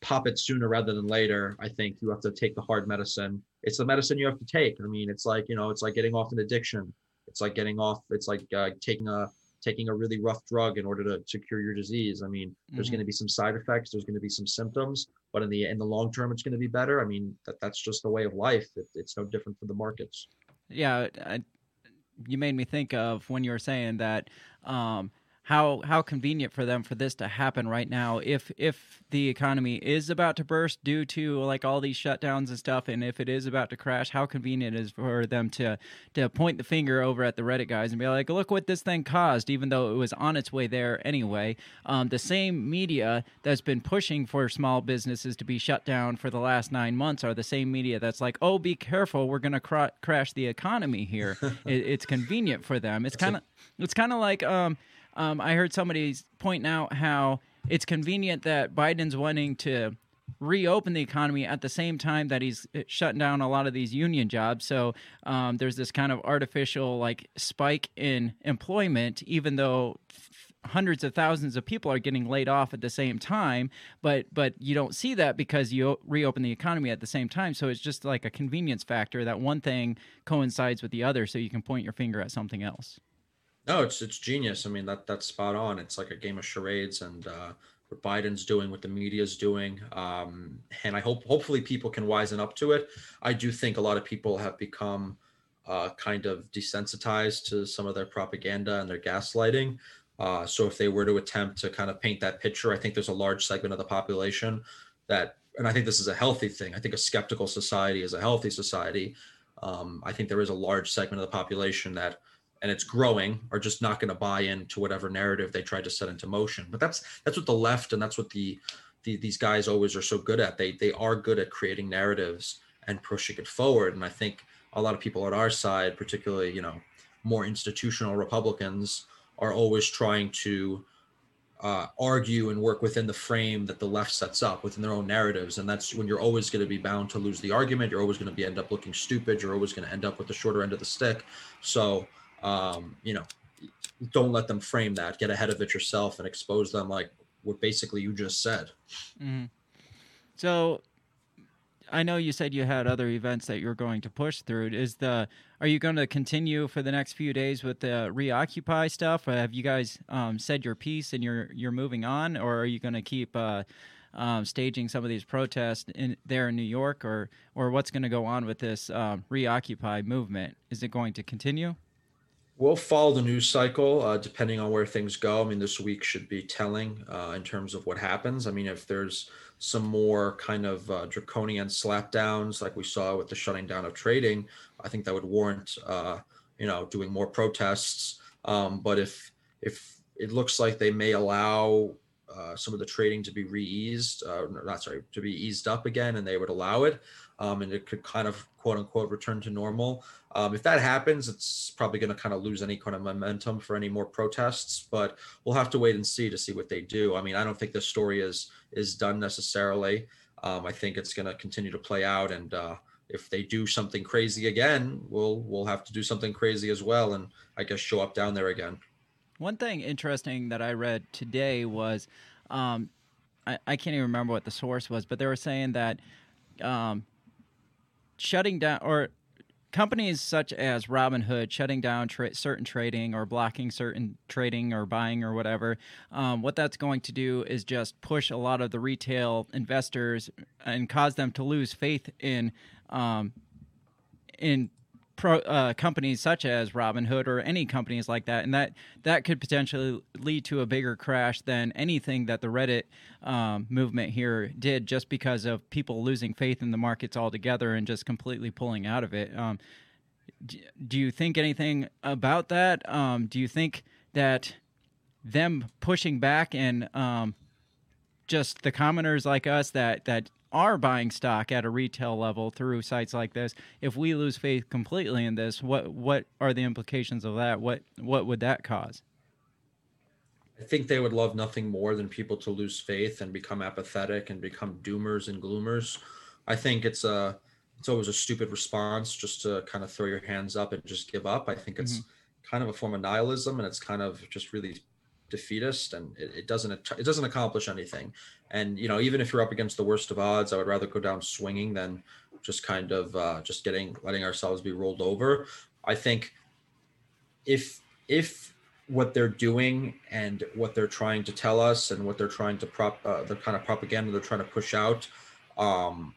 pop 0.00 0.26
it 0.26 0.38
sooner 0.38 0.68
rather 0.68 0.92
than 0.94 1.06
later. 1.06 1.56
I 1.58 1.68
think 1.68 1.98
you 2.00 2.10
have 2.10 2.20
to 2.20 2.30
take 2.30 2.54
the 2.54 2.60
hard 2.62 2.86
medicine. 2.88 3.42
It's 3.62 3.78
the 3.78 3.84
medicine 3.84 4.18
you 4.18 4.26
have 4.26 4.38
to 4.38 4.44
take. 4.46 4.80
I 4.80 4.86
mean, 4.86 5.10
it's 5.10 5.26
like 5.26 5.48
you 5.48 5.56
know, 5.56 5.70
it's 5.70 5.82
like 5.82 5.94
getting 5.94 6.14
off 6.14 6.32
an 6.32 6.38
addiction. 6.40 6.92
It's 7.28 7.40
like 7.40 7.54
getting 7.54 7.78
off. 7.78 8.02
It's 8.10 8.28
like 8.28 8.46
uh, 8.54 8.70
taking 8.80 9.08
a 9.08 9.28
taking 9.62 9.88
a 9.88 9.94
really 9.94 10.20
rough 10.20 10.44
drug 10.46 10.78
in 10.78 10.86
order 10.86 11.02
to, 11.04 11.18
to 11.26 11.38
cure 11.38 11.60
your 11.60 11.74
disease. 11.74 12.22
I 12.22 12.28
mean, 12.28 12.54
there's 12.70 12.88
Mhm. 12.88 12.92
going 12.92 12.98
to 13.00 13.04
be 13.06 13.12
some 13.12 13.28
side 13.28 13.54
effects, 13.56 13.90
there's 13.90 14.04
going 14.04 14.14
to 14.14 14.20
be 14.20 14.28
some 14.28 14.46
symptoms, 14.46 15.08
but 15.32 15.42
in 15.42 15.50
the 15.50 15.64
in 15.66 15.78
the 15.78 15.84
long 15.84 16.12
term, 16.12 16.32
it's 16.32 16.42
going 16.42 16.52
to 16.52 16.58
be 16.58 16.66
better. 16.66 17.00
I 17.00 17.04
mean, 17.04 17.36
that 17.46 17.60
that's 17.60 17.80
just 17.82 18.02
the 18.02 18.10
way 18.10 18.24
of 18.24 18.34
life. 18.34 18.66
It, 18.76 18.88
it's 18.94 19.16
no 19.16 19.24
different 19.24 19.58
for 19.58 19.66
the 19.66 19.74
markets. 19.74 20.28
Yeah, 20.68 21.08
I, 21.24 21.42
you 22.26 22.38
made 22.38 22.54
me 22.54 22.64
think 22.64 22.94
of 22.94 23.28
when 23.30 23.44
you 23.44 23.50
were 23.50 23.58
saying 23.58 23.98
that 23.98 24.30
um, 24.64 25.10
how 25.46 25.80
how 25.84 26.02
convenient 26.02 26.52
for 26.52 26.64
them 26.64 26.82
for 26.82 26.96
this 26.96 27.14
to 27.14 27.28
happen 27.28 27.68
right 27.68 27.88
now. 27.88 28.18
If 28.18 28.50
if 28.56 29.00
the 29.10 29.28
economy 29.28 29.76
is 29.76 30.10
about 30.10 30.34
to 30.36 30.44
burst 30.44 30.82
due 30.82 31.04
to 31.04 31.38
like 31.38 31.64
all 31.64 31.80
these 31.80 31.96
shutdowns 31.96 32.48
and 32.48 32.58
stuff, 32.58 32.88
and 32.88 33.04
if 33.04 33.20
it 33.20 33.28
is 33.28 33.46
about 33.46 33.70
to 33.70 33.76
crash, 33.76 34.10
how 34.10 34.26
convenient 34.26 34.74
it 34.74 34.80
is 34.80 34.90
for 34.90 35.24
them 35.24 35.48
to 35.50 35.78
to 36.14 36.28
point 36.28 36.58
the 36.58 36.64
finger 36.64 37.00
over 37.00 37.22
at 37.22 37.36
the 37.36 37.42
Reddit 37.42 37.68
guys 37.68 37.92
and 37.92 38.00
be 38.00 38.08
like, 38.08 38.28
"Look 38.28 38.50
what 38.50 38.66
this 38.66 38.82
thing 38.82 39.04
caused," 39.04 39.48
even 39.48 39.68
though 39.68 39.92
it 39.92 39.94
was 39.94 40.12
on 40.14 40.36
its 40.36 40.52
way 40.52 40.66
there 40.66 41.00
anyway. 41.06 41.54
Um, 41.84 42.08
the 42.08 42.18
same 42.18 42.68
media 42.68 43.22
that's 43.44 43.60
been 43.60 43.80
pushing 43.80 44.26
for 44.26 44.48
small 44.48 44.80
businesses 44.80 45.36
to 45.36 45.44
be 45.44 45.58
shut 45.58 45.84
down 45.84 46.16
for 46.16 46.28
the 46.28 46.40
last 46.40 46.72
nine 46.72 46.96
months 46.96 47.22
are 47.22 47.34
the 47.34 47.44
same 47.44 47.70
media 47.70 48.00
that's 48.00 48.20
like, 48.20 48.36
"Oh, 48.42 48.58
be 48.58 48.74
careful, 48.74 49.28
we're 49.28 49.38
going 49.38 49.52
to 49.52 49.60
cr- 49.60 49.94
crash 50.02 50.32
the 50.32 50.48
economy 50.48 51.04
here." 51.04 51.38
it, 51.64 51.86
it's 51.86 52.04
convenient 52.04 52.64
for 52.64 52.80
them. 52.80 53.06
It's 53.06 53.14
kind 53.14 53.36
of 53.36 53.42
it's 53.78 53.94
kind 53.94 54.12
of 54.12 54.18
like 54.18 54.42
um, 54.42 54.76
um, 55.16 55.40
I 55.40 55.54
heard 55.54 55.72
somebody 55.72 56.14
pointing 56.38 56.70
out 56.70 56.92
how 56.92 57.40
it's 57.68 57.84
convenient 57.84 58.42
that 58.44 58.74
Biden's 58.74 59.16
wanting 59.16 59.56
to 59.56 59.96
reopen 60.40 60.92
the 60.92 61.00
economy 61.00 61.46
at 61.46 61.62
the 61.62 61.68
same 61.68 61.98
time 61.98 62.28
that 62.28 62.42
he's 62.42 62.66
uh, 62.74 62.80
shutting 62.86 63.18
down 63.18 63.40
a 63.40 63.48
lot 63.48 63.66
of 63.66 63.72
these 63.72 63.94
union 63.94 64.28
jobs. 64.28 64.64
So 64.64 64.94
um, 65.24 65.56
there's 65.56 65.76
this 65.76 65.90
kind 65.90 66.12
of 66.12 66.20
artificial 66.24 66.98
like 66.98 67.28
spike 67.36 67.90
in 67.96 68.34
employment, 68.42 69.22
even 69.22 69.56
though 69.56 69.96
hundreds 70.64 71.04
of 71.04 71.14
thousands 71.14 71.56
of 71.56 71.64
people 71.64 71.92
are 71.92 72.00
getting 72.00 72.28
laid 72.28 72.48
off 72.48 72.74
at 72.74 72.80
the 72.80 72.90
same 72.90 73.18
time. 73.18 73.70
But 74.02 74.26
but 74.32 74.54
you 74.58 74.74
don't 74.74 74.94
see 74.94 75.14
that 75.14 75.36
because 75.36 75.72
you 75.72 75.98
reopen 76.06 76.42
the 76.42 76.52
economy 76.52 76.90
at 76.90 77.00
the 77.00 77.06
same 77.06 77.28
time. 77.28 77.54
So 77.54 77.68
it's 77.68 77.80
just 77.80 78.04
like 78.04 78.24
a 78.24 78.30
convenience 78.30 78.84
factor 78.84 79.24
that 79.24 79.40
one 79.40 79.60
thing 79.60 79.96
coincides 80.24 80.82
with 80.82 80.90
the 80.90 81.04
other. 81.04 81.26
So 81.26 81.38
you 81.38 81.50
can 81.50 81.62
point 81.62 81.84
your 81.84 81.92
finger 81.92 82.20
at 82.20 82.30
something 82.30 82.62
else 82.62 82.98
No, 83.66 83.82
it's 83.82 84.00
it's 84.02 84.18
genius. 84.18 84.66
I 84.66 84.70
mean 84.70 84.86
that 84.86 85.06
that's 85.06 85.26
spot 85.26 85.56
on. 85.56 85.78
It's 85.78 85.98
like 85.98 86.10
a 86.10 86.16
game 86.16 86.38
of 86.38 86.46
charades, 86.46 87.02
and 87.02 87.26
uh, 87.26 87.52
what 87.88 88.02
Biden's 88.02 88.44
doing, 88.44 88.70
what 88.70 88.82
the 88.82 88.88
media's 88.88 89.36
doing, 89.36 89.80
um, 89.92 90.58
and 90.84 90.96
I 90.96 91.00
hope 91.00 91.24
hopefully 91.24 91.60
people 91.60 91.90
can 91.90 92.06
wisen 92.06 92.38
up 92.38 92.54
to 92.56 92.72
it. 92.72 92.88
I 93.22 93.32
do 93.32 93.50
think 93.50 93.76
a 93.76 93.80
lot 93.80 93.96
of 93.96 94.04
people 94.04 94.38
have 94.38 94.56
become 94.58 95.16
uh, 95.66 95.90
kind 95.96 96.26
of 96.26 96.50
desensitized 96.52 97.44
to 97.46 97.66
some 97.66 97.86
of 97.86 97.94
their 97.94 98.06
propaganda 98.06 98.80
and 98.80 98.88
their 98.88 99.00
gaslighting. 99.00 99.78
Uh, 100.18 100.46
so 100.46 100.66
if 100.66 100.78
they 100.78 100.88
were 100.88 101.04
to 101.04 101.18
attempt 101.18 101.58
to 101.58 101.68
kind 101.68 101.90
of 101.90 102.00
paint 102.00 102.20
that 102.20 102.40
picture, 102.40 102.72
I 102.72 102.76
think 102.78 102.94
there's 102.94 103.08
a 103.08 103.12
large 103.12 103.46
segment 103.46 103.72
of 103.72 103.78
the 103.78 103.84
population 103.84 104.62
that, 105.08 105.36
and 105.58 105.68
I 105.68 105.72
think 105.72 105.84
this 105.84 106.00
is 106.00 106.08
a 106.08 106.14
healthy 106.14 106.48
thing. 106.48 106.74
I 106.74 106.78
think 106.78 106.94
a 106.94 106.98
skeptical 106.98 107.46
society 107.46 108.02
is 108.02 108.14
a 108.14 108.20
healthy 108.20 108.50
society. 108.50 109.14
Um, 109.62 110.02
I 110.04 110.12
think 110.12 110.28
there 110.28 110.40
is 110.40 110.50
a 110.50 110.54
large 110.54 110.90
segment 110.92 111.20
of 111.22 111.28
the 111.28 111.36
population 111.36 111.94
that 111.94 112.20
and 112.66 112.72
it's 112.72 112.82
growing 112.82 113.38
are 113.52 113.60
just 113.60 113.80
not 113.80 114.00
going 114.00 114.08
to 114.08 114.14
buy 114.16 114.40
into 114.40 114.80
whatever 114.80 115.08
narrative 115.08 115.52
they 115.52 115.62
tried 115.62 115.84
to 115.84 115.90
set 115.90 116.08
into 116.08 116.26
motion. 116.26 116.66
But 116.68 116.80
that's 116.80 117.20
that's 117.24 117.36
what 117.36 117.46
the 117.46 117.52
left 117.52 117.92
and 117.92 118.02
that's 118.02 118.18
what 118.18 118.28
the, 118.30 118.58
the 119.04 119.16
these 119.18 119.36
guys 119.36 119.68
always 119.68 119.94
are 119.94 120.02
so 120.02 120.18
good 120.18 120.40
at. 120.40 120.58
They 120.58 120.72
they 120.72 120.90
are 120.90 121.14
good 121.14 121.38
at 121.38 121.48
creating 121.50 121.88
narratives 121.88 122.58
and 122.88 123.00
pushing 123.04 123.36
it 123.36 123.46
forward. 123.46 123.94
And 123.94 124.04
i 124.04 124.08
think 124.08 124.44
a 124.72 124.82
lot 124.82 124.94
of 124.94 125.00
people 125.00 125.22
on 125.22 125.32
our 125.32 125.48
side 125.48 125.96
particularly 125.96 126.52
you 126.52 126.60
know 126.60 126.74
more 127.22 127.46
institutional 127.46 128.16
republicans 128.16 129.06
are 129.38 129.52
always 129.52 129.86
trying 129.86 130.30
to 130.30 130.84
uh, 131.60 131.86
argue 132.00 132.50
and 132.50 132.60
work 132.60 132.82
within 132.82 133.06
the 133.06 133.12
frame 133.12 133.64
that 133.66 133.78
the 133.78 133.86
left 133.86 134.12
sets 134.12 134.42
up 134.42 134.62
within 134.62 134.82
their 134.82 134.92
own 134.92 135.06
narratives. 135.06 135.58
And 135.58 135.68
that's 135.68 135.94
when 135.94 136.06
you're 136.06 136.20
always 136.20 136.50
going 136.50 136.64
to 136.64 136.68
be 136.68 136.76
bound 136.76 137.08
to 137.10 137.18
lose 137.18 137.40
the 137.40 137.50
argument. 137.50 137.90
You're 137.90 138.02
always 138.02 138.18
going 138.18 138.28
to 138.28 138.34
be 138.34 138.44
end 138.44 138.58
up 138.58 138.70
looking 138.70 138.92
stupid. 138.92 139.40
You're 139.40 139.54
always 139.54 139.72
going 139.72 139.86
to 139.88 139.92
end 139.92 140.04
up 140.04 140.18
with 140.18 140.28
the 140.28 140.34
shorter 140.34 140.62
end 140.62 140.74
of 140.74 140.78
the 140.78 140.84
stick. 140.84 141.24
So 141.62 142.06
um, 142.42 142.96
you 143.02 143.14
know, 143.14 143.24
don't 144.12 144.32
let 144.32 144.46
them 144.46 144.60
frame 144.60 144.94
that. 144.94 145.18
Get 145.18 145.30
ahead 145.30 145.50
of 145.50 145.60
it 145.60 145.72
yourself 145.72 146.18
and 146.18 146.26
expose 146.26 146.72
them 146.72 146.88
like 146.88 147.10
what 147.42 147.60
basically 147.60 148.02
you 148.02 148.12
just 148.12 148.42
said. 148.42 148.70
Mm-hmm. 149.22 149.44
So, 150.36 150.82
I 151.90 152.02
know 152.02 152.16
you 152.16 152.32
said 152.32 152.52
you 152.52 152.64
had 152.64 152.86
other 152.86 153.08
events 153.08 153.46
that 153.46 153.60
you're 153.60 153.74
going 153.74 154.00
to 154.02 154.10
push 154.10 154.42
through. 154.42 154.68
Is 154.68 154.96
the 154.96 155.28
are 155.60 155.66
you 155.66 155.78
going 155.78 155.96
to 155.96 156.06
continue 156.06 156.68
for 156.68 156.82
the 156.82 156.92
next 156.92 157.12
few 157.14 157.32
days 157.32 157.62
with 157.62 157.80
the 157.80 158.10
reoccupy 158.12 158.88
stuff? 158.88 159.26
Or 159.28 159.32
have 159.32 159.54
you 159.54 159.62
guys 159.62 159.98
um, 160.08 160.38
said 160.38 160.64
your 160.64 160.74
piece 160.74 161.12
and 161.12 161.22
you're 161.22 161.48
you're 161.54 161.72
moving 161.72 162.04
on, 162.04 162.36
or 162.36 162.58
are 162.58 162.66
you 162.66 162.80
going 162.80 162.94
to 162.94 163.02
keep 163.02 163.36
uh, 163.36 163.62
um, 164.14 164.44
staging 164.44 164.88
some 164.88 165.04
of 165.04 165.08
these 165.08 165.24
protests 165.24 165.86
in 165.94 166.16
there 166.26 166.48
in 166.48 166.56
New 166.56 166.62
York, 166.62 167.04
or 167.04 167.30
or 167.54 167.70
what's 167.70 167.90
going 167.90 168.02
to 168.02 168.08
go 168.08 168.24
on 168.24 168.46
with 168.46 168.58
this 168.58 168.90
um, 168.90 169.24
reoccupy 169.28 170.02
movement? 170.02 170.56
Is 170.70 170.82
it 170.82 170.90
going 170.90 171.12
to 171.14 171.22
continue? 171.22 171.76
We'll 172.58 172.76
follow 172.76 173.12
the 173.12 173.20
news 173.20 173.46
cycle 173.46 174.02
uh, 174.02 174.16
depending 174.16 174.60
on 174.60 174.70
where 174.70 174.86
things 174.86 175.16
go. 175.16 175.42
I 175.42 175.44
mean, 175.44 175.58
this 175.58 175.78
week 175.78 176.02
should 176.02 176.26
be 176.26 176.42
telling 176.42 177.04
uh, 177.06 177.34
in 177.36 177.42
terms 177.42 177.74
of 177.74 177.84
what 177.84 177.98
happens. 177.98 178.46
I 178.46 178.50
mean, 178.50 178.66
if 178.66 178.86
there's 178.86 179.30
some 179.58 179.84
more 179.84 180.36
kind 180.36 180.64
of 180.64 180.90
uh, 180.90 181.04
draconian 181.06 181.68
slapdowns 181.68 182.62
like 182.62 182.74
we 182.74 182.82
saw 182.82 183.14
with 183.14 183.28
the 183.28 183.34
shutting 183.34 183.66
down 183.66 183.84
of 183.84 183.92
trading, 183.92 184.46
I 184.80 184.88
think 184.88 185.04
that 185.04 185.12
would 185.12 185.24
warrant, 185.24 185.76
uh, 185.86 186.20
you 186.58 186.66
know, 186.66 186.86
doing 186.86 187.12
more 187.12 187.26
protests. 187.26 188.20
Um, 188.46 188.80
but 188.80 188.98
if 188.98 189.32
if 189.60 190.00
it 190.16 190.32
looks 190.32 190.58
like 190.58 190.78
they 190.78 190.90
may 190.90 191.12
allow 191.12 191.90
uh, 192.34 192.56
some 192.56 192.74
of 192.74 192.80
the 192.80 192.86
trading 192.86 193.22
to 193.22 193.32
be 193.32 193.44
re-eased, 193.44 194.22
uh, 194.26 194.46
not 194.64 194.82
sorry, 194.82 195.02
to 195.12 195.20
be 195.20 195.32
eased 195.32 195.68
up 195.68 195.86
again, 195.86 196.16
and 196.16 196.26
they 196.26 196.36
would 196.36 196.48
allow 196.48 196.84
it, 196.84 197.00
um, 197.38 197.62
and 197.62 197.72
it 197.72 197.86
could 197.86 198.02
kind 198.02 198.26
of 198.26 198.46
quote 198.56 198.78
unquote 198.78 199.10
return 199.10 199.40
to 199.40 199.50
normal. 199.50 200.04
Um, 200.36 200.54
if 200.54 200.62
that 200.64 200.82
happens, 200.82 201.30
it's 201.30 201.70
probably 201.70 201.98
going 201.98 202.14
to 202.14 202.22
kind 202.22 202.34
of 202.34 202.42
lose 202.42 202.62
any 202.62 202.76
kind 202.76 202.94
of 202.94 203.00
momentum 203.00 203.58
for 203.58 203.74
any 203.74 203.88
more 203.88 204.04
protests. 204.04 204.86
But 204.90 205.16
we'll 205.44 205.54
have 205.54 205.70
to 205.70 205.78
wait 205.78 205.94
and 205.94 206.06
see 206.06 206.28
to 206.28 206.36
see 206.36 206.52
what 206.52 206.68
they 206.68 206.82
do. 206.82 207.16
I 207.16 207.22
mean, 207.22 207.34
I 207.34 207.42
don't 207.42 207.58
think 207.58 207.72
this 207.72 207.86
story 207.86 208.20
is 208.20 208.50
is 208.72 208.96
done 208.96 209.18
necessarily. 209.18 210.06
Um, 210.42 210.66
I 210.66 210.72
think 210.72 210.98
it's 210.98 211.14
going 211.14 211.24
to 211.24 211.34
continue 211.36 211.70
to 211.70 211.78
play 211.78 212.04
out, 212.04 212.30
and 212.30 212.52
uh, 212.52 212.74
if 213.08 213.30
they 213.30 213.44
do 213.44 213.66
something 213.66 214.04
crazy 214.04 214.46
again, 214.46 215.00
we'll 215.08 215.40
we'll 215.40 215.64
have 215.64 215.84
to 215.84 215.92
do 215.94 216.02
something 216.02 216.34
crazy 216.34 216.68
as 216.68 216.82
well, 216.82 217.14
and 217.14 217.28
I 217.56 217.64
guess 217.64 217.80
show 217.80 218.00
up 218.00 218.12
down 218.12 218.34
there 218.34 218.48
again. 218.48 218.78
One 219.38 219.56
thing 219.56 219.80
interesting 219.80 220.50
that 220.50 220.60
I 220.60 220.74
read 220.74 221.10
today 221.12 221.64
was, 221.64 222.08
um, 222.50 222.90
I, 223.46 223.58
I 223.66 223.76
can't 223.76 223.94
even 223.94 224.02
remember 224.02 224.34
what 224.34 224.44
the 224.44 224.50
source 224.50 224.90
was, 224.90 225.06
but 225.06 225.18
they 225.18 225.26
were 225.26 225.34
saying 225.34 225.72
that 225.72 226.00
um, 226.60 227.06
shutting 228.18 228.58
down 228.58 228.80
or 228.82 229.08
companies 229.76 230.22
such 230.22 230.54
as 230.54 230.86
Robinhood 230.86 231.50
shutting 231.50 231.82
down 231.82 232.08
tra- 232.08 232.34
certain 232.34 232.64
trading 232.64 233.14
or 233.14 233.26
blocking 233.26 233.70
certain 233.70 234.16
trading 234.26 234.72
or 234.72 234.86
buying 234.86 235.22
or 235.22 235.34
whatever, 235.34 235.76
um, 236.10 236.40
what 236.40 236.56
that's 236.56 236.78
going 236.78 237.02
to 237.02 237.12
do 237.12 237.44
is 237.46 237.62
just 237.62 238.00
push 238.00 238.30
a 238.30 238.38
lot 238.38 238.62
of 238.62 238.70
the 238.70 238.80
retail 238.80 239.46
investors 239.52 240.30
and 240.64 240.88
cause 240.88 241.16
them 241.16 241.30
to 241.30 241.42
lose 241.42 241.74
faith 241.74 242.08
in 242.20 242.52
um, 242.88 243.34
in 244.38 244.70
pro, 245.16 245.38
uh, 245.38 245.74
companies 245.74 246.20
such 246.20 246.44
as 246.44 246.70
Robinhood 246.70 247.26
or 247.26 247.40
any 247.40 247.66
companies 247.66 248.08
like 248.08 248.26
that, 248.26 248.44
and 248.44 248.54
that 248.54 248.72
that 249.02 249.24
could 249.24 249.40
potentially 249.40 250.00
lead 250.18 250.44
to 250.46 250.60
a 250.60 250.66
bigger 250.66 250.94
crash 250.94 251.40
than 251.42 251.72
anything 251.72 252.26
that 252.26 252.40
the 252.40 252.48
Reddit 252.48 252.84
um, 253.22 253.66
movement 253.68 254.12
here 254.12 254.48
did, 254.58 254.86
just 254.86 255.08
because 255.08 255.44
of 255.44 255.68
people 255.70 256.04
losing 256.04 256.34
faith 256.34 256.62
in 256.62 256.70
the 256.70 256.78
markets 256.78 257.16
altogether 257.16 257.74
and 257.74 257.86
just 257.86 258.06
completely 258.06 258.50
pulling 258.50 258.86
out 258.86 259.02
of 259.02 259.12
it. 259.12 259.36
Um, 259.36 259.58
do, 260.44 260.98
you 260.98 261.10
think 261.10 261.38
anything 261.38 261.88
about 262.02 262.48
that? 262.48 262.86
Um, 262.92 263.26
do 263.26 263.40
you 263.40 263.48
think 263.48 263.84
that 264.12 264.54
them 265.24 265.66
pushing 265.80 266.20
back 266.20 266.54
and 266.54 266.88
um, 266.94 267.34
just 268.26 268.62
the 268.62 268.72
commoners 268.72 269.26
like 269.26 269.46
us 269.46 269.70
that 269.70 270.04
that 270.04 270.30
are 270.52 270.78
buying 270.78 271.10
stock 271.10 271.50
at 271.52 271.64
a 271.64 271.70
retail 271.70 272.16
level 272.16 272.50
through 272.50 272.82
sites 272.82 273.12
like 273.12 273.32
this 273.34 273.54
if 273.80 273.96
we 273.96 274.14
lose 274.14 274.36
faith 274.36 274.68
completely 274.70 275.24
in 275.24 275.34
this 275.34 275.62
what 275.62 275.88
what 275.88 276.24
are 276.40 276.54
the 276.54 276.62
implications 276.62 277.24
of 277.24 277.36
that 277.36 277.60
what 277.60 277.82
what 277.98 278.26
would 278.26 278.40
that 278.40 278.62
cause 278.62 279.02
I 280.60 280.64
think 280.64 280.88
they 280.88 281.00
would 281.00 281.12
love 281.12 281.34
nothing 281.34 281.68
more 281.68 281.94
than 281.94 282.08
people 282.08 282.36
to 282.38 282.50
lose 282.50 282.80
faith 282.80 283.20
and 283.20 283.32
become 283.32 283.60
apathetic 283.60 284.30
and 284.30 284.40
become 284.40 284.78
doomers 284.82 285.28
and 285.28 285.40
gloomers. 285.40 285.98
I 286.46 286.56
think 286.56 286.84
it's 286.84 287.04
a 287.04 287.38
it's 287.78 287.90
always 287.90 288.08
a 288.08 288.12
stupid 288.12 288.50
response 288.50 289.14
just 289.14 289.42
to 289.42 289.62
kind 289.66 289.84
of 289.84 289.92
throw 289.92 290.06
your 290.06 290.24
hands 290.24 290.56
up 290.56 290.72
and 290.72 290.84
just 290.86 291.12
give 291.12 291.26
up. 291.26 291.48
I 291.50 291.54
think 291.54 291.78
it's 291.78 291.98
mm-hmm. 291.98 292.50
kind 292.50 292.62
of 292.62 292.70
a 292.70 292.72
form 292.72 292.94
of 292.94 293.02
nihilism 293.02 293.60
and 293.60 293.66
it's 293.66 293.80
kind 293.80 294.00
of 294.00 294.26
just 294.30 294.54
really 294.54 294.80
defeatist 295.30 295.92
and 295.92 296.16
it, 296.18 296.30
it, 296.36 296.46
doesn't 296.46 296.72
it 296.72 297.04
doesn't 297.04 297.24
accomplish 297.24 297.68
anything. 297.68 298.12
And 298.50 298.78
you 298.78 298.88
know 298.88 299.00
even 299.00 299.20
if 299.20 299.32
you're 299.32 299.42
up 299.42 299.52
against 299.52 299.76
the 299.76 299.84
worst 299.84 300.10
of 300.10 300.18
odds 300.18 300.52
i 300.52 300.56
would 300.56 300.66
rather 300.66 300.86
go 300.86 301.00
down 301.00 301.20
swinging 301.20 301.74
than 301.74 302.02
just 302.46 302.62
kind 302.62 302.92
of 302.92 303.14
uh, 303.16 303.40
just 303.42 303.64
getting 303.64 303.96
letting 304.02 304.24
ourselves 304.24 304.60
be 304.62 304.72
rolled 304.72 305.02
over. 305.02 305.46
I 305.84 305.94
think 305.94 306.32
if 307.44 307.80
if 308.08 308.54
what 308.88 309.12
they're 309.12 309.28
doing 309.28 309.94
and 310.12 310.44
what 310.54 310.74
they're 310.74 310.86
trying 310.86 311.24
to 311.24 311.32
tell 311.32 311.60
us 311.60 311.90
and 311.90 312.06
what 312.06 312.16
they're 312.16 312.28
trying 312.28 312.56
to 312.58 312.66
prop 312.66 313.00
uh, 313.04 313.24
the 313.24 313.34
kind 313.34 313.56
of 313.56 313.64
propaganda 313.64 314.12
they're 314.12 314.20
trying 314.20 314.38
to 314.38 314.46
push 314.46 314.74
out 314.74 315.08
um, 315.58 316.14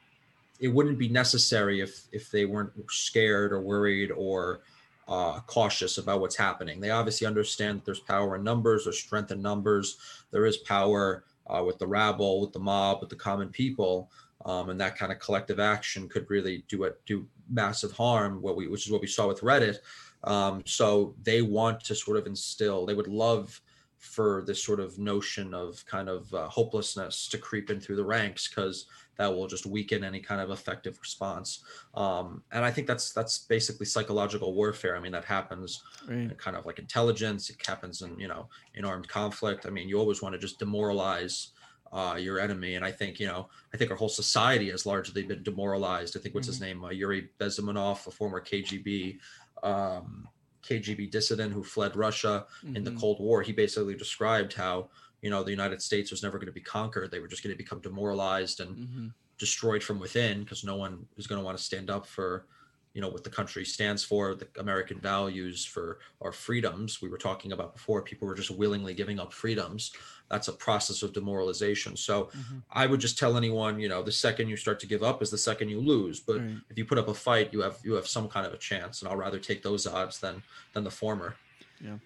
it 0.60 0.68
wouldn't 0.68 1.00
be 1.00 1.10
necessary 1.10 1.82
if 1.82 2.08
if 2.12 2.30
they 2.30 2.46
weren't 2.46 2.72
scared 2.90 3.52
or 3.52 3.60
worried 3.60 4.12
or 4.12 4.62
uh, 5.10 5.40
cautious 5.48 5.98
about 5.98 6.22
what's 6.22 6.36
happening. 6.36 6.80
They 6.80 6.92
obviously 6.92 7.26
understand 7.26 7.80
that 7.80 7.86
there's 7.86 8.00
power 8.00 8.36
in 8.36 8.44
numbers 8.44 8.84
there's 8.84 9.00
strength 9.00 9.32
in 9.32 9.42
numbers. 9.42 9.98
There 10.32 10.46
is 10.46 10.58
power 10.58 11.26
uh, 11.48 11.64
with 11.66 11.80
the 11.80 11.88
rabble 11.88 12.42
with 12.42 12.54
the 12.54 12.60
mob 12.60 13.00
with 13.02 13.10
the 13.10 13.16
common 13.16 13.50
people 13.50 14.12
um, 14.46 14.70
and 14.70 14.80
that 14.80 14.96
kind 14.96 15.12
of 15.12 15.20
collective 15.20 15.60
action 15.60 16.08
could 16.08 16.30
really 16.30 16.64
do 16.68 16.84
it 16.84 17.02
do 17.06 17.28
massive 17.50 17.92
harm 17.92 18.40
what 18.42 18.56
we 18.56 18.68
which 18.68 18.86
is 18.86 18.92
what 18.92 19.02
we 19.02 19.08
saw 19.08 19.28
with 19.28 19.42
reddit. 19.42 19.78
Um, 20.24 20.64
so 20.66 21.16
they 21.24 21.42
want 21.42 21.84
to 21.86 21.96
sort 21.96 22.18
of 22.18 22.28
instill, 22.28 22.86
they 22.86 22.94
would 22.94 23.08
love 23.08 23.62
for 24.00 24.44
this 24.48 24.64
sort 24.64 24.80
of 24.80 24.98
notion 24.98 25.54
of 25.54 25.86
kind 25.86 26.08
of 26.08 26.34
uh, 26.34 26.48
hopelessness 26.48 27.28
to 27.28 27.38
creep 27.38 27.70
in 27.70 27.80
through 27.82 27.98
the 27.98 28.04
ranks 28.04 28.48
because 28.48 28.86
that 29.18 29.28
will 29.28 29.46
just 29.46 29.66
weaken 29.66 30.06
any 30.06 30.22
kind 30.22 30.40
of 30.40 30.50
effective 30.52 30.98
response. 31.02 31.64
Um, 31.94 32.42
and 32.54 32.64
I 32.64 32.72
think 32.72 32.88
that's 32.88 33.12
that's 33.12 33.40
basically 33.40 33.86
psychological 33.86 34.54
warfare. 34.54 34.96
I 34.96 35.00
mean, 35.02 35.12
that 35.12 35.26
happens 35.26 35.84
Right. 36.08 36.36
kind 36.38 36.56
of 36.56 36.66
like 36.66 36.80
intelligence. 36.80 37.50
It 37.50 37.58
happens 37.66 38.02
in 38.02 38.18
you 38.18 38.30
know 38.30 38.48
in 38.74 38.86
armed 38.86 39.10
conflict. 39.10 39.66
I 39.66 39.70
mean, 39.70 39.90
you 39.90 40.00
always 40.00 40.22
want 40.22 40.34
to 40.34 40.40
just 40.40 40.60
demoralize 40.60 41.50
uh, 41.92 42.16
your 42.20 42.40
enemy. 42.40 42.76
And 42.76 42.86
I 42.86 42.92
think, 42.92 43.20
you 43.20 43.26
know, 43.28 43.50
I 43.74 43.78
think 43.78 43.90
our 43.92 43.98
whole 43.98 44.10
society 44.10 44.70
has 44.70 44.86
largely 44.86 45.24
been 45.24 45.42
demoralized. 45.44 46.16
I 46.16 46.20
think 46.20 46.36
what's 46.36 46.46
his 46.48 46.62
name, 46.62 46.84
uh, 46.86 46.90
Yuri 46.92 47.30
Bezmenov, 47.40 48.06
a 48.06 48.12
former 48.12 48.40
KGB 48.40 49.18
um, 49.64 50.28
KGB 50.70 51.10
dissident 51.10 51.54
who 51.54 51.64
fled 51.64 51.96
Russia 51.96 52.46
in 52.64 52.84
the 52.84 52.92
Mhm. 52.92 53.00
Cold 53.00 53.20
War. 53.20 53.42
He 53.42 53.52
basically 53.54 53.96
described 53.96 54.54
how 54.54 54.90
you 55.22 55.30
know 55.30 55.44
the 55.44 55.52
United 55.52 55.82
States 55.82 56.12
was 56.12 56.24
never 56.24 56.38
going 56.38 56.48
to 56.48 56.54
be 56.54 56.62
conquered. 56.62 57.12
They 57.12 57.20
were 57.20 57.28
just 57.28 57.44
going 57.44 57.54
to 57.54 57.58
become 57.58 57.82
demoralized 57.82 58.60
and 58.62 58.78
Mhm. 58.78 59.14
destroyed 59.38 59.84
from 59.84 60.00
within 60.00 60.44
because 60.44 60.64
no 60.64 60.76
one 60.76 61.08
is 61.18 61.28
going 61.28 61.40
to 61.42 61.46
want 61.46 61.58
to 61.58 61.64
stand 61.64 61.90
up 61.90 62.06
for 62.06 62.48
you 62.94 63.02
know 63.02 63.10
what 63.10 63.24
the 63.24 63.30
country 63.30 63.64
stands 63.64 64.04
for 64.04 64.34
the 64.36 64.48
american 64.58 65.00
values 65.00 65.64
for 65.64 66.00
our 66.22 66.32
freedoms. 66.32 67.02
We 67.02 67.10
were 67.10 67.18
talking 67.18 67.52
about 67.52 67.74
before 67.74 68.02
people 68.02 68.28
were 68.28 68.36
just 68.36 68.52
willingly 68.52 68.94
giving 68.94 69.20
up 69.20 69.32
freedoms. 69.32 69.92
That's 70.30 70.48
a 70.48 70.54
process 70.54 71.02
of 71.04 71.14
demoralization. 71.14 71.96
So 71.96 72.30
i 72.72 72.86
would 72.86 73.00
just 73.00 73.18
tell 73.18 73.38
anyone 73.38 73.80
you 73.80 73.90
know 73.90 74.02
the 74.04 74.12
second 74.12 74.50
you 74.50 74.58
start 74.58 74.80
to 74.82 74.88
give 74.88 75.04
up 75.04 75.22
is 75.22 75.30
the 75.30 75.38
second 75.38 75.70
you 75.70 75.80
lose. 75.80 76.20
But 76.20 76.38
Right. 76.38 76.58
if 76.70 76.78
you 76.78 76.86
put 76.86 76.98
up 76.98 77.08
a 77.08 77.14
fight 77.14 77.54
you 77.54 77.62
have 77.62 77.78
you 77.84 77.94
have 77.94 78.08
some 78.08 78.28
kind 78.28 78.46
of 78.46 78.54
a 78.54 78.58
chance 78.58 79.02
and 79.02 79.10
i'll 79.10 79.18
rather 79.18 79.40
take 79.40 79.62
those 79.64 79.86
odds 79.88 80.20
than 80.20 80.42
than 80.74 80.84
the 80.84 80.92
former. 80.92 81.36
Yeah. 81.80 81.98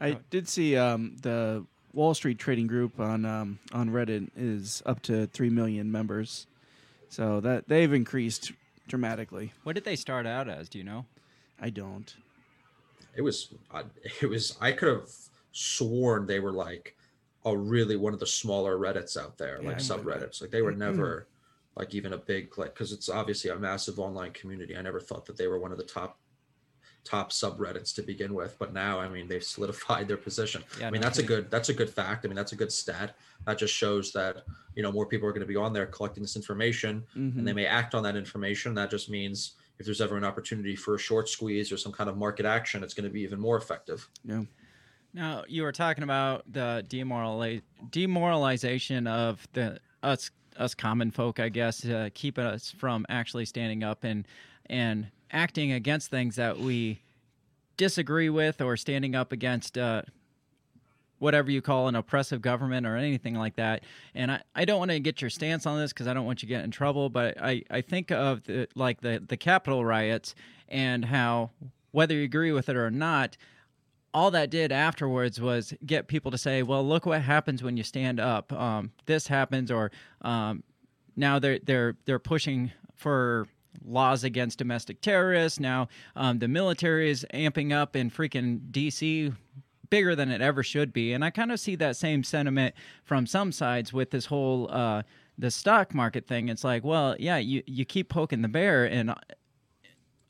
I 0.00 0.16
did 0.30 0.48
see 0.48 0.76
um, 0.76 1.16
the 1.22 1.64
Wall 1.92 2.14
Street 2.14 2.38
Trading 2.38 2.68
Group 2.68 3.00
on 3.00 3.24
um, 3.24 3.58
on 3.72 3.90
Reddit 3.90 4.30
is 4.36 4.82
up 4.86 5.02
to 5.02 5.26
three 5.26 5.50
million 5.50 5.90
members, 5.90 6.46
so 7.08 7.40
that 7.40 7.66
they've 7.66 7.92
increased 7.92 8.52
dramatically. 8.88 9.52
What 9.62 9.74
did 9.74 9.84
they 9.84 9.96
start 9.96 10.26
out 10.26 10.48
as? 10.48 10.68
Do 10.68 10.78
you 10.78 10.84
know? 10.84 11.06
I 11.60 11.70
don't. 11.70 12.12
it 13.16 13.22
was 13.22 13.52
uh, 13.72 13.82
it 14.20 14.26
was 14.28 14.56
i 14.60 14.70
could 14.70 14.88
have 14.88 15.08
sworn 15.52 16.26
they 16.26 16.38
were 16.40 16.52
like 16.52 16.94
a 17.44 17.56
really 17.56 17.96
one 17.96 18.12
of 18.12 18.20
the 18.20 18.26
smaller 18.26 18.76
reddits 18.78 19.16
out 19.16 19.36
there 19.38 19.58
like 19.62 19.76
Yeah. 19.78 19.82
subreddits 19.90 20.40
like 20.40 20.50
they 20.50 20.62
were 20.62 20.72
never 20.72 21.26
like 21.74 21.94
even 21.94 22.12
a 22.12 22.18
big 22.18 22.56
like 22.58 22.74
because 22.74 22.92
it's 22.92 23.08
obviously 23.08 23.50
a 23.50 23.56
massive 23.58 23.98
online 23.98 24.32
community 24.32 24.76
i 24.76 24.82
never 24.82 25.00
thought 25.00 25.24
that 25.26 25.36
they 25.36 25.48
were 25.48 25.58
one 25.58 25.72
of 25.72 25.78
the 25.78 25.84
top 25.84 26.18
top 27.08 27.30
subreddits 27.32 27.94
to 27.94 28.02
begin 28.02 28.34
with 28.34 28.52
but 28.58 28.72
now 28.72 29.00
i 29.00 29.08
mean 29.08 29.26
they've 29.28 29.42
solidified 29.56 30.06
their 30.08 30.16
position. 30.18 30.62
Yeah, 30.78 30.88
i 30.88 30.90
mean 30.90 31.00
no 31.00 31.06
that's 31.06 31.18
a 31.18 31.22
good 31.22 31.50
that's 31.50 31.70
a 31.70 31.74
good 31.74 31.88
fact. 31.90 32.24
I 32.24 32.28
mean 32.28 32.36
that's 32.36 32.52
a 32.52 32.56
good 32.56 32.72
stat. 32.72 33.16
That 33.46 33.56
just 33.58 33.74
shows 33.74 34.12
that 34.12 34.42
you 34.74 34.82
know 34.82 34.92
more 34.92 35.06
people 35.06 35.26
are 35.28 35.32
going 35.32 35.40
to 35.48 35.52
be 35.54 35.56
on 35.56 35.72
there 35.72 35.86
collecting 35.86 36.22
this 36.22 36.36
information 36.36 37.02
Mhm. 37.16 37.38
and 37.38 37.48
they 37.48 37.52
may 37.54 37.66
act 37.66 37.94
on 37.94 38.02
that 38.02 38.16
information. 38.16 38.74
That 38.74 38.90
just 38.90 39.08
means 39.08 39.52
if 39.78 39.86
there's 39.86 40.00
ever 40.00 40.16
an 40.16 40.24
opportunity 40.24 40.74
for 40.76 40.94
a 40.96 40.98
short 40.98 41.28
squeeze 41.28 41.70
or 41.72 41.76
some 41.76 41.92
kind 41.92 42.10
of 42.10 42.16
market 42.16 42.44
action 42.44 42.82
it's 42.84 42.94
going 42.94 43.08
to 43.08 43.14
be 43.18 43.22
even 43.22 43.40
more 43.40 43.56
effective. 43.56 44.08
Yeah. 44.24 44.42
Now 45.14 45.44
you 45.48 45.62
were 45.62 45.72
talking 45.72 46.04
about 46.04 46.44
the 46.52 46.84
demorali- 46.88 47.62
demoralization 47.90 49.06
of 49.06 49.46
the 49.52 49.78
us 50.02 50.30
us 50.58 50.74
common 50.74 51.10
folk, 51.12 51.38
I 51.38 51.48
guess, 51.50 51.84
uh, 51.84 52.08
keeping 52.14 52.44
us 52.44 52.70
from 52.72 53.06
actually 53.08 53.44
standing 53.46 53.84
up 53.84 54.02
and 54.04 54.26
and 54.66 55.06
acting 55.32 55.72
against 55.72 56.10
things 56.10 56.36
that 56.36 56.58
we 56.58 57.00
disagree 57.76 58.28
with 58.28 58.60
or 58.60 58.76
standing 58.76 59.14
up 59.14 59.32
against 59.32 59.78
uh, 59.78 60.02
whatever 61.18 61.50
you 61.50 61.62
call 61.62 61.88
an 61.88 61.94
oppressive 61.94 62.40
government 62.40 62.86
or 62.86 62.96
anything 62.96 63.34
like 63.34 63.56
that. 63.56 63.82
And 64.14 64.32
I, 64.32 64.42
I 64.54 64.64
don't 64.64 64.78
want 64.78 64.90
to 64.90 65.00
get 65.00 65.20
your 65.20 65.30
stance 65.30 65.66
on 65.66 65.78
this 65.78 65.92
because 65.92 66.06
I 66.06 66.14
don't 66.14 66.26
want 66.26 66.42
you 66.42 66.48
to 66.48 66.54
get 66.54 66.64
in 66.64 66.70
trouble, 66.70 67.08
but 67.08 67.40
I, 67.40 67.62
I 67.70 67.80
think 67.80 68.10
of 68.10 68.44
the, 68.44 68.68
like 68.74 69.00
the, 69.00 69.22
the 69.26 69.36
Capitol 69.36 69.84
riots 69.84 70.34
and 70.68 71.04
how, 71.04 71.50
whether 71.92 72.14
you 72.14 72.24
agree 72.24 72.52
with 72.52 72.68
it 72.68 72.76
or 72.76 72.90
not, 72.90 73.36
all 74.14 74.30
that 74.30 74.50
did 74.50 74.72
afterwards 74.72 75.40
was 75.40 75.74
get 75.84 76.08
people 76.08 76.30
to 76.30 76.38
say, 76.38 76.62
"Well, 76.62 76.86
look 76.86 77.04
what 77.06 77.20
happens 77.22 77.62
when 77.62 77.76
you 77.76 77.82
stand 77.82 78.18
up. 78.18 78.52
Um, 78.52 78.90
this 79.06 79.26
happens," 79.26 79.70
or 79.70 79.92
um, 80.22 80.62
now 81.14 81.38
they're 81.38 81.58
they're 81.58 81.94
they're 82.06 82.18
pushing 82.18 82.72
for 82.96 83.46
laws 83.84 84.24
against 84.24 84.58
domestic 84.58 85.00
terrorists. 85.00 85.60
Now 85.60 85.88
um, 86.16 86.38
the 86.38 86.48
military 86.48 87.10
is 87.10 87.26
amping 87.32 87.72
up 87.72 87.96
in 87.96 88.10
freaking 88.10 88.60
D.C. 88.70 89.32
bigger 89.90 90.14
than 90.14 90.30
it 90.30 90.40
ever 90.40 90.62
should 90.62 90.92
be, 90.92 91.12
and 91.12 91.24
I 91.24 91.30
kind 91.30 91.52
of 91.52 91.60
see 91.60 91.76
that 91.76 91.96
same 91.96 92.24
sentiment 92.24 92.74
from 93.04 93.26
some 93.26 93.52
sides 93.52 93.92
with 93.92 94.10
this 94.10 94.26
whole 94.26 94.70
uh, 94.70 95.02
the 95.38 95.50
stock 95.50 95.94
market 95.94 96.26
thing. 96.26 96.48
It's 96.48 96.64
like, 96.64 96.84
well, 96.84 97.16
yeah, 97.18 97.38
you 97.38 97.62
you 97.66 97.84
keep 97.84 98.08
poking 98.08 98.42
the 98.42 98.48
bear, 98.48 98.84
and 98.84 99.14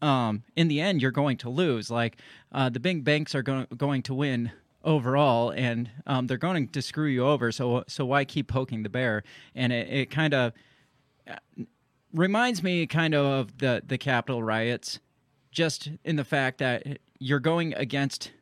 um, 0.02 0.44
in 0.54 0.68
the 0.68 0.80
end, 0.80 1.02
you're 1.02 1.10
going 1.10 1.38
to 1.38 1.50
lose. 1.50 1.90
Like 1.90 2.18
uh, 2.52 2.68
the 2.68 2.80
big 2.80 3.04
banks 3.04 3.34
are 3.34 3.42
go- 3.42 3.66
going 3.76 4.02
to 4.04 4.14
win 4.14 4.52
overall, 4.84 5.50
and 5.50 5.90
um, 6.06 6.26
they're 6.26 6.36
going 6.36 6.68
to 6.68 6.82
screw 6.82 7.08
you 7.08 7.24
over. 7.24 7.50
So 7.50 7.84
so 7.88 8.04
why 8.06 8.24
keep 8.24 8.48
poking 8.48 8.82
the 8.82 8.88
bear? 8.88 9.22
And 9.54 9.72
it, 9.72 9.88
it 9.88 10.10
kind 10.10 10.34
of 10.34 10.52
reminds 12.12 12.62
me 12.62 12.86
kind 12.86 13.14
of 13.14 13.26
of 13.26 13.58
the 13.58 13.82
the 13.86 13.98
Capitol 13.98 14.42
riots, 14.42 15.00
just 15.50 15.90
in 16.04 16.16
the 16.16 16.24
fact 16.24 16.58
that 16.58 16.98
you're 17.18 17.40
going 17.40 17.74
against 17.74 18.32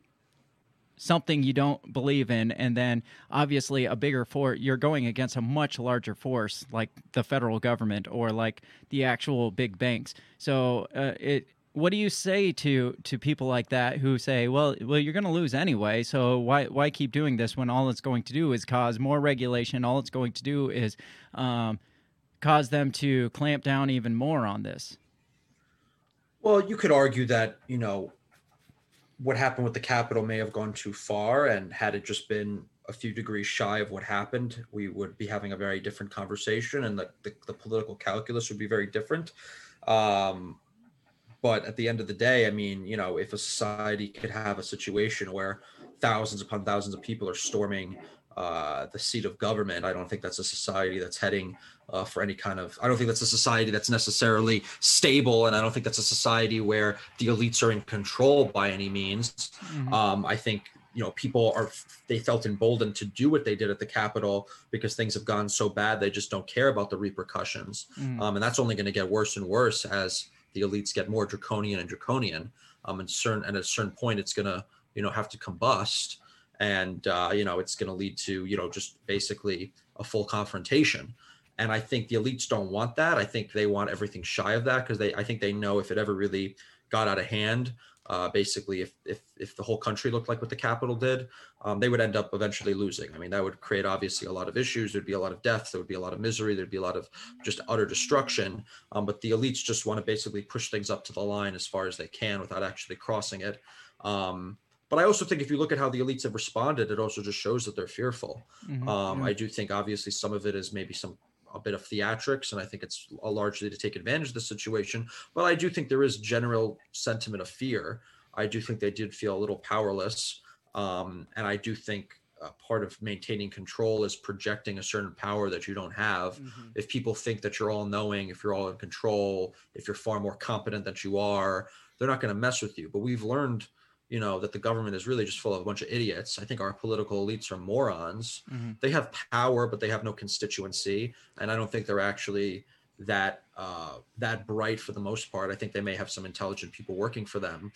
something 0.97 1.43
you 1.43 1.53
don't 1.53 1.93
believe 1.93 2.31
in 2.31 2.51
and 2.53 2.75
then 2.77 3.03
obviously 3.31 3.85
a 3.85 3.95
bigger 3.95 4.25
force 4.25 4.59
you're 4.59 4.79
going 4.79 5.05
against 5.07 5.37
a 5.37 5.43
much 5.43 5.79
larger 5.79 6.15
force 6.15 6.65
like 6.73 6.89
the 7.13 7.23
federal 7.23 7.59
government 7.59 8.09
or 8.11 8.31
like 8.31 8.63
the 8.89 9.05
actual 9.05 9.51
big 9.51 9.77
banks. 9.79 10.15
So 10.39 10.87
uh, 10.95 11.13
it 11.21 11.49
what 11.73 11.91
do 11.91 11.99
you 11.99 12.09
say 12.09 12.53
to 12.53 12.97
to 13.05 13.19
people 13.19 13.47
like 13.47 13.69
that 13.69 13.99
who 13.99 14.17
say 14.17 14.49
well 14.49 14.75
well 14.81 14.99
you're 14.99 15.13
going 15.13 15.25
to 15.25 15.31
lose 15.31 15.53
anyway 15.53 16.03
so 16.03 16.39
why 16.39 16.65
why 16.65 16.89
keep 16.89 17.13
doing 17.13 17.37
this 17.37 17.55
when 17.55 17.69
all 17.69 17.91
it's 17.91 18.01
going 18.01 18.23
to 18.23 18.33
do 18.33 18.53
is 18.53 18.65
cause 18.65 18.99
more 18.99 19.21
regulation? 19.21 19.85
All 19.85 19.99
it's 19.99 20.11
going 20.11 20.33
to 20.33 20.43
do 20.43 20.71
is 20.71 20.97
um, 21.35 21.79
cause 22.41 22.69
them 22.69 22.91
to 22.91 23.31
clamp 23.31 23.63
down 23.63 23.91
even 23.91 24.15
more 24.15 24.47
on 24.47 24.63
this 24.63 24.99
Well, 26.47 26.69
you 26.69 26.77
could 26.77 26.93
argue 26.93 27.27
that, 27.27 27.59
you 27.67 27.77
know, 27.77 28.13
what 29.19 29.37
happened 29.37 29.65
with 29.65 29.75
the 29.75 29.81
Capitol 29.81 30.25
may 30.25 30.39
have 30.39 30.53
gone 30.53 30.73
too 30.73 30.93
far. 30.93 31.47
And 31.47 31.73
had 31.73 31.97
it 31.97 32.05
just 32.05 32.29
been 32.29 32.63
a 32.89 32.93
few 32.93 33.13
degrees 33.13 33.49
shy 33.49 33.81
of 33.81 33.91
what 33.91 34.05
happened, 34.05 34.65
we 34.71 34.87
would 34.87 35.19
be 35.19 35.27
having 35.27 35.51
a 35.51 35.57
very 35.57 35.81
different 35.81 36.13
conversation 36.13 36.85
and 36.85 36.97
the, 36.97 37.11
the, 37.25 37.35
the 37.49 37.53
political 37.53 37.97
calculus 37.97 38.49
would 38.49 38.61
be 38.61 38.69
very 38.69 38.87
different. 38.87 39.33
Um, 39.89 40.61
but 41.43 41.65
at 41.65 41.75
the 41.75 41.89
end 41.89 42.01
of 42.01 42.07
the 42.07 42.15
day, 42.15 42.47
I 42.47 42.51
mean, 42.51 42.87
you 42.87 42.97
know, 42.97 43.19
if 43.19 43.33
a 43.33 43.39
society 43.39 44.07
could 44.07 44.31
have 44.31 44.61
a 44.61 44.63
situation 44.63 45.33
where 45.33 45.63
thousands 46.01 46.43
upon 46.43 46.65
thousands 46.65 46.95
of 46.95 47.03
people 47.03 47.29
are 47.29 47.35
storming 47.35 47.99
uh, 48.37 48.87
the 48.93 48.99
seat 48.99 49.25
of 49.25 49.39
government, 49.39 49.85
I 49.85 49.93
don't 49.93 50.09
think 50.09 50.21
that's 50.23 50.39
a 50.39 50.45
society 50.45 50.99
that's 50.99 51.17
heading 51.17 51.57
uh, 51.89 52.05
for 52.05 52.23
any 52.23 52.35
kind 52.35 52.61
of. 52.61 52.79
I 52.83 52.89
don't 52.89 52.97
think 52.97 53.09
that's 53.09 53.23
a 53.23 53.27
society 53.27 53.71
that's 53.71 53.89
necessarily 53.89 54.63
stable, 54.81 55.47
and 55.47 55.57
I 55.57 55.61
don't 55.61 55.73
think 55.73 55.85
that's 55.85 55.99
a 55.99 56.03
society 56.03 56.61
where 56.61 56.99
the 57.19 57.29
elites 57.29 57.63
are 57.63 57.73
in 57.73 57.81
control 57.83 58.45
by 58.47 58.71
any 58.71 58.89
means. 58.89 59.53
Um, 59.93 60.27
I 60.27 60.37
think 60.37 60.65
you 60.95 61.03
know 61.03 61.13
people 61.13 61.53
are 61.57 61.71
they 62.09 62.19
felt 62.19 62.45
emboldened 62.47 62.95
to 62.97 63.05
do 63.07 63.31
what 63.31 63.45
they 63.45 63.55
did 63.55 63.71
at 63.71 63.79
the 63.79 63.87
Capitol 63.87 64.49
because 64.71 64.95
things 64.95 65.15
have 65.15 65.25
gone 65.25 65.49
so 65.49 65.69
bad 65.69 66.01
they 66.01 66.11
just 66.11 66.31
don't 66.31 66.47
care 66.47 66.69
about 66.69 66.91
the 66.91 66.97
repercussions, 66.97 67.87
Mhm. 67.99 68.21
um, 68.21 68.37
and 68.37 68.43
that's 68.43 68.59
only 68.59 68.75
going 68.75 68.87
to 68.87 68.93
get 68.93 69.09
worse 69.09 69.37
and 69.37 69.47
worse 69.47 69.85
as 69.87 70.27
the 70.53 70.61
elites 70.63 70.93
get 70.93 71.09
more 71.09 71.25
draconian 71.27 71.81
and 71.81 71.89
draconian. 71.89 72.53
Um, 72.85 73.01
and 73.01 73.11
certain 73.11 73.45
and 73.45 73.57
at 73.57 73.63
a 73.63 73.67
certain 73.67 73.93
point, 73.93 74.21
it's 74.21 74.33
going 74.33 74.47
to 74.47 74.65
you 74.95 75.03
know 75.03 75.11
have 75.11 75.29
to 75.31 75.39
combust, 75.39 76.17
and 76.61 77.07
uh, 77.07 77.31
you 77.33 77.45
know 77.45 77.59
it's 77.59 77.75
going 77.75 77.89
to 77.89 77.95
lead 77.95 78.17
to 78.19 78.45
you 78.45 78.57
know 78.57 78.71
just 78.71 79.05
basically 79.07 79.73
a 79.97 80.05
full 80.05 80.25
confrontation. 80.25 81.15
And 81.59 81.73
I 81.73 81.81
think 81.81 82.09
the 82.09 82.17
elites 82.17 82.47
don't 82.47 82.71
want 82.71 82.97
that. 82.97 83.17
I 83.17 83.25
think 83.25 83.53
they 83.53 83.67
want 83.67 83.89
everything 83.89 84.23
shy 84.23 84.53
of 84.53 84.65
that 84.65 84.85
because 84.85 84.99
they 84.99 85.15
I 85.15 85.25
think 85.25 85.41
they 85.41 85.53
know 85.53 85.79
if 85.79 85.91
it 85.91 85.99
ever 85.99 86.15
really 86.15 86.57
got 86.91 87.09
out 87.09 87.19
of 87.19 87.27
hand. 87.27 87.73
Uh, 88.09 88.29
basically, 88.29 88.83
if, 88.83 88.93
if 89.05 89.21
if 89.37 89.57
the 89.57 89.63
whole 89.65 89.79
country 89.79 90.13
looked 90.13 90.29
like 90.29 90.41
what 90.41 90.49
the 90.49 90.55
Capitol 90.55 90.95
did, 90.95 91.27
um, 91.63 91.81
they 91.81 91.89
would 91.89 92.01
end 92.01 92.15
up 92.15 92.31
eventually 92.33 92.73
losing. 92.73 93.13
I 93.13 93.19
mean, 93.19 93.31
that 93.31 93.43
would 93.43 93.61
create 93.61 93.85
obviously 93.85 94.29
a 94.29 94.33
lot 94.33 94.49
of 94.49 94.57
issues. 94.57 94.93
There'd 94.93 95.05
be 95.05 95.15
a 95.15 95.19
lot 95.19 95.33
of 95.33 95.43
death. 95.43 95.73
There 95.73 95.81
would 95.81 95.89
be 95.89 95.95
a 95.95 96.01
lot 96.01 96.13
of 96.13 96.21
misery. 96.21 96.55
There'd 96.55 96.71
be 96.71 96.77
a 96.77 96.83
lot 96.83 96.97
of 96.97 97.09
just 97.43 97.61
utter 97.69 97.85
destruction. 97.85 98.65
Um, 98.93 99.07
but 99.07 99.21
the 99.23 99.33
elites 99.33 99.65
just 99.65 99.87
want 99.87 99.99
to 99.99 100.05
basically 100.05 100.43
push 100.43 100.71
things 100.71 100.89
up 100.89 101.03
to 101.07 101.13
the 101.13 101.21
line 101.21 101.57
as 101.57 101.67
far 101.67 101.89
as 101.89 101.97
they 101.97 102.07
can 102.07 102.39
without 102.39 102.63
actually 102.63 102.95
crossing 102.95 103.41
it. 103.41 103.61
Um, 104.03 104.59
but 104.89 104.99
I 104.99 105.05
also 105.05 105.25
think 105.25 105.41
if 105.43 105.51
you 105.51 105.57
look 105.59 105.73
at 105.73 105.79
how 105.79 105.89
the 105.89 106.01
elites 106.01 106.23
have 106.25 106.35
responded, 106.35 106.91
it 106.91 106.99
also 107.01 107.23
just 107.23 107.39
shows 107.39 107.65
that 107.65 107.77
they're 107.77 107.89
fearful. 107.89 108.47
Mhm. 108.69 108.89
Um, 108.89 109.21
Yeah. 109.21 109.25
I 109.25 109.33
do 109.33 109.49
think 109.49 109.71
obviously 109.71 110.13
some 110.13 110.33
of 110.33 110.47
it 110.47 110.55
is 110.55 110.73
maybe 110.73 110.95
some 110.95 111.19
a 111.55 111.61
bit 111.61 111.75
of 111.75 111.83
theatrics, 111.83 112.53
and 112.53 112.61
I 112.61 112.67
think 112.67 112.83
it's 112.83 113.07
largely 113.23 113.71
to 113.71 113.77
take 113.79 113.97
advantage 113.97 114.29
of 114.29 114.35
the 114.35 114.41
situation. 114.43 115.09
But 115.35 115.45
I 115.45 115.55
do 115.55 115.71
think 115.71 115.89
there 115.89 116.03
is 116.03 116.19
general 116.19 116.79
sentiment 116.93 117.41
of 117.41 117.49
fear. 117.49 118.03
I 118.35 118.47
do 118.47 118.61
think 118.61 118.79
they 118.81 118.91
did 118.91 119.15
feel 119.15 119.35
a 119.37 119.39
little 119.39 119.57
powerless, 119.61 120.43
um, 120.75 121.27
and 121.37 121.47
I 121.47 121.57
do 121.57 121.75
think 121.75 122.21
uh, 122.43 122.51
part 122.59 122.83
of 122.85 123.01
maintaining 123.01 123.49
control 123.49 124.05
is 124.05 124.15
projecting 124.15 124.79
a 124.79 124.83
certain 124.83 125.15
power 125.15 125.49
that 125.49 125.67
you 125.67 125.73
don't 125.73 125.93
have. 125.93 126.39
If 126.75 126.87
people 126.89 127.15
think 127.15 127.41
that 127.41 127.59
you're 127.59 127.71
all 127.71 127.87
knowing, 127.87 128.29
if 128.29 128.45
you're 128.45 128.53
all 128.53 128.69
in 128.69 128.77
control, 128.77 129.55
if 129.73 129.89
you're 129.89 129.95
far 129.95 130.21
more 130.21 130.37
competent 130.37 130.85
than 130.85 130.95
you 131.03 131.17
are, 131.17 131.71
they're 131.97 132.09
not 132.09 132.21
going 132.21 132.35
to 132.35 132.39
mess 132.39 132.61
with 132.61 132.77
you. 132.77 132.91
But 132.91 132.99
we've 132.99 133.23
learned 133.23 133.69
you 134.09 134.21
know 134.21 134.39
that 134.39 134.53
the 134.53 134.59
government 134.59 134.95
is 134.95 135.07
really 135.07 135.25
just 135.25 135.41
full 135.41 135.55
of 135.55 135.61
a 135.61 135.65
bunch 135.65 135.83
of 135.83 135.89
idiots. 135.91 136.39
I 136.39 136.45
think 136.45 136.61
our 136.61 136.73
political 136.73 137.27
elites 137.27 137.51
are 137.51 137.57
morons. 137.57 138.43
Mhm. 138.53 138.79
they 138.81 138.91
have 138.91 139.11
power 139.33 139.67
but 139.67 139.81
they 139.81 139.89
have 139.91 140.05
no 140.05 140.13
constituency. 140.13 141.15
And 141.39 141.51
i 141.51 141.57
don't 141.57 141.71
think 141.71 141.87
they're 141.87 142.01
actually 142.15 142.65
that 142.99 143.43
uh 143.57 143.99
that 144.19 144.47
bright 144.47 144.81
for 144.81 144.93
the 144.93 145.01
most 145.01 145.31
part. 145.33 145.51
I 145.51 145.55
think 145.55 145.73
they 145.73 145.81
may 145.81 145.97
have 145.97 146.11
some 146.11 146.25
intelligent 146.25 146.73
people 146.73 146.95
working 146.95 147.27
for 147.27 147.41
them. 147.41 147.73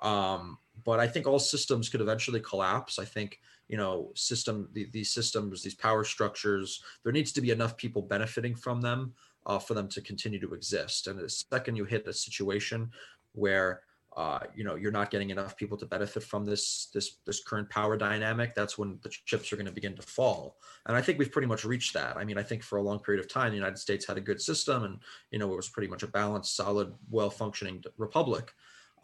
Um 0.00 0.58
but 0.84 0.98
i 1.00 1.06
think 1.06 1.26
all 1.26 1.38
systems 1.38 1.88
could 1.88 2.00
eventually 2.00 2.40
collapse. 2.40 2.98
I 2.98 3.04
think 3.04 3.40
you 3.68 3.76
know 3.76 4.10
system 4.14 4.68
the, 4.72 4.84
these 4.92 5.10
systems 5.10 5.62
these 5.62 5.74
power 5.74 6.04
structures 6.04 6.82
there 7.02 7.12
needs 7.12 7.32
to 7.32 7.40
be 7.40 7.50
enough 7.50 7.76
people 7.76 8.02
benefiting 8.02 8.54
from 8.54 8.80
them 8.80 9.14
uh, 9.46 9.58
for 9.58 9.74
them 9.74 9.88
to 9.88 10.00
continue 10.00 10.38
to 10.40 10.54
exist. 10.54 11.06
And 11.08 11.18
the 11.18 11.28
second 11.28 11.74
you 11.76 11.84
hit 11.84 12.06
a 12.06 12.12
situation 12.12 12.90
where 13.34 13.82
uh, 14.16 14.40
you 14.54 14.62
know 14.62 14.74
you're 14.74 14.92
not 14.92 15.10
getting 15.10 15.30
enough 15.30 15.56
people 15.56 15.76
to 15.78 15.86
benefit 15.86 16.22
from 16.22 16.44
this 16.44 16.88
this 16.92 17.16
this 17.24 17.42
current 17.42 17.68
power 17.70 17.96
dynamic 17.96 18.54
that's 18.54 18.76
when 18.76 18.98
the 19.02 19.08
chips 19.08 19.52
are 19.52 19.56
going 19.56 19.66
to 19.66 19.72
begin 19.72 19.96
to 19.96 20.02
fall. 20.02 20.56
And 20.86 20.96
i 20.96 21.00
think 21.00 21.18
we've 21.18 21.32
pretty 21.32 21.48
much 21.48 21.64
reached 21.64 21.94
that. 21.94 22.16
I 22.16 22.24
mean 22.24 22.36
i 22.36 22.42
think 22.42 22.62
for 22.62 22.78
a 22.78 22.82
long 22.82 22.98
period 22.98 23.24
of 23.24 23.30
time 23.30 23.50
the 23.50 23.56
united 23.56 23.78
states 23.78 24.06
had 24.06 24.18
a 24.18 24.20
good 24.20 24.40
system 24.40 24.84
and 24.84 24.98
you 25.30 25.38
know 25.38 25.50
it 25.52 25.56
was 25.56 25.68
pretty 25.68 25.88
much 25.88 26.02
a 26.02 26.08
balanced 26.08 26.56
solid 26.56 26.92
well 27.10 27.30
functioning 27.30 27.82
republic. 27.96 28.52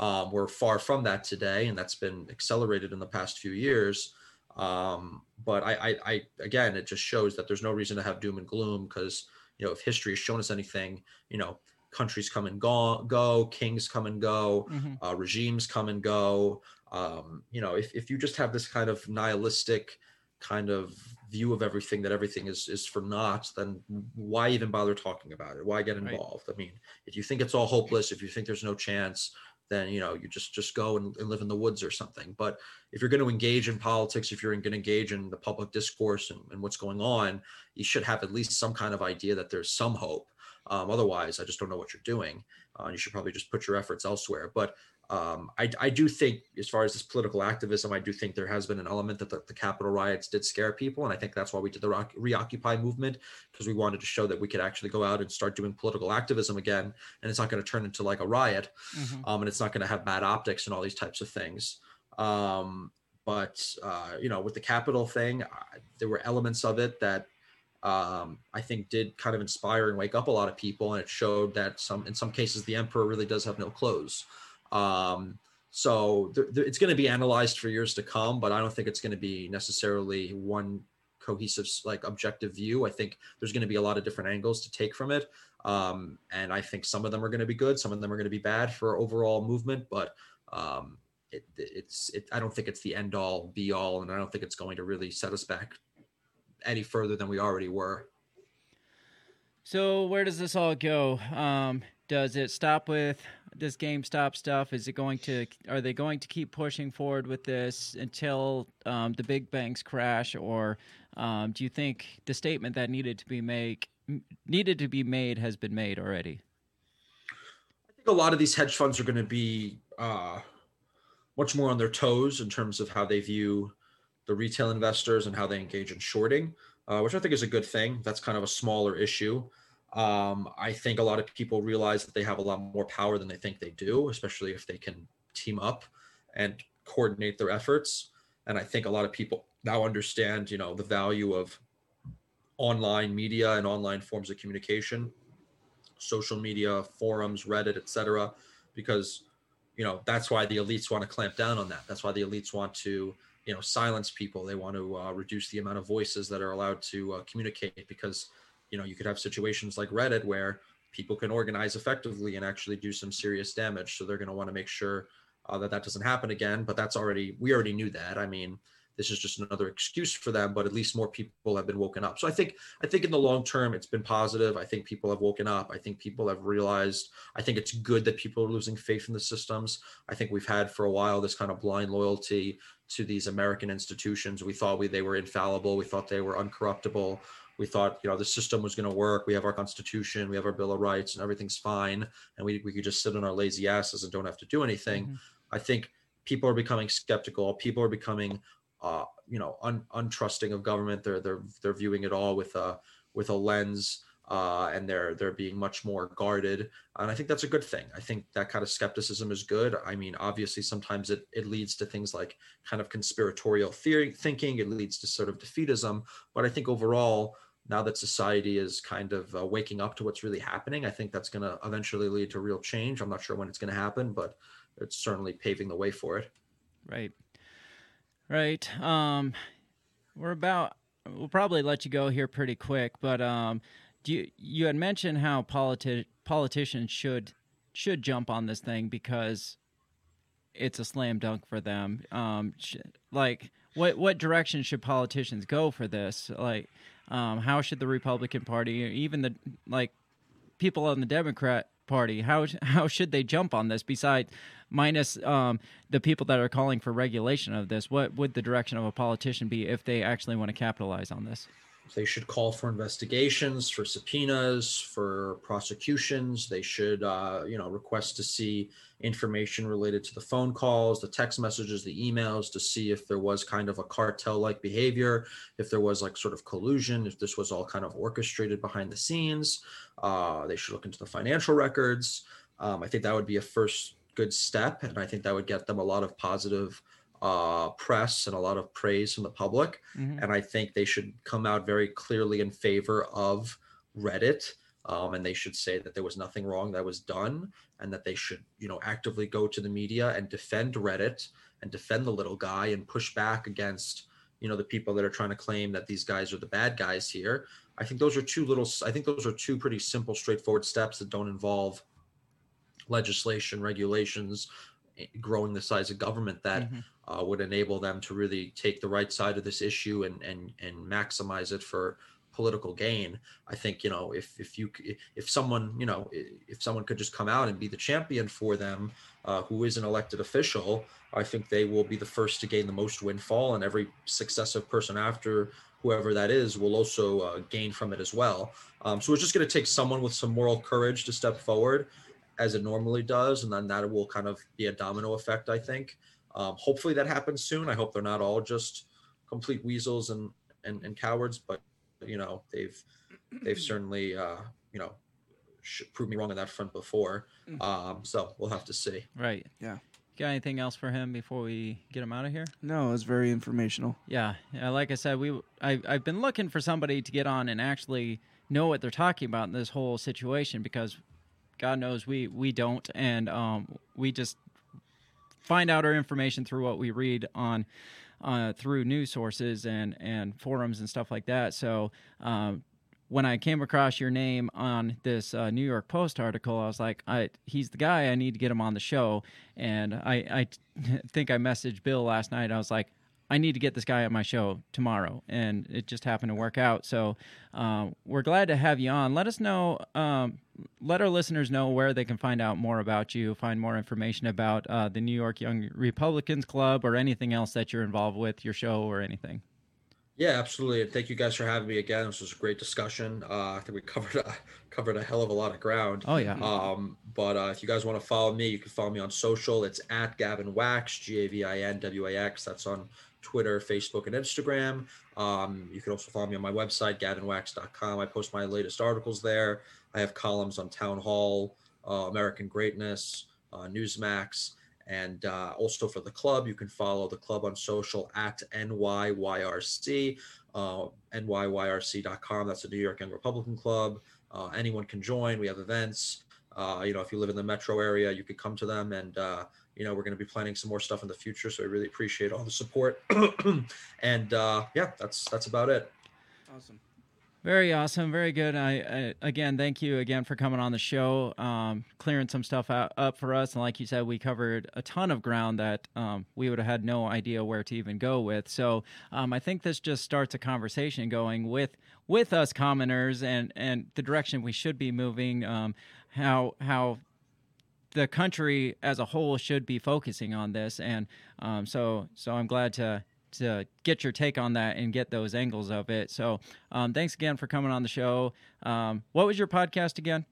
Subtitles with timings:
[0.00, 4.14] Um, we're far from that today and that's been accelerated in the past few years.
[4.56, 8.20] Um, but I, I i again it just shows that there's no reason to have
[8.20, 9.26] doom and gloom because
[9.58, 11.58] you know if history has shown us anything you know
[11.90, 14.98] countries come and go, go kings come and go Mhm.
[15.02, 16.62] uh, regimes come and go.
[16.92, 19.98] Um, you know if, if you just have this kind of nihilistic
[20.40, 20.94] kind of
[21.28, 23.82] view of everything that everything is is for naught then
[24.14, 25.66] why even bother talking about it?
[25.66, 26.12] Why get Right.
[26.12, 26.48] involved?
[26.48, 29.34] I mean if you think it's all hopeless if you think there's no chance
[29.68, 32.32] then you know you just just go and, and live in the woods or something.
[32.38, 32.58] But
[32.92, 35.72] if you're going to engage in politics if you're going to engage in the public
[35.72, 37.42] discourse and, and what's going on
[37.74, 40.30] you should have at least some kind of idea that there's some hope
[40.70, 42.44] um, otherwise i just don't know what you're doing.
[42.78, 44.52] Uh, you should probably just put your efforts elsewhere.
[44.54, 44.74] But
[45.10, 48.46] um, I, I do think as far as this political activism i do think there
[48.46, 51.04] has been an element that the, the capitol riots did scare people.
[51.04, 53.16] And i think that's why we did the Rock, reoccupy movement
[53.50, 56.12] because we wanted to show that we could actually go out and start doing political
[56.12, 56.92] activism again.
[57.22, 59.26] And it's not going to turn into like a riot Mhm.
[59.26, 61.78] um, and it's not going to have bad optics and all these types of things.
[62.18, 62.92] Um,
[63.24, 65.42] but uh, you know with the Capitol thing
[65.98, 67.26] there were elements of it that
[67.82, 71.02] um, I think did kind of inspire and wake up a lot of people, and
[71.02, 74.24] it showed that some in some cases the emperor really does have no clothes.
[74.72, 75.38] Um,
[75.70, 78.72] so th- th- it's going to be analyzed for years to come, but I don't
[78.72, 80.80] think it's going to be necessarily one
[81.20, 82.84] cohesive like objective view.
[82.84, 85.30] I think there's going to be a lot of different angles to take from it,
[85.64, 88.12] um, and I think some of them are going to be good, some of them
[88.12, 90.14] are going to be bad for overall movement, but
[90.52, 90.98] um,
[91.30, 94.32] it, it's it, I don't think it's the end all be all, and I don't
[94.32, 95.74] think it's going to really set us back
[96.64, 98.08] any further than we already were.
[99.64, 101.20] So where does this all go?
[101.34, 103.20] Um, does it stop with
[103.54, 104.72] this GameStop stuff?
[104.72, 105.46] Is it going to?
[105.68, 110.34] Are they going to keep pushing forward with this until um, the big banks crash,
[110.34, 110.78] or
[111.16, 113.88] um, do you think the statement that needed to be make
[114.46, 116.40] needed to be made has been made already?
[117.90, 120.40] I think a lot of these hedge funds are going to be uh,
[121.36, 123.72] much more on their toes in terms of how they view
[124.28, 126.54] the retail investors and how they engage in shorting,
[126.86, 127.98] uh, which I think is a good thing.
[128.04, 129.42] That's kind of a smaller issue.
[129.94, 133.16] Um, I think a lot of people realize that they have a lot more power
[133.16, 135.84] than they think they do, especially if they can team up
[136.36, 138.10] and coordinate their efforts.
[138.46, 141.58] And I think a lot of people now understand, you know, the value of
[142.58, 145.10] online media and online forms of communication,
[145.98, 148.32] social media, forums, Reddit, etc.
[148.74, 149.24] Because
[149.76, 151.86] you know that's why the elites want to clamp down on that.
[151.86, 153.14] That's why the elites want to
[153.48, 154.44] you know silence people.
[154.44, 157.88] They want to uh, reduce the amount of voices that are allowed to uh, communicate
[157.88, 158.28] because
[158.70, 160.60] you know you could have situations like Reddit where
[160.92, 163.96] people can organize effectively and actually do some serious damage.
[163.96, 165.08] So they're going to want to make sure
[165.48, 166.62] uh, that that doesn't happen again.
[166.62, 168.18] But that's already we already knew that.
[168.18, 168.58] I mean,
[168.98, 170.52] this is just another excuse for them.
[170.52, 172.18] But at least more people have been woken up.
[172.18, 174.58] So I think I think in the long term it's been positive.
[174.58, 175.70] I think people have woken up.
[175.72, 177.08] I think people have realized.
[177.36, 179.80] I think it's good that people are losing faith in the systems.
[180.10, 182.58] I think we've had for a while this kind of blind loyalty
[182.90, 184.44] to these American institutions.
[184.44, 185.76] We thought we they were infallible.
[185.76, 187.20] We thought they were uncorruptible
[187.58, 190.36] we thought you know the system was going to work we have our constitution we
[190.36, 192.06] have our bill of rights and everything's fine
[192.36, 194.62] and we, we could just sit on our lazy asses and don't have to do
[194.62, 195.18] anything Mhm.
[195.52, 195.90] i think
[196.24, 198.40] people are becoming skeptical people are becoming
[198.82, 202.78] uh, you know un, untrusting of government they're they're they're viewing it all with a
[203.14, 206.70] with a lens uh, and they're they're being much more guarded.
[206.98, 207.86] And I think that's a good thing.
[207.96, 209.76] I think that kind of skepticism is good.
[209.86, 212.36] I mean, obviously, sometimes it it leads to things like
[212.68, 214.58] kind of conspiratorial theory thinking.
[214.58, 216.02] It leads to sort of defeatism.
[216.34, 217.36] But I think overall,
[217.68, 221.10] now that society is kind of uh, waking up to what's really happening, I think
[221.10, 223.00] that's going to eventually lead to real change.
[223.00, 224.36] I'm not sure when it's going to happen, but
[224.76, 226.30] it's certainly paving the way for it.
[226.86, 227.12] Right.
[228.28, 228.68] Right.
[228.80, 229.32] Um,
[230.14, 230.76] we're about.
[231.08, 233.62] We'll probably let you go here pretty quick, but um,
[234.02, 237.32] do you you had mentioned how politi- politicians should
[237.72, 239.56] should jump on this thing because
[240.54, 242.02] it's a slam dunk for them.
[242.12, 242.76] Um, sh-
[243.10, 246.30] like what what direction should politicians go for this?
[246.36, 246.68] Like,
[247.08, 249.34] um, how should the Republican Party, even the
[249.66, 249.92] like
[250.58, 253.82] people on the Democrat Party, how how should they jump on this?
[253.82, 254.30] Besides,
[254.70, 255.58] minus um,
[255.90, 258.92] the people that are calling for regulation of this, what would the direction of a
[258.92, 261.48] politician be if they actually want to capitalize on this?
[261.94, 266.48] They should call for investigations, for subpoenas, for prosecutions.
[266.48, 268.70] They should, uh, you know, request to see
[269.00, 273.18] information related to the phone calls, the text messages, the emails, to see if there
[273.18, 275.26] was kind of a cartel-like behavior,
[275.58, 278.90] if there was like sort of collusion, if this was all kind of orchestrated behind
[278.90, 279.62] the scenes.
[280.02, 282.24] Uh, they should look into the financial records.
[282.58, 285.46] Um, I think that would be a first good step, and I think that would
[285.46, 286.82] get them a lot of positive
[287.22, 289.80] uh, press and a lot of praise from the public.
[289.96, 290.22] Mhm.
[290.22, 293.58] And I think they should come out very clearly in favor of
[293.96, 294.52] Reddit.
[294.84, 298.04] Um, and they should say that there was nothing wrong that was done and that
[298.04, 301.28] they should, you know, actively go to the media and defend Reddit
[301.60, 304.04] and defend the little guy and push back against,
[304.40, 306.76] you know, the people that are trying to claim that these guys are the bad
[306.78, 307.46] guys here.
[307.76, 310.98] I think those are two little, I think those are two pretty simple, straightforward steps
[311.00, 311.82] that don't involve
[312.88, 314.48] legislation, regulations,
[315.20, 316.84] growing the size of government that Mhm.
[317.06, 320.52] uh, would enable them to really take the right side of this issue and and
[320.58, 321.98] and maximize it for
[322.32, 323.18] political gain.
[323.48, 324.70] I think you know if if you
[325.16, 328.56] if someone you know if someone could just come out and be the champion for
[328.56, 328.92] them,
[329.24, 332.66] uh, who is an elected official, I think they will be the first to gain
[332.66, 335.52] the most windfall, and every successive person after
[335.82, 338.52] whoever that is will also uh, gain from it as well.
[338.82, 341.88] Um, so it's just going to take someone with some moral courage to step forward,
[342.38, 345.48] as it normally does, and then that will kind of be a domino effect.
[345.48, 345.96] I think.
[346.34, 347.68] Um, hopefully that happens soon.
[347.68, 348.86] I hope they're not all just
[349.28, 350.30] complete weasels and
[350.64, 351.60] and, and cowards, but
[352.04, 352.82] you know they've
[353.42, 354.36] they've certainly uh,
[354.72, 354.92] you know
[355.62, 357.26] sh- proved me wrong on that front before.
[357.60, 359.04] Um, so we'll have to see.
[359.16, 359.46] Right.
[359.60, 359.78] Yeah.
[360.18, 362.44] Got anything else for him before we get him out of here?
[362.60, 363.94] No, it was very informational.
[364.08, 364.68] Yeah, yeah.
[364.70, 368.20] Like I said, we I I've been looking for somebody to get on and actually
[368.50, 370.98] know what they're talking about in this whole situation because
[371.58, 374.36] God knows we we don't, and um we just
[375.40, 377.66] find out our information through what we read on
[378.22, 381.54] uh, through news sources and and forums and stuff like that.
[381.54, 381.90] So.
[382.20, 382.64] Um,
[383.10, 386.78] when I came across your name on this uh, New York Post article, I was
[386.78, 388.08] like, I, he's the guy.
[388.08, 389.22] I need to get him on the show.
[389.56, 390.46] And I, I
[391.10, 392.52] think I messaged Bill last night.
[392.52, 392.88] I was like,
[393.30, 396.34] I need to get this guy on my show tomorrow, and it just happened to
[396.34, 396.86] work out.
[396.86, 397.16] So
[397.52, 399.14] um, we're glad to have you on.
[399.14, 400.38] Let us know, um,
[400.80, 404.26] let our listeners know where they can find out more about you, find more information
[404.26, 408.44] about uh, the New York Young Republicans Club, or anything else that you're involved with,
[408.44, 409.42] your show, or anything.
[410.18, 410.82] Yeah, absolutely.
[410.82, 412.06] And thank you guys for having me again.
[412.06, 413.22] This was a great discussion.
[413.30, 414.34] Uh, I think we covered a,
[414.70, 416.04] covered a hell of a lot of ground.
[416.08, 416.36] Oh yeah.
[416.42, 419.12] Um, but uh, if you guys want to follow me, you can follow me on
[419.12, 419.62] social.
[419.62, 422.44] It's at Gavin Wax, G A V I N W A X.
[422.44, 422.88] That's on
[423.22, 424.86] Twitter, Facebook, and Instagram.
[425.16, 427.98] Um, you can also follow me on my website, gavinwax.com.
[427.98, 429.62] I post my latest articles there.
[429.94, 431.56] I have columns on Townhall,
[431.88, 434.52] uh, American Greatness, uh, Newsmax.
[434.86, 440.18] And uh, also for the club, you can follow the club on social at NYYRC,
[440.54, 442.48] uh, NYYRC.com.
[442.48, 444.00] That's the New York Young Republican Club.
[444.30, 445.38] Uh, anyone can join.
[445.38, 446.24] We have events.
[446.56, 448.92] Uh, you know, if you live in the metro area, you could come to them.
[448.92, 449.44] And, uh,
[449.78, 451.50] you know, we're going to be planning some more stuff in the future.
[451.50, 453.00] So I really appreciate all the support.
[454.02, 455.90] and uh, yeah, that's that's about it.
[456.54, 456.80] Awesome.
[457.44, 458.56] Very awesome, very good.
[458.56, 462.68] I, I again thank you again for coming on the show, um, clearing some stuff
[462.68, 463.54] out, up for us.
[463.54, 466.66] And like you said, we covered a ton of ground that um, we would have
[466.66, 468.48] had no idea where to even go with.
[468.48, 468.82] So
[469.12, 471.76] um, I think this just starts a conversation going with
[472.08, 475.44] with us commoners and and the direction we should be moving.
[475.44, 475.76] Um,
[476.10, 476.98] how how
[477.92, 481.06] the country as a whole should be focusing on this, and
[481.40, 485.34] um, so so I'm glad to to get your take on that and get those
[485.34, 486.10] angles of it.
[486.10, 486.40] So
[486.72, 488.32] um, thanks again for coming on the show.
[488.62, 490.24] Um, what was your podcast again?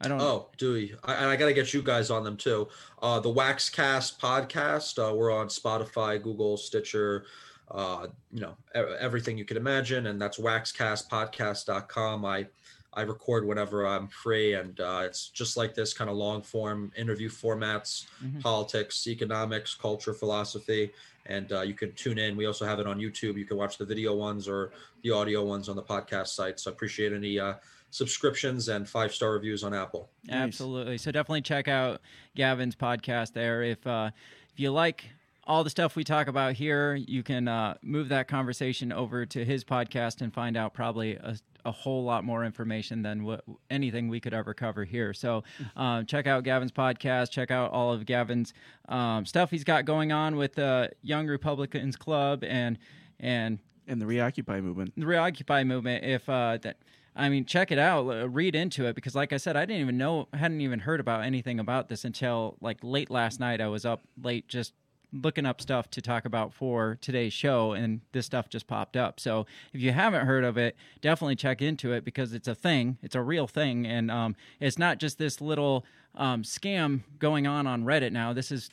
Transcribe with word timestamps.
I 0.00 0.08
don't. 0.08 0.20
Oh, 0.20 0.48
Dewey, 0.58 0.94
I, 1.04 1.26
I 1.26 1.36
got 1.36 1.46
to 1.46 1.52
get 1.52 1.72
you 1.72 1.80
guys 1.82 2.10
on 2.10 2.24
them 2.24 2.36
too. 2.36 2.68
Uh, 3.00 3.20
the 3.20 3.32
Waxcast 3.32 4.18
podcast. 4.18 4.98
Uh, 4.98 5.14
we're 5.14 5.32
on 5.32 5.46
Spotify, 5.46 6.20
Google, 6.20 6.56
Stitcher, 6.56 7.26
uh, 7.70 8.08
you 8.32 8.40
know, 8.40 8.56
everything 8.74 9.38
you 9.38 9.44
can 9.44 9.56
imagine, 9.56 10.06
and 10.06 10.20
that's 10.20 10.38
waxcastpodcast.com. 10.38 12.24
I 12.24 12.46
I 12.94 13.02
record 13.02 13.46
whenever 13.46 13.86
I'm 13.86 14.06
free, 14.08 14.54
and 14.54 14.78
uh, 14.80 15.02
it's 15.04 15.28
just 15.28 15.56
like 15.56 15.74
this 15.74 15.94
kind 15.94 16.10
of 16.10 16.16
long 16.16 16.42
form 16.42 16.92
interview 16.96 17.28
formats, 17.30 18.06
Mhm. 18.22 18.40
politics, 18.42 19.06
economics, 19.06 19.74
culture, 19.74 20.12
philosophy, 20.12 20.92
and 21.26 21.50
uh, 21.52 21.62
you 21.62 21.72
can 21.74 21.92
tune 21.94 22.18
in. 22.18 22.36
We 22.36 22.46
also 22.46 22.66
have 22.66 22.80
it 22.80 22.86
on 22.86 22.98
YouTube. 22.98 23.38
You 23.38 23.44
can 23.46 23.56
watch 23.56 23.78
the 23.78 23.86
video 23.86 24.14
ones 24.14 24.46
or 24.46 24.72
the 25.02 25.10
audio 25.10 25.42
ones 25.44 25.68
on 25.68 25.76
the 25.76 25.82
podcast 25.82 26.28
site. 26.28 26.60
So 26.60 26.70
I 26.70 26.74
appreciate 26.74 27.12
any 27.12 27.38
uh, 27.38 27.54
subscriptions 27.90 28.68
and 28.68 28.88
five 28.88 29.14
star 29.14 29.32
reviews 29.32 29.62
on 29.64 29.72
Apple. 29.72 30.10
Absolutely. 30.28 30.98
So 30.98 31.10
definitely 31.12 31.42
check 31.42 31.68
out 31.68 32.00
Gavin's 32.34 32.74
podcast 32.76 33.32
there. 33.32 33.62
If 33.62 33.86
uh, 33.86 34.10
if 34.52 34.60
you 34.60 34.70
like 34.70 35.10
all 35.44 35.64
the 35.64 35.70
stuff 35.70 35.96
we 35.96 36.04
talk 36.04 36.28
about 36.28 36.54
here, 36.54 36.94
you 36.94 37.22
can 37.22 37.48
uh, 37.48 37.74
move 37.82 38.08
that 38.10 38.28
conversation 38.28 38.92
over 38.92 39.26
to 39.26 39.44
his 39.44 39.64
podcast 39.64 40.20
and 40.20 40.32
find 40.32 40.56
out 40.56 40.72
probably 40.72 41.16
a, 41.16 41.36
a 41.64 41.72
whole 41.72 42.04
lot 42.04 42.24
more 42.24 42.44
information 42.44 43.02
than 43.02 43.24
what 43.24 43.44
anything 43.68 44.08
we 44.08 44.20
could 44.20 44.34
ever 44.34 44.54
cover 44.54 44.84
here. 44.84 45.12
So 45.12 45.42
um, 45.76 46.06
check 46.06 46.26
out 46.26 46.44
Gavin's 46.44 46.72
podcast. 46.72 47.30
Check 47.30 47.50
out 47.50 47.72
all 47.72 47.92
of 47.92 48.06
Gavin's 48.06 48.54
um, 48.88 49.26
stuff 49.26 49.50
he's 49.50 49.64
got 49.64 49.84
going 49.84 50.12
on 50.12 50.36
with 50.36 50.54
the 50.54 50.90
Young 51.02 51.26
Republicans 51.26 51.96
Club 51.96 52.44
and 52.44 52.78
and 53.18 53.58
and 53.88 54.00
the 54.00 54.06
Reoccupy 54.06 54.60
movement. 54.60 54.94
the 54.96 55.06
Reoccupy 55.06 55.64
movement. 55.64 56.04
If 56.04 56.28
uh, 56.28 56.58
that, 56.62 56.78
I 57.16 57.28
mean, 57.28 57.44
check 57.44 57.72
it 57.72 57.78
out, 57.78 58.32
read 58.32 58.54
into 58.54 58.86
it 58.86 58.94
because, 58.94 59.16
like 59.16 59.32
I 59.32 59.38
said, 59.38 59.56
I 59.56 59.66
didn't 59.66 59.82
even 59.82 59.98
know, 59.98 60.28
hadn't 60.32 60.60
even 60.60 60.78
heard 60.78 61.00
about 61.00 61.24
anything 61.24 61.58
about 61.58 61.88
this 61.88 62.04
until 62.04 62.56
like 62.60 62.78
late 62.82 63.10
last 63.10 63.40
night. 63.40 63.60
I 63.60 63.66
was 63.66 63.84
up 63.84 64.02
late 64.22 64.46
just 64.46 64.72
looking 65.12 65.46
up 65.46 65.60
stuff 65.60 65.90
to 65.90 66.00
talk 66.02 66.24
about 66.24 66.54
for 66.54 66.98
today's 67.00 67.32
show, 67.32 67.72
and 67.72 68.00
this 68.12 68.26
stuff 68.26 68.48
just 68.48 68.66
popped 68.66 68.96
up. 68.96 69.20
So 69.20 69.46
if 69.72 69.80
you 69.80 69.92
haven't 69.92 70.26
heard 70.26 70.44
of 70.44 70.56
it, 70.56 70.76
definitely 71.00 71.36
check 71.36 71.60
into 71.60 71.92
it 71.92 72.04
because 72.04 72.32
it's 72.32 72.48
a 72.48 72.54
thing, 72.54 72.98
it's 73.02 73.14
a 73.14 73.22
real 73.22 73.46
thing, 73.46 73.86
and 73.86 74.10
um, 74.10 74.36
it's 74.60 74.78
not 74.78 74.98
just 74.98 75.18
this 75.18 75.40
little 75.40 75.84
um, 76.14 76.42
scam 76.42 77.02
going 77.18 77.46
on 77.46 77.66
on 77.66 77.84
Reddit 77.84 78.12
now. 78.12 78.32
This 78.32 78.50
is 78.50 78.70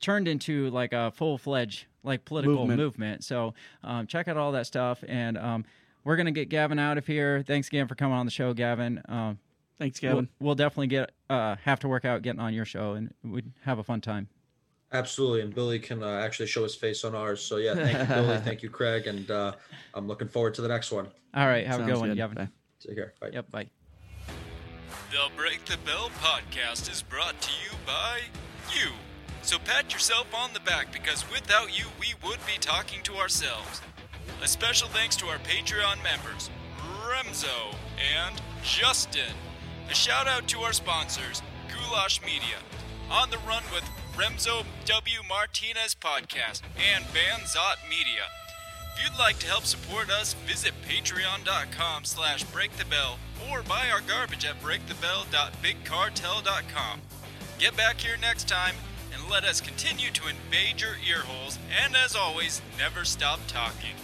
turned 0.00 0.28
into 0.28 0.68
like 0.70 0.92
a 0.92 1.10
full 1.12 1.38
fledged 1.38 1.86
like 2.02 2.24
political 2.24 2.66
Movement. 2.66 2.78
movement. 2.80 3.24
So 3.24 3.54
um, 3.84 4.06
check 4.06 4.28
out 4.28 4.36
all 4.36 4.52
that 4.52 4.66
stuff, 4.66 5.04
and 5.06 5.38
um, 5.38 5.64
we're 6.04 6.16
gonna 6.16 6.32
get 6.32 6.48
Gavin 6.48 6.78
out 6.78 6.98
of 6.98 7.06
here. 7.06 7.44
Thanks 7.46 7.68
again 7.68 7.86
for 7.86 7.94
coming 7.94 8.16
on 8.16 8.26
the 8.26 8.32
show, 8.32 8.52
Gavin. 8.52 9.02
Um, 9.08 9.38
Thanks, 9.78 9.98
Gavin. 9.98 10.28
We'll, 10.38 10.48
we'll 10.48 10.54
definitely 10.54 10.88
get 10.88 11.12
uh, 11.30 11.56
have 11.64 11.80
to 11.80 11.88
work 11.88 12.04
out 12.04 12.22
getting 12.22 12.40
on 12.40 12.54
your 12.54 12.64
show, 12.64 12.92
and 12.92 13.12
we'd 13.24 13.52
have 13.64 13.78
a 13.78 13.82
fun 13.82 14.00
time. 14.00 14.28
Absolutely, 14.92 15.40
and 15.40 15.54
Billy 15.54 15.78
can 15.78 16.02
uh, 16.02 16.20
actually 16.20 16.46
show 16.46 16.62
his 16.62 16.74
face 16.74 17.04
on 17.04 17.14
ours. 17.14 17.42
So 17.42 17.56
yeah, 17.56 17.74
thank 17.74 17.98
you, 17.98 18.14
Billy. 18.14 18.38
Thank 18.44 18.62
you, 18.62 18.68
Craig, 18.70 19.06
and 19.06 19.30
uh, 19.30 19.52
I'm 19.94 20.06
looking 20.06 20.28
forward 20.28 20.54
to 20.54 20.62
the 20.62 20.68
next 20.68 20.92
one. 20.92 21.06
All 21.34 21.46
right, 21.46 21.66
have 21.66 21.76
a 21.76 21.82
Sounds 21.82 21.92
good 21.92 22.00
one, 22.00 22.08
good. 22.10 22.16
Gavin. 22.16 22.36
Bye. 22.36 22.48
Take 22.86 22.96
care. 22.96 23.14
Bye. 23.20 23.30
Yep, 23.32 23.50
bye. 23.50 23.66
The 25.10 25.28
Break 25.36 25.64
the 25.64 25.78
Bell 25.84 26.10
podcast 26.20 26.90
is 26.90 27.02
brought 27.02 27.40
to 27.40 27.50
you 27.64 27.76
by 27.86 28.20
you. 28.74 28.90
So 29.42 29.58
pat 29.58 29.92
yourself 29.92 30.26
on 30.34 30.50
the 30.52 30.60
back 30.60 30.92
because 30.92 31.28
without 31.30 31.76
you, 31.78 31.86
we 31.98 32.14
would 32.24 32.38
be 32.46 32.58
talking 32.60 33.02
to 33.04 33.14
ourselves. 33.14 33.80
A 34.42 34.48
special 34.48 34.88
thanks 34.88 35.16
to 35.16 35.26
our 35.26 35.38
Patreon 35.38 36.02
members, 36.02 36.50
Remzo 37.06 37.74
and 38.16 38.40
Justin. 38.62 39.34
A 39.90 39.94
shout 39.94 40.28
out 40.28 40.46
to 40.48 40.60
our 40.60 40.72
sponsors, 40.72 41.42
Goulash 41.68 42.20
Media, 42.22 42.56
On 43.10 43.30
the 43.30 43.38
Run 43.38 43.62
with 43.72 43.84
Remzo 44.16 44.64
W. 44.84 45.20
Martinez 45.26 45.94
Podcast 45.94 46.60
and 46.76 47.06
Banzot 47.14 47.78
Media. 47.88 48.24
If 48.94 49.02
you'd 49.02 49.18
like 49.18 49.38
to 49.38 49.46
help 49.46 49.64
support 49.64 50.10
us, 50.10 50.34
visit 50.46 50.74
patreon.com 50.86 52.04
slash 52.04 52.44
breakthebell 52.46 53.16
or 53.50 53.62
buy 53.62 53.88
our 53.90 54.02
garbage 54.02 54.44
at 54.44 54.60
breakthebell.bigcartel.com. 54.60 57.00
Get 57.58 57.74
back 57.76 57.98
here 58.00 58.18
next 58.20 58.48
time 58.48 58.74
and 59.14 59.30
let 59.30 59.44
us 59.44 59.62
continue 59.62 60.10
to 60.10 60.28
invade 60.28 60.82
your 60.82 60.96
earholes 60.96 61.56
and 61.82 61.96
as 61.96 62.14
always, 62.14 62.60
never 62.78 63.06
stop 63.06 63.40
talking. 63.48 63.94